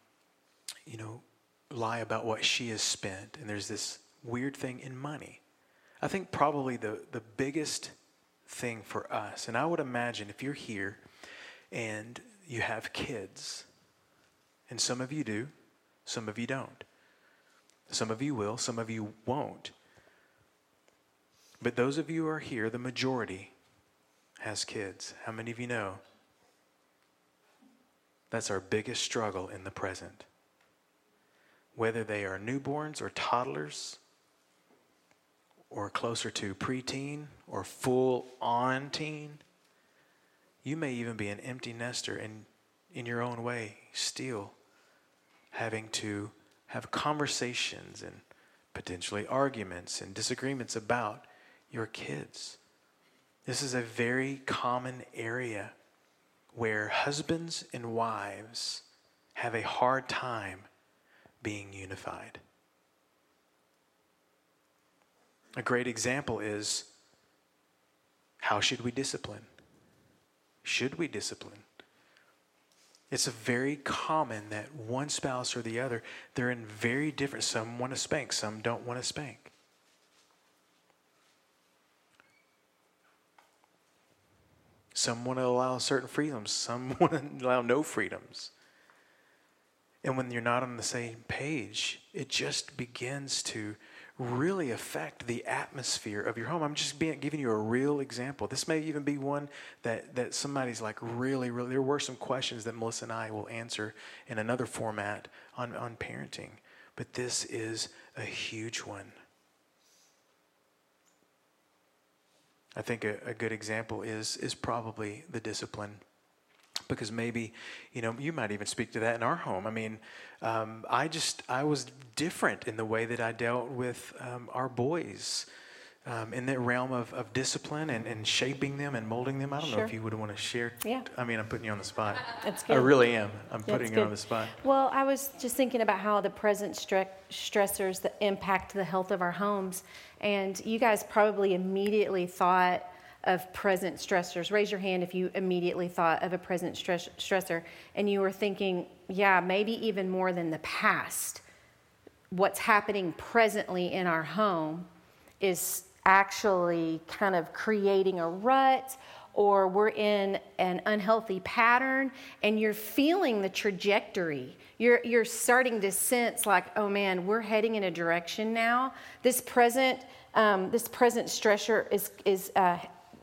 you 0.87 0.97
know, 0.97 1.23
lie 1.71 1.99
about 1.99 2.25
what 2.25 2.45
she 2.45 2.69
has 2.71 2.83
spent. 2.83 3.39
And 3.41 3.49
there's 3.49 3.69
this 3.69 3.99
weird 4.23 4.57
thing 4.57 4.81
in 4.81 4.97
money. 4.97 5.41
I 6.03 6.09
think 6.09 6.31
probably 6.31 6.77
the, 6.77 7.01
the 7.13 7.23
biggest 7.37 7.91
thing 8.47 8.83
for 8.83 9.13
us, 9.13 9.49
and 9.49 9.57
I 9.57 9.67
would 9.67 9.81
imagine 9.81 10.29
if 10.29 10.43
you're 10.43 10.53
here 10.53 10.99
and 11.71 12.21
you 12.49 12.61
have 12.63 12.93
kids, 12.93 13.65
and 14.69 14.81
some 14.81 15.01
of 15.01 15.13
you 15.13 15.23
do, 15.23 15.49
some 16.05 16.29
of 16.29 16.39
you 16.39 16.47
don't. 16.47 16.85
Some 17.91 18.11
of 18.11 18.23
you 18.23 18.35
will, 18.35 18.57
some 18.57 18.79
of 18.79 18.89
you 18.91 19.15
won't. 19.27 19.71
But 21.63 21.77
those 21.77 21.99
of 21.99 22.09
you 22.09 22.23
who 22.23 22.29
are 22.29 22.39
here, 22.39 22.71
the 22.71 22.79
majority, 22.79 23.53
has 24.41 24.65
kids. 24.65 25.15
How 25.25 25.33
many 25.33 25.51
of 25.51 25.61
you 25.61 25.67
know? 25.67 25.99
That's 28.31 28.51
our 28.51 28.61
biggest 28.61 29.03
struggle 29.03 29.49
in 29.49 29.65
the 29.65 29.71
present. 29.71 30.25
Whether 31.75 32.05
they 32.05 32.25
are 32.25 32.39
newborns 32.39 33.03
or 33.03 33.11
toddlers, 33.11 33.99
or 35.71 35.89
closer 35.89 36.31
to 36.31 36.55
preteen 36.55 37.27
or 37.47 37.63
full 37.63 38.27
on 38.41 38.91
teen, 38.91 39.39
you 40.63 40.77
may 40.77 40.93
even 40.93 41.17
be 41.17 41.29
an 41.29 41.41
empty 41.41 41.73
nester 41.73 42.17
and, 42.17 42.45
in 42.93 43.07
your 43.07 43.23
own 43.23 43.43
way, 43.43 43.77
still 43.93 44.53
having 45.51 45.89
to 45.89 46.31
have 46.67 46.91
conversations 46.91 48.03
and 48.03 48.21
potentially 48.75 49.27
arguments 49.27 50.01
and 50.01 50.13
disagreements 50.13 50.77
about 50.77 51.25
your 51.71 51.87
kids. 51.87 52.59
This 53.47 53.63
is 53.63 53.75
a 53.75 53.81
very 53.81 54.43
common 54.47 55.03
area 55.15 55.73
where 56.55 56.89
husbands 56.89 57.65
and 57.73 57.95
wives 57.95 58.83
have 59.35 59.55
a 59.55 59.63
hard 59.63 60.09
time 60.09 60.61
being 61.43 61.73
unified. 61.73 62.41
A 65.57 65.63
great 65.63 65.87
example 65.87 66.41
is 66.41 66.85
how 68.39 68.61
should 68.61 68.83
we 68.83 68.91
discipline? 68.91 69.47
Should 70.63 70.99
we 70.99 71.09
discipline? 71.09 71.65
It's 73.11 73.27
very 73.27 73.77
common 73.77 74.51
that 74.51 74.73
one 74.75 75.09
spouse 75.09 75.57
or 75.57 75.63
the 75.63 75.81
other, 75.81 76.03
they're 76.35 76.51
in 76.51 76.65
very 76.65 77.11
different, 77.11 77.45
some 77.45 77.79
want 77.79 77.93
to 77.93 77.99
spank, 77.99 78.33
some 78.33 78.61
don't 78.61 78.87
want 78.87 79.01
to 79.01 79.07
spank. 79.07 79.50
Some 84.95 85.25
want 85.25 85.39
to 85.39 85.45
allow 85.45 85.79
certain 85.79 86.09
freedoms, 86.09 86.51
some 86.51 86.97
want 87.01 87.13
to 87.13 87.47
allow 87.47 87.63
no 87.63 87.83
freedoms. 87.83 88.51
And 90.03 90.17
when 90.17 90.31
you're 90.31 90.41
not 90.41 90.63
on 90.63 90.77
the 90.77 90.83
same 90.83 91.25
page, 91.29 92.03
it 92.15 92.29
just 92.29 92.77
begins 92.77 93.43
to 93.45 93.77
really 94.19 94.71
affect 94.71 95.27
the 95.27 95.45
atmosphere 95.47 96.21
of 96.21 96.37
your 96.37 96.47
home. 96.47 96.63
I'm 96.63 96.75
just 96.75 96.99
being, 96.99 97.19
giving 97.21 97.41
you 97.41 97.51
a 97.51 97.57
real 97.57 98.01
example. 98.01 98.47
This 98.47 98.69
may 98.69 98.81
even 98.81 99.03
be 99.03 99.19
one 99.19 99.49
that, 99.83 100.15
that 100.15 100.35
somebody's 100.35 100.81
like 100.81 100.99
really, 101.01 101.51
really, 101.51 101.71
there 101.71 101.83
were 101.83 102.01
some 102.01 102.17
questions 102.17 102.65
that 102.65 102.77
Melissa 102.77 103.07
and 103.07 103.13
I 103.13 103.31
will 103.31 103.49
answer 103.49 103.95
in 104.27 104.39
another 104.39 104.67
format 104.67 105.29
on, 105.57 105.75
on 105.75 105.97
parenting. 105.97 106.51
But 106.97 107.15
this 107.15 107.45
is 107.47 107.89
a 108.17 108.23
huge 108.23 108.81
one. 108.81 109.13
I 112.77 112.83
think 112.83 113.05
a, 113.05 113.19
a 113.27 113.35
good 113.35 113.53
example 113.53 114.03
is, 114.03 114.37
is 114.37 114.55
probably 114.55 115.25
the 115.31 115.41
discipline. 115.41 115.97
Because 116.89 117.13
maybe 117.13 117.53
you 117.93 118.03
know 118.03 118.17
you 118.19 118.33
might 118.33 118.51
even 118.51 118.67
speak 118.67 118.91
to 118.93 119.01
that 119.01 119.15
in 119.15 119.23
our 119.23 119.37
home. 119.37 119.65
I 119.67 119.71
mean 119.71 120.01
um, 120.43 120.85
i 120.89 121.09
just 121.09 121.43
i 121.49 121.63
was 121.63 121.87
different 122.17 122.67
in 122.67 122.77
the 122.77 122.85
way 122.85 123.05
that 123.05 123.21
i 123.21 123.33
dealt 123.33 123.69
with 123.69 124.13
um, 124.21 124.49
our 124.53 124.69
boys 124.69 125.47
um, 126.07 126.33
in 126.33 126.47
that 126.47 126.59
realm 126.59 126.93
of, 126.93 127.13
of 127.13 127.33
discipline 127.33 127.91
and, 127.91 128.07
and 128.07 128.27
shaping 128.27 128.79
them 128.79 128.95
and 128.95 129.07
molding 129.07 129.39
them 129.39 129.53
i 129.53 129.61
don't 129.61 129.69
sure. 129.69 129.79
know 129.79 129.85
if 129.85 129.93
you 129.93 130.03
would 130.03 130.15
want 130.15 130.31
to 130.31 130.37
share 130.37 130.73
yeah 130.85 131.03
i 131.17 131.25
mean 131.25 131.39
i'm 131.39 131.47
putting 131.47 131.67
you 131.67 131.73
on 131.73 131.79
the 131.79 131.85
spot 131.85 132.17
That's 132.43 132.63
good. 132.63 132.77
i 132.77 132.81
really 132.81 133.15
am 133.15 133.31
i'm 133.51 133.63
putting 133.63 133.93
you 133.93 134.03
on 134.03 134.11
the 134.11 134.17
spot 134.17 134.49
well 134.65 134.91
i 134.93 135.05
was 135.05 135.31
just 135.39 135.57
thinking 135.57 135.83
about 135.83 136.01
how 136.01 136.21
the 136.21 136.31
present 136.31 136.75
stre- 136.75 137.09
stressors 137.31 138.01
that 138.01 138.17
impact 138.21 138.73
the 138.73 138.85
health 138.85 139.11
of 139.11 139.21
our 139.21 139.33
homes 139.33 139.83
and 140.21 140.65
you 140.65 140.79
guys 140.79 141.05
probably 141.05 141.55
immediately 141.55 142.27
thought 142.27 142.85
of 143.25 143.53
present 143.53 143.97
stressors. 143.97 144.51
Raise 144.51 144.71
your 144.71 144.81
hand 144.81 145.03
if 145.03 145.15
you 145.15 145.31
immediately 145.35 145.89
thought 145.89 146.23
of 146.23 146.33
a 146.33 146.39
present 146.39 146.77
stress, 146.77 147.09
stressor 147.19 147.63
and 147.95 148.09
you 148.09 148.21
were 148.21 148.33
thinking, 148.33 148.87
yeah, 149.09 149.41
maybe 149.41 149.73
even 149.87 150.09
more 150.09 150.33
than 150.33 150.51
the 150.51 150.59
past. 150.61 151.43
What's 152.31 152.59
happening 152.59 153.13
presently 153.19 153.93
in 153.93 154.07
our 154.07 154.23
home 154.23 154.87
is 155.41 155.85
actually 156.11 157.01
kind 157.07 157.37
of 157.37 157.53
creating 157.53 158.19
a 158.19 158.29
rut 158.29 158.97
or 159.33 159.69
we're 159.69 159.91
in 159.91 160.41
an 160.59 160.83
unhealthy 160.87 161.39
pattern 161.41 162.11
and 162.43 162.59
you're 162.59 162.75
feeling 162.75 163.41
the 163.41 163.49
trajectory. 163.49 164.57
You're, 164.79 165.01
you're 165.05 165.25
starting 165.25 165.81
to 165.83 165.93
sense 165.93 166.47
like, 166.47 166.77
oh 166.77 166.89
man, 166.89 167.27
we're 167.27 167.41
heading 167.41 167.77
in 167.77 167.85
a 167.85 167.93
direction 167.93 168.53
now. 168.53 168.93
This 169.23 169.41
present, 169.41 170.01
um, 170.35 170.69
this 170.73 170.89
present 170.89 171.29
stressor 171.29 171.87
is, 171.93 172.11
is 172.25 172.51
uh, 172.57 172.79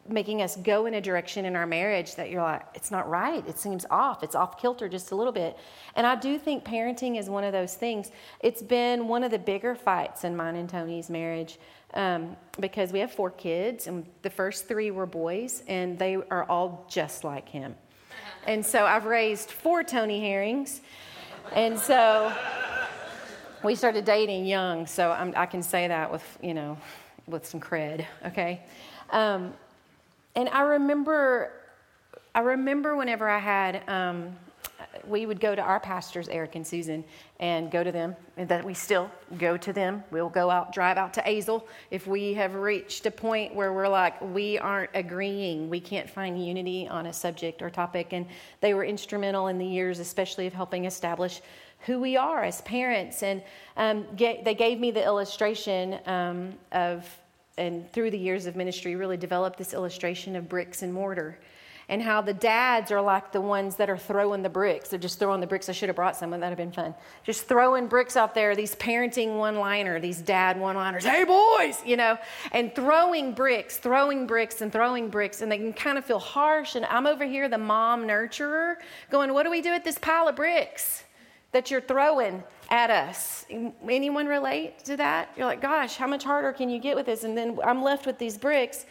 making 0.07 0.41
us 0.41 0.55
go 0.55 0.85
in 0.85 0.93
a 0.93 1.01
direction 1.01 1.43
in 1.43 1.57
our 1.57 1.65
marriage 1.65 2.15
that 2.15 2.29
you're 2.29 2.41
like, 2.41 2.65
it's 2.73 2.89
not 2.89 3.09
right. 3.09 3.45
It 3.49 3.59
seems 3.59 3.85
off. 3.91 4.23
It's 4.23 4.35
off 4.35 4.57
kilter 4.57 4.87
just 4.87 5.11
a 5.11 5.15
little 5.15 5.33
bit. 5.33 5.57
And 5.97 6.07
I 6.07 6.15
do 6.15 6.39
think 6.39 6.63
parenting 6.63 7.19
is 7.19 7.29
one 7.29 7.43
of 7.43 7.51
those 7.51 7.75
things. 7.75 8.11
It's 8.39 8.61
been 8.61 9.09
one 9.09 9.25
of 9.25 9.31
the 9.31 9.39
bigger 9.39 9.75
fights 9.75 10.23
in 10.23 10.37
mine 10.37 10.55
and 10.55 10.69
Tony's 10.69 11.09
marriage 11.09 11.59
um, 11.93 12.35
because 12.59 12.91
we 12.91 12.99
have 12.99 13.11
four 13.11 13.31
kids, 13.31 13.87
and 13.87 14.05
the 14.21 14.29
first 14.29 14.67
three 14.67 14.91
were 14.91 15.05
boys, 15.05 15.63
and 15.67 15.97
they 15.97 16.15
are 16.15 16.43
all 16.49 16.85
just 16.89 17.23
like 17.23 17.47
him. 17.49 17.75
And 18.45 18.65
so 18.65 18.85
I've 18.85 19.05
raised 19.05 19.51
four 19.51 19.83
Tony 19.83 20.19
Herrings. 20.21 20.81
And 21.53 21.77
so 21.77 22.33
we 23.63 23.75
started 23.75 24.05
dating 24.05 24.45
young, 24.45 24.85
so 24.85 25.11
I'm, 25.11 25.33
i 25.35 25.45
can 25.45 25.63
say 25.63 25.87
that 25.87 26.11
with, 26.11 26.23
you 26.41 26.53
know, 26.53 26.77
with 27.27 27.45
some 27.45 27.59
cred, 27.59 28.05
okay? 28.25 28.61
Um, 29.09 29.53
and 30.35 30.49
I 30.49 30.61
remember, 30.61 31.51
I 32.35 32.41
remember 32.41 32.95
whenever 32.95 33.27
I 33.27 33.39
had, 33.39 33.81
um, 33.89 34.35
we 35.07 35.25
would 35.25 35.39
go 35.39 35.55
to 35.55 35.61
our 35.61 35.79
pastors, 35.79 36.27
Eric 36.29 36.55
and 36.55 36.65
Susan, 36.65 37.03
and 37.39 37.71
go 37.71 37.83
to 37.83 37.91
them, 37.91 38.15
and 38.35 38.47
that 38.49 38.63
we 38.63 38.73
still 38.73 39.09
go 39.37 39.57
to 39.57 39.73
them. 39.73 40.03
We'll 40.11 40.29
go 40.29 40.49
out, 40.49 40.73
drive 40.73 40.97
out 40.97 41.13
to 41.15 41.21
Azle 41.21 41.63
if 41.91 42.07
we 42.07 42.33
have 42.33 42.55
reached 42.55 43.05
a 43.05 43.11
point 43.11 43.55
where 43.55 43.73
we're 43.73 43.87
like, 43.87 44.19
we 44.21 44.57
aren't 44.57 44.91
agreeing, 44.93 45.69
we 45.69 45.79
can't 45.79 46.09
find 46.09 46.43
unity 46.43 46.87
on 46.87 47.07
a 47.07 47.13
subject 47.13 47.61
or 47.61 47.69
topic. 47.69 48.13
And 48.13 48.25
they 48.61 48.73
were 48.73 48.83
instrumental 48.83 49.47
in 49.47 49.57
the 49.57 49.65
years, 49.65 49.99
especially 49.99 50.47
of 50.47 50.53
helping 50.53 50.85
establish 50.85 51.41
who 51.81 51.99
we 51.99 52.17
are 52.17 52.43
as 52.43 52.61
parents. 52.61 53.23
And 53.23 53.43
um, 53.77 54.05
get, 54.15 54.43
they 54.43 54.55
gave 54.55 54.79
me 54.79 54.91
the 54.91 55.03
illustration 55.03 55.99
um, 56.05 56.53
of 56.71 57.07
and 57.59 57.91
through 57.91 58.11
the 58.11 58.19
years 58.19 58.45
of 58.45 58.55
ministry, 58.55 58.95
really 58.95 59.17
developed 59.17 59.57
this 59.57 59.73
illustration 59.73 60.35
of 60.35 60.47
bricks 60.47 60.83
and 60.83 60.93
mortar 60.93 61.39
and 61.89 62.01
how 62.01 62.21
the 62.21 62.33
dads 62.33 62.91
are 62.91 63.01
like 63.01 63.31
the 63.31 63.39
ones 63.39 63.77
that 63.77 63.89
are 63.89 63.97
throwing 63.97 64.41
the 64.41 64.49
bricks. 64.49 64.89
They're 64.89 64.99
just 64.99 65.19
throwing 65.19 65.39
the 65.39 65.47
bricks. 65.47 65.69
I 65.69 65.71
should 65.71 65.87
have 65.87 65.95
brought 65.95 66.17
some, 66.17 66.31
that'd 66.31 66.43
have 66.43 66.57
been 66.57 66.71
fun. 66.71 66.93
Just 67.23 67.47
throwing 67.47 67.87
bricks 67.87 68.17
out 68.17 68.35
there, 68.35 68.55
these 68.55 68.75
parenting 68.75 69.37
one 69.37 69.55
liner, 69.55 69.99
these 69.99 70.21
dad 70.21 70.59
one 70.59 70.75
liners. 70.75 71.05
Hey, 71.05 71.23
boys, 71.23 71.81
you 71.85 71.95
know, 71.95 72.17
and 72.51 72.75
throwing 72.75 73.33
bricks, 73.33 73.77
throwing 73.77 74.27
bricks, 74.27 74.61
and 74.61 74.71
throwing 74.71 75.09
bricks. 75.09 75.41
And 75.41 75.51
they 75.51 75.57
can 75.57 75.71
kind 75.71 75.97
of 75.97 76.03
feel 76.03 76.19
harsh. 76.19 76.75
And 76.75 76.85
I'm 76.85 77.07
over 77.07 77.25
here, 77.25 77.47
the 77.47 77.57
mom 77.57 78.03
nurturer, 78.03 78.75
going, 79.09 79.33
What 79.33 79.43
do 79.43 79.51
we 79.51 79.61
do 79.61 79.71
with 79.71 79.85
this 79.85 79.97
pile 79.97 80.27
of 80.27 80.35
bricks? 80.35 81.03
that 81.51 81.71
you're 81.71 81.81
throwing 81.81 82.43
at 82.69 82.89
us. 82.89 83.45
Anyone 83.87 84.27
relate 84.27 84.83
to 84.85 84.97
that? 84.97 85.29
You're 85.37 85.45
like, 85.45 85.61
gosh, 85.61 85.95
how 85.95 86.05
much 86.05 86.23
harder 86.23 86.51
can 86.51 86.69
you 86.69 86.79
get 86.79 86.95
with 86.95 87.05
this? 87.05 87.23
And 87.23 87.37
then 87.37 87.57
I'm 87.63 87.81
left 87.81 88.05
with 88.05 88.17
these 88.17 88.37
bricks. 88.37 88.85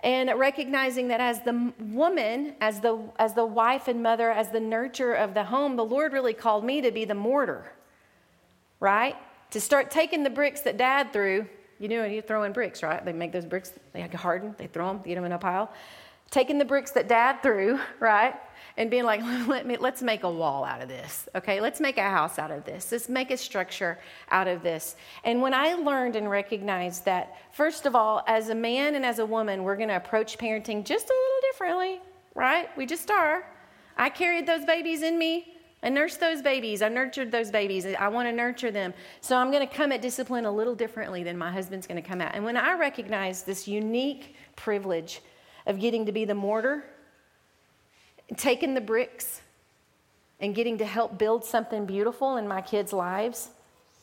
And 0.00 0.30
recognizing 0.36 1.08
that 1.08 1.20
as 1.20 1.40
the 1.40 1.72
woman, 1.80 2.54
as 2.60 2.80
the, 2.80 2.98
as 3.18 3.34
the 3.34 3.46
wife 3.46 3.88
and 3.88 4.02
mother, 4.02 4.30
as 4.30 4.50
the 4.50 4.58
nurturer 4.58 5.16
of 5.16 5.32
the 5.32 5.44
home, 5.44 5.76
the 5.76 5.84
Lord 5.84 6.12
really 6.12 6.34
called 6.34 6.64
me 6.64 6.82
to 6.82 6.90
be 6.90 7.04
the 7.04 7.14
mortar, 7.14 7.72
right? 8.78 9.16
To 9.52 9.60
start 9.60 9.90
taking 9.90 10.22
the 10.22 10.30
bricks 10.30 10.60
that 10.62 10.76
dad 10.76 11.12
threw. 11.12 11.46
You 11.78 11.88
know, 11.88 12.04
you 12.04 12.22
throw 12.22 12.42
in 12.42 12.52
bricks, 12.52 12.82
right? 12.82 13.04
They 13.04 13.12
make 13.12 13.32
those 13.32 13.46
bricks, 13.46 13.72
they 13.92 14.02
harden, 14.02 14.54
they 14.58 14.66
throw 14.66 14.88
them, 14.88 15.02
get 15.02 15.14
them 15.14 15.24
in 15.24 15.32
a 15.32 15.38
pile. 15.38 15.72
Taking 16.30 16.58
the 16.58 16.64
bricks 16.64 16.90
that 16.92 17.08
dad 17.08 17.42
threw, 17.42 17.78
right? 18.00 18.34
And 18.76 18.90
being 18.90 19.04
like, 19.04 19.20
Let 19.46 19.66
me, 19.66 19.76
let's 19.78 20.02
make 20.02 20.22
a 20.22 20.30
wall 20.30 20.64
out 20.64 20.82
of 20.82 20.88
this, 20.88 21.28
okay? 21.34 21.60
Let's 21.60 21.80
make 21.80 21.98
a 21.98 22.02
house 22.02 22.38
out 22.38 22.50
of 22.50 22.64
this. 22.64 22.90
Let's 22.92 23.08
make 23.08 23.30
a 23.30 23.36
structure 23.36 23.98
out 24.30 24.48
of 24.48 24.62
this. 24.62 24.96
And 25.24 25.40
when 25.40 25.54
I 25.54 25.74
learned 25.74 26.16
and 26.16 26.28
recognized 26.30 27.04
that, 27.04 27.36
first 27.52 27.86
of 27.86 27.94
all, 27.94 28.22
as 28.26 28.48
a 28.48 28.54
man 28.54 28.94
and 28.94 29.04
as 29.04 29.18
a 29.18 29.26
woman, 29.26 29.62
we're 29.62 29.76
to 29.76 29.96
approach 29.96 30.38
parenting 30.38 30.84
just 30.84 31.06
a 31.06 31.12
little 31.12 31.52
differently, 31.52 32.00
right? 32.34 32.76
We 32.76 32.86
just 32.86 33.10
are. 33.10 33.46
I 33.96 34.10
carried 34.10 34.46
those 34.46 34.64
babies 34.64 35.02
in 35.02 35.18
me. 35.18 35.54
I 35.82 35.88
nursed 35.88 36.18
those 36.20 36.42
babies. 36.42 36.82
I 36.82 36.88
nurtured 36.88 37.30
those 37.30 37.50
babies. 37.50 37.86
I 37.86 38.08
want 38.08 38.28
to 38.28 38.32
nurture 38.32 38.70
them. 38.70 38.94
So 39.20 39.36
I'm 39.36 39.50
going 39.50 39.66
to 39.66 39.72
come 39.72 39.92
at 39.92 40.02
discipline 40.02 40.44
a 40.44 40.50
little 40.50 40.74
differently 40.74 41.22
than 41.22 41.38
my 41.38 41.52
husband's 41.52 41.86
going 41.86 42.02
to 42.02 42.08
come 42.08 42.20
at. 42.20 42.34
And 42.34 42.44
when 42.44 42.56
I 42.56 42.74
recognize 42.74 43.42
this 43.42 43.68
unique 43.68 44.34
privilege 44.56 45.20
of 45.66 45.78
getting 45.78 46.06
to 46.06 46.12
be 46.12 46.24
the 46.24 46.34
mortar 46.34 46.84
taking 48.34 48.74
the 48.74 48.80
bricks 48.80 49.40
and 50.40 50.54
getting 50.54 50.78
to 50.78 50.84
help 50.84 51.18
build 51.18 51.44
something 51.44 51.86
beautiful 51.86 52.36
in 52.36 52.48
my 52.48 52.60
kids' 52.60 52.92
lives 52.92 53.50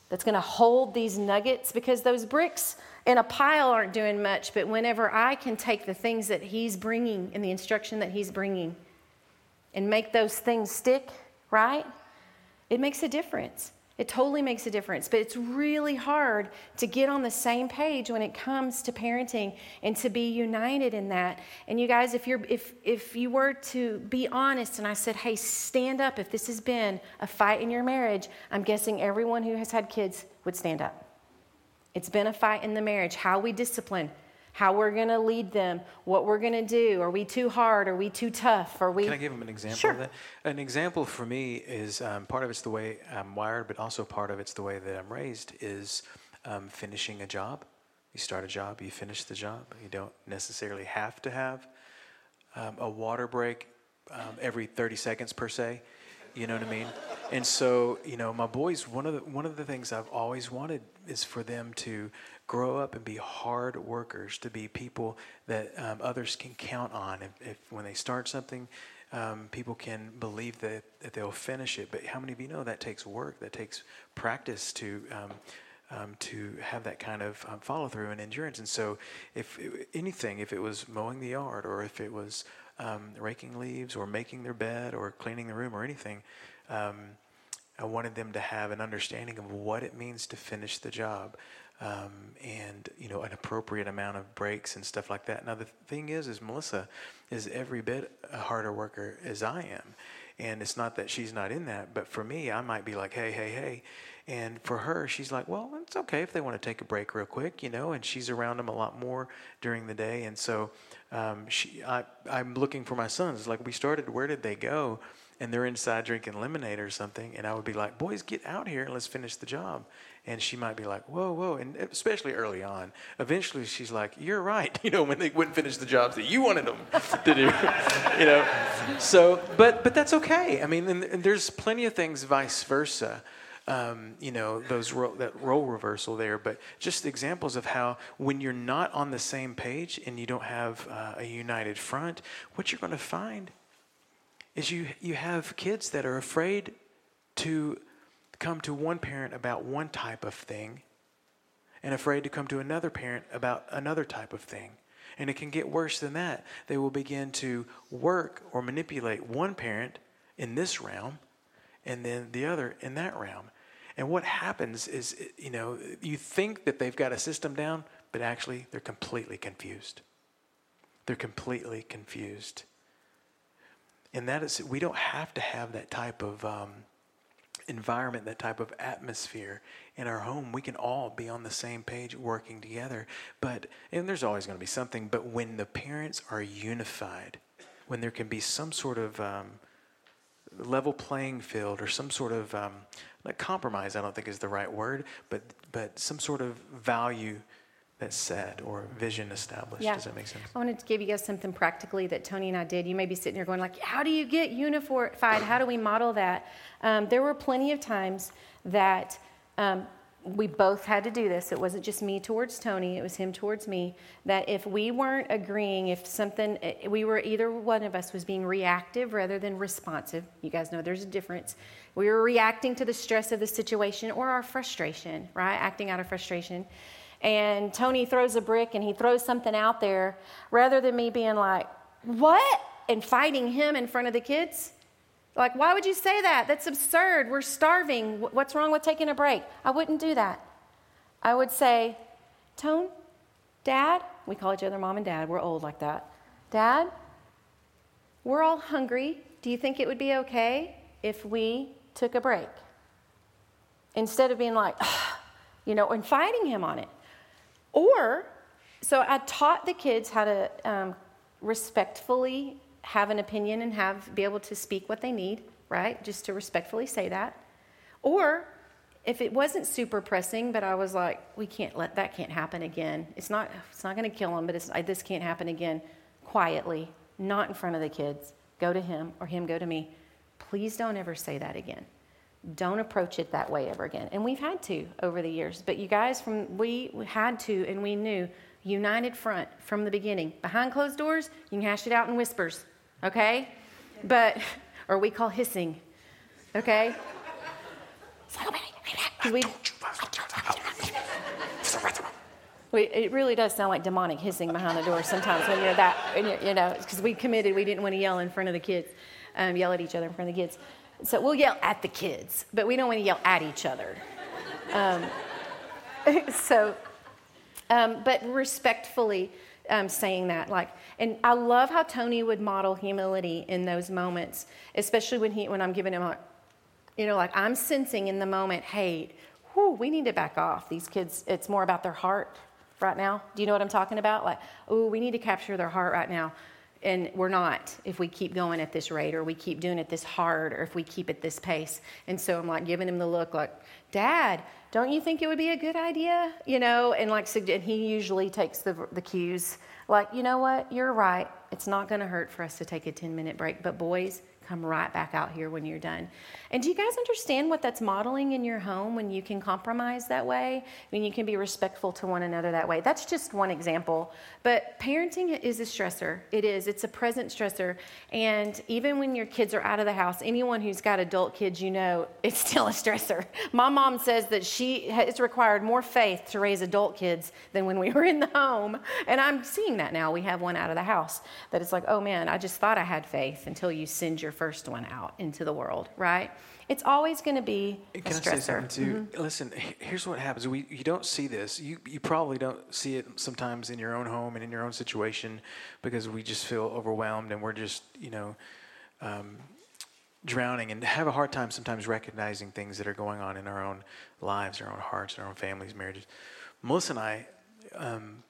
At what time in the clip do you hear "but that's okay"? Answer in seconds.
129.81-130.61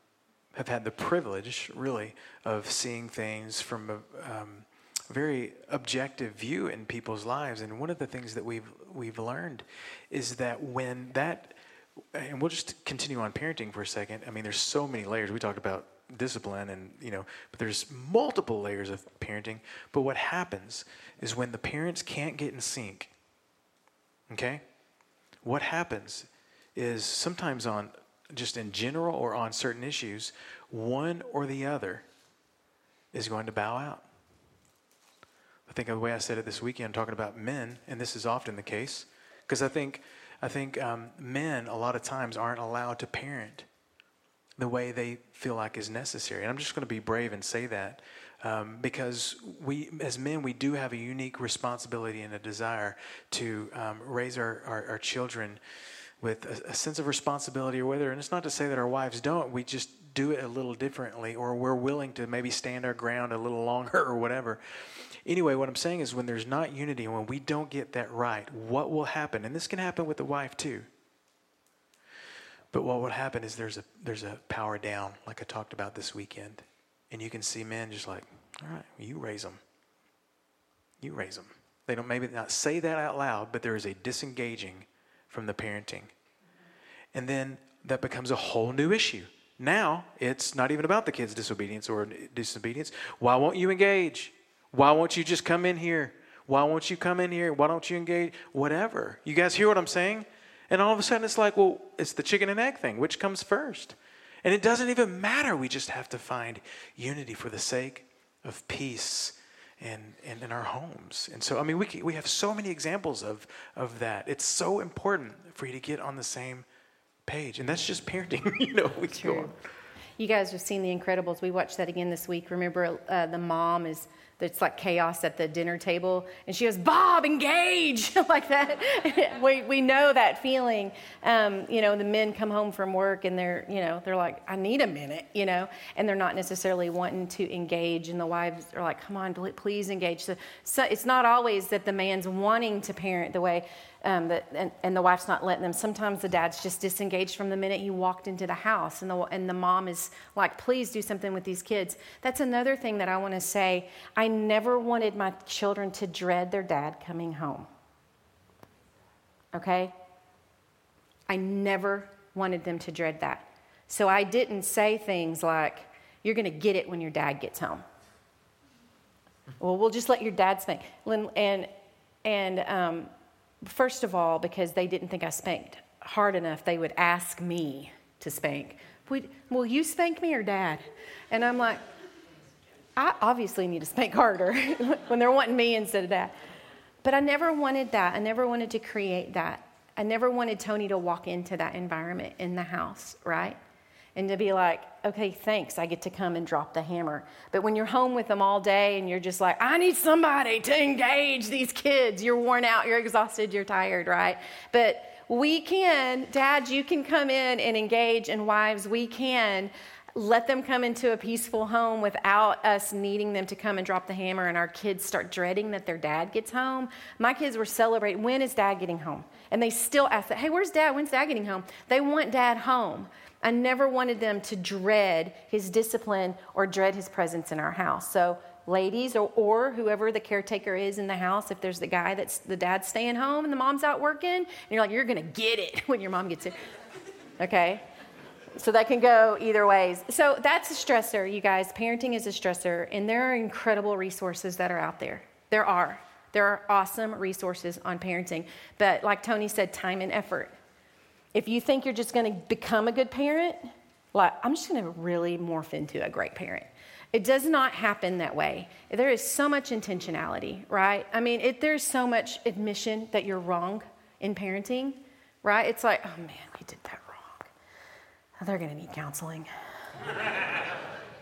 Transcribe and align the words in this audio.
have 0.53 0.67
had 0.67 0.83
the 0.83 0.91
privilege, 0.91 1.71
really, 1.75 2.15
of 2.45 2.69
seeing 2.69 3.09
things 3.09 3.61
from 3.61 3.89
a, 3.89 3.93
um, 4.31 4.62
very 5.13 5.53
objective 5.69 6.33
view 6.33 6.67
in 6.67 6.85
people's 6.85 7.25
lives. 7.25 7.61
And 7.61 7.79
one 7.79 7.89
of 7.89 7.99
the 7.99 8.07
things 8.07 8.33
that 8.35 8.43
we've 8.43 8.69
we've 8.93 9.19
learned 9.19 9.63
is 10.09 10.35
that 10.35 10.63
when 10.63 11.11
that 11.13 11.53
and 12.13 12.41
we'll 12.41 12.49
just 12.49 12.83
continue 12.85 13.19
on 13.19 13.31
parenting 13.31 13.71
for 13.71 13.81
a 13.81 13.87
second. 13.87 14.23
I 14.27 14.31
mean, 14.31 14.43
there's 14.43 14.59
so 14.59 14.87
many 14.87 15.05
layers. 15.05 15.31
We 15.31 15.39
talked 15.39 15.57
about 15.57 15.85
discipline 16.17 16.69
and 16.69 16.91
you 17.01 17.11
know, 17.11 17.25
but 17.51 17.59
there's 17.59 17.85
multiple 18.11 18.61
layers 18.61 18.89
of 18.89 19.05
parenting. 19.19 19.59
But 19.91 20.01
what 20.01 20.17
happens 20.17 20.85
is 21.21 21.35
when 21.35 21.51
the 21.51 21.57
parents 21.57 22.01
can't 22.01 22.37
get 22.37 22.53
in 22.53 22.61
sync, 22.61 23.09
okay? 24.31 24.61
What 25.43 25.61
happens 25.61 26.25
is 26.75 27.05
sometimes 27.05 27.67
on 27.67 27.89
just 28.33 28.57
in 28.57 28.71
general 28.71 29.15
or 29.15 29.35
on 29.35 29.53
certain 29.53 29.83
issues, 29.83 30.31
one 30.69 31.21
or 31.31 31.45
the 31.45 31.65
other 31.65 32.01
is 33.13 33.27
going 33.27 33.45
to 33.45 33.51
bow 33.51 33.77
out. 33.77 34.03
I 35.73 35.75
think 35.75 35.87
the 35.87 35.97
way 35.97 36.13
I 36.13 36.19
said 36.19 36.37
it 36.37 36.45
this 36.45 36.61
weekend, 36.61 36.93
talking 36.93 37.13
about 37.13 37.35
men, 37.35 37.79
and 37.87 37.99
this 37.99 38.15
is 38.15 38.27
often 38.27 38.55
the 38.55 38.61
case, 38.61 39.07
because 39.41 39.63
I 39.63 39.69
think 39.69 40.01
I 40.39 40.47
think 40.47 40.79
um, 40.79 41.07
men 41.17 41.65
a 41.65 41.75
lot 41.75 41.95
of 41.95 42.03
times 42.03 42.37
aren't 42.37 42.59
allowed 42.59 42.99
to 42.99 43.07
parent 43.07 43.63
the 44.59 44.67
way 44.67 44.91
they 44.91 45.17
feel 45.31 45.55
like 45.55 45.75
is 45.75 45.89
necessary. 45.89 46.43
And 46.43 46.51
I'm 46.51 46.57
just 46.57 46.75
going 46.75 46.81
to 46.83 46.85
be 46.85 46.99
brave 46.99 47.33
and 47.33 47.43
say 47.43 47.65
that 47.67 48.03
um, 48.43 48.77
because 48.81 49.35
we, 49.63 49.89
as 49.99 50.19
men, 50.19 50.43
we 50.43 50.53
do 50.53 50.73
have 50.73 50.93
a 50.93 50.97
unique 50.97 51.39
responsibility 51.39 52.21
and 52.21 52.35
a 52.35 52.39
desire 52.39 52.95
to 53.31 53.69
um, 53.73 53.99
raise 54.05 54.37
our, 54.37 54.61
our, 54.67 54.85
our, 54.89 54.97
children 54.99 55.59
with 56.21 56.45
a, 56.45 56.71
a 56.71 56.73
sense 56.75 56.99
of 56.99 57.07
responsibility 57.07 57.79
or 57.79 57.87
whether, 57.87 58.11
and 58.11 58.19
it's 58.19 58.31
not 58.31 58.43
to 58.43 58.51
say 58.51 58.67
that 58.67 58.77
our 58.77 58.87
wives 58.87 59.21
don't, 59.21 59.51
we 59.51 59.63
just 59.63 59.89
do 60.13 60.31
it 60.31 60.43
a 60.43 60.47
little 60.47 60.75
differently 60.75 61.35
or 61.35 61.55
we're 61.55 61.73
willing 61.73 62.13
to 62.13 62.27
maybe 62.27 62.51
stand 62.51 62.85
our 62.85 62.93
ground 62.93 63.31
a 63.31 63.37
little 63.37 63.63
longer 63.65 64.03
or 64.03 64.17
whatever. 64.17 64.59
Anyway, 65.25 65.55
what 65.55 65.69
I'm 65.69 65.75
saying 65.75 66.01
is 66.01 66.13
when 66.13 66.25
there's 66.25 66.45
not 66.45 66.73
unity 66.73 67.05
and 67.05 67.13
when 67.13 67.25
we 67.27 67.39
don't 67.39 67.69
get 67.69 67.93
that 67.93 68.11
right, 68.11 68.51
what 68.53 68.91
will 68.91 69.05
happen? 69.05 69.45
And 69.45 69.55
this 69.55 69.67
can 69.67 69.79
happen 69.79 70.05
with 70.05 70.17
the 70.17 70.25
wife 70.25 70.57
too. 70.57 70.83
But 72.73 72.83
what 72.83 73.01
would 73.01 73.11
happen 73.11 73.43
is 73.43 73.55
there's 73.55 73.77
a 73.77 73.83
there's 74.03 74.23
a 74.23 74.39
power 74.49 74.77
down, 74.77 75.13
like 75.27 75.41
I 75.41 75.45
talked 75.45 75.73
about 75.73 75.95
this 75.95 76.13
weekend, 76.13 76.63
and 77.11 77.21
you 77.21 77.29
can 77.29 77.41
see 77.43 77.63
men 77.63 77.91
just 77.91 78.07
like, 78.07 78.23
all 78.61 78.67
right, 78.69 78.83
you 78.97 79.17
raise 79.19 79.43
them, 79.43 79.59
you 80.99 81.13
raise 81.13 81.35
them. 81.35 81.45
They 81.85 81.93
don't 81.93 82.07
maybe 82.07 82.27
not 82.27 82.51
say 82.51 82.79
that 82.79 82.97
out 82.97 83.17
loud, 83.17 83.51
but 83.51 83.61
there 83.61 83.75
is 83.75 83.85
a 83.85 83.93
disengaging 83.93 84.85
from 85.27 85.45
the 85.45 85.53
parenting, 85.53 86.01
and 87.13 87.29
then 87.29 87.57
that 87.85 88.01
becomes 88.01 88.31
a 88.31 88.35
whole 88.35 88.73
new 88.73 88.91
issue. 88.91 89.23
Now 89.59 90.05
it's 90.17 90.55
not 90.55 90.71
even 90.71 90.83
about 90.83 91.05
the 91.05 91.11
kid's 91.11 91.35
disobedience 91.35 91.89
or 91.89 92.07
disobedience. 92.33 92.91
Why 93.19 93.35
won't 93.35 93.55
you 93.55 93.69
engage? 93.69 94.32
Why 94.73 94.91
won't 94.91 95.15
you 95.15 95.23
just 95.23 95.45
come 95.45 95.65
in 95.65 95.77
here? 95.77 96.13
Why 96.47 96.63
won't 96.63 96.89
you 96.89 96.97
come 96.97 97.19
in 97.19 97.31
here? 97.31 97.53
Why 97.53 97.67
don't 97.67 97.89
you 97.89 97.95
engage? 97.95 98.33
Whatever. 98.51 99.19
You 99.23 99.33
guys 99.33 99.55
hear 99.55 99.67
what 99.67 99.77
I'm 99.77 99.87
saying? 99.87 100.25
And 100.69 100.81
all 100.81 100.91
of 100.91 100.99
a 100.99 101.03
sudden 101.03 101.23
it's 101.23 101.37
like, 101.37 101.55
well, 101.55 101.79
it's 101.97 102.13
the 102.13 102.23
chicken 102.23 102.49
and 102.49 102.59
egg 102.59 102.79
thing. 102.79 102.97
Which 102.97 103.19
comes 103.19 103.43
first? 103.43 103.95
And 104.43 104.53
it 104.53 104.61
doesn't 104.61 104.89
even 104.89 105.21
matter. 105.21 105.55
We 105.55 105.69
just 105.69 105.91
have 105.91 106.09
to 106.09 106.17
find 106.17 106.59
unity 106.95 107.33
for 107.33 107.49
the 107.49 107.59
sake 107.59 108.05
of 108.43 108.67
peace 108.67 109.33
and, 109.79 110.15
and 110.25 110.41
in 110.41 110.51
our 110.51 110.63
homes. 110.63 111.29
And 111.31 111.43
so, 111.43 111.59
I 111.59 111.63
mean, 111.63 111.77
we, 111.77 112.01
we 112.03 112.13
have 112.15 112.27
so 112.27 112.53
many 112.53 112.69
examples 112.69 113.23
of, 113.23 113.45
of 113.75 113.99
that. 113.99 114.27
It's 114.27 114.43
so 114.43 114.79
important 114.79 115.33
for 115.53 115.67
you 115.67 115.71
to 115.73 115.79
get 115.79 115.99
on 115.99 116.15
the 116.15 116.23
same 116.23 116.65
page. 117.25 117.59
And 117.59 117.69
that's 117.69 117.85
just 117.85 118.05
parenting. 118.05 118.51
you 118.59 118.73
know, 118.73 118.91
we 118.99 119.07
True. 119.07 119.49
You 120.17 120.27
guys 120.27 120.51
have 120.51 120.61
seen 120.61 120.81
The 120.81 120.95
Incredibles. 120.95 121.41
We 121.41 121.51
watched 121.51 121.77
that 121.77 121.89
again 121.89 122.09
this 122.09 122.27
week. 122.27 122.51
Remember, 122.51 122.99
uh, 123.09 123.25
the 123.27 123.37
mom 123.37 123.85
is 123.85 124.07
it's 124.43 124.61
like 124.61 124.77
chaos 124.77 125.23
at 125.23 125.37
the 125.37 125.47
dinner 125.47 125.77
table. 125.77 126.25
And 126.45 126.55
she 126.55 126.65
goes, 126.65 126.77
Bob, 126.77 127.25
engage! 127.25 128.15
like 128.29 128.47
that. 128.49 128.79
we, 129.41 129.61
we 129.63 129.81
know 129.81 130.13
that 130.13 130.41
feeling. 130.41 130.91
Um, 131.23 131.65
you 131.69 131.81
know, 131.81 131.97
the 131.97 132.03
men 132.03 132.33
come 132.33 132.49
home 132.49 132.71
from 132.71 132.93
work 132.93 133.25
and 133.25 133.37
they're, 133.37 133.65
you 133.69 133.79
know, 133.79 134.01
they're 134.05 134.15
like, 134.15 134.41
I 134.47 134.55
need 134.55 134.81
a 134.81 134.87
minute, 134.87 135.25
you 135.33 135.45
know, 135.45 135.67
and 135.95 136.07
they're 136.07 136.15
not 136.15 136.35
necessarily 136.35 136.89
wanting 136.89 137.27
to 137.27 137.53
engage. 137.53 138.09
And 138.09 138.19
the 138.19 138.25
wives 138.25 138.67
are 138.75 138.83
like, 138.83 139.01
come 139.01 139.17
on, 139.17 139.33
please 139.33 139.89
engage. 139.89 140.23
So, 140.23 140.35
so 140.63 140.83
it's 140.83 141.05
not 141.05 141.25
always 141.25 141.67
that 141.67 141.85
the 141.85 141.93
man's 141.93 142.27
wanting 142.27 142.81
to 142.81 142.93
parent 142.93 143.33
the 143.33 143.41
way 143.41 143.65
um, 144.05 144.27
that, 144.27 144.47
and, 144.53 144.71
and, 144.83 144.95
the 144.95 145.01
wife's 145.01 145.29
not 145.29 145.45
letting 145.45 145.63
them. 145.63 145.71
Sometimes 145.71 146.21
the 146.21 146.27
dad's 146.27 146.61
just 146.61 146.81
disengaged 146.81 147.35
from 147.35 147.49
the 147.49 147.55
minute 147.55 147.79
he 147.79 147.89
walked 147.89 148.27
into 148.27 148.45
the 148.45 148.53
house, 148.53 149.01
and 149.01 149.09
the, 149.09 149.15
and 149.15 149.49
the 149.49 149.53
mom 149.53 149.87
is 149.87 150.11
like, 150.35 150.57
please 150.57 150.91
do 150.91 151.01
something 151.01 151.33
with 151.33 151.45
these 151.45 151.61
kids. 151.61 151.97
That's 152.21 152.41
another 152.41 152.75
thing 152.75 152.97
that 152.97 153.07
I 153.07 153.15
want 153.15 153.33
to 153.33 153.39
say. 153.39 153.87
I 154.17 154.27
never 154.33 154.77
wanted 154.79 155.15
my 155.15 155.31
children 155.45 155.91
to 155.91 156.07
dread 156.07 156.51
their 156.51 156.63
dad 156.63 156.97
coming 157.05 157.33
home. 157.33 157.65
Okay? 159.55 159.93
I 161.29 161.35
never 161.35 162.09
wanted 162.35 162.63
them 162.63 162.79
to 162.79 162.91
dread 162.91 163.21
that. 163.21 163.47
So 163.87 164.09
I 164.09 164.23
didn't 164.23 164.63
say 164.63 164.97
things 164.97 165.43
like, 165.43 165.79
you're 166.23 166.35
going 166.35 166.45
to 166.45 166.51
get 166.51 166.75
it 166.75 166.89
when 166.89 166.99
your 167.01 167.11
dad 167.11 167.39
gets 167.39 167.59
home. 167.59 167.83
Well, 169.59 169.77
we'll 169.77 169.89
just 169.89 170.09
let 170.09 170.21
your 170.21 170.31
dad 170.31 170.61
spank. 170.61 170.81
And, 171.05 171.67
and 172.25 172.59
um, 172.61 173.09
First 173.65 174.03
of 174.03 174.13
all, 174.15 174.39
because 174.39 174.73
they 174.73 174.87
didn't 174.87 175.07
think 175.07 175.23
I 175.23 175.29
spanked 175.29 175.77
hard 176.01 176.35
enough, 176.35 176.65
they 176.65 176.77
would 176.77 176.93
ask 176.97 177.39
me 177.39 177.91
to 178.19 178.29
spank. 178.29 178.77
Will 179.49 179.65
you 179.65 179.83
spank 179.83 180.21
me 180.21 180.33
or 180.33 180.43
dad? 180.43 180.79
And 181.31 181.45
I'm 181.45 181.57
like, 181.57 181.77
I 182.95 183.13
obviously 183.21 183.67
need 183.67 183.79
to 183.79 183.85
spank 183.85 184.13
harder 184.13 184.53
when 185.07 185.19
they're 185.19 185.31
wanting 185.31 185.55
me 185.55 185.75
instead 185.75 186.03
of 186.03 186.09
that. 186.11 186.35
But 187.03 187.13
I 187.13 187.19
never 187.19 187.51
wanted 187.53 187.91
that. 187.91 188.15
I 188.15 188.19
never 188.19 188.47
wanted 188.47 188.71
to 188.71 188.79
create 188.79 189.33
that. 189.33 189.67
I 189.97 190.03
never 190.03 190.29
wanted 190.29 190.59
Tony 190.59 190.87
to 190.87 190.97
walk 190.97 191.27
into 191.27 191.57
that 191.57 191.75
environment 191.75 192.33
in 192.39 192.55
the 192.55 192.63
house, 192.63 193.15
right? 193.23 193.57
and 194.15 194.29
to 194.29 194.37
be 194.37 194.53
like, 194.53 194.81
okay, 195.03 195.31
thanks, 195.31 195.79
I 195.79 195.85
get 195.85 196.03
to 196.03 196.09
come 196.09 196.35
and 196.35 196.45
drop 196.45 196.73
the 196.73 196.81
hammer. 196.81 197.23
But 197.51 197.63
when 197.63 197.75
you're 197.75 197.85
home 197.85 198.13
with 198.13 198.27
them 198.27 198.41
all 198.41 198.61
day 198.61 198.99
and 198.99 199.09
you're 199.09 199.19
just 199.19 199.41
like, 199.41 199.57
I 199.59 199.77
need 199.77 199.95
somebody 199.95 200.59
to 200.61 200.83
engage 200.83 201.47
these 201.47 201.71
kids, 201.71 202.23
you're 202.23 202.37
worn 202.37 202.63
out, 202.63 202.85
you're 202.85 202.99
exhausted, 202.99 203.53
you're 203.53 203.63
tired, 203.63 204.07
right? 204.07 204.37
But 204.71 205.03
we 205.29 205.61
can, 205.61 206.27
dads, 206.31 206.71
you 206.71 206.83
can 206.83 207.03
come 207.03 207.29
in 207.29 207.59
and 207.59 207.75
engage, 207.75 208.29
and 208.29 208.45
wives, 208.45 208.87
we 208.87 209.07
can 209.07 209.71
let 210.15 210.45
them 210.45 210.61
come 210.61 210.83
into 210.83 211.11
a 211.11 211.17
peaceful 211.17 211.65
home 211.65 211.99
without 211.99 212.63
us 212.63 212.93
needing 212.93 213.33
them 213.33 213.47
to 213.47 213.55
come 213.55 213.77
and 213.79 213.85
drop 213.85 214.05
the 214.05 214.13
hammer 214.13 214.47
and 214.47 214.55
our 214.55 214.67
kids 214.67 215.03
start 215.03 215.31
dreading 215.31 215.71
that 215.71 215.87
their 215.87 215.97
dad 215.97 216.31
gets 216.31 216.51
home. 216.51 216.89
My 217.17 217.33
kids 217.33 217.57
were 217.57 217.65
celebrating, 217.65 218.21
when 218.21 218.41
is 218.41 218.53
dad 218.53 218.79
getting 218.79 218.99
home? 218.99 219.23
And 219.49 219.61
they 219.61 219.71
still 219.71 220.07
ask 220.11 220.27
that, 220.27 220.37
hey, 220.37 220.51
where's 220.51 220.69
dad? 220.69 220.95
When's 220.95 221.11
dad 221.11 221.25
getting 221.25 221.45
home? 221.45 221.63
They 221.89 221.99
want 221.99 222.31
dad 222.31 222.57
home. 222.57 223.07
I 223.41 223.51
never 223.51 223.89
wanted 223.89 224.19
them 224.19 224.39
to 224.41 224.55
dread 224.55 225.33
his 225.49 225.69
discipline 225.69 226.35
or 226.53 226.67
dread 226.67 226.95
his 226.95 227.09
presence 227.09 227.51
in 227.51 227.59
our 227.59 227.71
house. 227.71 228.11
So, 228.11 228.37
ladies, 228.67 229.15
or, 229.15 229.31
or 229.35 229.71
whoever 229.71 230.11
the 230.11 230.19
caretaker 230.19 230.75
is 230.75 230.97
in 230.97 231.07
the 231.07 231.17
house, 231.17 231.51
if 231.51 231.59
there's 231.59 231.79
the 231.79 231.87
guy 231.87 232.15
that's 232.15 232.37
the 232.37 232.55
dad's 232.55 232.87
staying 232.87 233.15
home 233.15 233.43
and 233.43 233.51
the 233.51 233.57
mom's 233.57 233.83
out 233.83 233.99
working, 233.99 234.29
and 234.29 234.47
you're 234.69 234.79
like, 234.79 234.91
you're 234.91 235.03
to 235.03 235.21
get 235.21 235.59
it 235.59 235.79
when 235.87 235.99
your 235.99 236.11
mom 236.11 236.29
gets 236.29 236.45
it. 236.45 236.53
Okay? 237.41 237.81
So 238.57 238.71
that 238.71 238.87
can 238.87 238.99
go 238.99 239.37
either 239.39 239.65
ways. 239.65 240.03
So 240.09 240.37
that's 240.41 240.71
a 240.71 240.73
stressor, 240.73 241.31
you 241.31 241.41
guys. 241.41 241.71
Parenting 241.73 242.15
is 242.15 242.27
a 242.27 242.29
stressor, 242.29 242.87
and 242.91 243.09
there 243.09 243.31
are 243.31 243.35
incredible 243.35 243.97
resources 243.97 244.57
that 244.57 244.71
are 244.71 244.79
out 244.79 244.99
there. 244.99 245.21
There 245.49 245.65
are. 245.65 245.99
There 246.31 246.45
are 246.45 246.61
awesome 246.69 247.13
resources 247.15 247.79
on 247.85 247.99
parenting. 247.99 248.45
But 248.77 249.03
like 249.03 249.23
Tony 249.23 249.47
said, 249.47 249.71
time 249.71 250.01
and 250.01 250.11
effort. 250.11 250.51
If 251.33 251.47
you 251.47 251.61
think 251.61 251.85
you're 251.85 251.93
just 251.93 252.13
going 252.13 252.25
to 252.25 252.39
become 252.47 252.87
a 252.87 252.91
good 252.91 253.09
parent, 253.09 253.55
like, 254.13 254.33
I'm 254.43 254.55
just 254.55 254.69
going 254.69 254.83
to 254.83 254.89
really 254.91 255.37
morph 255.37 255.73
into 255.73 256.03
a 256.03 256.09
great 256.09 256.35
parent. 256.35 256.65
It 257.11 257.23
does 257.23 257.45
not 257.45 257.71
happen 257.73 258.17
that 258.17 258.35
way. 258.35 258.67
There 258.89 259.09
is 259.09 259.21
so 259.21 259.47
much 259.47 259.69
intentionality, 259.69 260.65
right? 260.69 261.05
I 261.13 261.19
mean, 261.19 261.41
it, 261.41 261.61
there's 261.61 261.83
so 261.83 262.07
much 262.07 262.39
admission 262.45 263.07
that 263.11 263.25
you're 263.25 263.39
wrong 263.39 263.83
in 264.19 264.33
parenting, 264.33 264.93
right? 265.43 265.67
It's 265.67 265.83
like, 265.83 266.01
oh 266.03 266.17
man, 266.17 266.29
we 266.59 266.65
did 266.65 266.79
that 266.83 266.99
they're 268.43 268.57
going 268.57 268.69
to 268.69 268.75
need 268.75 268.91
counseling. 268.93 269.45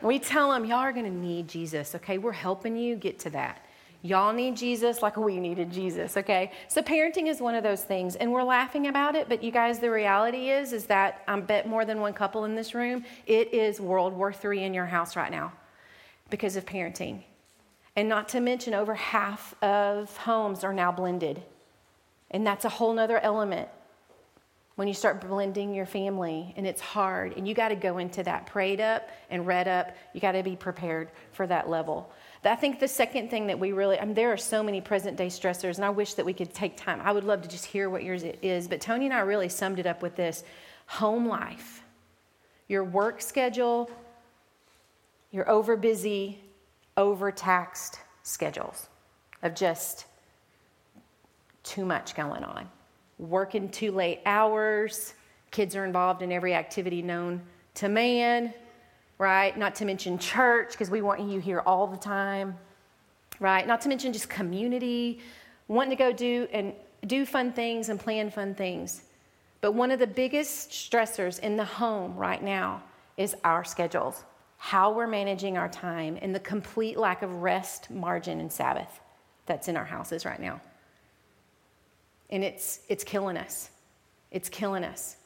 we 0.01 0.19
tell 0.19 0.51
them, 0.51 0.65
y'all 0.65 0.79
are 0.79 0.91
going 0.91 1.05
to 1.05 1.11
need 1.11 1.47
Jesus, 1.47 1.95
okay? 1.95 2.17
We're 2.17 2.31
helping 2.31 2.75
you 2.75 2.95
get 2.95 3.19
to 3.19 3.29
that. 3.31 3.65
Y'all 4.03 4.33
need 4.33 4.57
Jesus 4.57 5.03
like 5.03 5.15
we 5.15 5.39
needed 5.39 5.71
Jesus, 5.71 6.17
okay? 6.17 6.51
So 6.67 6.81
parenting 6.81 7.27
is 7.27 7.39
one 7.39 7.53
of 7.53 7.63
those 7.63 7.83
things, 7.83 8.15
and 8.15 8.31
we're 8.31 8.43
laughing 8.43 8.87
about 8.87 9.15
it, 9.15 9.29
but 9.29 9.43
you 9.43 9.51
guys, 9.51 9.77
the 9.77 9.91
reality 9.91 10.49
is, 10.49 10.73
is 10.73 10.85
that 10.85 11.21
I 11.27 11.39
bet 11.39 11.67
more 11.67 11.85
than 11.85 11.99
one 11.99 12.13
couple 12.13 12.45
in 12.45 12.55
this 12.55 12.73
room, 12.73 13.05
it 13.27 13.53
is 13.53 13.79
World 13.79 14.13
War 14.13 14.33
III 14.33 14.63
in 14.63 14.73
your 14.73 14.87
house 14.87 15.15
right 15.15 15.31
now 15.31 15.53
because 16.31 16.55
of 16.55 16.65
parenting. 16.65 17.21
And 17.95 18.09
not 18.09 18.29
to 18.29 18.39
mention, 18.39 18.73
over 18.73 18.95
half 18.95 19.53
of 19.61 20.17
homes 20.17 20.63
are 20.63 20.73
now 20.73 20.91
blended. 20.91 21.43
And 22.31 22.47
that's 22.47 22.65
a 22.65 22.69
whole 22.69 22.93
nother 22.93 23.19
element 23.19 23.67
when 24.75 24.87
you 24.87 24.93
start 24.93 25.21
blending 25.21 25.73
your 25.73 25.85
family 25.85 26.53
and 26.57 26.65
it's 26.65 26.81
hard 26.81 27.35
and 27.37 27.47
you 27.47 27.53
got 27.53 27.69
to 27.69 27.75
go 27.75 27.97
into 27.97 28.23
that 28.23 28.45
prayed 28.45 28.79
up 28.79 29.09
and 29.29 29.45
read 29.45 29.67
up 29.67 29.95
you 30.13 30.21
got 30.21 30.31
to 30.31 30.43
be 30.43 30.55
prepared 30.55 31.11
for 31.31 31.45
that 31.47 31.69
level. 31.69 32.11
I 32.43 32.55
think 32.55 32.79
the 32.79 32.87
second 32.87 33.29
thing 33.29 33.47
that 33.47 33.59
we 33.59 33.71
really, 33.71 33.99
I 33.99 34.05
mean, 34.05 34.15
there 34.15 34.31
are 34.31 34.37
so 34.37 34.63
many 34.63 34.81
present 34.81 35.15
day 35.15 35.27
stressors, 35.27 35.75
and 35.75 35.85
I 35.85 35.89
wish 35.89 36.15
that 36.15 36.25
we 36.25 36.33
could 36.33 36.53
take 36.53 36.75
time. 36.75 36.99
I 37.03 37.11
would 37.11 37.23
love 37.23 37.43
to 37.43 37.47
just 37.47 37.65
hear 37.65 37.89
what 37.89 38.03
yours 38.03 38.23
is, 38.41 38.67
but 38.67 38.81
Tony 38.81 39.05
and 39.05 39.13
I 39.13 39.19
really 39.19 39.49
summed 39.49 39.77
it 39.77 39.85
up 39.85 40.01
with 40.01 40.15
this. 40.15 40.43
Home 40.87 41.27
life, 41.27 41.83
your 42.67 42.83
work 42.83 43.21
schedule, 43.21 43.91
your 45.29 45.47
over 45.49 45.77
busy, 45.77 46.39
overtaxed 46.97 47.99
schedules 48.23 48.87
of 49.43 49.53
just 49.53 50.05
too 51.63 51.85
much 51.85 52.15
going 52.15 52.43
on, 52.43 52.67
working 53.21 53.69
too 53.69 53.91
late 53.91 54.19
hours, 54.25 55.13
kids 55.51 55.75
are 55.75 55.85
involved 55.85 56.21
in 56.21 56.31
every 56.31 56.53
activity 56.53 57.01
known 57.01 57.41
to 57.75 57.87
man 57.87 58.53
right? 59.21 59.55
Not 59.55 59.75
to 59.75 59.85
mention 59.85 60.17
church, 60.17 60.71
because 60.71 60.89
we 60.89 61.03
want 61.03 61.21
you 61.21 61.39
here 61.39 61.59
all 61.59 61.85
the 61.85 61.95
time, 61.95 62.57
right? 63.39 63.67
Not 63.67 63.79
to 63.81 63.89
mention 63.89 64.11
just 64.11 64.29
community, 64.29 65.19
wanting 65.67 65.91
to 65.91 65.95
go 65.95 66.11
do 66.11 66.47
and 66.51 66.73
do 67.05 67.23
fun 67.23 67.53
things 67.53 67.89
and 67.89 67.99
plan 67.99 68.31
fun 68.31 68.55
things. 68.55 69.03
But 69.61 69.73
one 69.73 69.91
of 69.91 69.99
the 69.99 70.07
biggest 70.07 70.71
stressors 70.71 71.39
in 71.39 71.55
the 71.55 71.63
home 71.63 72.15
right 72.15 72.41
now 72.41 72.81
is 73.15 73.35
our 73.43 73.63
schedules, 73.63 74.23
how 74.57 74.91
we're 74.91 75.05
managing 75.05 75.55
our 75.55 75.69
time, 75.69 76.17
and 76.19 76.33
the 76.33 76.39
complete 76.39 76.97
lack 76.97 77.21
of 77.21 77.31
rest, 77.43 77.91
margin, 77.91 78.39
and 78.39 78.51
Sabbath 78.51 79.01
that's 79.45 79.67
in 79.67 79.77
our 79.77 79.85
houses 79.85 80.25
right 80.25 80.39
now. 80.39 80.59
And 82.31 82.43
it's, 82.43 82.79
it's 82.87 83.03
killing 83.03 83.37
us. 83.37 83.69
It's 84.31 84.49
killing 84.49 84.83
us. 84.83 85.17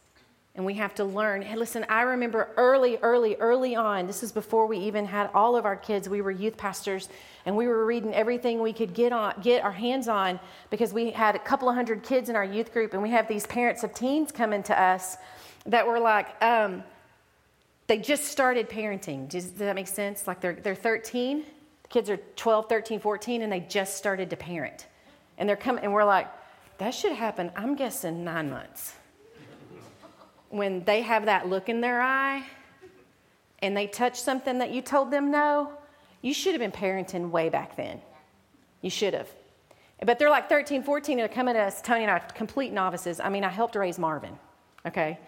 And 0.56 0.66
we 0.66 0.76
have 0.76 0.96
to 0.96 1.04
learn. 1.04 1.42
Hey, 1.42 1.58
listen, 1.58 1.86
I 1.90 2.04
remember 2.04 2.50
early, 2.56 2.98
early, 3.02 3.36
early 3.36 3.76
on, 3.76 4.08
this 4.08 4.24
is 4.24 4.32
before 4.32 4.68
we 4.68 4.78
even 4.78 5.06
had 5.06 5.30
all 5.34 5.58
of 5.58 5.66
our 5.66 5.76
kids, 5.76 6.08
we 6.08 6.22
were 6.22 6.32
youth 6.32 6.56
pastors, 6.56 7.10
and 7.46 7.58
we 7.58 7.68
were 7.68 7.86
reading 7.86 8.14
everything 8.14 8.62
we 8.62 8.72
could 8.72 8.94
get, 8.94 9.12
on, 9.12 9.34
get 9.42 9.64
our 9.66 9.72
hands 9.72 10.08
on 10.08 10.40
because 10.70 10.94
we 10.94 11.12
had 11.12 11.36
a 11.36 11.40
couple 11.40 11.68
of 11.68 11.76
hundred 11.76 12.04
kids 12.04 12.30
in 12.30 12.38
our 12.38 12.46
youth 12.46 12.72
group, 12.72 12.94
and 12.94 13.04
we 13.04 13.10
have 13.10 13.28
these 13.28 13.46
parents 13.46 13.84
of 13.84 13.94
teens 13.94 14.32
coming 14.32 14.64
to 14.64 14.82
us 14.82 15.18
that 15.66 15.86
were 15.86 16.00
like, 16.00 16.42
um, 16.42 16.84
they 17.88 17.98
just 17.98 18.26
started 18.26 18.70
parenting. 18.70 19.28
Does, 19.28 19.46
does 19.46 19.60
that 19.60 19.76
make 19.76 19.88
sense? 19.88 20.26
Like 20.26 20.40
they're, 20.40 20.54
they're 20.54 20.74
13, 20.74 21.44
the 21.84 21.88
kids 21.90 22.10
are 22.10 22.18
12, 22.38 22.70
13, 22.70 23.02
14, 23.02 23.42
and 23.42 23.52
they 23.52 23.60
just 23.60 23.98
started 23.98 24.30
to 24.30 24.38
parent. 24.38 24.88
And 25.38 25.50
they're 25.50 25.58
coming, 25.58 25.84
and 25.84 25.94
we're 25.94 26.06
like, 26.06 26.28
that 26.78 26.94
should 26.94 27.14
happen, 27.14 27.52
I'm 27.56 27.76
guessing, 27.76 28.24
nine 28.24 28.50
months 28.50 28.96
when 30.56 30.84
they 30.86 31.02
have 31.02 31.26
that 31.26 31.50
look 31.50 31.68
in 31.68 31.82
their 31.82 32.02
eye 32.02 32.42
and 33.60 33.76
they 33.76 33.88
touch 33.88 34.20
something 34.20 34.60
that 34.60 34.72
you 34.72 34.82
told 34.82 35.12
them 35.12 35.30
no, 35.30 35.74
you 36.22 36.34
should 36.34 36.54
have 36.54 36.62
been 36.62 36.72
parenting 36.72 37.30
way 37.30 37.50
back 37.50 37.76
then. 37.76 38.02
You 38.82 38.90
should 38.90 39.14
have. 39.14 39.28
But 40.06 40.18
they're 40.18 40.30
like 40.30 40.48
13, 40.48 40.84
14, 40.84 41.14
and 41.14 41.20
they're 41.20 41.34
coming 41.34 41.56
to 41.56 41.60
us, 41.60 41.82
Tony 41.82 42.04
and 42.04 42.12
I, 42.12 42.20
complete 42.20 42.72
novices. 42.72 43.20
I 43.20 43.30
mean, 43.30 43.44
I 43.44 43.50
helped 43.50 43.76
raise 43.76 44.00
Marvin, 44.00 44.38
okay? 44.86 45.20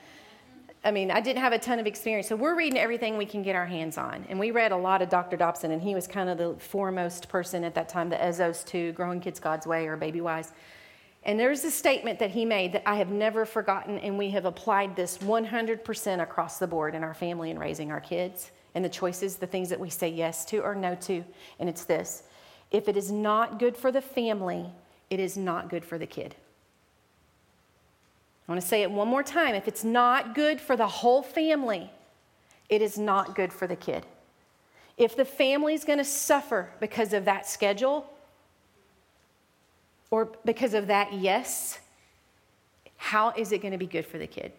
I 0.83 0.91
mean, 0.91 1.11
I 1.11 1.19
didn't 1.19 1.41
have 1.41 1.53
a 1.53 1.59
ton 1.59 1.79
of 1.79 1.87
experience. 1.87 2.27
So 2.27 2.35
we're 2.35 2.55
reading 2.55 2.77
everything 2.77 3.17
we 3.17 3.25
can 3.25 3.41
get 3.43 3.55
our 3.55 3.65
hands 3.65 3.97
on. 3.97 4.25
And 4.29 4.39
we 4.39 4.51
read 4.51 4.71
a 4.71 4.77
lot 4.77 5.01
of 5.01 5.09
Dr. 5.09 5.35
Dobson, 5.35 5.71
and 5.71 5.81
he 5.81 5.93
was 5.93 6.07
kind 6.07 6.29
of 6.29 6.37
the 6.37 6.55
foremost 6.59 7.27
person 7.27 7.63
at 7.63 7.75
that 7.75 7.89
time, 7.89 8.09
the 8.09 8.17
Ezzos 8.17 8.65
2, 8.65 8.93
Growing 8.93 9.19
Kids 9.19 9.39
God's 9.39 9.67
Way 9.67 9.87
or 9.87 9.97
Baby 9.97 10.21
Wise. 10.21 10.53
And 11.27 11.37
there's 11.37 11.65
a 11.65 11.71
statement 11.71 12.19
that 12.19 12.31
he 12.31 12.45
made 12.45 12.71
that 12.71 12.83
I 12.85 12.95
have 12.95 13.09
never 13.09 13.45
forgotten, 13.45 13.99
and 13.99 14.17
we 14.17 14.29
have 14.31 14.45
applied 14.45 14.95
this 14.95 15.17
100% 15.17 16.23
across 16.23 16.57
the 16.57 16.67
board 16.67 16.95
in 16.95 17.03
our 17.03 17.13
family 17.13 17.51
and 17.51 17.59
raising 17.59 17.91
our 17.91 17.99
kids 17.99 18.51
and 18.75 18.83
the 18.83 18.89
choices, 18.89 19.35
the 19.35 19.45
things 19.45 19.67
that 19.69 19.79
we 19.79 19.89
say 19.89 20.07
yes 20.07 20.45
to 20.45 20.59
or 20.59 20.73
no 20.73 20.95
to. 20.95 21.23
And 21.59 21.67
it's 21.67 21.83
this 21.83 22.23
If 22.71 22.87
it 22.87 22.95
is 22.95 23.11
not 23.11 23.59
good 23.59 23.75
for 23.75 23.91
the 23.91 24.01
family, 24.01 24.67
it 25.09 25.19
is 25.19 25.37
not 25.37 25.69
good 25.69 25.83
for 25.83 25.97
the 25.97 26.07
kid. 26.07 26.33
I 28.47 28.51
want 28.53 28.61
to 28.61 28.67
say 28.67 28.81
it 28.81 28.89
one 28.89 29.09
more 29.09 29.23
time. 29.23 29.53
If 29.53 29.67
it's 29.67 29.83
not 29.83 30.33
good 30.33 30.61
for 30.61 30.77
the 30.77 30.87
whole 30.87 31.21
family, 31.21 31.91
it 32.69 32.81
is 32.81 32.97
not 32.97 33.35
good 33.35 33.51
for 33.51 33.67
the 33.67 33.75
kid. 33.75 34.05
If 34.95 35.17
the 35.17 35.25
family's 35.25 35.83
going 35.83 35.99
to 35.99 36.05
suffer 36.05 36.69
because 36.79 37.11
of 37.11 37.25
that 37.25 37.45
schedule 37.45 38.09
or 40.09 40.31
because 40.45 40.73
of 40.73 40.87
that 40.87 41.13
yes, 41.13 41.79
how 42.97 43.31
is 43.37 43.51
it 43.51 43.61
going 43.61 43.71
to 43.71 43.77
be 43.77 43.85
good 43.85 44.05
for 44.05 44.17
the 44.17 44.27
kid? 44.27 44.51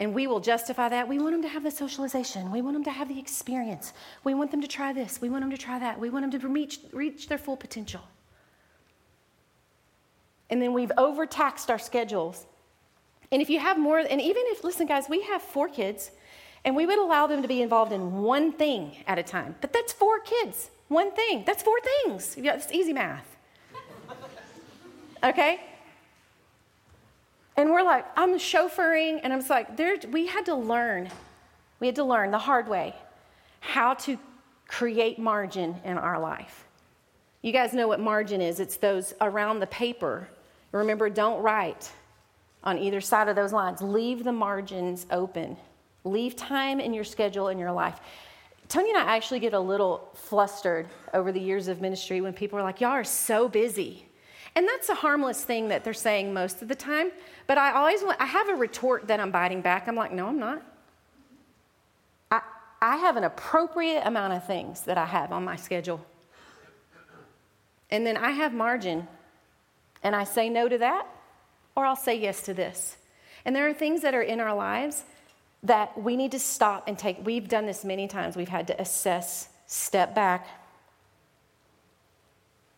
And 0.00 0.12
we 0.12 0.26
will 0.26 0.40
justify 0.40 0.88
that. 0.88 1.06
We 1.06 1.18
want 1.18 1.34
them 1.34 1.42
to 1.42 1.48
have 1.48 1.62
the 1.62 1.70
socialization. 1.70 2.50
We 2.50 2.62
want 2.62 2.74
them 2.74 2.84
to 2.84 2.90
have 2.90 3.08
the 3.08 3.18
experience. 3.18 3.92
We 4.24 4.34
want 4.34 4.50
them 4.50 4.60
to 4.60 4.66
try 4.66 4.92
this. 4.92 5.20
We 5.20 5.28
want 5.28 5.42
them 5.42 5.50
to 5.50 5.58
try 5.58 5.78
that. 5.78 6.00
We 6.00 6.10
want 6.10 6.30
them 6.30 6.40
to 6.40 6.48
reach, 6.48 6.80
reach 6.92 7.28
their 7.28 7.38
full 7.38 7.56
potential. 7.56 8.00
And 10.50 10.60
then 10.60 10.72
we've 10.72 10.92
overtaxed 10.98 11.70
our 11.70 11.78
schedules. 11.78 12.46
And 13.30 13.40
if 13.40 13.48
you 13.48 13.60
have 13.60 13.78
more, 13.78 13.98
and 13.98 14.20
even 14.20 14.42
if, 14.46 14.64
listen, 14.64 14.86
guys, 14.86 15.08
we 15.08 15.22
have 15.22 15.42
four 15.42 15.68
kids, 15.68 16.10
and 16.64 16.74
we 16.74 16.86
would 16.86 16.98
allow 16.98 17.26
them 17.26 17.42
to 17.42 17.48
be 17.48 17.62
involved 17.62 17.92
in 17.92 18.14
one 18.14 18.52
thing 18.52 18.96
at 19.06 19.18
a 19.18 19.22
time. 19.22 19.54
But 19.60 19.72
that's 19.72 19.92
four 19.92 20.20
kids, 20.20 20.70
one 20.88 21.12
thing. 21.12 21.44
That's 21.46 21.62
four 21.62 21.78
things. 21.80 22.34
It's 22.36 22.72
easy 22.72 22.92
math. 22.92 23.33
Okay? 25.24 25.60
And 27.56 27.70
we're 27.70 27.82
like, 27.82 28.04
I'm 28.16 28.34
chauffeuring, 28.34 29.20
and 29.22 29.32
I'm 29.32 29.38
just 29.38 29.50
like, 29.50 29.76
there, 29.76 29.96
we 30.10 30.26
had 30.26 30.44
to 30.46 30.54
learn, 30.54 31.08
we 31.80 31.86
had 31.86 31.96
to 31.96 32.04
learn 32.04 32.30
the 32.30 32.38
hard 32.38 32.68
way 32.68 32.94
how 33.64 33.94
to 33.94 34.18
create 34.68 35.18
margin 35.18 35.74
in 35.84 35.96
our 35.96 36.20
life. 36.20 36.66
You 37.40 37.50
guys 37.50 37.72
know 37.72 37.88
what 37.88 37.98
margin 37.98 38.42
is 38.42 38.60
it's 38.60 38.76
those 38.76 39.14
around 39.22 39.60
the 39.60 39.66
paper. 39.66 40.28
Remember, 40.72 41.08
don't 41.08 41.42
write 41.42 41.90
on 42.62 42.78
either 42.78 43.00
side 43.00 43.28
of 43.28 43.36
those 43.36 43.52
lines. 43.52 43.80
Leave 43.80 44.22
the 44.22 44.32
margins 44.32 45.06
open, 45.10 45.56
leave 46.04 46.36
time 46.36 46.78
in 46.78 46.92
your 46.92 47.04
schedule 47.04 47.48
in 47.48 47.58
your 47.58 47.72
life. 47.72 48.00
Tony 48.68 48.90
and 48.90 48.98
I 48.98 49.16
actually 49.16 49.40
get 49.40 49.54
a 49.54 49.60
little 49.60 50.10
flustered 50.14 50.86
over 51.12 51.32
the 51.32 51.40
years 51.40 51.68
of 51.68 51.80
ministry 51.80 52.20
when 52.20 52.32
people 52.32 52.58
are 52.58 52.62
like, 52.62 52.80
Y'all 52.80 52.90
are 52.90 53.04
so 53.04 53.48
busy. 53.48 54.06
And 54.56 54.68
that's 54.68 54.88
a 54.88 54.94
harmless 54.94 55.42
thing 55.42 55.68
that 55.68 55.82
they're 55.82 55.92
saying 55.92 56.32
most 56.32 56.62
of 56.62 56.68
the 56.68 56.74
time. 56.74 57.10
But 57.46 57.58
I 57.58 57.72
always 57.72 58.02
want, 58.02 58.20
I 58.20 58.26
have 58.26 58.48
a 58.48 58.54
retort 58.54 59.08
that 59.08 59.18
I'm 59.18 59.30
biting 59.30 59.60
back. 59.60 59.88
I'm 59.88 59.96
like, 59.96 60.12
no, 60.12 60.28
I'm 60.28 60.38
not. 60.38 60.62
I, 62.30 62.40
I 62.80 62.96
have 62.96 63.16
an 63.16 63.24
appropriate 63.24 64.02
amount 64.06 64.32
of 64.32 64.46
things 64.46 64.82
that 64.82 64.96
I 64.96 65.06
have 65.06 65.32
on 65.32 65.44
my 65.44 65.56
schedule. 65.56 66.04
And 67.90 68.06
then 68.06 68.16
I 68.16 68.30
have 68.30 68.54
margin. 68.54 69.08
And 70.02 70.14
I 70.14 70.24
say 70.24 70.50
no 70.50 70.68
to 70.68 70.78
that, 70.78 71.06
or 71.74 71.86
I'll 71.86 71.96
say 71.96 72.14
yes 72.14 72.42
to 72.42 72.54
this. 72.54 72.96
And 73.44 73.56
there 73.56 73.68
are 73.68 73.72
things 73.72 74.02
that 74.02 74.14
are 74.14 74.22
in 74.22 74.38
our 74.38 74.54
lives 74.54 75.02
that 75.62 76.00
we 76.00 76.14
need 76.14 76.32
to 76.32 76.38
stop 76.38 76.86
and 76.86 76.98
take. 76.98 77.24
We've 77.24 77.48
done 77.48 77.64
this 77.64 77.84
many 77.84 78.06
times. 78.06 78.36
We've 78.36 78.48
had 78.48 78.66
to 78.66 78.80
assess, 78.80 79.48
step 79.66 80.14
back, 80.14 80.46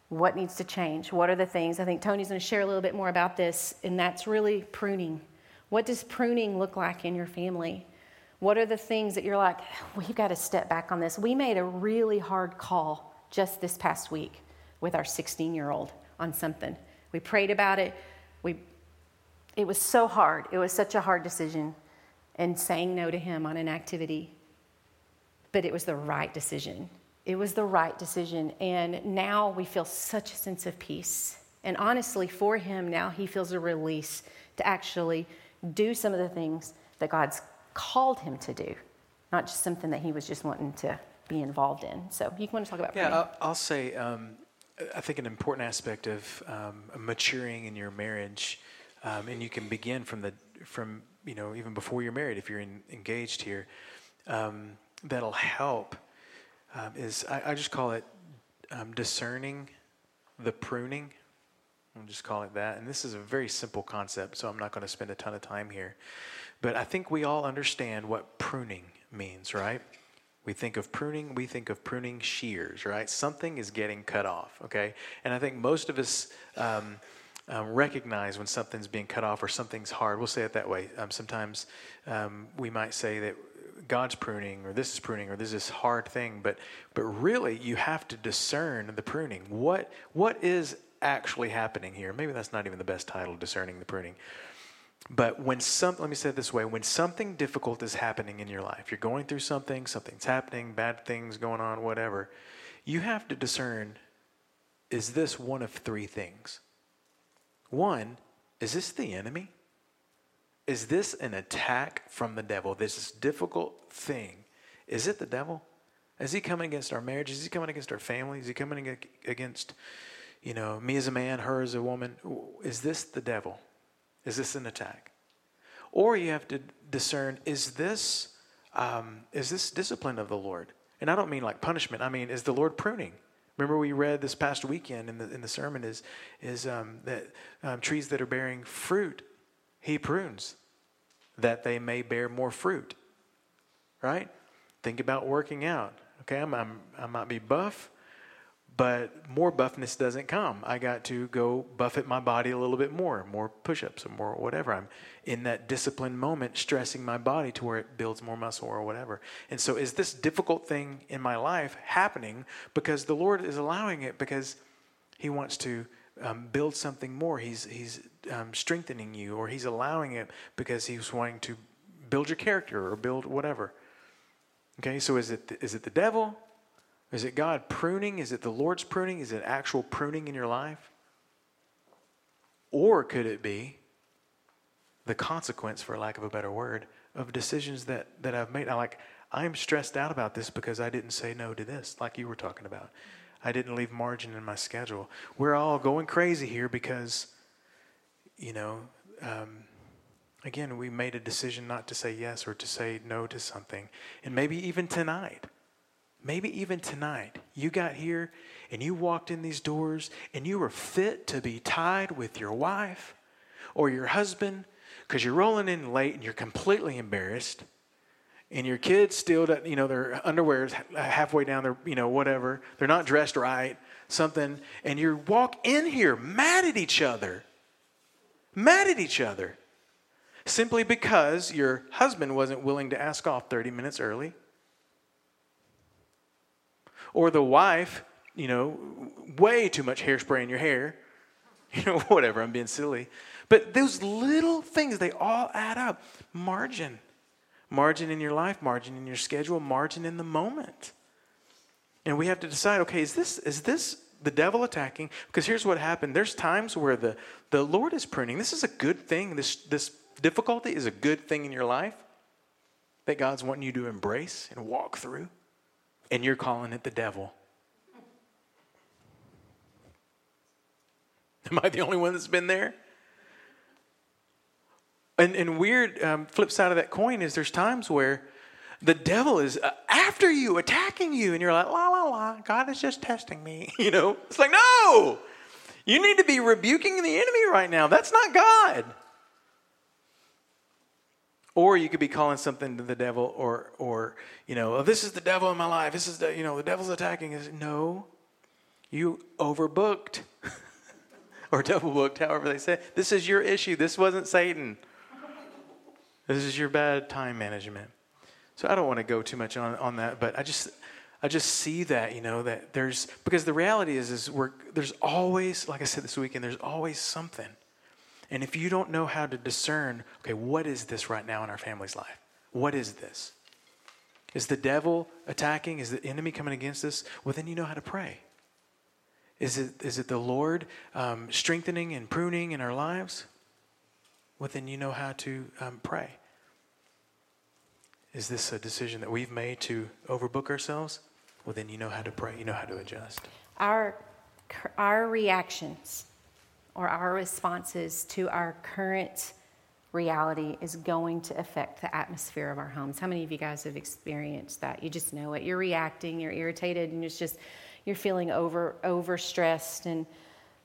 what 0.08 0.36
needs 0.36 0.54
to 0.56 0.64
change? 0.64 1.12
What 1.12 1.30
are 1.30 1.34
the 1.34 1.46
things? 1.46 1.80
I 1.80 1.84
think 1.84 2.00
Tony's 2.00 2.28
going 2.28 2.40
to 2.40 2.46
share 2.46 2.60
a 2.60 2.66
little 2.66 2.82
bit 2.82 2.94
more 2.94 3.08
about 3.08 3.36
this, 3.36 3.74
and 3.82 3.98
that's 3.98 4.26
really 4.26 4.62
pruning. 4.72 5.20
What 5.68 5.86
does 5.86 6.04
pruning 6.04 6.58
look 6.58 6.76
like 6.76 7.04
in 7.04 7.14
your 7.14 7.26
family? 7.26 7.86
What 8.38 8.56
are 8.58 8.66
the 8.66 8.76
things 8.76 9.14
that 9.14 9.24
you're 9.24 9.36
like, 9.36 9.58
we've 9.96 10.14
got 10.14 10.28
to 10.28 10.36
step 10.36 10.68
back 10.68 10.92
on 10.92 11.00
this? 11.00 11.18
We 11.18 11.34
made 11.34 11.56
a 11.56 11.64
really 11.64 12.18
hard 12.18 12.56
call 12.58 13.14
just 13.30 13.60
this 13.60 13.76
past 13.76 14.10
week 14.10 14.42
with 14.80 14.94
our 14.94 15.04
16 15.04 15.54
year 15.54 15.70
old 15.70 15.92
on 16.20 16.32
something. 16.32 16.76
We 17.12 17.20
prayed 17.20 17.50
about 17.50 17.78
it. 17.78 17.94
We, 18.42 18.60
it 19.56 19.66
was 19.66 19.80
so 19.80 20.06
hard. 20.06 20.46
It 20.52 20.58
was 20.58 20.72
such 20.72 20.94
a 20.94 21.00
hard 21.00 21.22
decision, 21.22 21.74
and 22.36 22.58
saying 22.58 22.94
no 22.94 23.10
to 23.10 23.18
him 23.18 23.46
on 23.46 23.56
an 23.56 23.68
activity. 23.68 24.34
But 25.50 25.64
it 25.64 25.72
was 25.72 25.84
the 25.84 25.96
right 25.96 26.32
decision. 26.32 26.90
It 27.26 27.36
was 27.36 27.52
the 27.54 27.64
right 27.64 27.98
decision. 27.98 28.52
And 28.60 29.04
now 29.04 29.50
we 29.50 29.64
feel 29.64 29.84
such 29.84 30.32
a 30.32 30.36
sense 30.36 30.64
of 30.64 30.78
peace. 30.78 31.38
And 31.64 31.76
honestly, 31.76 32.28
for 32.28 32.56
him, 32.56 32.88
now 32.88 33.10
he 33.10 33.26
feels 33.26 33.50
a 33.50 33.58
release 33.58 34.22
to 34.56 34.66
actually 34.66 35.26
do 35.74 35.92
some 35.92 36.12
of 36.12 36.20
the 36.20 36.28
things 36.28 36.74
that 37.00 37.10
God's 37.10 37.42
called 37.74 38.20
him 38.20 38.38
to 38.38 38.54
do, 38.54 38.74
not 39.32 39.46
just 39.46 39.64
something 39.64 39.90
that 39.90 40.00
he 40.00 40.12
was 40.12 40.26
just 40.26 40.44
wanting 40.44 40.72
to 40.74 40.98
be 41.28 41.42
involved 41.42 41.82
in. 41.82 42.08
So 42.10 42.32
you 42.38 42.48
want 42.52 42.64
to 42.64 42.70
talk 42.70 42.78
about 42.78 42.94
Yeah, 42.94 43.12
I'll, 43.12 43.30
I'll, 43.40 43.54
say, 43.56 43.94
um, 43.96 44.36
I 44.94 45.00
think 45.00 45.18
an 45.18 45.26
important 45.26 45.66
aspect 45.66 46.06
of 46.06 46.42
um, 46.46 46.84
maturing 46.96 47.64
in 47.64 47.74
your 47.74 47.90
marriage, 47.90 48.60
um, 49.02 49.26
and 49.26 49.42
you 49.42 49.48
can 49.48 49.68
begin 49.68 50.04
from 50.04 50.20
the, 50.22 50.32
from, 50.64 51.02
you 51.24 51.34
know, 51.34 51.56
even 51.56 51.74
before 51.74 52.02
you're 52.02 52.12
married, 52.12 52.38
if 52.38 52.48
you're 52.48 52.60
in, 52.60 52.82
engaged 52.92 53.42
here, 53.42 53.66
um, 54.28 54.78
that'll 55.02 55.32
help 55.32 55.96
um, 56.76 56.92
is 56.96 57.24
I, 57.28 57.42
I, 57.46 57.54
just 57.54 57.70
call 57.70 57.92
it 57.92 58.04
um, 58.70 58.92
discerning 58.92 59.68
the 60.38 60.52
pruning. 60.52 61.10
I'll 61.96 62.06
just 62.06 62.24
call 62.24 62.42
it 62.42 62.52
that. 62.54 62.78
And 62.78 62.86
this 62.86 63.04
is 63.04 63.14
a 63.14 63.18
very 63.18 63.48
simple 63.48 63.82
concept, 63.82 64.36
so 64.36 64.48
I'm 64.48 64.58
not 64.58 64.72
going 64.72 64.82
to 64.82 64.88
spend 64.88 65.10
a 65.10 65.14
ton 65.14 65.34
of 65.34 65.40
time 65.40 65.70
here. 65.70 65.96
But 66.60 66.76
I 66.76 66.84
think 66.84 67.10
we 67.10 67.24
all 67.24 67.44
understand 67.44 68.06
what 68.06 68.38
pruning 68.38 68.84
means, 69.10 69.54
right? 69.54 69.80
We 70.44 70.52
think 70.52 70.76
of 70.76 70.92
pruning, 70.92 71.34
we 71.34 71.46
think 71.46 71.70
of 71.70 71.82
pruning 71.82 72.20
shears, 72.20 72.84
right? 72.84 73.08
Something 73.08 73.58
is 73.58 73.70
getting 73.70 74.02
cut 74.02 74.26
off, 74.26 74.58
okay? 74.64 74.94
And 75.24 75.32
I 75.32 75.38
think 75.38 75.56
most 75.56 75.88
of 75.88 75.98
us 75.98 76.28
um, 76.56 76.96
um, 77.48 77.72
recognize 77.72 78.38
when 78.38 78.46
something's 78.46 78.86
being 78.86 79.06
cut 79.06 79.24
off 79.24 79.42
or 79.42 79.48
something's 79.48 79.90
hard. 79.90 80.18
We'll 80.18 80.26
say 80.26 80.42
it 80.42 80.52
that 80.52 80.68
way. 80.68 80.90
Um, 80.98 81.10
sometimes 81.10 81.66
um, 82.06 82.48
we 82.58 82.70
might 82.70 82.94
say 82.94 83.18
that 83.20 83.36
God's 83.88 84.14
pruning 84.14 84.64
or 84.64 84.72
this 84.72 84.92
is 84.92 85.00
pruning 85.00 85.30
or 85.30 85.36
this 85.36 85.52
is 85.52 85.68
hard 85.68 86.06
thing, 86.06 86.40
but 86.42 86.58
but 86.94 87.02
really 87.02 87.56
you 87.58 87.76
have 87.76 88.06
to 88.08 88.16
discern 88.16 88.92
the 88.94 89.02
pruning. 89.02 89.42
What 89.48 89.92
what 90.12 90.42
is 90.42 90.76
actually 91.02 91.50
happening 91.50 91.94
here? 91.94 92.12
Maybe 92.12 92.32
that's 92.32 92.52
not 92.52 92.66
even 92.66 92.78
the 92.78 92.84
best 92.84 93.08
title, 93.08 93.36
discerning 93.36 93.78
the 93.78 93.84
pruning. 93.84 94.14
But 95.08 95.40
when 95.40 95.60
some 95.60 95.96
let 95.98 96.08
me 96.08 96.16
say 96.16 96.30
it 96.30 96.36
this 96.36 96.52
way, 96.52 96.64
when 96.64 96.82
something 96.82 97.36
difficult 97.36 97.82
is 97.82 97.94
happening 97.94 98.40
in 98.40 98.48
your 98.48 98.62
life, 98.62 98.90
you're 98.90 98.98
going 98.98 99.24
through 99.24 99.40
something, 99.40 99.86
something's 99.86 100.24
happening, 100.24 100.72
bad 100.72 101.04
things 101.06 101.36
going 101.36 101.60
on, 101.60 101.82
whatever, 101.82 102.30
you 102.84 103.00
have 103.00 103.28
to 103.28 103.36
discern 103.36 103.98
is 104.90 105.14
this 105.14 105.38
one 105.38 105.62
of 105.62 105.70
three 105.70 106.06
things? 106.06 106.60
One, 107.70 108.18
is 108.60 108.72
this 108.72 108.92
the 108.92 109.14
enemy? 109.14 109.48
Is 110.66 110.86
this 110.86 111.14
an 111.14 111.34
attack 111.34 112.08
from 112.08 112.34
the 112.34 112.42
devil? 112.42 112.74
This 112.74 113.10
difficult 113.12 113.74
thing. 113.90 114.44
Is 114.88 115.06
it 115.06 115.18
the 115.18 115.26
devil? 115.26 115.62
Is 116.18 116.32
he 116.32 116.40
coming 116.40 116.66
against 116.66 116.92
our 116.92 117.00
marriage? 117.00 117.30
Is 117.30 117.42
he 117.42 117.48
coming 117.48 117.68
against 117.68 117.92
our 117.92 117.98
family? 117.98 118.40
Is 118.40 118.46
he 118.46 118.54
coming 118.54 118.96
against, 119.26 119.74
you 120.42 120.54
know, 120.54 120.80
me 120.80 120.96
as 120.96 121.06
a 121.06 121.10
man, 121.10 121.40
her 121.40 121.60
as 121.60 121.74
a 121.74 121.82
woman? 121.82 122.16
Is 122.64 122.80
this 122.80 123.04
the 123.04 123.20
devil? 123.20 123.60
Is 124.24 124.36
this 124.36 124.54
an 124.54 124.66
attack? 124.66 125.12
Or 125.92 126.16
you 126.16 126.30
have 126.30 126.48
to 126.48 126.60
discern: 126.90 127.38
is 127.44 127.72
this 127.72 128.28
um, 128.74 129.20
is 129.32 129.50
this 129.50 129.70
discipline 129.70 130.18
of 130.18 130.28
the 130.28 130.36
Lord? 130.36 130.72
And 131.00 131.10
I 131.10 131.14
don't 131.14 131.30
mean 131.30 131.42
like 131.42 131.60
punishment. 131.60 132.02
I 132.02 132.08
mean, 132.08 132.30
is 132.30 132.42
the 132.42 132.52
Lord 132.52 132.76
pruning? 132.76 133.12
Remember, 133.56 133.78
we 133.78 133.92
read 133.92 134.20
this 134.20 134.34
past 134.34 134.64
weekend 134.64 135.08
in 135.08 135.18
the 135.18 135.32
in 135.32 135.42
the 135.42 135.48
sermon 135.48 135.84
is 135.84 136.02
is 136.40 136.66
um, 136.66 136.98
that 137.04 137.28
um, 137.62 137.80
trees 137.80 138.08
that 138.08 138.20
are 138.20 138.26
bearing 138.26 138.64
fruit 138.64 139.22
he 139.86 139.98
prunes 139.98 140.56
that 141.38 141.62
they 141.62 141.78
may 141.78 142.02
bear 142.02 142.28
more 142.28 142.50
fruit. 142.50 142.96
Right? 144.02 144.28
Think 144.82 144.98
about 144.98 145.28
working 145.28 145.64
out. 145.64 145.96
Okay, 146.22 146.38
I'm, 146.40 146.52
I'm, 146.54 146.80
i 146.98 147.06
might 147.06 147.28
be 147.28 147.38
buff, 147.38 147.88
but 148.76 149.30
more 149.30 149.52
buffness 149.52 149.96
doesn't 149.96 150.26
come. 150.26 150.64
I 150.64 150.78
got 150.78 151.04
to 151.04 151.28
go 151.28 151.64
buffet 151.76 152.08
my 152.08 152.18
body 152.18 152.50
a 152.50 152.58
little 152.58 152.76
bit 152.76 152.92
more, 152.92 153.24
more 153.30 153.48
push 153.48 153.84
ups 153.84 154.04
or 154.04 154.08
more 154.08 154.34
whatever. 154.34 154.74
I'm 154.74 154.88
in 155.22 155.44
that 155.44 155.68
disciplined 155.68 156.18
moment, 156.18 156.58
stressing 156.58 157.04
my 157.04 157.16
body 157.16 157.52
to 157.52 157.64
where 157.64 157.78
it 157.78 157.96
builds 157.96 158.20
more 158.22 158.36
muscle 158.36 158.66
or 158.66 158.82
whatever. 158.82 159.20
And 159.50 159.60
so, 159.60 159.76
is 159.76 159.92
this 159.92 160.12
difficult 160.12 160.66
thing 160.66 161.02
in 161.08 161.20
my 161.20 161.36
life 161.36 161.76
happening 161.84 162.44
because 162.74 163.04
the 163.04 163.14
Lord 163.14 163.44
is 163.44 163.56
allowing 163.56 164.02
it 164.02 164.18
because 164.18 164.56
He 165.16 165.30
wants 165.30 165.56
to 165.58 165.86
um, 166.20 166.48
build 166.52 166.74
something 166.74 167.14
more. 167.14 167.38
He's, 167.38 167.64
he's 167.64 168.00
um, 168.30 168.54
strengthening 168.54 169.14
you, 169.14 169.36
or 169.36 169.48
He's 169.48 169.64
allowing 169.64 170.12
it 170.12 170.30
because 170.56 170.86
He's 170.86 171.12
wanting 171.12 171.40
to 171.40 171.56
build 172.08 172.28
your 172.28 172.36
character 172.36 172.90
or 172.90 172.96
build 172.96 173.24
whatever. 173.24 173.72
Okay, 174.80 174.98
so 174.98 175.16
is 175.16 175.30
it, 175.30 175.58
is 175.60 175.74
it 175.74 175.82
the 175.82 175.90
devil? 175.90 176.38
Is 177.12 177.24
it 177.24 177.34
God 177.34 177.68
pruning? 177.68 178.18
Is 178.18 178.32
it 178.32 178.42
the 178.42 178.50
Lord's 178.50 178.84
pruning? 178.84 179.20
Is 179.20 179.32
it 179.32 179.42
actual 179.44 179.82
pruning 179.82 180.28
in 180.28 180.34
your 180.34 180.46
life? 180.46 180.90
Or 182.70 183.04
could 183.04 183.26
it 183.26 183.42
be 183.42 183.78
the 185.06 185.14
consequence, 185.14 185.82
for 185.82 185.96
lack 185.96 186.18
of 186.18 186.24
a 186.24 186.28
better 186.28 186.50
word, 186.50 186.86
of 187.14 187.32
decisions 187.32 187.84
that, 187.84 188.08
that 188.22 188.34
I've 188.34 188.52
made? 188.52 188.68
I 188.68 188.74
like, 188.74 188.98
I'm 189.32 189.54
stressed 189.54 189.96
out 189.96 190.10
about 190.10 190.34
this 190.34 190.50
because 190.50 190.80
I 190.80 190.90
didn't 190.90 191.10
say 191.10 191.32
no 191.32 191.54
to 191.54 191.64
this, 191.64 191.96
like 192.00 192.18
you 192.18 192.28
were 192.28 192.36
talking 192.36 192.66
about. 192.66 192.90
I 193.46 193.52
didn't 193.52 193.76
leave 193.76 193.92
margin 193.92 194.34
in 194.34 194.42
my 194.42 194.56
schedule. 194.56 195.08
We're 195.38 195.54
all 195.54 195.78
going 195.78 196.06
crazy 196.06 196.48
here 196.48 196.68
because, 196.68 197.28
you 198.36 198.52
know, 198.52 198.80
um, 199.22 199.58
again, 200.44 200.76
we 200.78 200.90
made 200.90 201.14
a 201.14 201.20
decision 201.20 201.68
not 201.68 201.86
to 201.86 201.94
say 201.94 202.12
yes 202.12 202.48
or 202.48 202.54
to 202.54 202.66
say 202.66 203.00
no 203.06 203.28
to 203.28 203.38
something. 203.38 203.88
And 204.24 204.34
maybe 204.34 204.56
even 204.66 204.88
tonight, 204.88 205.44
maybe 206.24 206.60
even 206.60 206.80
tonight, 206.80 207.38
you 207.54 207.70
got 207.70 207.92
here 207.92 208.32
and 208.72 208.82
you 208.82 208.94
walked 208.94 209.30
in 209.30 209.42
these 209.42 209.60
doors 209.60 210.10
and 210.34 210.44
you 210.44 210.58
were 210.58 210.68
fit 210.68 211.28
to 211.28 211.40
be 211.40 211.60
tied 211.60 212.10
with 212.10 212.40
your 212.40 212.52
wife 212.52 213.14
or 213.76 213.88
your 213.88 214.06
husband 214.06 214.64
because 215.06 215.24
you're 215.24 215.34
rolling 215.34 215.68
in 215.68 215.92
late 215.92 216.14
and 216.14 216.24
you're 216.24 216.32
completely 216.32 216.98
embarrassed 216.98 217.62
and 218.50 218.66
your 218.66 218.78
kids 218.78 219.16
still, 219.16 219.48
you 219.64 219.76
know, 219.76 219.86
their 219.86 220.20
underwear 220.24 220.64
is 220.64 220.72
halfway 220.94 221.44
down 221.44 221.62
their, 221.64 221.76
you 221.84 221.94
know, 221.94 222.08
whatever. 222.08 222.60
They're 222.78 222.86
not 222.86 223.04
dressed 223.04 223.36
right, 223.36 223.76
something, 224.08 224.60
and 224.84 224.98
you 224.98 225.20
walk 225.26 225.66
in 225.66 225.86
here 225.86 226.14
mad 226.14 226.64
at 226.64 226.76
each 226.76 227.02
other, 227.02 227.44
mad 228.54 228.88
at 228.88 229.00
each 229.00 229.20
other, 229.20 229.58
simply 230.44 230.84
because 230.84 231.52
your 231.52 231.82
husband 231.90 232.36
wasn't 232.36 232.62
willing 232.62 232.90
to 232.90 233.00
ask 233.00 233.26
off 233.26 233.50
30 233.50 233.72
minutes 233.72 233.98
early, 233.98 234.32
or 237.12 237.30
the 237.32 237.42
wife, 237.42 238.04
you 238.36 238.46
know, 238.46 238.78
way 239.38 239.68
too 239.68 239.82
much 239.82 240.04
hairspray 240.04 240.44
in 240.44 240.48
your 240.48 240.58
hair, 240.58 240.94
you 241.72 241.82
know, 241.82 241.98
whatever. 242.00 242.42
I'm 242.42 242.52
being 242.52 242.68
silly, 242.68 243.08
but 243.48 243.74
those 243.74 244.04
little 244.04 244.62
things 244.62 244.98
they 244.98 245.10
all 245.10 245.50
add 245.52 245.78
up. 245.78 246.00
Margin 246.32 247.00
margin 247.70 248.10
in 248.10 248.20
your 248.20 248.32
life, 248.32 248.62
margin 248.62 248.96
in 248.96 249.06
your 249.06 249.16
schedule, 249.16 249.60
margin 249.60 250.04
in 250.04 250.16
the 250.16 250.24
moment. 250.24 250.92
And 252.04 252.16
we 252.16 252.28
have 252.28 252.40
to 252.40 252.48
decide 252.48 252.80
okay, 252.82 253.02
is 253.02 253.14
this, 253.14 253.38
is 253.38 253.62
this 253.62 254.00
the 254.22 254.30
devil 254.30 254.64
attacking? 254.64 255.10
Because 255.26 255.46
here's 255.46 255.64
what 255.64 255.78
happened 255.78 256.14
there's 256.14 256.34
times 256.34 256.76
where 256.76 256.96
the, 256.96 257.16
the 257.50 257.62
Lord 257.62 257.92
is 257.92 258.06
pruning. 258.06 258.38
This 258.38 258.52
is 258.52 258.64
a 258.64 258.68
good 258.68 258.98
thing. 258.98 259.36
This, 259.36 259.56
this 259.56 259.90
difficulty 260.22 260.74
is 260.74 260.86
a 260.86 260.90
good 260.90 261.28
thing 261.28 261.44
in 261.44 261.52
your 261.52 261.64
life 261.64 261.94
that 263.06 263.18
God's 263.18 263.42
wanting 263.42 263.62
you 263.62 263.72
to 263.72 263.86
embrace 263.86 264.48
and 264.54 264.66
walk 264.66 264.98
through. 264.98 265.28
And 266.10 266.24
you're 266.24 266.36
calling 266.36 266.72
it 266.72 266.84
the 266.84 266.90
devil. 266.90 267.32
Am 271.50 271.58
I 271.62 271.68
the 271.68 271.80
only 271.80 271.96
one 271.96 272.12
that's 272.12 272.28
been 272.28 272.46
there? 272.46 272.74
And, 275.18 275.34
and 275.34 275.58
weird 275.58 276.02
um, 276.02 276.26
flip 276.26 276.50
side 276.50 276.70
of 276.72 276.76
that 276.76 276.90
coin 276.90 277.22
is 277.22 277.34
there's 277.34 277.50
times 277.50 277.88
where 277.88 278.22
the 278.82 278.94
devil 278.94 279.38
is 279.38 279.58
uh, 279.62 279.70
after 279.88 280.30
you, 280.30 280.58
attacking 280.58 281.14
you, 281.14 281.32
and 281.32 281.40
you're 281.40 281.52
like, 281.52 281.66
la, 281.66 281.88
la, 281.88 282.04
la, 282.04 282.40
God 282.40 282.68
is 282.68 282.80
just 282.80 283.02
testing 283.02 283.42
me. 283.42 283.72
You 283.78 283.90
know, 283.90 284.16
it's 284.26 284.38
like, 284.38 284.50
no, 284.50 285.18
you 285.84 286.02
need 286.02 286.18
to 286.18 286.24
be 286.24 286.40
rebuking 286.40 287.02
the 287.02 287.16
enemy 287.16 287.50
right 287.50 287.70
now. 287.70 287.86
That's 287.86 288.12
not 288.12 288.34
God. 288.34 288.84
Or 291.54 291.76
you 291.76 291.88
could 291.88 292.00
be 292.00 292.08
calling 292.08 292.36
something 292.36 292.76
to 292.76 292.82
the 292.82 292.94
devil, 292.94 293.32
or, 293.34 293.72
or 293.78 294.16
you 294.46 294.54
know, 294.54 294.76
oh, 294.76 294.82
this 294.82 295.04
is 295.04 295.12
the 295.12 295.22
devil 295.22 295.50
in 295.50 295.56
my 295.56 295.66
life. 295.66 295.92
This 295.92 296.06
is 296.06 296.18
the, 296.18 296.36
you 296.36 296.42
know, 296.42 296.58
the 296.58 296.62
devil's 296.62 296.90
attacking 296.90 297.34
us. 297.34 297.48
No, 297.58 298.06
you 298.90 299.20
overbooked 299.38 300.20
or 301.52 301.62
double 301.62 301.92
booked, 301.92 302.18
however 302.18 302.48
they 302.48 302.58
say. 302.58 302.78
This 302.94 303.10
is 303.10 303.26
your 303.26 303.40
issue. 303.40 303.76
This 303.76 303.96
wasn't 303.96 304.28
Satan. 304.28 304.76
This 306.26 306.44
is 306.44 306.58
your 306.58 306.68
bad 306.68 307.08
time 307.08 307.38
management. 307.38 307.90
So 308.56 308.68
I 308.68 308.74
don't 308.74 308.86
want 308.86 308.98
to 308.98 309.04
go 309.04 309.22
too 309.22 309.36
much 309.36 309.56
on, 309.56 309.76
on 309.76 309.96
that, 309.96 310.18
but 310.18 310.38
I 310.38 310.42
just 310.42 310.70
I 311.22 311.28
just 311.28 311.48
see 311.48 311.84
that, 311.84 312.14
you 312.14 312.20
know, 312.20 312.42
that 312.42 312.72
there's 312.72 313.06
because 313.24 313.44
the 313.44 313.52
reality 313.52 313.96
is 313.96 314.10
is 314.10 314.30
we're 314.30 314.52
there's 314.74 314.92
always, 315.02 315.68
like 315.68 315.82
I 315.82 315.84
said 315.84 316.04
this 316.04 316.16
weekend, 316.16 316.44
there's 316.44 316.56
always 316.56 316.98
something. 316.98 317.48
And 318.30 318.42
if 318.42 318.56
you 318.56 318.68
don't 318.68 318.90
know 318.90 319.06
how 319.06 319.26
to 319.26 319.36
discern, 319.36 320.02
okay, 320.20 320.32
what 320.32 320.66
is 320.66 320.84
this 320.84 321.08
right 321.08 321.24
now 321.24 321.44
in 321.44 321.50
our 321.50 321.58
family's 321.58 321.94
life? 321.94 322.18
What 322.50 322.74
is 322.74 322.94
this? 322.94 323.32
Is 324.34 324.48
the 324.48 324.56
devil 324.56 325.08
attacking? 325.26 325.78
Is 325.78 325.90
the 325.90 326.04
enemy 326.04 326.32
coming 326.32 326.52
against 326.52 326.84
us? 326.84 327.04
Well, 327.24 327.34
then 327.34 327.46
you 327.46 327.54
know 327.54 327.64
how 327.64 327.74
to 327.74 327.80
pray. 327.80 328.18
Is 329.38 329.58
it, 329.58 329.82
is 329.82 329.98
it 329.98 330.08
the 330.08 330.18
Lord 330.18 330.66
um, 330.94 331.28
strengthening 331.30 331.94
and 331.94 332.08
pruning 332.08 332.52
in 332.52 332.60
our 332.60 332.74
lives? 332.74 333.26
Well, 334.38 334.50
then 334.52 334.68
you 334.68 334.76
know 334.76 334.92
how 334.92 335.12
to 335.12 335.46
um, 335.60 335.80
pray. 335.82 336.10
Is 338.12 338.28
this 338.28 338.52
a 338.52 338.58
decision 338.58 339.00
that 339.02 339.10
we've 339.10 339.30
made 339.30 339.60
to 339.60 339.88
overbook 340.08 340.50
ourselves? 340.50 341.00
Well, 341.44 341.54
then 341.54 341.68
you 341.68 341.78
know 341.78 341.88
how 341.88 342.02
to 342.02 342.10
pray. 342.10 342.34
You 342.38 342.44
know 342.44 342.52
how 342.52 342.64
to 342.64 342.78
adjust. 342.78 343.20
Our, 343.58 343.94
our 344.78 345.08
reactions 345.08 346.06
or 346.74 346.88
our 346.88 347.14
responses 347.14 348.04
to 348.06 348.28
our 348.28 348.56
current 348.62 349.32
reality 349.92 350.58
is 350.60 350.76
going 350.76 351.22
to 351.22 351.38
affect 351.38 351.80
the 351.80 351.94
atmosphere 351.94 352.50
of 352.50 352.58
our 352.58 352.68
homes. 352.68 352.98
How 352.98 353.06
many 353.06 353.24
of 353.24 353.32
you 353.32 353.38
guys 353.38 353.64
have 353.64 353.76
experienced 353.76 354.60
that? 354.60 354.82
You 354.82 354.90
just 354.90 355.12
know 355.12 355.32
it. 355.34 355.42
You're 355.42 355.56
reacting, 355.56 356.20
you're 356.20 356.32
irritated, 356.32 356.92
and 356.92 357.04
it's 357.04 357.18
just, 357.18 357.38
you're 357.86 357.96
feeling 357.96 358.30
over, 358.30 358.76
overstressed 358.84 359.86
and 359.86 360.06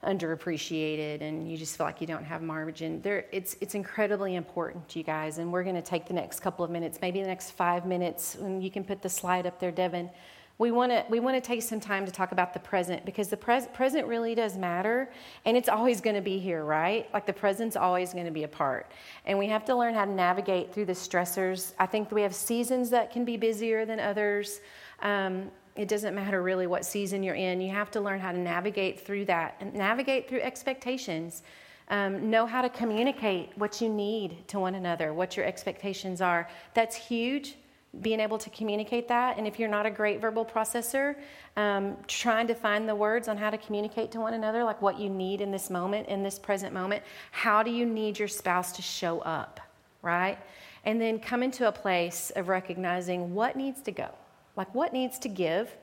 underappreciated 0.04 1.22
and 1.22 1.50
you 1.50 1.58
just 1.58 1.78
feel 1.78 1.86
like 1.86 2.02
you 2.02 2.08
don't 2.08 2.24
have 2.24 2.42
margin. 2.42 3.02
There, 3.02 3.26
it's, 3.32 3.56
it's 3.62 3.76
incredibly 3.76 4.36
important, 4.36 4.96
you 4.96 5.04
guys, 5.04 5.38
and 5.38 5.52
we're 5.52 5.64
going 5.64 5.76
to 5.76 5.82
take 5.82 6.08
the 6.08 6.14
next 6.14 6.40
couple 6.40 6.66
of 6.66 6.72
minutes, 6.72 7.00
maybe 7.02 7.22
the 7.22 7.28
next 7.28 7.52
five 7.52 7.86
minutes, 7.86 8.36
and 8.36 8.64
you 8.64 8.72
can 8.72 8.84
put 8.84 9.02
the 9.02 9.10
slide 9.10 9.46
up 9.46 9.60
there, 9.60 9.72
Devin. 9.72 10.10
We 10.58 10.70
want 10.70 10.92
to 10.92 11.04
we 11.10 11.20
want 11.20 11.36
to 11.38 11.42
take 11.42 11.64
some 11.64 11.80
time 11.80 12.06
to 12.06 12.12
talk 12.12 12.34
about 12.34 12.54
the 12.54 12.60
present 12.60 13.04
because 13.04 13.30
the 13.30 13.38
pres- 13.38 13.66
present 13.74 14.06
really 14.06 14.36
does 14.36 14.58
matter, 14.58 15.10
and 15.44 15.58
it's 15.58 15.70
always 15.70 16.02
going 16.02 16.16
to 16.16 16.22
be 16.22 16.38
here, 16.38 16.64
right? 16.64 17.12
Like 17.14 17.26
the 17.26 17.34
present's 17.34 17.76
always 17.76 18.14
going 18.14 18.26
to 18.26 18.32
be 18.32 18.44
a 18.44 18.48
part, 18.48 18.92
and 19.26 19.40
we 19.40 19.48
have 19.48 19.66
to 19.66 19.76
learn 19.76 19.96
how 19.96 20.06
to 20.06 20.12
navigate 20.12 20.72
through 20.72 20.86
the 20.86 20.94
stressors. 20.94 21.74
I 21.80 21.88
think 21.88 22.12
we 22.12 22.22
have 22.22 22.36
seasons 22.36 22.92
that 22.92 23.12
can 23.12 23.26
be 23.26 23.38
busier 23.38 23.86
than 23.86 24.00
others. 24.00 24.62
Um, 25.02 25.50
it 25.76 25.88
doesn't 25.88 26.14
matter 26.14 26.42
really 26.42 26.68
what 26.68 26.86
season 26.86 27.24
you're 27.24 27.36
in. 27.36 27.62
You 27.62 27.72
have 27.72 27.92
to 27.92 28.02
learn 28.02 28.20
how 28.20 28.32
to 28.32 28.38
navigate 28.38 29.00
through 29.00 29.26
that 29.26 29.56
and 29.60 29.74
navigate 29.74 30.28
through 30.28 30.42
expectations. 30.42 31.44
Um, 31.90 32.30
know 32.30 32.46
how 32.46 32.62
to 32.62 32.70
communicate 32.70 33.52
what 33.56 33.82
you 33.82 33.90
need 33.90 34.48
to 34.50 34.60
one 34.60 34.76
another, 34.76 35.14
what 35.14 35.36
your 35.36 35.46
expectations 35.46 36.22
are. 36.22 36.48
That's 36.74 36.96
huge, 36.96 37.56
being 38.00 38.22
able 38.22 38.38
to 38.38 38.50
communicate 38.50 39.10
that. 39.10 39.38
And 39.38 39.46
if 39.46 39.60
you're 39.60 39.70
not 39.70 39.86
a 39.86 39.92
great 39.92 40.22
verbal 40.22 40.46
processor, 40.46 41.16
um, 41.58 41.98
trying 42.08 42.48
to 42.48 42.56
find 42.56 42.88
the 42.88 42.96
words 42.96 43.28
on 43.28 43.38
how 43.38 43.50
to 43.50 43.58
communicate 43.58 44.12
to 44.12 44.22
one 44.22 44.34
another, 44.34 44.64
like 44.64 44.82
what 44.82 45.00
you 45.00 45.10
need 45.10 45.42
in 45.42 45.52
this 45.52 45.70
moment, 45.70 46.08
in 46.08 46.24
this 46.24 46.40
present 46.40 46.74
moment. 46.74 47.04
How 47.32 47.62
do 47.62 47.72
you 47.72 47.86
need 47.86 48.18
your 48.18 48.30
spouse 48.30 48.72
to 48.74 48.82
show 48.82 49.20
up, 49.20 49.60
right? 50.02 50.38
And 50.86 51.00
then 51.00 51.20
come 51.20 51.44
into 51.44 51.68
a 51.68 51.72
place 51.72 52.32
of 52.38 52.48
recognizing 52.48 53.34
what 53.34 53.58
needs 53.58 53.82
to 53.82 53.92
go 53.92 54.10
like, 54.56 54.74
what 54.74 54.94
needs 54.94 55.20
to 55.20 55.30
give? 55.30 55.76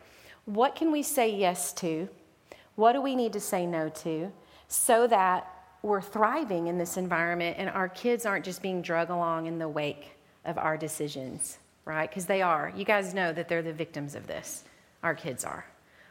What 0.44 0.74
can 0.74 0.90
we 0.90 1.02
say 1.02 1.34
yes 1.34 1.72
to? 1.74 2.08
What 2.76 2.92
do 2.92 3.00
we 3.00 3.16
need 3.16 3.32
to 3.32 3.40
say 3.40 3.66
no 3.66 3.88
to? 3.88 4.32
So 4.68 5.06
that 5.06 5.52
we're 5.82 6.00
thriving 6.00 6.66
in 6.66 6.78
this 6.78 6.96
environment 6.96 7.56
and 7.58 7.68
our 7.70 7.88
kids 7.88 8.26
aren't 8.26 8.44
just 8.44 8.62
being 8.62 8.82
drug 8.82 9.10
along 9.10 9.46
in 9.46 9.58
the 9.58 9.68
wake 9.68 10.16
of 10.44 10.58
our 10.58 10.76
decisions, 10.76 11.58
right? 11.84 12.08
Because 12.08 12.26
they 12.26 12.42
are. 12.42 12.72
You 12.76 12.84
guys 12.84 13.14
know 13.14 13.32
that 13.32 13.48
they're 13.48 13.62
the 13.62 13.72
victims 13.72 14.14
of 14.14 14.26
this. 14.26 14.64
Our 15.02 15.14
kids 15.14 15.44
are. 15.44 15.64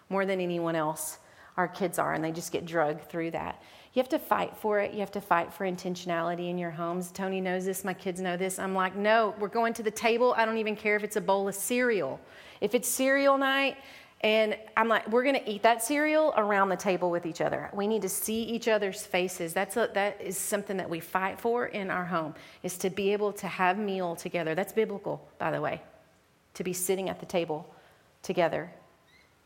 More 0.09 0.25
than 0.25 0.39
anyone 0.39 0.75
else, 0.75 1.19
our 1.57 1.67
kids 1.67 1.99
are, 1.99 2.13
and 2.13 2.23
they 2.23 2.31
just 2.31 2.51
get 2.51 2.65
drugged 2.65 3.09
through 3.09 3.31
that. 3.31 3.61
You 3.98 4.02
have 4.02 4.10
to 4.10 4.19
fight 4.19 4.56
for 4.56 4.80
it. 4.80 4.94
You 4.94 4.99
have 4.99 5.11
to 5.14 5.22
fight 5.22 5.52
for 5.52 5.65
intentionality 5.65 6.52
in 6.52 6.60
your 6.60 6.69
homes. 6.69 7.10
Tony 7.10 7.41
knows 7.41 7.65
this. 7.65 7.84
My 7.84 7.95
kids 7.95 8.22
know 8.22 8.38
this. 8.38 8.60
I'm 8.60 8.76
like, 8.76 8.95
no, 8.95 9.34
we're 9.40 9.48
going 9.48 9.74
to 9.74 9.82
the 9.82 9.90
table. 9.90 10.36
I 10.38 10.45
don't 10.45 10.60
even 10.60 10.76
care 10.76 10.95
if 10.95 11.03
it's 11.03 11.15
a 11.15 11.22
bowl 11.22 11.48
of 11.48 11.56
cereal. 11.56 12.19
If 12.61 12.76
it's 12.76 12.88
cereal 12.88 13.40
night, 13.40 13.78
and 14.22 14.56
I'm 14.78 14.88
like, 14.88 15.07
we're 15.10 15.24
going 15.24 15.34
to 15.44 15.49
eat 15.49 15.64
that 15.64 15.84
cereal 15.84 16.32
around 16.38 16.69
the 16.69 16.76
table 16.76 17.10
with 17.10 17.26
each 17.26 17.41
other. 17.41 17.72
We 17.74 17.88
need 17.88 18.03
to 18.03 18.10
see 18.10 18.44
each 18.44 18.68
other's 18.68 19.03
faces. 19.03 19.52
That's 19.53 19.78
a, 19.78 19.90
that 19.95 20.22
is 20.22 20.38
something 20.38 20.78
that 20.78 20.88
we 20.88 20.99
fight 20.99 21.40
for 21.40 21.65
in 21.65 21.90
our 21.90 22.06
home, 22.06 22.36
is 22.61 22.78
to 22.78 22.91
be 22.91 23.14
able 23.14 23.34
to 23.34 23.48
have 23.48 23.80
meal 23.80 24.15
together. 24.15 24.53
That's 24.53 24.74
biblical, 24.74 25.28
by 25.40 25.49
the 25.49 25.60
way, 25.60 25.82
to 26.53 26.64
be 26.64 26.72
sitting 26.72 27.10
at 27.10 27.19
the 27.19 27.26
table 27.26 27.68
together, 28.22 28.72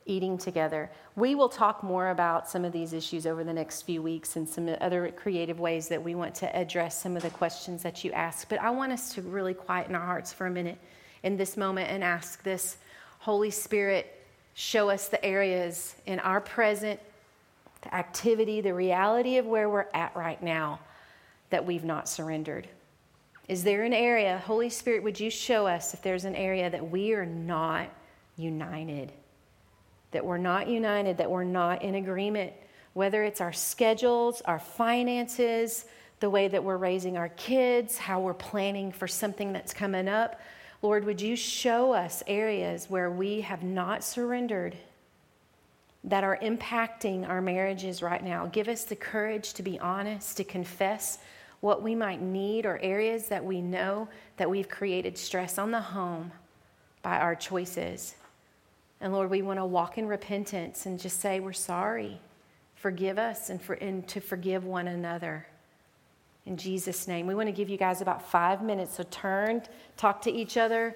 eating 0.05 0.37
together. 0.37 0.89
We 1.15 1.35
will 1.35 1.49
talk 1.49 1.83
more 1.83 2.09
about 2.09 2.49
some 2.49 2.65
of 2.65 2.71
these 2.71 2.93
issues 2.93 3.27
over 3.27 3.43
the 3.43 3.53
next 3.53 3.83
few 3.83 4.01
weeks 4.01 4.35
and 4.35 4.47
some 4.47 4.69
other 4.81 5.11
creative 5.15 5.59
ways 5.59 5.87
that 5.89 6.01
we 6.01 6.15
want 6.15 6.33
to 6.35 6.55
address 6.55 6.99
some 7.01 7.15
of 7.15 7.23
the 7.23 7.29
questions 7.29 7.83
that 7.83 8.03
you 8.03 8.11
ask. 8.11 8.49
But 8.49 8.61
I 8.61 8.71
want 8.71 8.91
us 8.91 9.13
to 9.15 9.21
really 9.21 9.53
quieten 9.53 9.95
our 9.95 10.05
hearts 10.05 10.33
for 10.33 10.47
a 10.47 10.51
minute 10.51 10.77
in 11.23 11.37
this 11.37 11.55
moment 11.55 11.89
and 11.89 12.03
ask 12.03 12.41
this 12.43 12.77
Holy 13.19 13.51
Spirit, 13.51 14.25
show 14.55 14.89
us 14.89 15.07
the 15.07 15.23
areas 15.23 15.95
in 16.07 16.19
our 16.19 16.41
present, 16.41 16.99
the 17.83 17.93
activity, 17.93 18.61
the 18.61 18.73
reality 18.73 19.37
of 19.37 19.45
where 19.45 19.69
we're 19.69 19.87
at 19.93 20.15
right 20.15 20.41
now 20.41 20.79
that 21.51 21.65
we've 21.65 21.83
not 21.83 22.09
surrendered. 22.09 22.67
Is 23.47 23.63
there 23.63 23.83
an 23.83 23.93
area, 23.93 24.41
Holy 24.45 24.69
Spirit, 24.69 25.03
would 25.03 25.19
you 25.19 25.29
show 25.29 25.67
us 25.67 25.93
if 25.93 26.01
there's 26.01 26.25
an 26.25 26.35
area 26.35 26.69
that 26.69 26.89
we 26.89 27.13
are 27.13 27.25
not 27.25 27.89
united? 28.37 29.11
That 30.11 30.25
we're 30.25 30.37
not 30.37 30.67
united, 30.67 31.17
that 31.17 31.29
we're 31.29 31.43
not 31.43 31.81
in 31.81 31.95
agreement, 31.95 32.53
whether 32.93 33.23
it's 33.23 33.41
our 33.41 33.53
schedules, 33.53 34.41
our 34.41 34.59
finances, 34.59 35.85
the 36.19 36.29
way 36.29 36.47
that 36.47 36.63
we're 36.63 36.77
raising 36.77 37.17
our 37.17 37.29
kids, 37.29 37.97
how 37.97 38.19
we're 38.19 38.33
planning 38.33 38.91
for 38.91 39.07
something 39.07 39.53
that's 39.53 39.73
coming 39.73 40.07
up. 40.07 40.39
Lord, 40.81 41.03
would 41.05 41.21
you 41.21 41.35
show 41.35 41.93
us 41.93 42.23
areas 42.27 42.89
where 42.89 43.09
we 43.09 43.41
have 43.41 43.63
not 43.63 44.03
surrendered 44.03 44.75
that 46.03 46.23
are 46.23 46.37
impacting 46.41 47.27
our 47.27 47.41
marriages 47.41 48.01
right 48.01 48.23
now? 48.23 48.47
Give 48.47 48.67
us 48.67 48.83
the 48.83 48.95
courage 48.95 49.53
to 49.53 49.63
be 49.63 49.79
honest, 49.79 50.37
to 50.37 50.43
confess 50.43 51.19
what 51.59 51.83
we 51.83 51.93
might 51.93 52.21
need, 52.21 52.65
or 52.65 52.79
areas 52.81 53.27
that 53.27 53.45
we 53.45 53.61
know 53.61 54.07
that 54.37 54.49
we've 54.49 54.67
created 54.67 55.15
stress 55.15 55.59
on 55.59 55.69
the 55.69 55.79
home 55.79 56.31
by 57.03 57.17
our 57.17 57.35
choices. 57.35 58.15
And 59.01 59.11
Lord, 59.11 59.31
we 59.31 59.41
want 59.41 59.59
to 59.59 59.65
walk 59.65 59.97
in 59.97 60.07
repentance 60.07 60.85
and 60.85 60.99
just 60.99 61.19
say, 61.19 61.39
We're 61.39 61.53
sorry. 61.53 62.21
Forgive 62.75 63.17
us 63.17 63.49
and, 63.49 63.61
for, 63.61 63.73
and 63.73 64.07
to 64.07 64.21
forgive 64.21 64.65
one 64.65 64.87
another. 64.87 65.45
In 66.45 66.57
Jesus' 66.57 67.07
name. 67.07 67.27
We 67.27 67.35
want 67.35 67.47
to 67.47 67.51
give 67.51 67.69
you 67.69 67.77
guys 67.77 68.01
about 68.01 68.27
five 68.27 68.63
minutes. 68.63 68.95
So 68.95 69.03
turn, 69.11 69.61
talk 69.97 70.21
to 70.23 70.31
each 70.31 70.57
other, 70.57 70.95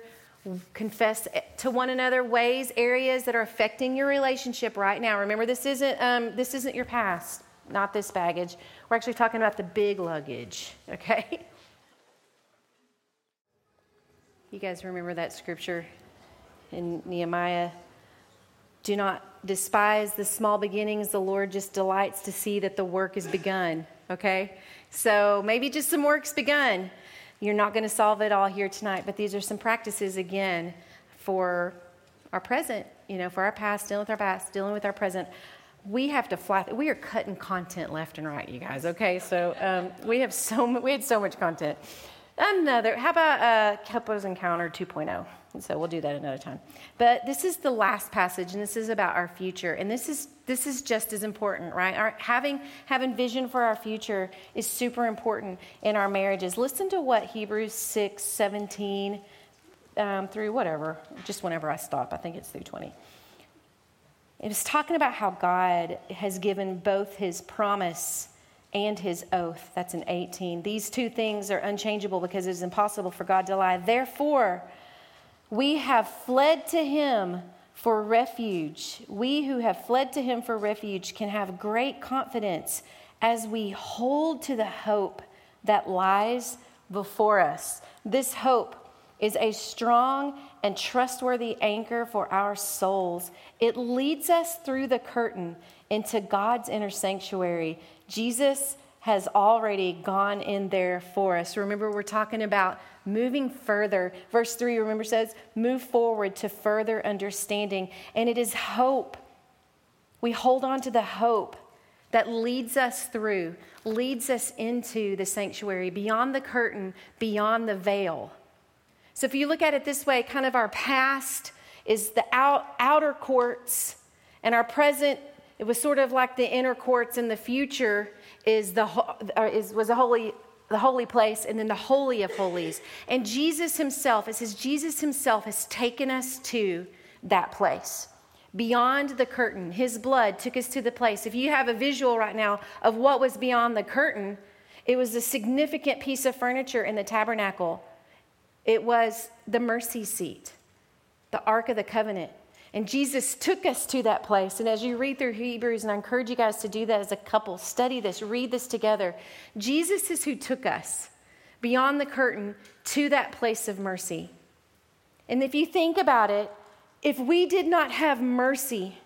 confess 0.73 1.27
to 1.57 1.69
one 1.69 1.91
another 1.91 2.23
ways, 2.23 2.71
areas 2.77 3.23
that 3.25 3.35
are 3.35 3.41
affecting 3.41 3.95
your 3.95 4.07
relationship 4.07 4.77
right 4.77 4.99
now. 4.99 5.19
Remember, 5.19 5.45
this 5.45 5.65
isn't, 5.67 6.01
um, 6.01 6.35
this 6.35 6.55
isn't 6.55 6.73
your 6.73 6.85
past, 6.85 7.43
not 7.69 7.93
this 7.93 8.09
baggage. 8.09 8.55
We're 8.89 8.97
actually 8.97 9.13
talking 9.13 9.39
about 9.39 9.57
the 9.57 9.63
big 9.63 9.99
luggage, 9.99 10.73
okay? 10.89 11.41
You 14.49 14.59
guys 14.59 14.83
remember 14.83 15.13
that 15.13 15.33
scripture 15.33 15.85
in 16.71 17.03
Nehemiah? 17.05 17.69
Do 18.85 18.95
not 18.95 19.45
despise 19.47 20.13
the 20.13 20.23
small 20.23 20.59
beginnings. 20.59 21.09
The 21.09 21.19
Lord 21.19 21.51
just 21.51 21.73
delights 21.73 22.21
to 22.21 22.31
see 22.31 22.59
that 22.59 22.77
the 22.77 22.85
work 22.85 23.17
is 23.17 23.25
begun, 23.25 23.87
okay? 24.11 24.59
So 24.91 25.41
maybe 25.43 25.71
just 25.71 25.89
some 25.89 26.03
work's 26.03 26.31
begun. 26.31 26.91
You're 27.39 27.55
not 27.55 27.73
going 27.73 27.81
to 27.81 27.89
solve 27.89 28.21
it 28.21 28.31
all 28.31 28.45
here 28.45 28.69
tonight, 28.69 29.01
but 29.03 29.17
these 29.17 29.33
are 29.33 29.41
some 29.41 29.57
practices 29.57 30.17
again 30.17 30.71
for 31.17 31.73
our 32.31 32.39
present, 32.39 32.85
you 33.07 33.17
know, 33.17 33.27
for 33.27 33.43
our 33.43 33.51
past, 33.51 33.89
dealing 33.89 34.01
with 34.01 34.11
our 34.11 34.17
past, 34.17 34.53
dealing 34.53 34.71
with 34.71 34.85
our 34.85 34.93
present. 34.93 35.27
We 35.83 36.09
have 36.09 36.29
to 36.29 36.37
fly. 36.37 36.65
We 36.71 36.89
are 36.89 36.95
cutting 36.95 37.35
content 37.35 37.91
left 37.91 38.19
and 38.19 38.27
right, 38.27 38.47
you 38.47 38.59
guys. 38.59 38.85
Okay, 38.85 39.17
so 39.17 39.55
um, 39.59 40.07
we 40.07 40.19
have 40.19 40.31
so 40.31 40.79
we 40.79 40.91
had 40.91 41.03
so 41.03 41.19
much 41.19 41.39
content. 41.39 41.79
Another. 42.37 42.97
How 42.97 43.11
about 43.11 43.39
uh, 43.39 43.77
Couples 43.85 44.25
Encounter 44.25 44.69
2.0? 44.69 45.25
So 45.61 45.77
we'll 45.77 45.87
do 45.87 46.01
that 46.01 46.15
another 46.15 46.37
time. 46.37 46.59
But 46.97 47.25
this 47.25 47.45
is 47.45 47.57
the 47.57 47.71
last 47.71 48.11
passage, 48.11 48.53
and 48.53 48.61
this 48.61 48.75
is 48.75 48.89
about 48.89 49.15
our 49.15 49.29
future. 49.29 49.73
And 49.73 49.89
this 49.89 50.09
is 50.09 50.27
this 50.45 50.67
is 50.67 50.81
just 50.81 51.13
as 51.13 51.23
important, 51.23 51.73
right? 51.73 51.95
Our, 51.95 52.13
having 52.17 52.59
having 52.87 53.15
vision 53.15 53.47
for 53.47 53.61
our 53.63 53.75
future 53.75 54.29
is 54.53 54.67
super 54.67 55.07
important 55.07 55.59
in 55.81 55.95
our 55.95 56.09
marriages. 56.09 56.57
Listen 56.57 56.89
to 56.89 56.99
what 56.99 57.25
Hebrews 57.25 57.73
6, 57.73 58.21
17 58.21 59.21
um, 59.97 60.27
through 60.27 60.51
whatever, 60.51 60.97
just 61.23 61.41
whenever 61.41 61.69
I 61.69 61.77
stop. 61.77 62.13
I 62.13 62.17
think 62.17 62.35
it's 62.35 62.49
through 62.49 62.61
20. 62.61 62.91
It 64.41 64.51
is 64.51 64.63
talking 64.65 64.97
about 64.97 65.13
how 65.13 65.31
God 65.31 65.97
has 66.11 66.37
given 66.37 66.79
both 66.79 67.15
his 67.15 67.41
promise 67.41 68.27
and 68.75 68.99
his 68.99 69.25
oath. 69.31 69.71
That's 69.73 69.93
in 69.93 70.03
18. 70.05 70.61
These 70.61 70.89
two 70.89 71.09
things 71.09 71.49
are 71.49 71.59
unchangeable 71.59 72.19
because 72.19 72.45
it 72.45 72.51
is 72.51 72.61
impossible 72.61 73.09
for 73.09 73.23
God 73.23 73.47
to 73.47 73.55
lie. 73.55 73.77
Therefore, 73.77 74.61
we 75.49 75.77
have 75.77 76.09
fled 76.09 76.67
to 76.67 76.83
him 76.85 77.41
for 77.73 78.03
refuge. 78.03 79.01
We 79.07 79.45
who 79.45 79.59
have 79.59 79.85
fled 79.85 80.11
to 80.13 80.21
him 80.21 80.41
for 80.41 80.57
refuge 80.57 81.15
can 81.15 81.29
have 81.29 81.57
great 81.57 82.01
confidence 82.01 82.83
as 83.21 83.47
we 83.47 83.69
hold 83.69 84.43
to 84.43 84.57
the 84.57 84.65
hope 84.65 85.21
that 85.63 85.89
lies 85.89 86.57
before 86.91 87.39
us. 87.39 87.81
This 88.03 88.33
hope 88.33 88.75
is 89.19 89.37
a 89.39 89.53
strong 89.53 90.37
and 90.63 90.75
trustworthy 90.75 91.55
anchor 91.61 92.05
for 92.05 92.31
our 92.33 92.55
souls. 92.55 93.31
It 93.61 93.77
leads 93.77 94.29
us 94.29 94.57
through 94.57 94.87
the 94.87 94.99
curtain 94.99 95.55
into 95.89 96.19
God's 96.19 96.69
inner 96.69 96.89
sanctuary. 96.89 97.79
Jesus 98.07 98.77
has 99.01 99.27
already 99.27 99.93
gone 100.03 100.41
in 100.41 100.69
there 100.69 100.99
for 101.13 101.37
us. 101.37 101.57
Remember, 101.57 101.91
we're 101.91 102.01
talking 102.01 102.41
about 102.41 102.79
moving 103.05 103.49
further. 103.49 104.11
Verse 104.31 104.55
3, 104.55 104.77
remember, 104.79 105.03
says, 105.03 105.35
move 105.53 105.81
forward 105.81 106.35
to 106.37 106.49
further 106.49 107.05
understanding. 107.05 107.89
And 108.15 108.27
it 108.27 108.37
is 108.37 108.53
hope. 108.53 109.15
We 110.21 110.31
hold 110.31 110.63
on 110.63 110.81
to 110.81 110.91
the 110.91 111.03
hope 111.03 111.55
that 112.11 112.29
leads 112.29 112.77
us 112.77 113.07
through, 113.07 113.55
leads 113.83 114.29
us 114.29 114.53
into 114.57 115.15
the 115.17 115.25
sanctuary, 115.25 115.89
beyond 115.89 116.33
the 116.33 116.41
curtain, 116.41 116.93
beyond 117.19 117.69
the 117.69 117.75
veil. 117.75 118.31
So 119.13 119.25
if 119.25 119.35
you 119.35 119.47
look 119.47 119.61
at 119.61 119.73
it 119.73 119.85
this 119.85 120.05
way, 120.05 120.23
kind 120.23 120.45
of 120.45 120.55
our 120.55 120.69
past 120.69 121.51
is 121.85 122.09
the 122.09 122.25
out, 122.31 122.65
outer 122.79 123.13
courts, 123.13 123.97
and 124.41 124.55
our 124.55 124.63
present, 124.63 125.19
it 125.57 125.63
was 125.63 125.81
sort 125.81 125.99
of 125.99 126.11
like 126.11 126.35
the 126.35 126.49
inner 126.49 126.75
courts, 126.75 127.17
and 127.17 127.31
the 127.31 127.37
future 127.37 128.11
is 128.45 128.73
the 128.73 128.85
uh, 128.85 129.49
is, 129.51 129.73
was 129.73 129.89
a 129.89 129.95
holy 129.95 130.33
the 130.69 130.79
holy 130.79 131.05
place 131.05 131.45
and 131.45 131.59
then 131.59 131.67
the 131.67 131.75
holy 131.75 132.23
of 132.23 132.35
holies. 132.35 132.81
And 133.07 133.25
jesus 133.25 133.77
himself 133.77 134.27
it 134.27 134.35
says 134.35 134.55
jesus 134.55 134.99
himself 134.99 135.45
has 135.45 135.65
taken 135.67 136.09
us 136.09 136.39
to 136.39 136.87
that 137.23 137.51
place. 137.51 138.07
Beyond 138.55 139.11
the 139.11 139.25
curtain 139.25 139.71
his 139.71 139.97
blood 139.97 140.39
took 140.39 140.57
us 140.57 140.67
to 140.69 140.81
the 140.81 140.91
place. 140.91 141.25
If 141.25 141.35
you 141.35 141.51
have 141.51 141.67
a 141.67 141.73
visual 141.73 142.17
right 142.17 142.35
now 142.35 142.61
of 142.81 142.95
what 142.95 143.19
was 143.19 143.37
beyond 143.37 143.77
the 143.77 143.83
curtain 143.83 144.37
it 144.85 144.97
was 144.97 145.15
a 145.15 145.21
significant 145.21 145.99
piece 145.99 146.25
of 146.25 146.35
furniture 146.35 146.83
in 146.83 146.95
the 146.95 147.03
tabernacle. 147.03 147.83
It 148.65 148.83
was 148.83 149.29
the 149.47 149.59
mercy 149.59 150.03
seat 150.03 150.51
the 151.31 151.43
ark 151.43 151.69
of 151.69 151.75
the 151.75 151.83
covenant 151.83 152.31
and 152.75 152.89
Jesus 152.89 153.35
took 153.35 153.65
us 153.65 153.85
to 153.85 154.03
that 154.03 154.23
place. 154.23 154.59
And 154.59 154.67
as 154.67 154.83
you 154.83 154.97
read 154.97 155.17
through 155.17 155.31
Hebrews, 155.31 155.83
and 155.83 155.91
I 155.91 155.95
encourage 155.95 156.29
you 156.29 156.35
guys 156.35 156.57
to 156.57 156.67
do 156.67 156.85
that 156.87 156.99
as 156.99 157.13
a 157.13 157.15
couple, 157.15 157.57
study 157.57 158.01
this, 158.01 158.21
read 158.21 158.51
this 158.51 158.67
together. 158.67 159.15
Jesus 159.57 160.11
is 160.11 160.25
who 160.25 160.35
took 160.35 160.65
us 160.65 161.07
beyond 161.61 162.01
the 162.01 162.05
curtain 162.05 162.53
to 162.83 163.07
that 163.09 163.31
place 163.31 163.69
of 163.69 163.79
mercy. 163.79 164.29
And 165.29 165.41
if 165.41 165.55
you 165.55 165.65
think 165.65 165.97
about 165.97 166.29
it, 166.29 166.51
if 167.01 167.17
we 167.17 167.45
did 167.45 167.65
not 167.65 167.91
have 167.91 168.21
mercy 168.21 168.97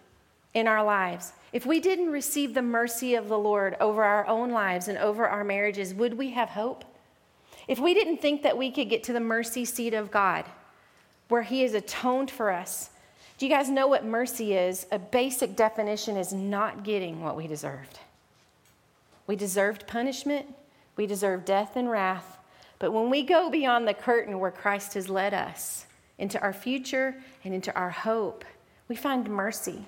in 0.56 0.68
our 0.68 0.84
lives, 0.84 1.32
if 1.54 1.68
we 1.68 1.80
didn't 1.80 2.10
receive 2.10 2.56
the 2.56 2.64
mercy 2.64 3.14
of 3.14 3.30
the 3.30 3.38
Lord 3.38 3.78
over 3.80 4.04
our 4.04 4.26
own 4.26 4.50
lives 4.50 4.88
and 4.88 4.98
over 4.98 5.28
our 5.28 5.44
marriages, 5.44 5.94
would 5.94 6.16
we 6.16 6.32
have 6.32 6.50
hope? 6.50 6.86
If 7.68 7.78
we 7.78 7.94
didn't 7.94 8.18
think 8.18 8.41
that 8.41 8.58
we 8.58 8.72
could 8.72 8.90
get 8.90 9.04
to 9.04 9.14
the 9.14 9.20
mercy 9.20 9.64
seat 9.64 9.94
of 9.94 10.10
God, 10.10 10.46
where 11.28 11.44
He 11.44 11.62
has 11.62 11.76
atoned 11.76 12.32
for 12.32 12.50
us, 12.50 12.90
do 13.40 13.45
you 13.45 13.52
guys 13.52 13.70
know 13.70 13.88
what 13.88 14.03
mercy 14.03 14.53
is? 14.53 14.86
A 14.91 14.99
basic 14.99 15.56
definition 15.56 16.18
is 16.18 16.34
not 16.34 16.84
getting 16.84 17.22
what 17.24 17.38
we 17.38 17.48
deserved. 17.48 17.99
We 19.28 19.38
deserved 19.38 19.88
punishment, 19.88 20.45
we 20.98 21.07
deserved 21.07 21.45
death 21.45 21.78
and 21.78 21.90
wrath. 21.90 22.38
But 22.80 22.91
when 22.91 23.10
we 23.10 23.24
go 23.24 23.49
beyond 23.49 23.88
the 23.88 23.94
curtain 23.94 24.40
where 24.40 24.52
Christ 24.52 24.94
has 24.95 25.07
led 25.07 25.34
us 25.34 25.86
into 26.18 26.38
our 26.41 26.52
future 26.52 27.16
and 27.45 27.53
into 27.53 27.74
our 27.76 27.90
hope, 27.90 28.44
we 28.90 28.98
find 28.98 29.30
mercy. 29.30 29.86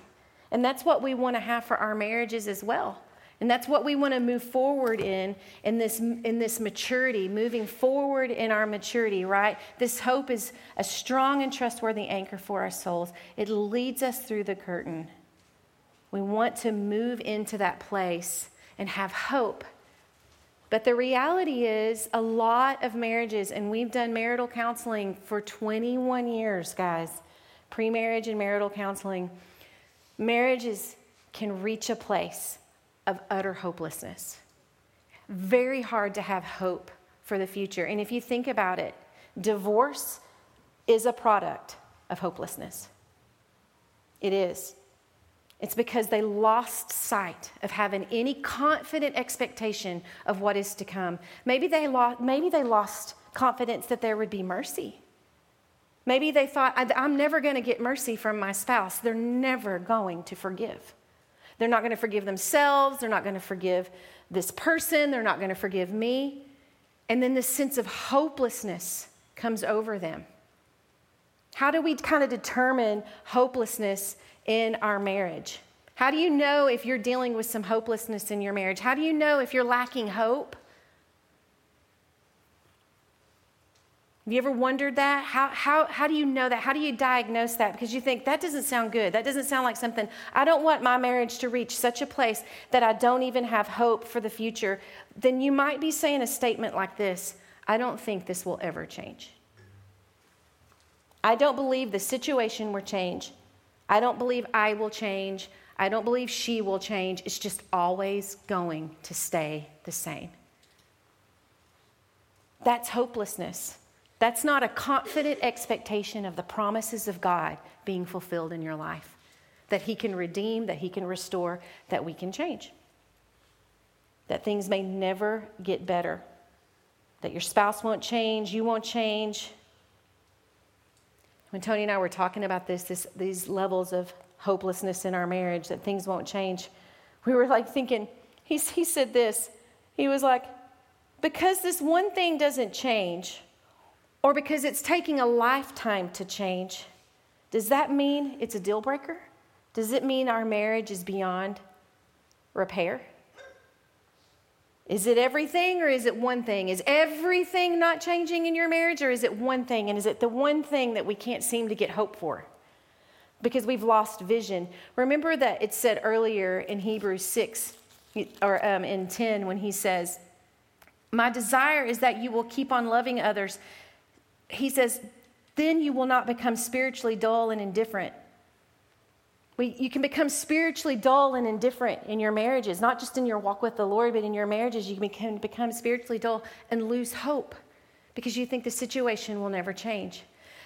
And 0.50 0.64
that's 0.64 0.86
what 0.86 1.02
we 1.02 1.12
want 1.12 1.36
to 1.36 1.40
have 1.40 1.66
for 1.66 1.76
our 1.76 1.94
marriages 1.94 2.48
as 2.48 2.64
well. 2.64 3.02
And 3.42 3.50
that's 3.50 3.66
what 3.66 3.84
we 3.84 3.96
want 3.96 4.14
to 4.14 4.20
move 4.20 4.40
forward 4.40 5.00
in, 5.00 5.34
in 5.64 5.76
this, 5.76 5.98
in 5.98 6.38
this 6.38 6.60
maturity, 6.60 7.26
moving 7.26 7.66
forward 7.66 8.30
in 8.30 8.52
our 8.52 8.66
maturity, 8.66 9.24
right? 9.24 9.58
This 9.80 9.98
hope 9.98 10.30
is 10.30 10.52
a 10.76 10.84
strong 10.84 11.42
and 11.42 11.52
trustworthy 11.52 12.06
anchor 12.06 12.38
for 12.38 12.60
our 12.60 12.70
souls. 12.70 13.12
It 13.36 13.48
leads 13.48 14.00
us 14.00 14.20
through 14.20 14.44
the 14.44 14.54
curtain. 14.54 15.08
We 16.12 16.22
want 16.22 16.54
to 16.58 16.70
move 16.70 17.20
into 17.20 17.58
that 17.58 17.80
place 17.80 18.48
and 18.78 18.88
have 18.88 19.10
hope. 19.10 19.64
But 20.70 20.84
the 20.84 20.94
reality 20.94 21.66
is, 21.66 22.08
a 22.14 22.22
lot 22.22 22.84
of 22.84 22.94
marriages, 22.94 23.50
and 23.50 23.72
we've 23.72 23.90
done 23.90 24.12
marital 24.12 24.46
counseling 24.46 25.16
for 25.16 25.40
21 25.40 26.28
years, 26.28 26.74
guys, 26.74 27.10
pre 27.70 27.90
marriage 27.90 28.28
and 28.28 28.38
marital 28.38 28.70
counseling. 28.70 29.30
Marriages 30.16 30.94
can 31.32 31.60
reach 31.60 31.90
a 31.90 31.96
place 31.96 32.58
of 33.06 33.20
utter 33.30 33.52
hopelessness. 33.52 34.38
Very 35.28 35.82
hard 35.82 36.14
to 36.14 36.22
have 36.22 36.44
hope 36.44 36.90
for 37.22 37.38
the 37.38 37.46
future. 37.46 37.84
And 37.84 38.00
if 38.00 38.12
you 38.12 38.20
think 38.20 38.48
about 38.48 38.78
it, 38.78 38.94
divorce 39.40 40.20
is 40.86 41.06
a 41.06 41.12
product 41.12 41.76
of 42.10 42.18
hopelessness. 42.18 42.88
It 44.20 44.32
is. 44.32 44.74
It's 45.60 45.74
because 45.74 46.08
they 46.08 46.22
lost 46.22 46.90
sight 46.90 47.52
of 47.62 47.70
having 47.70 48.06
any 48.10 48.34
confident 48.34 49.14
expectation 49.16 50.02
of 50.26 50.40
what 50.40 50.56
is 50.56 50.74
to 50.74 50.84
come. 50.84 51.20
Maybe 51.44 51.68
they 51.68 51.86
lost, 51.86 52.20
maybe 52.20 52.50
they 52.50 52.64
lost 52.64 53.14
confidence 53.32 53.86
that 53.86 54.00
there 54.00 54.16
would 54.16 54.30
be 54.30 54.42
mercy. 54.42 55.00
Maybe 56.04 56.32
they 56.32 56.48
thought, 56.48 56.74
I'm 56.76 57.16
never 57.16 57.40
going 57.40 57.54
to 57.54 57.60
get 57.60 57.80
mercy 57.80 58.16
from 58.16 58.40
my 58.40 58.50
spouse. 58.50 58.98
They're 58.98 59.14
never 59.14 59.78
going 59.78 60.24
to 60.24 60.34
forgive. 60.34 60.94
They're 61.62 61.68
not 61.68 61.82
going 61.82 61.90
to 61.92 61.96
forgive 61.96 62.24
themselves. 62.24 62.98
They're 62.98 63.08
not 63.08 63.22
going 63.22 63.36
to 63.36 63.40
forgive 63.40 63.88
this 64.32 64.50
person. 64.50 65.12
They're 65.12 65.22
not 65.22 65.36
going 65.36 65.50
to 65.50 65.54
forgive 65.54 65.92
me. 65.92 66.44
And 67.08 67.22
then 67.22 67.34
this 67.34 67.46
sense 67.46 67.78
of 67.78 67.86
hopelessness 67.86 69.06
comes 69.36 69.62
over 69.62 69.96
them. 69.96 70.26
How 71.54 71.70
do 71.70 71.80
we 71.80 71.94
kind 71.94 72.24
of 72.24 72.30
determine 72.30 73.04
hopelessness 73.26 74.16
in 74.46 74.74
our 74.82 74.98
marriage? 74.98 75.60
How 75.94 76.10
do 76.10 76.16
you 76.16 76.30
know 76.30 76.66
if 76.66 76.84
you're 76.84 76.98
dealing 76.98 77.34
with 77.34 77.46
some 77.46 77.62
hopelessness 77.62 78.32
in 78.32 78.42
your 78.42 78.52
marriage? 78.52 78.80
How 78.80 78.96
do 78.96 79.00
you 79.00 79.12
know 79.12 79.38
if 79.38 79.54
you're 79.54 79.62
lacking 79.62 80.08
hope? 80.08 80.56
Have 84.24 84.32
you 84.32 84.38
ever 84.38 84.52
wondered 84.52 84.94
that? 84.96 85.24
How, 85.24 85.48
how, 85.48 85.86
how 85.86 86.06
do 86.06 86.14
you 86.14 86.24
know 86.24 86.48
that? 86.48 86.60
How 86.60 86.72
do 86.72 86.78
you 86.78 86.96
diagnose 86.96 87.56
that? 87.56 87.72
Because 87.72 87.92
you 87.92 88.00
think, 88.00 88.24
that 88.24 88.40
doesn't 88.40 88.62
sound 88.62 88.92
good. 88.92 89.12
That 89.12 89.24
doesn't 89.24 89.44
sound 89.44 89.64
like 89.64 89.76
something. 89.76 90.08
I 90.32 90.44
don't 90.44 90.62
want 90.62 90.80
my 90.80 90.96
marriage 90.96 91.38
to 91.38 91.48
reach 91.48 91.76
such 91.76 92.02
a 92.02 92.06
place 92.06 92.44
that 92.70 92.84
I 92.84 92.92
don't 92.92 93.24
even 93.24 93.42
have 93.42 93.66
hope 93.66 94.04
for 94.04 94.20
the 94.20 94.30
future. 94.30 94.80
Then 95.16 95.40
you 95.40 95.50
might 95.50 95.80
be 95.80 95.90
saying 95.90 96.22
a 96.22 96.26
statement 96.26 96.74
like 96.76 96.96
this 96.96 97.34
I 97.66 97.78
don't 97.78 97.98
think 97.98 98.26
this 98.26 98.46
will 98.46 98.58
ever 98.62 98.86
change. 98.86 99.32
I 101.24 101.34
don't 101.34 101.56
believe 101.56 101.90
the 101.90 102.00
situation 102.00 102.72
will 102.72 102.80
change. 102.80 103.32
I 103.88 103.98
don't 104.00 104.18
believe 104.18 104.46
I 104.54 104.74
will 104.74 104.90
change. 104.90 105.48
I 105.78 105.88
don't 105.88 106.04
believe 106.04 106.30
she 106.30 106.60
will 106.60 106.78
change. 106.78 107.22
It's 107.24 107.38
just 107.38 107.62
always 107.72 108.36
going 108.46 108.94
to 109.02 109.14
stay 109.14 109.68
the 109.84 109.92
same. 109.92 110.30
That's 112.64 112.88
hopelessness. 112.88 113.78
That's 114.22 114.44
not 114.44 114.62
a 114.62 114.68
confident 114.68 115.40
expectation 115.42 116.24
of 116.24 116.36
the 116.36 116.44
promises 116.44 117.08
of 117.08 117.20
God 117.20 117.58
being 117.84 118.06
fulfilled 118.06 118.52
in 118.52 118.62
your 118.62 118.76
life. 118.76 119.16
That 119.68 119.82
He 119.82 119.96
can 119.96 120.14
redeem, 120.14 120.66
that 120.66 120.78
He 120.78 120.90
can 120.90 121.04
restore, 121.04 121.58
that 121.88 122.04
we 122.04 122.14
can 122.14 122.30
change. 122.30 122.72
That 124.28 124.44
things 124.44 124.68
may 124.68 124.80
never 124.80 125.42
get 125.60 125.86
better. 125.86 126.22
That 127.22 127.32
your 127.32 127.40
spouse 127.40 127.82
won't 127.82 128.00
change, 128.00 128.54
you 128.54 128.62
won't 128.62 128.84
change. 128.84 129.50
When 131.50 131.60
Tony 131.60 131.82
and 131.82 131.90
I 131.90 131.98
were 131.98 132.08
talking 132.08 132.44
about 132.44 132.68
this, 132.68 132.84
this 132.84 133.08
these 133.16 133.48
levels 133.48 133.92
of 133.92 134.14
hopelessness 134.38 135.04
in 135.04 135.16
our 135.16 135.26
marriage, 135.26 135.66
that 135.66 135.82
things 135.82 136.06
won't 136.06 136.28
change, 136.28 136.68
we 137.24 137.34
were 137.34 137.48
like 137.48 137.68
thinking, 137.68 138.06
he, 138.44 138.56
he 138.58 138.84
said 138.84 139.12
this. 139.12 139.50
He 139.96 140.06
was 140.06 140.22
like, 140.22 140.44
because 141.20 141.60
this 141.60 141.80
one 141.80 142.12
thing 142.12 142.38
doesn't 142.38 142.72
change, 142.72 143.42
or 144.22 144.32
because 144.32 144.64
it's 144.64 144.82
taking 144.82 145.20
a 145.20 145.26
lifetime 145.26 146.10
to 146.10 146.24
change, 146.24 146.86
does 147.50 147.68
that 147.68 147.92
mean 147.92 148.36
it's 148.40 148.54
a 148.54 148.60
deal 148.60 148.80
breaker? 148.80 149.18
Does 149.74 149.92
it 149.92 150.04
mean 150.04 150.28
our 150.28 150.44
marriage 150.44 150.90
is 150.90 151.02
beyond 151.02 151.60
repair? 152.54 153.00
Is 154.86 155.06
it 155.06 155.16
everything 155.16 155.80
or 155.80 155.88
is 155.88 156.06
it 156.06 156.16
one 156.16 156.42
thing? 156.42 156.68
Is 156.68 156.82
everything 156.86 157.78
not 157.78 158.00
changing 158.00 158.46
in 158.46 158.54
your 158.54 158.68
marriage 158.68 159.00
or 159.00 159.10
is 159.10 159.24
it 159.24 159.34
one 159.34 159.64
thing? 159.64 159.88
And 159.88 159.98
is 159.98 160.06
it 160.06 160.20
the 160.20 160.28
one 160.28 160.62
thing 160.62 160.94
that 160.94 161.06
we 161.06 161.14
can't 161.14 161.42
seem 161.42 161.68
to 161.68 161.74
get 161.74 161.90
hope 161.90 162.16
for? 162.16 162.44
Because 163.40 163.64
we've 163.64 163.82
lost 163.82 164.20
vision. 164.20 164.68
Remember 164.96 165.36
that 165.36 165.62
it 165.62 165.72
said 165.72 166.00
earlier 166.02 166.60
in 166.60 166.80
Hebrews 166.80 167.24
6 167.24 167.74
or 168.42 168.64
um, 168.64 168.84
in 168.84 169.08
10 169.08 169.46
when 169.46 169.56
he 169.56 169.72
says, 169.72 170.18
My 171.10 171.30
desire 171.30 171.84
is 171.84 172.00
that 172.00 172.18
you 172.18 172.30
will 172.30 172.44
keep 172.44 172.70
on 172.70 172.86
loving 172.88 173.20
others 173.20 173.58
he 174.54 174.70
says, 174.70 175.00
then 175.56 175.82
you 175.82 175.92
will 175.92 176.06
not 176.06 176.26
become 176.26 176.56
spiritually 176.56 177.16
dull 177.16 177.50
and 177.50 177.60
indifferent. 177.60 178.14
We, 179.56 179.76
you 179.78 179.90
can 179.90 180.00
become 180.00 180.28
spiritually 180.28 180.96
dull 180.96 181.34
and 181.34 181.46
indifferent 181.46 182.04
in 182.06 182.18
your 182.18 182.32
marriages, 182.32 182.80
not 182.80 182.98
just 182.98 183.18
in 183.18 183.26
your 183.26 183.38
walk 183.38 183.60
with 183.60 183.76
the 183.76 183.86
Lord, 183.86 184.14
but 184.14 184.24
in 184.24 184.32
your 184.32 184.46
marriages. 184.46 184.90
You 184.90 184.96
can 185.10 185.36
become 185.36 185.72
spiritually 185.72 186.18
dull 186.18 186.42
and 186.70 186.88
lose 186.88 187.12
hope 187.12 187.54
because 188.14 188.36
you 188.36 188.46
think 188.46 188.64
the 188.64 188.70
situation 188.70 189.40
will 189.40 189.50
never 189.50 189.72
change. 189.72 190.22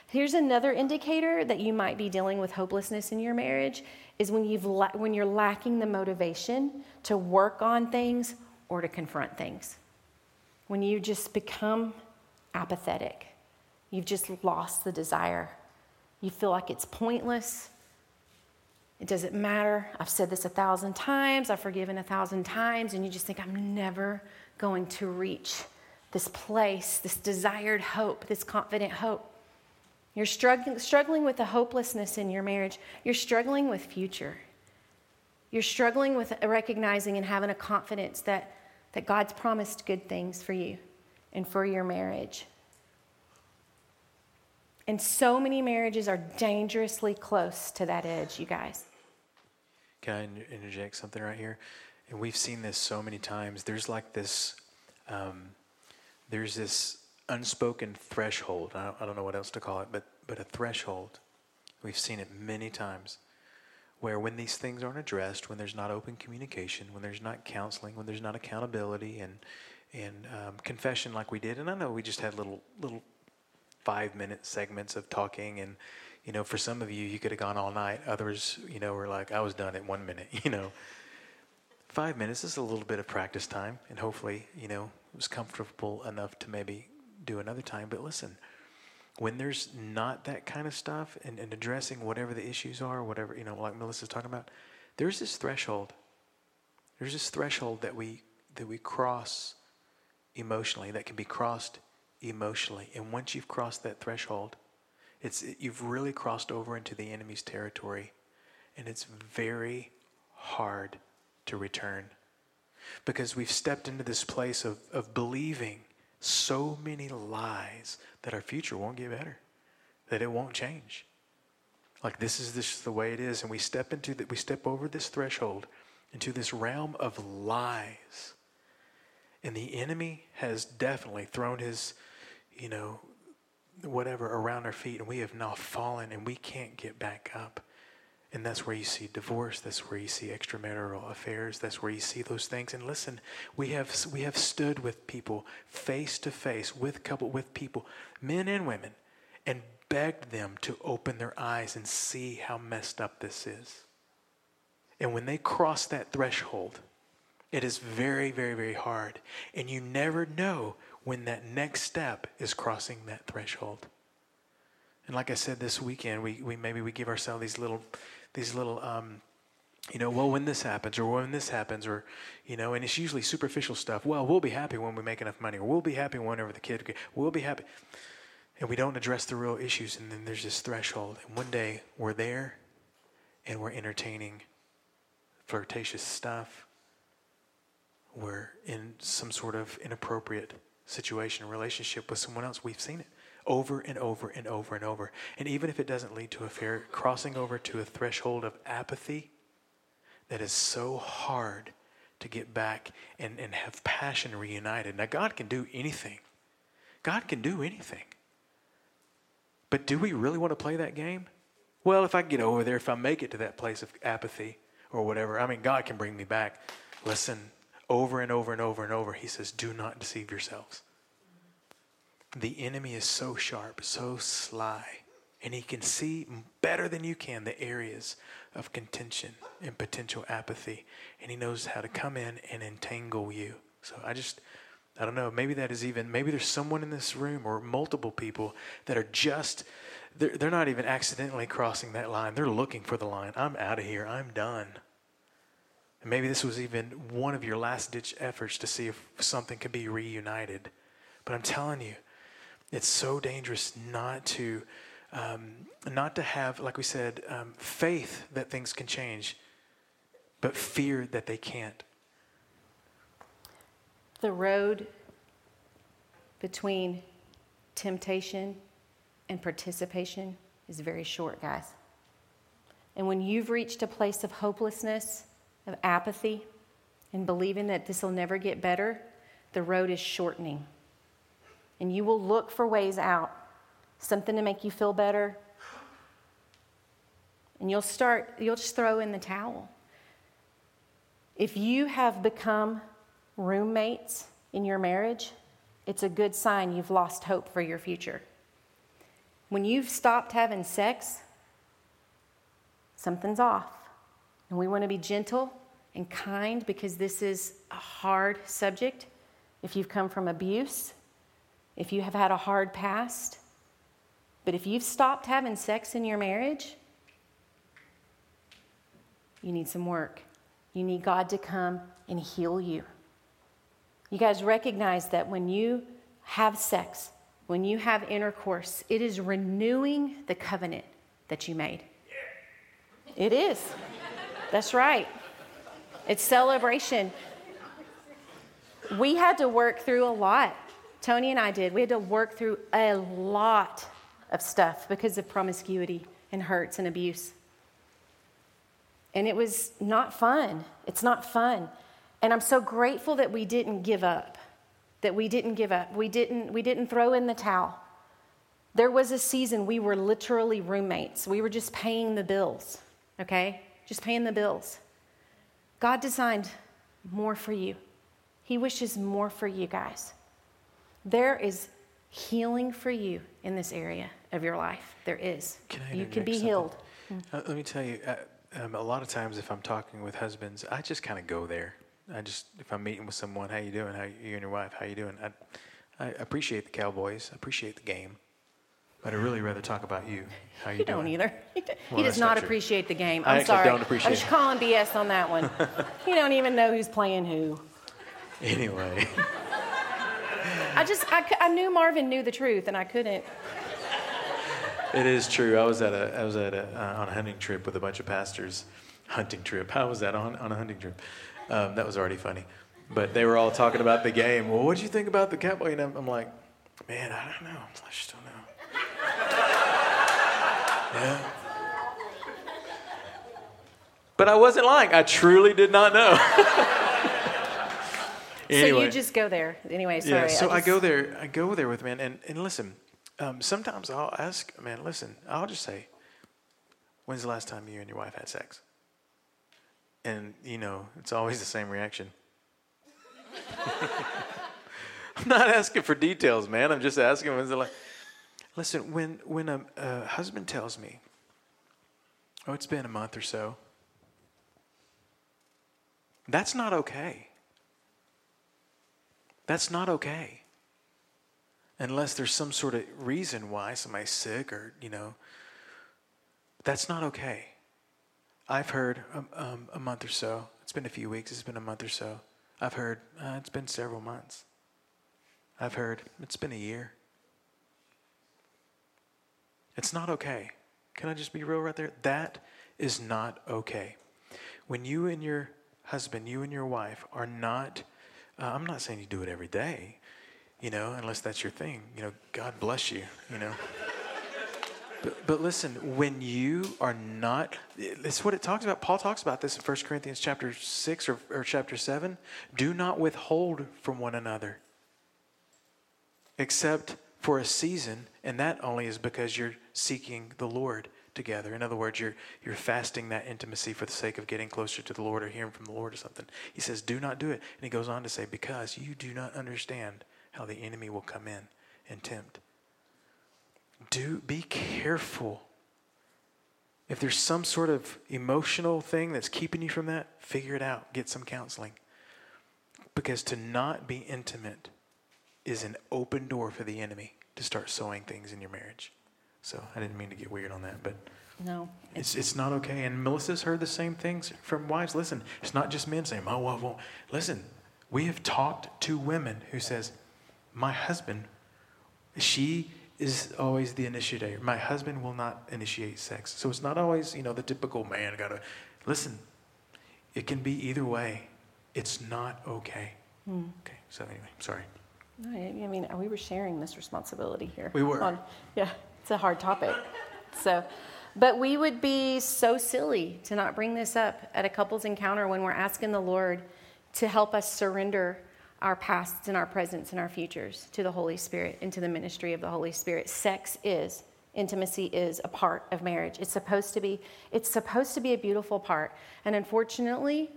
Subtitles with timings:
[0.08, 3.82] Here's another indicator that you might be dealing with hopelessness in your marriage
[4.20, 8.36] is when, you've la- when you're lacking the motivation to work on things
[8.68, 9.78] or to confront things.
[10.68, 11.92] When you just become
[12.54, 13.26] apathetic.
[13.90, 15.48] You've just lost the desire.
[16.20, 17.70] You feel like it's pointless.
[19.00, 19.88] It doesn't matter.
[20.00, 23.40] I've said this a thousand times, I've forgiven a thousand times, and you just think,
[23.40, 24.22] I'm never
[24.58, 25.62] going to reach
[26.12, 29.30] this place, this desired hope, this confident hope.
[30.14, 32.78] You're struggling, struggling with the hopelessness in your marriage.
[33.04, 34.38] You're struggling with future.
[35.50, 38.56] You're struggling with recognizing and having a confidence that,
[38.92, 40.78] that God's promised good things for you
[41.34, 42.46] and for your marriage.
[44.88, 48.84] And so many marriages are dangerously close to that edge, you guys.
[50.00, 51.58] Can I interject something right here?
[52.08, 53.64] And we've seen this so many times.
[53.64, 54.54] There's like this,
[55.08, 55.50] um,
[56.30, 56.98] there's this
[57.28, 58.72] unspoken threshold.
[58.74, 61.20] I don't, I don't know what else to call it, but but a threshold.
[61.82, 63.18] We've seen it many times,
[64.00, 67.94] where when these things aren't addressed, when there's not open communication, when there's not counseling,
[67.96, 69.38] when there's not accountability and
[69.92, 71.58] and um, confession like we did.
[71.58, 73.02] And I know we just had little little
[73.86, 75.76] five minute segments of talking and
[76.24, 78.00] you know for some of you you could have gone all night.
[78.08, 80.72] Others you know were like i was done in one minute you know.
[81.88, 85.28] Five minutes is a little bit of practice time and hopefully you know it was
[85.28, 86.88] comfortable enough to maybe
[87.24, 87.86] do another time.
[87.88, 88.36] But listen
[89.18, 93.34] when there's not that kind of stuff and, and addressing whatever the issues are whatever
[93.34, 94.50] you know like melissa's talking about
[94.96, 95.92] there's this threshold.
[96.98, 98.22] There's this threshold that we
[98.56, 99.54] that we cross
[100.34, 101.78] emotionally that can be crossed
[102.28, 102.90] emotionally.
[102.94, 104.56] And once you've crossed that threshold,
[105.22, 108.12] it's you've really crossed over into the enemy's territory,
[108.76, 109.92] and it's very
[110.34, 110.98] hard
[111.46, 112.10] to return
[113.04, 115.80] because we've stepped into this place of, of believing
[116.20, 119.38] so many lies that our future won't get better,
[120.08, 121.06] that it won't change.
[122.04, 124.66] Like this is this the way it is, and we step into that we step
[124.66, 125.66] over this threshold
[126.12, 128.34] into this realm of lies.
[129.42, 131.94] And the enemy has definitely thrown his
[132.58, 133.00] you know,
[133.82, 137.60] whatever around our feet, and we have now fallen and we can't get back up.
[138.32, 139.60] And that's where you see divorce.
[139.60, 141.58] That's where you see extramarital affairs.
[141.58, 142.74] That's where you see those things.
[142.74, 143.20] And listen,
[143.56, 147.86] we have we have stood with people face to face, with couple with people,
[148.20, 148.90] men and women,
[149.46, 153.84] and begged them to open their eyes and see how messed up this is.
[154.98, 156.80] And when they cross that threshold,
[157.52, 159.20] it is very, very, very hard.
[159.54, 160.76] And you never know
[161.06, 163.86] when that next step is crossing that threshold.
[165.06, 167.80] And like I said this weekend, we, we maybe we give ourselves these little,
[168.34, 169.22] these little, um,
[169.92, 172.04] you know, well, when this happens, or when this happens, or,
[172.44, 174.04] you know, and it's usually superficial stuff.
[174.04, 176.58] Well, we'll be happy when we make enough money, or we'll be happy whenever the
[176.58, 177.62] kid, we'll be happy.
[178.58, 181.18] And we don't address the real issues, and then there's this threshold.
[181.24, 182.58] And one day we're there,
[183.46, 184.42] and we're entertaining
[185.46, 186.66] flirtatious stuff.
[188.12, 190.54] We're in some sort of inappropriate
[190.86, 192.64] situation, relationship with someone else.
[192.64, 193.06] We've seen it
[193.46, 195.12] over and over and over and over.
[195.38, 198.58] And even if it doesn't lead to a fair crossing over to a threshold of
[198.64, 199.30] apathy
[200.28, 201.72] that is so hard
[202.20, 204.96] to get back and, and have passion reunited.
[204.96, 206.18] Now, God can do anything.
[207.02, 208.02] God can do anything.
[209.70, 211.26] But do we really want to play that game?
[211.84, 214.58] Well, if I get over there, if I make it to that place of apathy
[214.90, 216.60] or whatever, I mean, God can bring me back.
[217.04, 217.38] Listen,
[217.88, 220.82] over and over and over and over, He says, do not deceive yourselves.
[222.36, 224.84] The enemy is so sharp, so sly,
[225.42, 226.26] and he can see
[226.60, 228.16] better than you can the areas
[228.54, 230.84] of contention and potential apathy,
[231.22, 233.54] and he knows how to come in and entangle you.
[233.80, 234.40] So I just,
[234.98, 238.10] I don't know, maybe that is even, maybe there's someone in this room or multiple
[238.10, 238.54] people
[238.86, 239.64] that are just,
[240.18, 242.34] they're, they're not even accidentally crossing that line.
[242.34, 243.32] They're looking for the line.
[243.36, 244.06] I'm out of here.
[244.06, 244.66] I'm done.
[246.06, 249.58] And maybe this was even one of your last ditch efforts to see if something
[249.58, 250.70] could be reunited.
[251.24, 251.94] But I'm telling you,
[252.70, 254.62] it's so dangerous not to
[255.12, 259.36] um, not to have, like we said, um, faith that things can change,
[260.40, 261.82] but fear that they can't.
[264.20, 264.86] The road
[266.38, 267.02] between
[267.74, 268.54] temptation
[269.28, 270.36] and participation
[270.68, 271.64] is very short, guys.
[272.94, 275.24] And when you've reached a place of hopelessness,
[275.66, 276.44] of apathy,
[277.12, 279.01] and believing that this will never get better,
[279.52, 280.66] the road is shortening
[281.80, 283.30] and you will look for ways out,
[283.98, 285.36] something to make you feel better.
[287.60, 289.68] And you'll start, you'll just throw in the towel.
[291.36, 292.80] If you have become
[293.36, 295.32] roommates in your marriage,
[295.86, 298.22] it's a good sign you've lost hope for your future.
[299.48, 301.18] When you've stopped having sex,
[302.97, 303.70] something's off.
[304.51, 305.52] And we want to be gentle
[305.94, 309.06] and kind because this is a hard subject.
[309.62, 310.93] If you've come from abuse,
[311.77, 313.39] if you have had a hard past,
[314.44, 316.77] but if you've stopped having sex in your marriage,
[319.43, 320.23] you need some work.
[320.73, 322.85] You need God to come and heal you.
[324.10, 325.82] You guys recognize that when you
[326.23, 327.10] have sex,
[327.47, 330.85] when you have intercourse, it is renewing the covenant
[331.28, 331.82] that you made.
[333.16, 333.60] It is.
[334.52, 335.09] That's right.
[336.09, 337.12] It's celebration.
[338.98, 340.56] We had to work through a lot
[341.06, 341.73] Tony and I did.
[341.73, 343.86] We had to work through a lot
[344.32, 347.32] of stuff because of promiscuity and hurts and abuse.
[349.14, 350.64] And it was not fun.
[350.85, 351.68] It's not fun.
[352.23, 354.36] And I'm so grateful that we didn't give up.
[355.02, 355.94] That we didn't give up.
[355.94, 357.78] We didn't we didn't throw in the towel.
[358.74, 361.28] There was a season we were literally roommates.
[361.28, 362.78] We were just paying the bills,
[363.20, 363.60] okay?
[363.86, 364.78] Just paying the bills.
[365.80, 366.50] God designed
[367.10, 367.76] more for you.
[368.42, 370.12] He wishes more for you guys.
[371.04, 371.68] There is
[372.10, 374.96] healing for you in this area of your life.
[375.04, 375.58] There is.
[375.68, 376.48] Can I you can be something?
[376.48, 376.76] healed.
[377.32, 378.16] Uh, let me tell you, uh,
[378.60, 381.46] um, a lot of times if I'm talking with husbands, I just kind of go
[381.46, 381.74] there.
[382.12, 383.94] I just, if I'm meeting with someone, how you doing?
[383.94, 384.72] How you and your wife?
[384.78, 385.16] How you doing?
[385.22, 387.30] I, I appreciate the Cowboys.
[387.32, 388.16] I appreciate the game.
[389.06, 390.24] But I'd really rather talk about you.
[390.64, 390.96] How you, you doing?
[390.98, 391.32] don't either.
[391.54, 391.62] He,
[391.92, 393.22] well, does not not appreciate the game.
[393.24, 393.68] I I'm actually sorry.
[393.68, 395.48] don't appreciate I'm just calling BS on that one.
[396.08, 397.60] you don't even know who's playing who.
[398.42, 399.06] Anyway.
[400.74, 403.24] I just, I, I knew Marvin knew the truth, and I couldn't.
[404.92, 405.56] It is true.
[405.56, 407.80] I was at a, I was at a, uh, on a hunting trip with a
[407.80, 408.64] bunch of pastors.
[409.06, 409.70] Hunting trip.
[409.70, 411.00] How was that on, on a hunting trip?
[411.48, 412.44] Um, that was already funny.
[412.92, 414.48] But they were all talking about the game.
[414.48, 415.70] Well, what do you think about the Cowboy?
[415.70, 416.28] And I'm, I'm like,
[416.88, 417.60] man, I don't know.
[417.60, 418.25] I just don't.
[420.94, 421.30] Yeah.
[424.16, 424.94] But I wasn't lying.
[424.94, 426.18] I truly did not know.
[428.48, 428.70] Anyway.
[428.78, 429.56] So you just go there.
[429.68, 430.28] Anyway, sorry.
[430.30, 431.18] Yeah, so I, I, go there.
[431.20, 431.98] I go there with man.
[431.98, 432.76] and, and listen.
[433.18, 435.16] Um, sometimes I'll ask, man, listen.
[435.28, 435.88] I'll just say,
[437.06, 438.60] when's the last time you and your wife had sex?
[440.04, 442.12] And you know, it's always the same reaction.
[445.16, 446.70] I'm not asking for details, man.
[446.70, 447.72] I'm just asking when's the last.
[448.56, 451.00] Listen, when when a, a husband tells me,
[452.46, 453.56] "Oh, it's been a month or so,"
[456.28, 457.28] that's not okay.
[459.46, 460.42] That's not okay.
[461.78, 465.14] unless there's some sort of reason why somebody's sick or, you know,
[466.64, 467.46] that's not okay.
[468.48, 471.56] I've heard um, um, a month or so, it's been a few weeks, it's been
[471.56, 472.20] a month or so.
[472.60, 474.44] I've heard uh, it's been several months.
[475.60, 476.92] I've heard it's been a year.
[479.76, 480.50] It's not okay.
[480.94, 481.92] Can I just be real right there?
[482.02, 482.38] That
[482.78, 483.96] is not okay.
[484.66, 485.50] When you and your
[485.84, 487.82] husband, you and your wife are not,
[488.40, 489.98] uh, I'm not saying you do it every day,
[490.60, 491.82] you know, unless that's your thing.
[491.94, 493.52] You know, God bless you, you know.
[495.02, 498.80] but, but listen, when you are not, it's what it talks about.
[498.80, 502.16] Paul talks about this in 1 Corinthians chapter 6 or, or chapter 7.
[502.56, 504.58] Do not withhold from one another,
[506.38, 506.96] except
[507.26, 511.56] for a season, and that only is because you're seeking the Lord together.
[511.56, 514.92] In other words, you're, you're fasting that intimacy for the sake of getting closer to
[514.92, 516.26] the Lord or hearing from the Lord or something.
[516.54, 517.42] He says, do not do it.
[517.58, 521.00] And he goes on to say, because you do not understand how the enemy will
[521.00, 521.48] come in
[521.90, 522.38] and tempt.
[523.90, 525.42] Do be careful.
[526.88, 530.92] If there's some sort of emotional thing that's keeping you from that, figure it out.
[530.92, 531.72] Get some counseling.
[532.94, 534.68] Because to not be intimate
[535.44, 538.92] is an open door for the enemy to start sowing things in your marriage.
[539.42, 540.94] So I didn't mean to get weird on that, but
[541.44, 542.84] no, it's it's not okay.
[542.84, 544.94] And Melissa's heard the same things from wives.
[544.94, 546.78] Listen, it's not just men saying my wife won't.
[547.12, 547.44] Listen,
[547.90, 549.92] we have talked to women who says,
[550.52, 551.24] my husband,
[552.18, 554.38] she is always the initiator.
[554.42, 556.34] My husband will not initiate sex.
[556.34, 558.40] So it's not always, you know, the typical man got to
[558.86, 559.18] listen.
[560.14, 561.28] It can be either way.
[561.74, 562.92] It's not okay.
[563.28, 563.50] Mm.
[563.60, 563.76] Okay.
[563.90, 564.62] So anyway, sorry.
[565.24, 567.70] I mean, we were sharing this responsibility here.
[567.74, 568.02] We were.
[568.02, 568.18] On,
[568.55, 568.68] yeah
[569.06, 569.72] it's a hard topic.
[570.36, 570.64] So,
[571.14, 575.28] but we would be so silly to not bring this up at a couples encounter
[575.28, 576.43] when we're asking the Lord
[576.94, 578.18] to help us surrender
[578.60, 582.32] our pasts and our presents and our futures to the Holy Spirit, into the ministry
[582.32, 583.09] of the Holy Spirit.
[583.09, 584.02] Sex is
[584.34, 586.18] intimacy is a part of marriage.
[586.18, 588.93] It's supposed to be it's supposed to be a beautiful part.
[589.24, 590.32] And unfortunately,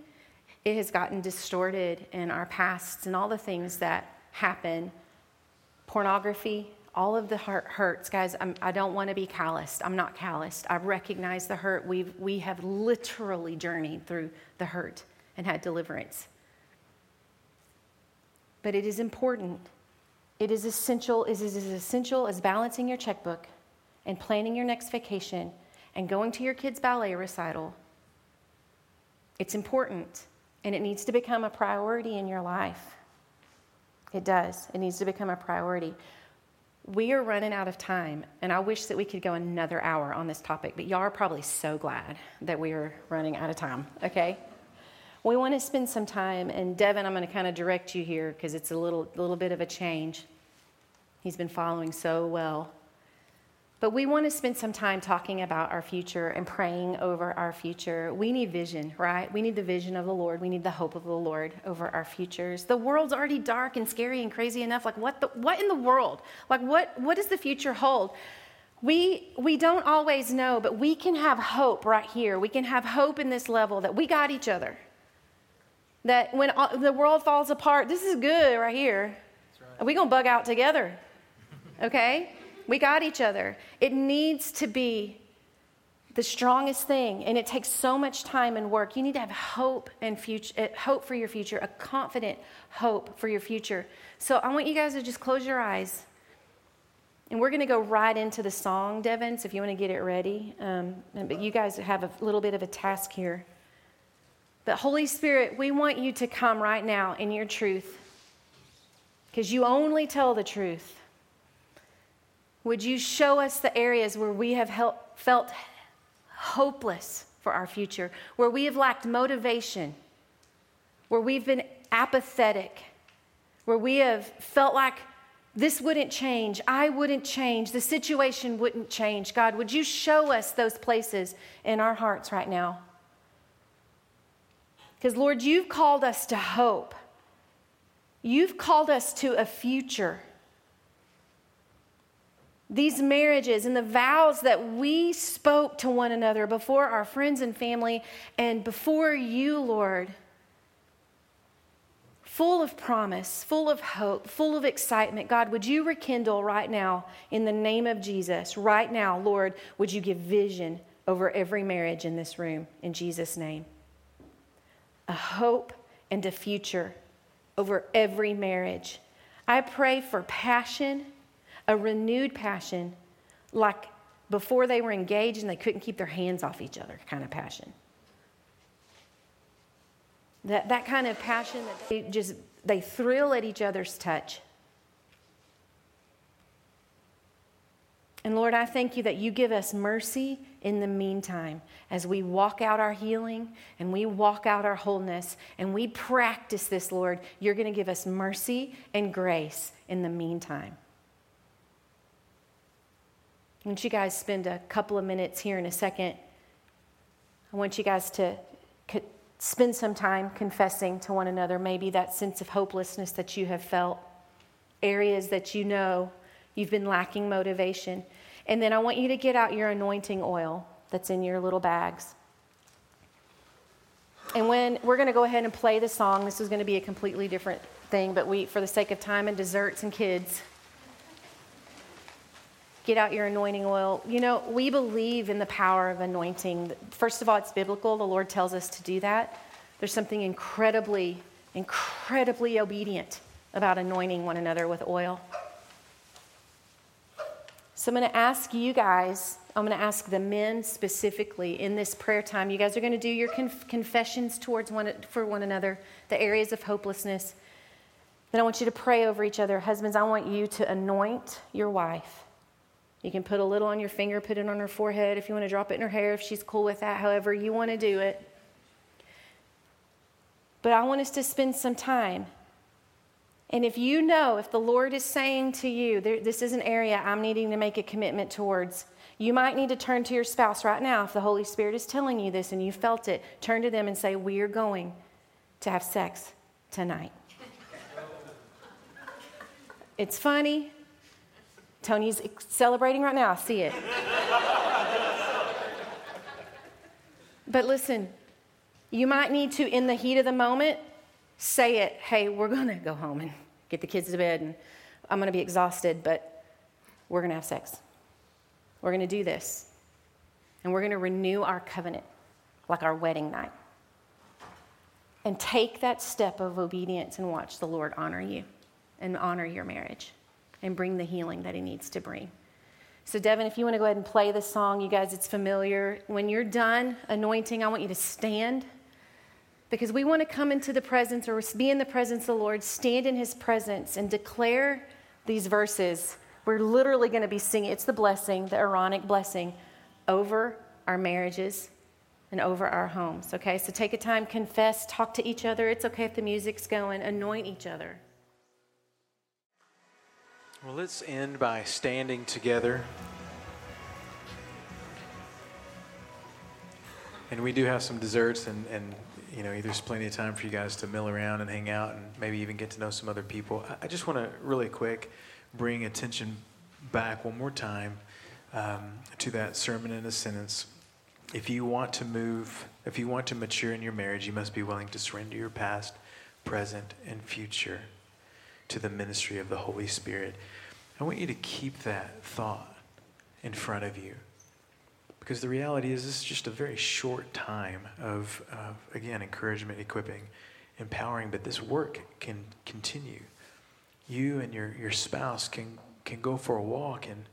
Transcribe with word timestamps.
it 0.64 0.76
has 0.76 0.92
gotten 0.92 1.20
distorted 1.20 2.06
in 2.12 2.30
our 2.30 2.46
pasts 2.46 3.06
and 3.06 3.16
all 3.16 3.28
the 3.28 3.36
things 3.36 3.78
that 3.78 4.19
happen. 4.32 4.90
Pornography, 5.86 6.70
all 6.94 7.16
of 7.16 7.28
the 7.28 7.36
hurt 7.36 7.64
hurts, 7.66 8.08
guys. 8.08 8.36
I'm, 8.40 8.54
I 8.60 8.72
do 8.72 8.80
not 8.80 8.92
want 8.92 9.08
to 9.08 9.14
be 9.14 9.26
calloused. 9.26 9.82
I'm 9.84 9.96
not 9.96 10.14
calloused. 10.14 10.66
I 10.68 10.76
recognize 10.76 11.46
the 11.46 11.56
hurt. 11.56 11.86
We've, 11.86 12.12
we 12.18 12.38
have 12.40 12.62
literally 12.64 13.56
journeyed 13.56 14.06
through 14.06 14.30
the 14.58 14.66
hurt 14.66 15.04
and 15.36 15.46
had 15.46 15.60
deliverance. 15.60 16.28
But 18.62 18.74
it 18.74 18.86
is 18.86 19.00
important. 19.00 19.60
It 20.38 20.50
is 20.50 20.64
essential. 20.64 21.24
It 21.24 21.40
is 21.40 21.56
as 21.56 21.66
essential 21.66 22.26
as 22.26 22.40
balancing 22.40 22.88
your 22.88 22.98
checkbook 22.98 23.46
and 24.06 24.18
planning 24.18 24.56
your 24.56 24.64
next 24.64 24.90
vacation 24.90 25.52
and 25.94 26.08
going 26.08 26.32
to 26.32 26.42
your 26.42 26.54
kids' 26.54 26.80
ballet 26.80 27.14
recital. 27.14 27.74
It's 29.38 29.54
important, 29.54 30.26
and 30.64 30.74
it 30.74 30.82
needs 30.82 31.04
to 31.06 31.12
become 31.12 31.44
a 31.44 31.50
priority 31.50 32.18
in 32.18 32.28
your 32.28 32.42
life. 32.42 32.94
It 34.12 34.24
does. 34.24 34.68
It 34.74 34.78
needs 34.78 34.98
to 34.98 35.04
become 35.04 35.30
a 35.30 35.36
priority. 35.36 35.94
We 36.86 37.12
are 37.12 37.22
running 37.22 37.52
out 37.52 37.68
of 37.68 37.78
time, 37.78 38.24
and 38.42 38.52
I 38.52 38.58
wish 38.58 38.86
that 38.86 38.96
we 38.96 39.04
could 39.04 39.22
go 39.22 39.34
another 39.34 39.82
hour 39.82 40.12
on 40.12 40.26
this 40.26 40.40
topic, 40.40 40.72
but 40.76 40.86
y'all 40.86 40.98
are 41.00 41.10
probably 41.10 41.42
so 41.42 41.78
glad 41.78 42.16
that 42.40 42.58
we 42.58 42.72
are 42.72 42.92
running 43.08 43.36
out 43.36 43.50
of 43.50 43.56
time, 43.56 43.86
okay? 44.02 44.38
We 45.22 45.36
want 45.36 45.54
to 45.54 45.60
spend 45.60 45.88
some 45.88 46.06
time, 46.06 46.48
and 46.50 46.76
Devin, 46.76 47.04
I'm 47.04 47.12
going 47.12 47.26
to 47.26 47.32
kind 47.32 47.46
of 47.46 47.54
direct 47.54 47.94
you 47.94 48.02
here 48.02 48.32
because 48.32 48.54
it's 48.54 48.70
a 48.70 48.76
little, 48.76 49.08
little 49.14 49.36
bit 49.36 49.52
of 49.52 49.60
a 49.60 49.66
change. 49.66 50.24
He's 51.22 51.36
been 51.36 51.48
following 51.48 51.92
so 51.92 52.26
well. 52.26 52.72
But 53.80 53.94
we 53.94 54.04
want 54.04 54.26
to 54.26 54.30
spend 54.30 54.58
some 54.58 54.74
time 54.74 55.00
talking 55.00 55.40
about 55.40 55.72
our 55.72 55.80
future 55.80 56.28
and 56.28 56.46
praying 56.46 56.98
over 56.98 57.32
our 57.32 57.50
future. 57.50 58.12
We 58.12 58.30
need 58.30 58.52
vision, 58.52 58.92
right? 58.98 59.32
We 59.32 59.40
need 59.40 59.56
the 59.56 59.62
vision 59.62 59.96
of 59.96 60.04
the 60.04 60.12
Lord. 60.12 60.42
We 60.42 60.50
need 60.50 60.62
the 60.62 60.70
hope 60.70 60.94
of 60.94 61.04
the 61.04 61.12
Lord 61.12 61.54
over 61.64 61.88
our 61.88 62.04
futures. 62.04 62.64
The 62.64 62.76
world's 62.76 63.14
already 63.14 63.38
dark 63.38 63.78
and 63.78 63.88
scary 63.88 64.22
and 64.22 64.30
crazy 64.30 64.62
enough. 64.62 64.84
Like 64.84 64.98
what 64.98 65.22
the, 65.22 65.28
what 65.28 65.60
in 65.60 65.68
the 65.68 65.74
world? 65.74 66.20
Like 66.50 66.60
what 66.60 67.00
what 67.00 67.16
does 67.16 67.26
the 67.26 67.38
future 67.38 67.72
hold? 67.72 68.10
We 68.82 69.32
we 69.38 69.56
don't 69.56 69.86
always 69.86 70.30
know, 70.30 70.60
but 70.60 70.78
we 70.78 70.94
can 70.94 71.14
have 71.14 71.38
hope 71.38 71.86
right 71.86 72.04
here. 72.04 72.38
We 72.38 72.50
can 72.50 72.64
have 72.64 72.84
hope 72.84 73.18
in 73.18 73.30
this 73.30 73.48
level 73.48 73.80
that 73.80 73.94
we 73.94 74.06
got 74.06 74.30
each 74.30 74.48
other. 74.48 74.76
That 76.04 76.34
when 76.34 76.52
the 76.80 76.92
world 76.92 77.22
falls 77.22 77.48
apart, 77.48 77.88
this 77.88 78.02
is 78.02 78.16
good 78.16 78.58
right 78.58 78.76
here. 78.76 79.16
Right. 79.60 79.86
We're 79.86 79.94
going 79.94 80.08
to 80.08 80.10
bug 80.10 80.26
out 80.26 80.44
together. 80.44 80.92
Okay? 81.82 82.32
We 82.66 82.78
got 82.78 83.02
each 83.02 83.20
other. 83.20 83.56
It 83.80 83.92
needs 83.92 84.52
to 84.52 84.66
be 84.66 85.16
the 86.14 86.22
strongest 86.24 86.88
thing, 86.88 87.24
and 87.24 87.38
it 87.38 87.46
takes 87.46 87.68
so 87.68 87.96
much 87.96 88.24
time 88.24 88.56
and 88.56 88.70
work. 88.70 88.96
You 88.96 89.02
need 89.02 89.12
to 89.14 89.20
have 89.20 89.30
hope 89.30 89.90
and 90.02 90.18
future, 90.18 90.52
uh, 90.58 90.66
hope 90.76 91.04
for 91.04 91.14
your 91.14 91.28
future, 91.28 91.58
a 91.58 91.68
confident 91.68 92.36
hope 92.70 93.16
for 93.18 93.28
your 93.28 93.38
future. 93.40 93.86
So 94.18 94.38
I 94.38 94.52
want 94.52 94.66
you 94.66 94.74
guys 94.74 94.94
to 94.94 95.02
just 95.02 95.20
close 95.20 95.46
your 95.46 95.60
eyes, 95.60 96.04
and 97.30 97.38
we're 97.38 97.50
going 97.50 97.60
to 97.60 97.66
go 97.66 97.80
right 97.80 98.16
into 98.16 98.42
the 98.42 98.50
song, 98.50 99.02
Devin. 99.02 99.38
So 99.38 99.46
if 99.46 99.54
you 99.54 99.62
want 99.62 99.70
to 99.70 99.76
get 99.76 99.90
it 99.90 100.00
ready, 100.00 100.52
um, 100.58 100.96
but 101.14 101.40
you 101.40 101.52
guys 101.52 101.76
have 101.76 102.02
a 102.02 102.10
little 102.20 102.40
bit 102.40 102.54
of 102.54 102.62
a 102.64 102.66
task 102.66 103.12
here. 103.12 103.44
But 104.64 104.76
Holy 104.76 105.06
Spirit, 105.06 105.56
we 105.56 105.70
want 105.70 105.96
you 105.96 106.10
to 106.12 106.26
come 106.26 106.60
right 106.60 106.84
now 106.84 107.14
in 107.20 107.30
your 107.30 107.46
truth, 107.46 107.98
because 109.30 109.52
you 109.52 109.64
only 109.64 110.08
tell 110.08 110.34
the 110.34 110.44
truth. 110.44 110.96
Would 112.64 112.82
you 112.82 112.98
show 112.98 113.38
us 113.38 113.60
the 113.60 113.76
areas 113.76 114.18
where 114.18 114.32
we 114.32 114.52
have 114.52 114.68
help, 114.68 115.18
felt 115.18 115.50
hopeless 116.34 117.24
for 117.40 117.52
our 117.52 117.66
future, 117.66 118.10
where 118.36 118.50
we 118.50 118.64
have 118.64 118.76
lacked 118.76 119.06
motivation, 119.06 119.94
where 121.08 121.20
we've 121.20 121.46
been 121.46 121.62
apathetic, 121.90 122.82
where 123.64 123.78
we 123.78 123.96
have 123.96 124.26
felt 124.26 124.74
like 124.74 124.98
this 125.56 125.80
wouldn't 125.80 126.12
change, 126.12 126.60
I 126.68 126.90
wouldn't 126.90 127.24
change, 127.24 127.72
the 127.72 127.80
situation 127.80 128.58
wouldn't 128.58 128.88
change. 128.88 129.34
God, 129.34 129.56
would 129.56 129.72
you 129.72 129.82
show 129.82 130.30
us 130.32 130.52
those 130.52 130.78
places 130.78 131.34
in 131.64 131.80
our 131.80 131.94
hearts 131.94 132.30
right 132.30 132.48
now? 132.48 132.78
Because, 134.96 135.16
Lord, 135.16 135.42
you've 135.42 135.68
called 135.68 136.04
us 136.04 136.26
to 136.26 136.36
hope. 136.36 136.94
You've 138.22 138.58
called 138.58 138.90
us 138.90 139.14
to 139.14 139.32
a 139.32 139.46
future 139.46 140.20
these 142.70 143.02
marriages 143.02 143.66
and 143.66 143.76
the 143.76 143.82
vows 143.82 144.42
that 144.42 144.74
we 144.74 145.12
spoke 145.12 145.76
to 145.78 145.90
one 145.90 146.12
another 146.12 146.46
before 146.46 146.86
our 146.86 147.04
friends 147.04 147.40
and 147.40 147.56
family 147.56 148.02
and 148.38 148.62
before 148.62 149.12
you, 149.12 149.58
Lord. 149.58 150.08
Full 152.22 152.62
of 152.62 152.76
promise, 152.76 153.42
full 153.42 153.68
of 153.68 153.80
hope, 153.80 154.30
full 154.30 154.56
of 154.56 154.64
excitement. 154.64 155.28
God, 155.28 155.50
would 155.50 155.66
you 155.66 155.82
rekindle 155.82 156.44
right 156.44 156.70
now 156.70 157.06
in 157.32 157.44
the 157.44 157.52
name 157.52 157.88
of 157.88 158.00
Jesus? 158.00 158.56
Right 158.56 158.90
now, 158.90 159.18
Lord, 159.18 159.54
would 159.76 159.92
you 159.92 160.00
give 160.00 160.18
vision 160.18 160.78
over 161.08 161.30
every 161.32 161.64
marriage 161.64 162.04
in 162.04 162.14
this 162.14 162.38
room 162.38 162.68
in 162.82 162.92
Jesus' 162.92 163.36
name? 163.36 163.64
A 165.08 165.12
hope 165.12 165.72
and 166.08 166.24
a 166.24 166.30
future 166.30 166.94
over 167.58 167.84
every 167.92 168.32
marriage. 168.32 169.00
I 169.48 169.60
pray 169.60 170.00
for 170.00 170.22
passion 170.22 171.06
a 171.70 171.76
renewed 171.76 172.34
passion, 172.34 172.92
like 173.52 173.86
before 174.28 174.66
they 174.66 174.80
were 174.80 174.90
engaged 174.90 175.40
and 175.40 175.48
they 175.48 175.54
couldn't 175.54 175.80
keep 175.80 175.96
their 175.96 176.04
hands 176.04 176.42
off 176.42 176.60
each 176.60 176.76
other 176.76 176.98
kind 177.08 177.22
of 177.22 177.30
passion. 177.30 177.72
That, 180.44 180.68
that 180.68 180.84
kind 180.84 181.06
of 181.06 181.16
passion 181.20 181.64
that 181.64 181.88
they 181.88 182.02
just 182.10 182.34
they 182.64 182.80
thrill 182.80 183.32
at 183.32 183.44
each 183.44 183.62
other's 183.62 183.96
touch. 183.98 184.40
And 188.24 188.34
Lord, 188.34 188.52
I 188.52 188.66
thank 188.66 188.96
you 188.96 189.04
that 189.04 189.16
you 189.16 189.30
give 189.30 189.52
us 189.52 189.72
mercy 189.72 190.40
in 190.62 190.80
the 190.80 190.88
meantime 190.88 191.62
as 191.90 192.04
we 192.04 192.22
walk 192.24 192.60
out 192.60 192.80
our 192.80 192.92
healing 192.92 193.48
and 193.78 193.92
we 193.92 194.06
walk 194.06 194.44
out 194.44 194.66
our 194.66 194.74
wholeness 194.74 195.36
and 195.56 195.72
we 195.72 195.86
practice 195.86 196.66
this, 196.66 196.90
Lord. 196.90 197.20
You're 197.38 197.54
going 197.54 197.72
to 197.72 197.76
give 197.76 197.88
us 197.88 198.06
mercy 198.06 198.74
and 198.92 199.14
grace 199.14 199.72
in 199.88 200.02
the 200.02 200.08
meantime. 200.08 200.76
Want 203.64 203.84
you 203.84 203.90
guys 203.90 204.18
spend 204.18 204.46
a 204.46 204.58
couple 204.70 204.96
of 204.96 205.04
minutes 205.04 205.38
here 205.40 205.58
in 205.58 205.66
a 205.66 205.70
second. 205.70 206.14
I 207.52 207.56
want 207.56 207.76
you 207.76 207.84
guys 207.84 208.10
to 208.12 208.36
spend 209.38 209.74
some 209.74 209.94
time 209.94 210.30
confessing 210.30 211.00
to 211.00 211.12
one 211.12 211.26
another 211.26 211.58
maybe 211.58 211.90
that 211.90 212.14
sense 212.14 212.40
of 212.40 212.48
hopelessness 212.50 213.12
that 213.12 213.36
you 213.36 213.46
have 213.46 213.62
felt, 213.62 213.98
areas 214.82 215.28
that 215.28 215.54
you 215.54 215.64
know 215.64 216.10
you've 216.54 216.70
been 216.70 216.86
lacking 216.86 217.28
motivation. 217.28 218.02
And 218.46 218.62
then 218.62 218.72
I 218.72 218.78
want 218.78 218.98
you 218.98 219.08
to 219.08 219.16
get 219.16 219.36
out 219.36 219.52
your 219.52 219.70
anointing 219.70 220.22
oil 220.22 220.66
that's 220.90 221.10
in 221.10 221.22
your 221.22 221.40
little 221.40 221.60
bags. 221.60 222.14
And 224.34 224.48
when 224.48 224.78
we're 224.82 224.96
going 224.96 225.06
to 225.06 225.12
go 225.12 225.24
ahead 225.24 225.44
and 225.44 225.52
play 225.52 225.78
the 225.78 225.88
song, 225.88 226.24
this 226.24 226.40
is 226.40 226.48
going 226.48 226.60
to 226.60 226.64
be 226.64 226.76
a 226.76 226.80
completely 226.80 227.28
different 227.28 227.60
thing, 227.90 228.14
but 228.14 228.26
we, 228.26 228.46
for 228.46 228.60
the 228.60 228.66
sake 228.66 228.90
of 228.90 229.00
time 229.00 229.26
and 229.26 229.36
desserts 229.36 229.82
and 229.82 229.92
kids, 229.92 230.42
get 232.90 232.98
out 232.98 233.12
your 233.12 233.26
anointing 233.26 233.64
oil. 233.64 234.02
You 234.04 234.18
know, 234.18 234.42
we 234.48 234.68
believe 234.68 235.30
in 235.30 235.38
the 235.38 235.46
power 235.46 235.90
of 235.90 236.00
anointing. 236.00 236.72
First 236.90 237.22
of 237.22 237.28
all, 237.28 237.36
it's 237.36 237.52
biblical. 237.52 237.96
The 237.96 238.02
Lord 238.02 238.28
tells 238.28 238.52
us 238.52 238.68
to 238.70 238.82
do 238.82 238.98
that. 238.98 239.38
There's 239.78 239.92
something 239.92 240.22
incredibly, 240.22 241.18
incredibly 241.54 242.58
obedient 242.58 243.20
about 243.54 243.78
anointing 243.78 244.24
one 244.24 244.36
another 244.36 244.66
with 244.66 244.82
oil. 244.88 245.20
So 247.76 247.92
I'm 247.92 247.94
going 247.94 248.10
to 248.10 248.16
ask 248.16 248.52
you 248.52 248.72
guys, 248.72 249.38
I'm 249.54 249.64
going 249.64 249.78
to 249.78 249.84
ask 249.84 250.10
the 250.10 250.18
men 250.18 250.64
specifically 250.64 251.60
in 251.60 251.76
this 251.76 251.94
prayer 251.94 252.22
time. 252.22 252.50
You 252.50 252.58
guys 252.58 252.76
are 252.76 252.80
going 252.80 252.90
to 252.90 252.98
do 252.98 253.08
your 253.08 253.28
conf- 253.28 253.68
confessions 253.68 254.36
towards 254.36 254.72
one 254.72 254.92
for 255.08 255.24
one 255.24 255.44
another, 255.44 255.78
the 256.08 256.20
areas 256.20 256.52
of 256.52 256.64
hopelessness. 256.64 257.36
Then 258.32 258.40
I 258.40 258.42
want 258.42 258.60
you 258.60 258.64
to 258.64 258.72
pray 258.72 259.06
over 259.06 259.22
each 259.22 259.38
other. 259.38 259.60
Husbands, 259.60 259.94
I 259.94 260.02
want 260.02 260.26
you 260.26 260.48
to 260.48 260.68
anoint 260.68 261.40
your 261.52 261.70
wife. 261.70 262.24
You 263.02 263.10
can 263.10 263.22
put 263.22 263.40
a 263.40 263.44
little 263.44 263.68
on 263.68 263.80
your 263.80 263.88
finger, 263.88 264.20
put 264.20 264.38
it 264.38 264.48
on 264.48 264.58
her 264.58 264.68
forehead 264.68 265.16
if 265.16 265.28
you 265.28 265.34
want 265.34 265.44
to 265.44 265.48
drop 265.48 265.70
it 265.70 265.76
in 265.76 265.80
her 265.80 265.88
hair, 265.88 266.12
if 266.12 266.20
she's 266.20 266.42
cool 266.42 266.64
with 266.64 266.80
that, 266.80 267.00
however 267.00 267.32
you 267.32 267.52
want 267.52 267.70
to 267.70 267.76
do 267.76 267.98
it. 267.98 268.26
But 270.62 270.72
I 270.72 270.82
want 270.82 271.00
us 271.00 271.10
to 271.12 271.22
spend 271.22 271.56
some 271.56 271.74
time 271.74 272.26
and 273.52 273.64
if 273.64 273.76
you 273.76 274.00
know, 274.00 274.36
if 274.36 274.50
the 274.50 274.60
Lord 274.60 274.94
is 274.94 275.04
saying 275.04 275.52
to 275.52 275.68
you, 275.68 276.00
this 276.00 276.40
is 276.40 276.52
an 276.52 276.62
area 276.62 277.02
I'm 277.04 277.20
needing 277.20 277.50
to 277.50 277.56
make 277.56 277.78
a 277.78 277.82
commitment 277.82 278.30
towards, 278.30 278.86
you 279.18 279.32
might 279.32 279.56
need 279.56 279.70
to 279.70 279.76
turn 279.76 280.04
to 280.04 280.14
your 280.14 280.22
spouse 280.22 280.64
right 280.64 280.80
now. 280.80 281.02
If 281.02 281.12
the 281.12 281.20
Holy 281.20 281.42
Spirit 281.42 281.74
is 281.74 281.84
telling 281.84 282.20
you 282.20 282.30
this 282.30 282.52
and 282.52 282.64
you 282.64 282.70
felt 282.70 283.08
it, 283.08 283.24
turn 283.40 283.60
to 283.62 283.70
them 283.70 283.88
and 283.88 283.98
say, 283.98 284.14
We 284.14 284.40
are 284.40 284.48
going 284.48 284.92
to 285.60 285.70
have 285.70 285.82
sex 285.82 286.32
tonight. 286.70 287.10
it's 289.98 290.16
funny. 290.16 290.70
Tony's 291.82 292.20
celebrating 292.48 293.02
right 293.02 293.14
now. 293.14 293.30
I 293.30 293.36
see 293.36 293.62
it. 293.62 293.72
but 297.46 297.64
listen, 297.64 298.08
you 298.90 299.06
might 299.06 299.32
need 299.32 299.52
to, 299.52 299.68
in 299.68 299.86
the 299.86 299.94
heat 299.94 300.18
of 300.18 300.24
the 300.24 300.32
moment, 300.32 300.78
say 301.38 301.78
it, 301.78 301.92
hey, 301.94 302.28
we're 302.28 302.48
going 302.48 302.68
to 302.68 302.74
go 302.74 302.94
home 302.94 303.20
and 303.20 303.32
get 303.68 303.80
the 303.80 303.86
kids 303.86 304.10
to 304.10 304.18
bed, 304.18 304.40
and 304.40 304.54
I'm 305.08 305.18
going 305.18 305.26
to 305.28 305.32
be 305.32 305.40
exhausted, 305.40 306.02
but 306.02 306.44
we're 307.08 307.20
going 307.20 307.30
to 307.30 307.36
have 307.36 307.44
sex. 307.44 307.78
We're 308.82 308.90
going 308.90 309.00
to 309.00 309.06
do 309.06 309.24
this. 309.24 309.66
And 310.62 310.72
we're 310.72 310.80
going 310.80 310.90
to 310.90 310.98
renew 310.98 311.42
our 311.42 311.60
covenant 311.60 312.04
like 312.68 312.82
our 312.82 312.94
wedding 312.94 313.30
night. 313.30 313.50
And 315.24 315.38
take 315.38 315.80
that 315.80 316.02
step 316.02 316.40
of 316.40 316.58
obedience 316.58 317.18
and 317.18 317.30
watch 317.30 317.58
the 317.58 317.66
Lord 317.66 317.94
honor 317.96 318.20
you 318.20 318.44
and 319.00 319.16
honor 319.16 319.44
your 319.44 319.64
marriage 319.64 320.12
and 320.62 320.76
bring 320.76 320.96
the 320.96 321.04
healing 321.04 321.42
that 321.42 321.54
He 321.54 321.60
needs 321.60 321.90
to 321.90 322.00
bring. 322.00 322.30
So, 323.04 323.18
Devin, 323.18 323.46
if 323.46 323.58
you 323.58 323.64
want 323.64 323.74
to 323.74 323.78
go 323.78 323.84
ahead 323.84 323.96
and 323.96 324.06
play 324.06 324.30
this 324.30 324.46
song, 324.46 324.80
you 324.80 324.88
guys, 324.88 325.12
it's 325.12 325.26
familiar. 325.26 325.98
When 326.06 326.28
you're 326.28 326.44
done 326.44 326.96
anointing, 327.08 327.64
I 327.64 327.68
want 327.68 327.82
you 327.82 327.88
to 327.88 327.94
stand 327.94 328.64
because 329.70 329.92
we 329.92 330.04
want 330.04 330.20
to 330.20 330.26
come 330.26 330.52
into 330.52 330.72
the 330.72 330.82
presence 330.82 331.28
or 331.28 331.40
be 331.56 331.70
in 331.70 331.78
the 331.78 331.84
presence 331.84 332.22
of 332.22 332.26
the 332.26 332.34
Lord, 332.34 332.62
stand 332.62 333.06
in 333.06 333.16
his 333.16 333.34
presence, 333.34 333.96
and 333.96 334.10
declare 334.10 334.86
these 335.26 335.46
verses. 335.46 336.16
We're 336.44 336.58
literally 336.58 337.08
going 337.08 337.22
to 337.22 337.28
be 337.28 337.38
singing, 337.38 337.70
it's 337.70 337.84
the 337.84 337.92
blessing, 337.92 338.46
the 338.46 338.56
Aaronic 338.56 339.06
blessing 339.06 339.54
over 340.08 340.56
our 340.86 340.98
marriages 340.98 341.70
and 342.32 342.40
over 342.40 342.66
our 342.68 342.88
homes. 342.88 343.32
Okay, 343.34 343.58
so 343.58 343.72
take 343.72 343.92
a 343.92 343.98
time, 343.98 344.26
confess, 344.26 344.86
talk 344.86 345.14
to 345.14 345.26
each 345.26 345.44
other. 345.44 345.68
It's 345.68 345.84
okay 345.84 346.04
if 346.04 346.14
the 346.14 346.22
music's 346.22 346.66
going, 346.66 347.02
anoint 347.02 347.46
each 347.46 347.66
other. 347.66 347.98
Well, 350.62 350.74
let's 350.74 351.02
end 351.06 351.38
by 351.38 351.62
standing 351.64 352.26
together. 352.26 352.84
And 357.30 357.42
we 357.42 357.52
do 357.52 357.64
have 357.64 357.82
some 357.82 357.98
desserts 357.98 358.46
and, 358.46 358.66
and 358.66 358.94
you 359.34 359.42
know, 359.42 359.58
there's 359.62 359.80
plenty 359.80 360.04
of 360.04 360.12
time 360.12 360.34
for 360.34 360.44
you 360.44 360.52
guys 360.52 360.76
to 360.76 360.86
mill 360.86 361.08
around 361.08 361.40
and 361.40 361.48
hang 361.48 361.70
out 361.70 361.94
and 361.94 362.04
maybe 362.20 362.40
even 362.40 362.58
get 362.58 362.68
to 362.72 362.80
know 362.80 362.90
some 362.90 363.08
other 363.08 363.22
people. 363.22 363.64
I, 363.80 363.86
just 363.86 364.06
want 364.06 364.18
to 364.18 364.28
really 364.42 364.68
quick 364.68 365.10
bring 365.54 365.86
attention 365.86 366.36
back 366.92 367.24
one 367.24 367.38
more 367.38 367.50
time 367.50 367.98
um, 368.52 368.98
to 369.16 369.30
that 369.30 369.56
sermon 369.56 369.90
in 369.90 370.04
a 370.04 370.12
sentence. 370.12 370.66
If 371.32 371.48
you 371.48 371.64
want 371.64 371.94
to 371.94 372.04
move, 372.04 372.66
if 372.84 372.98
you 372.98 373.08
want 373.08 373.26
to 373.28 373.34
mature 373.34 373.72
in 373.72 373.80
your 373.80 373.92
marriage, 373.92 374.26
you 374.26 374.34
must 374.34 374.52
be 374.52 374.62
willing 374.62 374.88
to 374.88 374.98
surrender 374.98 375.38
your 375.38 375.48
past, 375.48 375.94
present, 376.44 376.92
and 377.06 377.22
future 377.22 377.80
to 378.70 378.78
the 378.78 378.88
ministry 378.88 379.38
of 379.38 379.48
the 379.48 379.58
Holy 379.58 379.86
Spirit. 379.86 380.34
I 380.98 381.04
want 381.04 381.18
you 381.18 381.26
to 381.26 381.34
keep 381.34 381.78
that 381.80 382.22
thought 382.22 382.76
in 383.42 383.52
front 383.52 383.84
of 383.84 383.96
you 383.96 384.14
because 385.30 385.40
the 385.40 385.48
reality 385.48 385.92
is, 385.92 386.04
this 386.04 386.18
is 386.18 386.24
just 386.24 386.46
a 386.48 386.50
very 386.50 386.74
short 386.74 387.32
time 387.32 387.82
of, 388.02 388.42
again, 388.94 389.22
encouragement, 389.22 389.78
equipping, 389.78 390.22
empowering, 390.78 391.30
but 391.30 391.44
this 391.44 391.62
work 391.62 392.00
can 392.18 392.44
continue. 392.66 393.20
You 394.08 394.40
and 394.40 394.52
your, 394.52 394.74
your 394.76 394.90
spouse 394.90 395.46
can, 395.46 395.78
can 396.04 396.20
go 396.20 396.36
for 396.36 396.56
a 396.56 396.62
walk 396.62 397.06
and, 397.06 397.26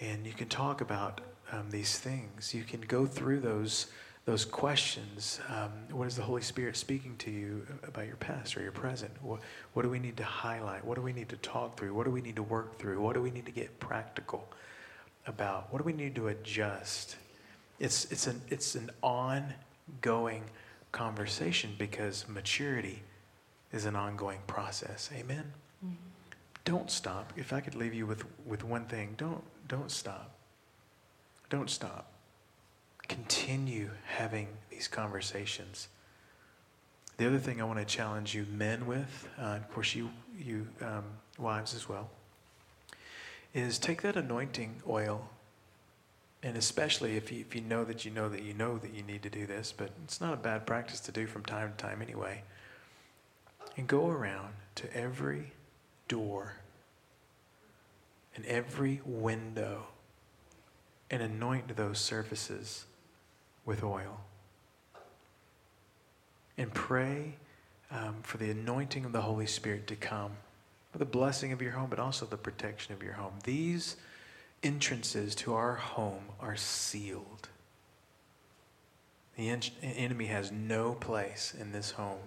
and 0.00 0.26
you 0.26 0.32
can 0.32 0.48
talk 0.48 0.80
about 0.80 1.20
um, 1.52 1.70
these 1.70 1.98
things. 1.98 2.54
You 2.54 2.64
can 2.64 2.80
go 2.80 3.06
through 3.06 3.40
those, 3.40 3.86
those 4.24 4.44
questions. 4.44 5.40
Um, 5.48 5.72
what 5.90 6.06
is 6.06 6.16
the 6.16 6.22
Holy 6.22 6.42
Spirit 6.42 6.76
speaking 6.76 7.16
to 7.18 7.30
you 7.30 7.66
about 7.86 8.06
your 8.06 8.16
past 8.16 8.56
or 8.56 8.62
your 8.62 8.72
present? 8.72 9.10
What, 9.20 9.40
what 9.72 9.82
do 9.82 9.90
we 9.90 9.98
need 9.98 10.16
to 10.18 10.24
highlight? 10.24 10.84
What 10.84 10.94
do 10.94 11.02
we 11.02 11.12
need 11.12 11.28
to 11.30 11.36
talk 11.38 11.76
through? 11.76 11.92
What 11.94 12.04
do 12.04 12.10
we 12.10 12.20
need 12.20 12.36
to 12.36 12.42
work 12.42 12.78
through? 12.78 13.00
What 13.00 13.14
do 13.14 13.22
we 13.22 13.30
need 13.30 13.46
to 13.46 13.52
get 13.52 13.80
practical? 13.80 14.48
about? 15.26 15.72
What 15.72 15.78
do 15.78 15.84
we 15.84 15.92
need 15.92 16.14
to 16.16 16.28
adjust? 16.28 17.16
It's, 17.78 18.10
it's, 18.10 18.26
an, 18.26 18.40
it's 18.48 18.74
an 18.74 18.90
ongoing 19.02 20.44
conversation 20.92 21.74
because 21.78 22.26
maturity 22.28 23.02
is 23.72 23.86
an 23.86 23.96
ongoing 23.96 24.40
process. 24.46 25.10
Amen? 25.14 25.52
Mm-hmm. 25.84 25.94
Don't 26.64 26.90
stop. 26.90 27.32
If 27.36 27.52
I 27.52 27.60
could 27.60 27.74
leave 27.74 27.94
you 27.94 28.06
with, 28.06 28.24
with 28.46 28.64
one 28.64 28.84
thing, 28.86 29.14
don't, 29.16 29.42
don't 29.68 29.90
stop. 29.90 30.34
Don't 31.50 31.70
stop. 31.70 32.11
Continue 33.12 33.90
having 34.06 34.48
these 34.70 34.88
conversations. 34.88 35.88
The 37.18 37.26
other 37.26 37.36
thing 37.36 37.60
I 37.60 37.64
want 37.64 37.78
to 37.78 37.84
challenge 37.84 38.34
you 38.34 38.46
men 38.50 38.86
with, 38.86 39.28
uh, 39.38 39.56
of 39.56 39.70
course, 39.70 39.94
you, 39.94 40.08
you 40.38 40.66
um, 40.80 41.04
wives 41.38 41.74
as 41.74 41.86
well, 41.86 42.08
is 43.52 43.78
take 43.78 44.00
that 44.00 44.16
anointing 44.16 44.80
oil, 44.88 45.28
and 46.42 46.56
especially 46.56 47.18
if 47.18 47.30
you, 47.30 47.40
if 47.40 47.54
you 47.54 47.60
know 47.60 47.84
that 47.84 48.06
you 48.06 48.10
know 48.10 48.30
that 48.30 48.44
you 48.44 48.54
know 48.54 48.78
that 48.78 48.94
you 48.94 49.02
need 49.02 49.22
to 49.24 49.30
do 49.30 49.46
this, 49.46 49.74
but 49.76 49.90
it's 50.04 50.18
not 50.18 50.32
a 50.32 50.38
bad 50.38 50.66
practice 50.66 50.98
to 51.00 51.12
do 51.12 51.26
from 51.26 51.42
time 51.42 51.70
to 51.70 51.76
time 51.76 52.00
anyway, 52.00 52.42
and 53.76 53.86
go 53.86 54.08
around 54.08 54.54
to 54.76 54.96
every 54.96 55.52
door 56.08 56.54
and 58.34 58.46
every 58.46 59.02
window 59.04 59.88
and 61.10 61.20
anoint 61.20 61.76
those 61.76 61.98
surfaces 61.98 62.86
with 63.64 63.82
oil. 63.82 64.20
And 66.58 66.72
pray 66.72 67.36
um, 67.90 68.16
for 68.22 68.38
the 68.38 68.50
anointing 68.50 69.04
of 69.04 69.12
the 69.12 69.22
Holy 69.22 69.46
Spirit 69.46 69.86
to 69.88 69.96
come 69.96 70.32
for 70.92 70.98
the 70.98 71.04
blessing 71.06 71.52
of 71.52 71.62
your 71.62 71.72
home, 71.72 71.88
but 71.88 71.98
also 71.98 72.26
the 72.26 72.36
protection 72.36 72.92
of 72.92 73.02
your 73.02 73.14
home. 73.14 73.32
These 73.44 73.96
entrances 74.62 75.34
to 75.36 75.54
our 75.54 75.74
home 75.74 76.24
are 76.38 76.56
sealed. 76.56 77.48
The 79.36 79.48
en- 79.48 79.62
enemy 79.82 80.26
has 80.26 80.52
no 80.52 80.92
place 80.92 81.54
in 81.58 81.72
this 81.72 81.92
home. 81.92 82.20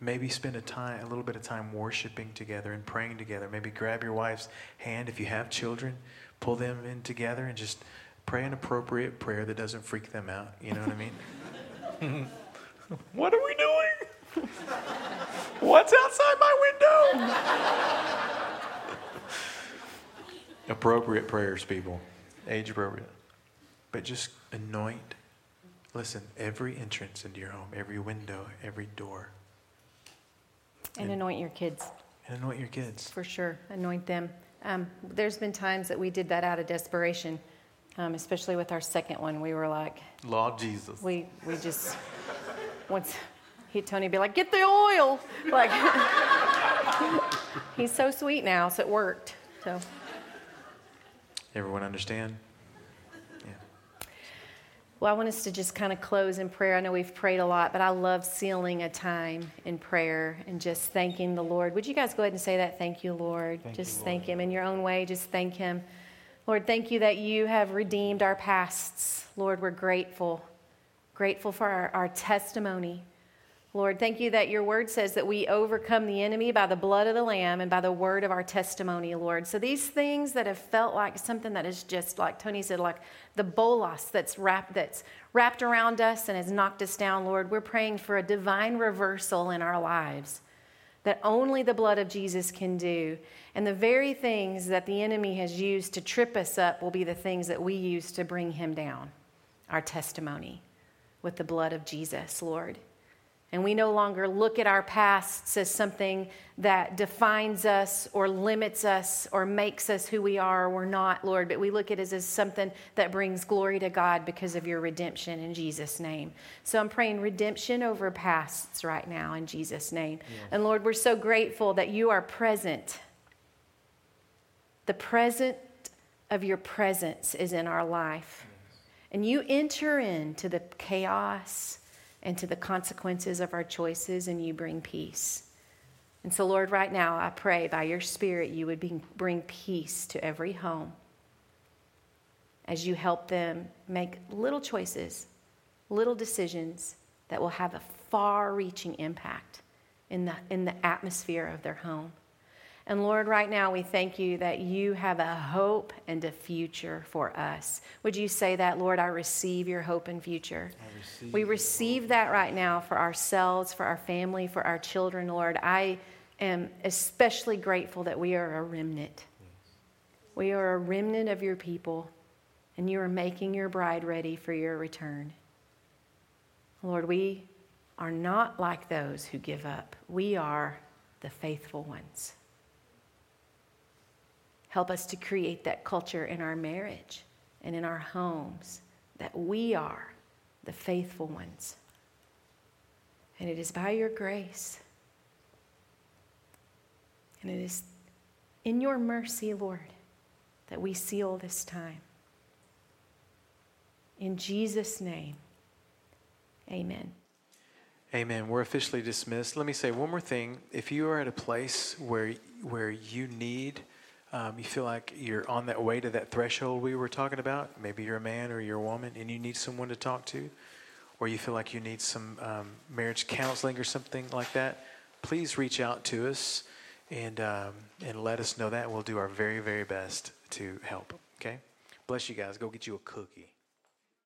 Maybe 0.00 0.28
spend 0.28 0.54
a 0.54 0.60
time, 0.60 1.04
a 1.04 1.08
little 1.08 1.24
bit 1.24 1.34
of 1.34 1.42
time 1.42 1.72
worshiping 1.72 2.30
together 2.34 2.72
and 2.72 2.84
praying 2.84 3.16
together. 3.16 3.48
Maybe 3.50 3.70
grab 3.70 4.04
your 4.04 4.12
wife's 4.12 4.48
hand 4.76 5.08
if 5.08 5.18
you 5.18 5.26
have 5.26 5.50
children, 5.50 5.96
pull 6.38 6.54
them 6.54 6.84
in 6.84 7.02
together 7.02 7.46
and 7.46 7.56
just 7.56 7.82
pray 8.28 8.44
an 8.44 8.52
appropriate 8.52 9.18
prayer 9.18 9.46
that 9.46 9.56
doesn't 9.56 9.82
freak 9.82 10.12
them 10.12 10.28
out. 10.28 10.52
You 10.60 10.74
know 10.74 10.82
what 10.82 10.90
I 10.90 10.96
mean? 10.96 12.28
what 13.14 13.32
are 13.32 13.42
we 13.42 13.54
doing? 13.54 14.48
What's 15.60 15.94
outside 15.94 16.34
my 16.38 16.54
window? 16.60 17.34
appropriate 20.68 21.26
prayers, 21.26 21.64
people. 21.64 21.98
Age 22.46 22.68
appropriate. 22.68 23.08
But 23.92 24.04
just 24.04 24.28
anoint. 24.52 25.14
Listen, 25.94 26.20
every 26.36 26.76
entrance 26.76 27.24
into 27.24 27.40
your 27.40 27.48
home, 27.48 27.68
every 27.74 27.98
window, 27.98 28.46
every 28.62 28.88
door. 28.94 29.30
And 30.98 31.10
anoint 31.10 31.40
your 31.40 31.48
kids. 31.48 31.86
And 32.28 32.36
anoint 32.42 32.58
your 32.58 32.68
kids. 32.68 33.08
For 33.08 33.24
sure, 33.24 33.58
anoint 33.70 34.04
them. 34.04 34.28
Um, 34.64 34.86
there's 35.02 35.38
been 35.38 35.52
times 35.52 35.88
that 35.88 35.98
we 35.98 36.10
did 36.10 36.28
that 36.28 36.44
out 36.44 36.58
of 36.58 36.66
desperation, 36.66 37.40
um, 37.98 38.14
especially 38.14 38.56
with 38.56 38.72
our 38.72 38.80
second 38.80 39.20
one. 39.20 39.40
We 39.40 39.52
were 39.52 39.68
like, 39.68 39.98
Lord 40.24 40.58
Jesus. 40.58 41.02
we 41.02 41.26
we 41.44 41.56
just 41.56 41.96
once 42.88 43.14
he'd 43.70 43.86
Tony 43.86 44.08
be 44.08 44.18
like, 44.18 44.34
get 44.34 44.50
the 44.50 44.62
oil, 44.62 45.20
like 45.50 45.70
he's 47.76 47.92
so 47.92 48.10
sweet 48.10 48.44
now, 48.44 48.68
so 48.68 48.82
it 48.82 48.88
worked. 48.88 49.34
So 49.62 49.78
Everyone 51.54 51.82
understand? 51.82 52.36
Yeah. 53.44 53.52
Well, 55.00 55.12
I 55.12 55.16
want 55.16 55.28
us 55.28 55.42
to 55.44 55.50
just 55.50 55.74
kind 55.74 55.92
of 55.92 56.00
close 56.00 56.38
in 56.38 56.48
prayer. 56.48 56.76
I 56.76 56.80
know 56.80 56.92
we've 56.92 57.14
prayed 57.14 57.38
a 57.38 57.46
lot, 57.46 57.72
but 57.72 57.80
I 57.80 57.88
love 57.88 58.24
sealing 58.24 58.82
a 58.82 58.88
time 58.88 59.50
in 59.64 59.78
prayer 59.78 60.38
and 60.46 60.60
just 60.60 60.92
thanking 60.92 61.34
the 61.34 61.42
Lord. 61.42 61.74
Would 61.74 61.86
you 61.86 61.94
guys 61.94 62.14
go 62.14 62.22
ahead 62.22 62.32
and 62.32 62.40
say 62.40 62.58
that? 62.58 62.78
Thank 62.78 63.02
you, 63.02 63.14
Lord. 63.14 63.62
Thank 63.62 63.74
just 63.74 63.92
you, 63.92 63.96
Lord. 63.96 64.04
thank 64.04 64.24
Him 64.24 64.40
in 64.40 64.50
your 64.50 64.62
own 64.62 64.82
way. 64.82 65.04
Just 65.04 65.30
thank 65.30 65.54
Him. 65.54 65.82
Lord, 66.48 66.66
thank 66.66 66.90
you 66.90 67.00
that 67.00 67.18
you 67.18 67.44
have 67.44 67.72
redeemed 67.72 68.22
our 68.22 68.34
pasts. 68.34 69.26
Lord, 69.36 69.60
we're 69.60 69.70
grateful. 69.70 70.42
Grateful 71.14 71.52
for 71.52 71.68
our, 71.68 71.90
our 71.92 72.08
testimony. 72.08 73.02
Lord, 73.74 73.98
thank 73.98 74.18
you 74.18 74.30
that 74.30 74.48
your 74.48 74.62
word 74.62 74.88
says 74.88 75.12
that 75.12 75.26
we 75.26 75.46
overcome 75.46 76.06
the 76.06 76.22
enemy 76.22 76.50
by 76.50 76.66
the 76.66 76.74
blood 76.74 77.06
of 77.06 77.14
the 77.14 77.22
Lamb 77.22 77.60
and 77.60 77.70
by 77.70 77.82
the 77.82 77.92
word 77.92 78.24
of 78.24 78.30
our 78.30 78.42
testimony, 78.42 79.14
Lord. 79.14 79.46
So 79.46 79.58
these 79.58 79.88
things 79.88 80.32
that 80.32 80.46
have 80.46 80.56
felt 80.56 80.94
like 80.94 81.18
something 81.18 81.52
that 81.52 81.66
is 81.66 81.82
just 81.82 82.18
like 82.18 82.38
Tony 82.38 82.62
said, 82.62 82.80
like 82.80 82.96
the 83.36 83.44
bolas 83.44 84.04
that's 84.04 84.38
wrapped 84.38 84.72
that's 84.72 85.04
wrapped 85.34 85.62
around 85.62 86.00
us 86.00 86.30
and 86.30 86.36
has 86.38 86.50
knocked 86.50 86.80
us 86.80 86.96
down, 86.96 87.26
Lord, 87.26 87.50
we're 87.50 87.60
praying 87.60 87.98
for 87.98 88.16
a 88.16 88.22
divine 88.22 88.78
reversal 88.78 89.50
in 89.50 89.60
our 89.60 89.78
lives 89.78 90.40
that 91.04 91.20
only 91.22 91.62
the 91.62 91.74
blood 91.74 91.98
of 91.98 92.08
Jesus 92.08 92.50
can 92.50 92.76
do. 92.76 93.18
And 93.54 93.66
the 93.66 93.74
very 93.74 94.14
things 94.14 94.66
that 94.66 94.86
the 94.86 95.02
enemy 95.02 95.36
has 95.36 95.60
used 95.60 95.94
to 95.94 96.00
trip 96.00 96.36
us 96.36 96.58
up 96.58 96.82
will 96.82 96.90
be 96.90 97.04
the 97.04 97.14
things 97.14 97.46
that 97.48 97.62
we 97.62 97.74
use 97.74 98.12
to 98.12 98.24
bring 98.24 98.52
him 98.52 98.74
down. 98.74 99.10
Our 99.70 99.80
testimony 99.80 100.62
with 101.22 101.36
the 101.36 101.44
blood 101.44 101.72
of 101.72 101.84
Jesus, 101.84 102.42
Lord. 102.42 102.78
And 103.50 103.64
we 103.64 103.72
no 103.72 103.92
longer 103.92 104.28
look 104.28 104.58
at 104.58 104.66
our 104.66 104.82
pasts 104.82 105.56
as 105.56 105.70
something 105.70 106.28
that 106.58 106.98
defines 106.98 107.64
us 107.64 108.06
or 108.12 108.28
limits 108.28 108.84
us 108.84 109.26
or 109.32 109.46
makes 109.46 109.88
us 109.88 110.06
who 110.06 110.20
we 110.20 110.36
are 110.36 110.66
or 110.66 110.70
we're 110.70 110.84
not, 110.84 111.24
Lord, 111.24 111.48
but 111.48 111.58
we 111.58 111.70
look 111.70 111.90
at 111.90 111.98
it 111.98 112.12
as 112.12 112.26
something 112.26 112.70
that 112.96 113.10
brings 113.10 113.44
glory 113.44 113.78
to 113.78 113.88
God 113.88 114.26
because 114.26 114.54
of 114.54 114.66
your 114.66 114.80
redemption 114.80 115.40
in 115.40 115.54
Jesus' 115.54 115.98
name. 115.98 116.32
So 116.62 116.78
I'm 116.78 116.90
praying 116.90 117.22
redemption 117.22 117.82
over 117.82 118.10
pasts 118.10 118.84
right 118.84 119.08
now 119.08 119.32
in 119.32 119.46
Jesus' 119.46 119.92
name. 119.92 120.18
Yes. 120.20 120.48
And 120.50 120.62
Lord, 120.62 120.84
we're 120.84 120.92
so 120.92 121.16
grateful 121.16 121.72
that 121.74 121.88
you 121.88 122.10
are 122.10 122.20
present. 122.20 123.00
The 124.84 124.94
present 124.94 125.56
of 126.30 126.44
your 126.44 126.58
presence 126.58 127.34
is 127.34 127.54
in 127.54 127.66
our 127.66 127.84
life. 127.84 128.44
Yes. 128.44 129.08
And 129.12 129.26
you 129.26 129.42
enter 129.48 129.98
into 130.00 130.50
the 130.50 130.60
chaos 130.76 131.77
and 132.22 132.36
to 132.38 132.46
the 132.46 132.56
consequences 132.56 133.40
of 133.40 133.54
our 133.54 133.64
choices, 133.64 134.28
and 134.28 134.44
you 134.44 134.52
bring 134.52 134.80
peace. 134.80 135.44
And 136.24 136.34
so, 136.34 136.46
Lord, 136.46 136.70
right 136.70 136.92
now, 136.92 137.16
I 137.16 137.30
pray 137.30 137.68
by 137.68 137.84
your 137.84 138.00
Spirit 138.00 138.50
you 138.50 138.66
would 138.66 139.02
bring 139.16 139.42
peace 139.42 140.06
to 140.08 140.24
every 140.24 140.52
home 140.52 140.92
as 142.66 142.86
you 142.86 142.94
help 142.94 143.28
them 143.28 143.66
make 143.88 144.18
little 144.30 144.60
choices, 144.60 145.26
little 145.88 146.14
decisions 146.14 146.96
that 147.28 147.40
will 147.40 147.48
have 147.48 147.74
a 147.74 147.80
far 148.10 148.54
reaching 148.54 148.94
impact 148.96 149.62
in 150.10 150.26
the, 150.26 150.34
in 150.50 150.64
the 150.64 150.86
atmosphere 150.86 151.46
of 151.46 151.62
their 151.62 151.74
home. 151.74 152.12
And 152.88 153.02
Lord, 153.02 153.28
right 153.28 153.50
now 153.50 153.70
we 153.70 153.82
thank 153.82 154.18
you 154.18 154.38
that 154.38 154.60
you 154.60 154.94
have 154.94 155.18
a 155.18 155.34
hope 155.34 155.92
and 156.06 156.24
a 156.24 156.32
future 156.32 157.04
for 157.10 157.38
us. 157.38 157.82
Would 158.02 158.16
you 158.16 158.28
say 158.28 158.56
that, 158.56 158.78
Lord? 158.78 158.98
I 158.98 159.06
receive 159.06 159.68
your 159.68 159.82
hope 159.82 160.08
and 160.08 160.22
future. 160.22 160.70
Receive 160.98 161.32
we 161.34 161.44
receive 161.44 162.08
that 162.08 162.32
right 162.32 162.54
now 162.54 162.80
for 162.80 162.98
ourselves, 162.98 163.74
for 163.74 163.84
our 163.84 163.98
family, 163.98 164.46
for 164.46 164.66
our 164.66 164.78
children, 164.78 165.28
Lord. 165.28 165.58
I 165.62 165.98
am 166.40 166.70
especially 166.82 167.58
grateful 167.58 168.04
that 168.04 168.18
we 168.18 168.34
are 168.36 168.56
a 168.56 168.62
remnant. 168.62 169.26
We 170.34 170.52
are 170.52 170.72
a 170.72 170.78
remnant 170.78 171.28
of 171.28 171.42
your 171.42 171.56
people, 171.56 172.10
and 172.78 172.88
you 172.88 173.00
are 173.00 173.08
making 173.08 173.52
your 173.52 173.68
bride 173.68 174.02
ready 174.02 174.34
for 174.34 174.54
your 174.54 174.78
return. 174.78 175.34
Lord, 176.82 177.06
we 177.06 177.44
are 177.98 178.12
not 178.12 178.58
like 178.58 178.88
those 178.88 179.26
who 179.26 179.36
give 179.36 179.66
up, 179.66 179.94
we 180.08 180.36
are 180.36 180.78
the 181.20 181.28
faithful 181.28 181.82
ones. 181.82 182.32
Help 184.68 184.90
us 184.90 185.06
to 185.06 185.16
create 185.16 185.64
that 185.64 185.84
culture 185.84 186.26
in 186.26 186.40
our 186.40 186.54
marriage 186.54 187.24
and 187.62 187.74
in 187.74 187.84
our 187.84 187.98
homes 187.98 188.82
that 189.18 189.36
we 189.36 189.74
are 189.74 190.12
the 190.64 190.72
faithful 190.72 191.26
ones. 191.26 191.76
And 193.40 193.48
it 193.48 193.58
is 193.58 193.70
by 193.70 193.90
your 193.90 194.08
grace. 194.08 194.80
And 197.42 197.50
it 197.50 197.62
is 197.62 197.82
in 198.64 198.80
your 198.80 198.98
mercy, 198.98 199.54
Lord, 199.54 199.80
that 200.68 200.80
we 200.80 200.92
seal 200.92 201.36
this 201.36 201.64
time. 201.64 202.00
In 204.18 204.36
Jesus' 204.36 205.00
name, 205.00 205.36
amen. 206.70 207.12
Amen. 208.14 208.48
We're 208.48 208.62
officially 208.62 209.02
dismissed. 209.02 209.56
Let 209.56 209.66
me 209.66 209.72
say 209.72 209.90
one 209.90 210.10
more 210.10 210.20
thing. 210.20 210.58
If 210.72 210.90
you 210.90 211.06
are 211.08 211.20
at 211.20 211.28
a 211.28 211.32
place 211.32 211.94
where, 211.98 212.34
where 212.62 212.90
you 212.90 213.28
need 213.28 213.80
um, 214.32 214.58
you 214.58 214.64
feel 214.64 214.84
like 214.84 215.12
you're 215.16 215.48
on 215.48 215.66
that 215.66 215.82
way 215.82 216.00
to 216.00 216.10
that 216.10 216.30
threshold 216.30 216.82
we 216.82 216.94
were 216.94 217.08
talking 217.08 217.38
about, 217.38 217.80
maybe 217.80 218.04
you're 218.04 218.16
a 218.16 218.20
man 218.20 218.50
or 218.50 218.60
you're 218.60 218.76
a 218.76 218.82
woman 218.82 219.12
and 219.16 219.30
you 219.30 219.38
need 219.38 219.56
someone 219.56 219.88
to 219.88 219.96
talk 219.96 220.24
to, 220.26 220.50
or 221.18 221.28
you 221.28 221.38
feel 221.38 221.54
like 221.54 221.72
you 221.72 221.80
need 221.80 222.00
some 222.00 222.38
um, 222.40 222.70
marriage 222.94 223.26
counseling 223.26 223.78
or 223.78 223.84
something 223.84 224.26
like 224.32 224.52
that, 224.52 224.84
please 225.22 225.56
reach 225.56 225.80
out 225.80 226.04
to 226.04 226.28
us 226.28 226.64
and, 227.10 227.40
um, 227.40 227.72
and 228.04 228.22
let 228.22 228.38
us 228.38 228.58
know 228.58 228.70
that. 228.70 228.90
We'll 228.90 229.02
do 229.02 229.18
our 229.18 229.28
very, 229.28 229.60
very 229.60 229.84
best 229.84 230.32
to 230.50 230.78
help. 230.82 231.18
Okay? 231.40 231.58
Bless 232.06 232.28
you 232.28 232.34
guys. 232.34 232.58
Go 232.58 232.68
get 232.68 232.86
you 232.86 232.94
a 232.94 232.98
cookie. 232.98 233.48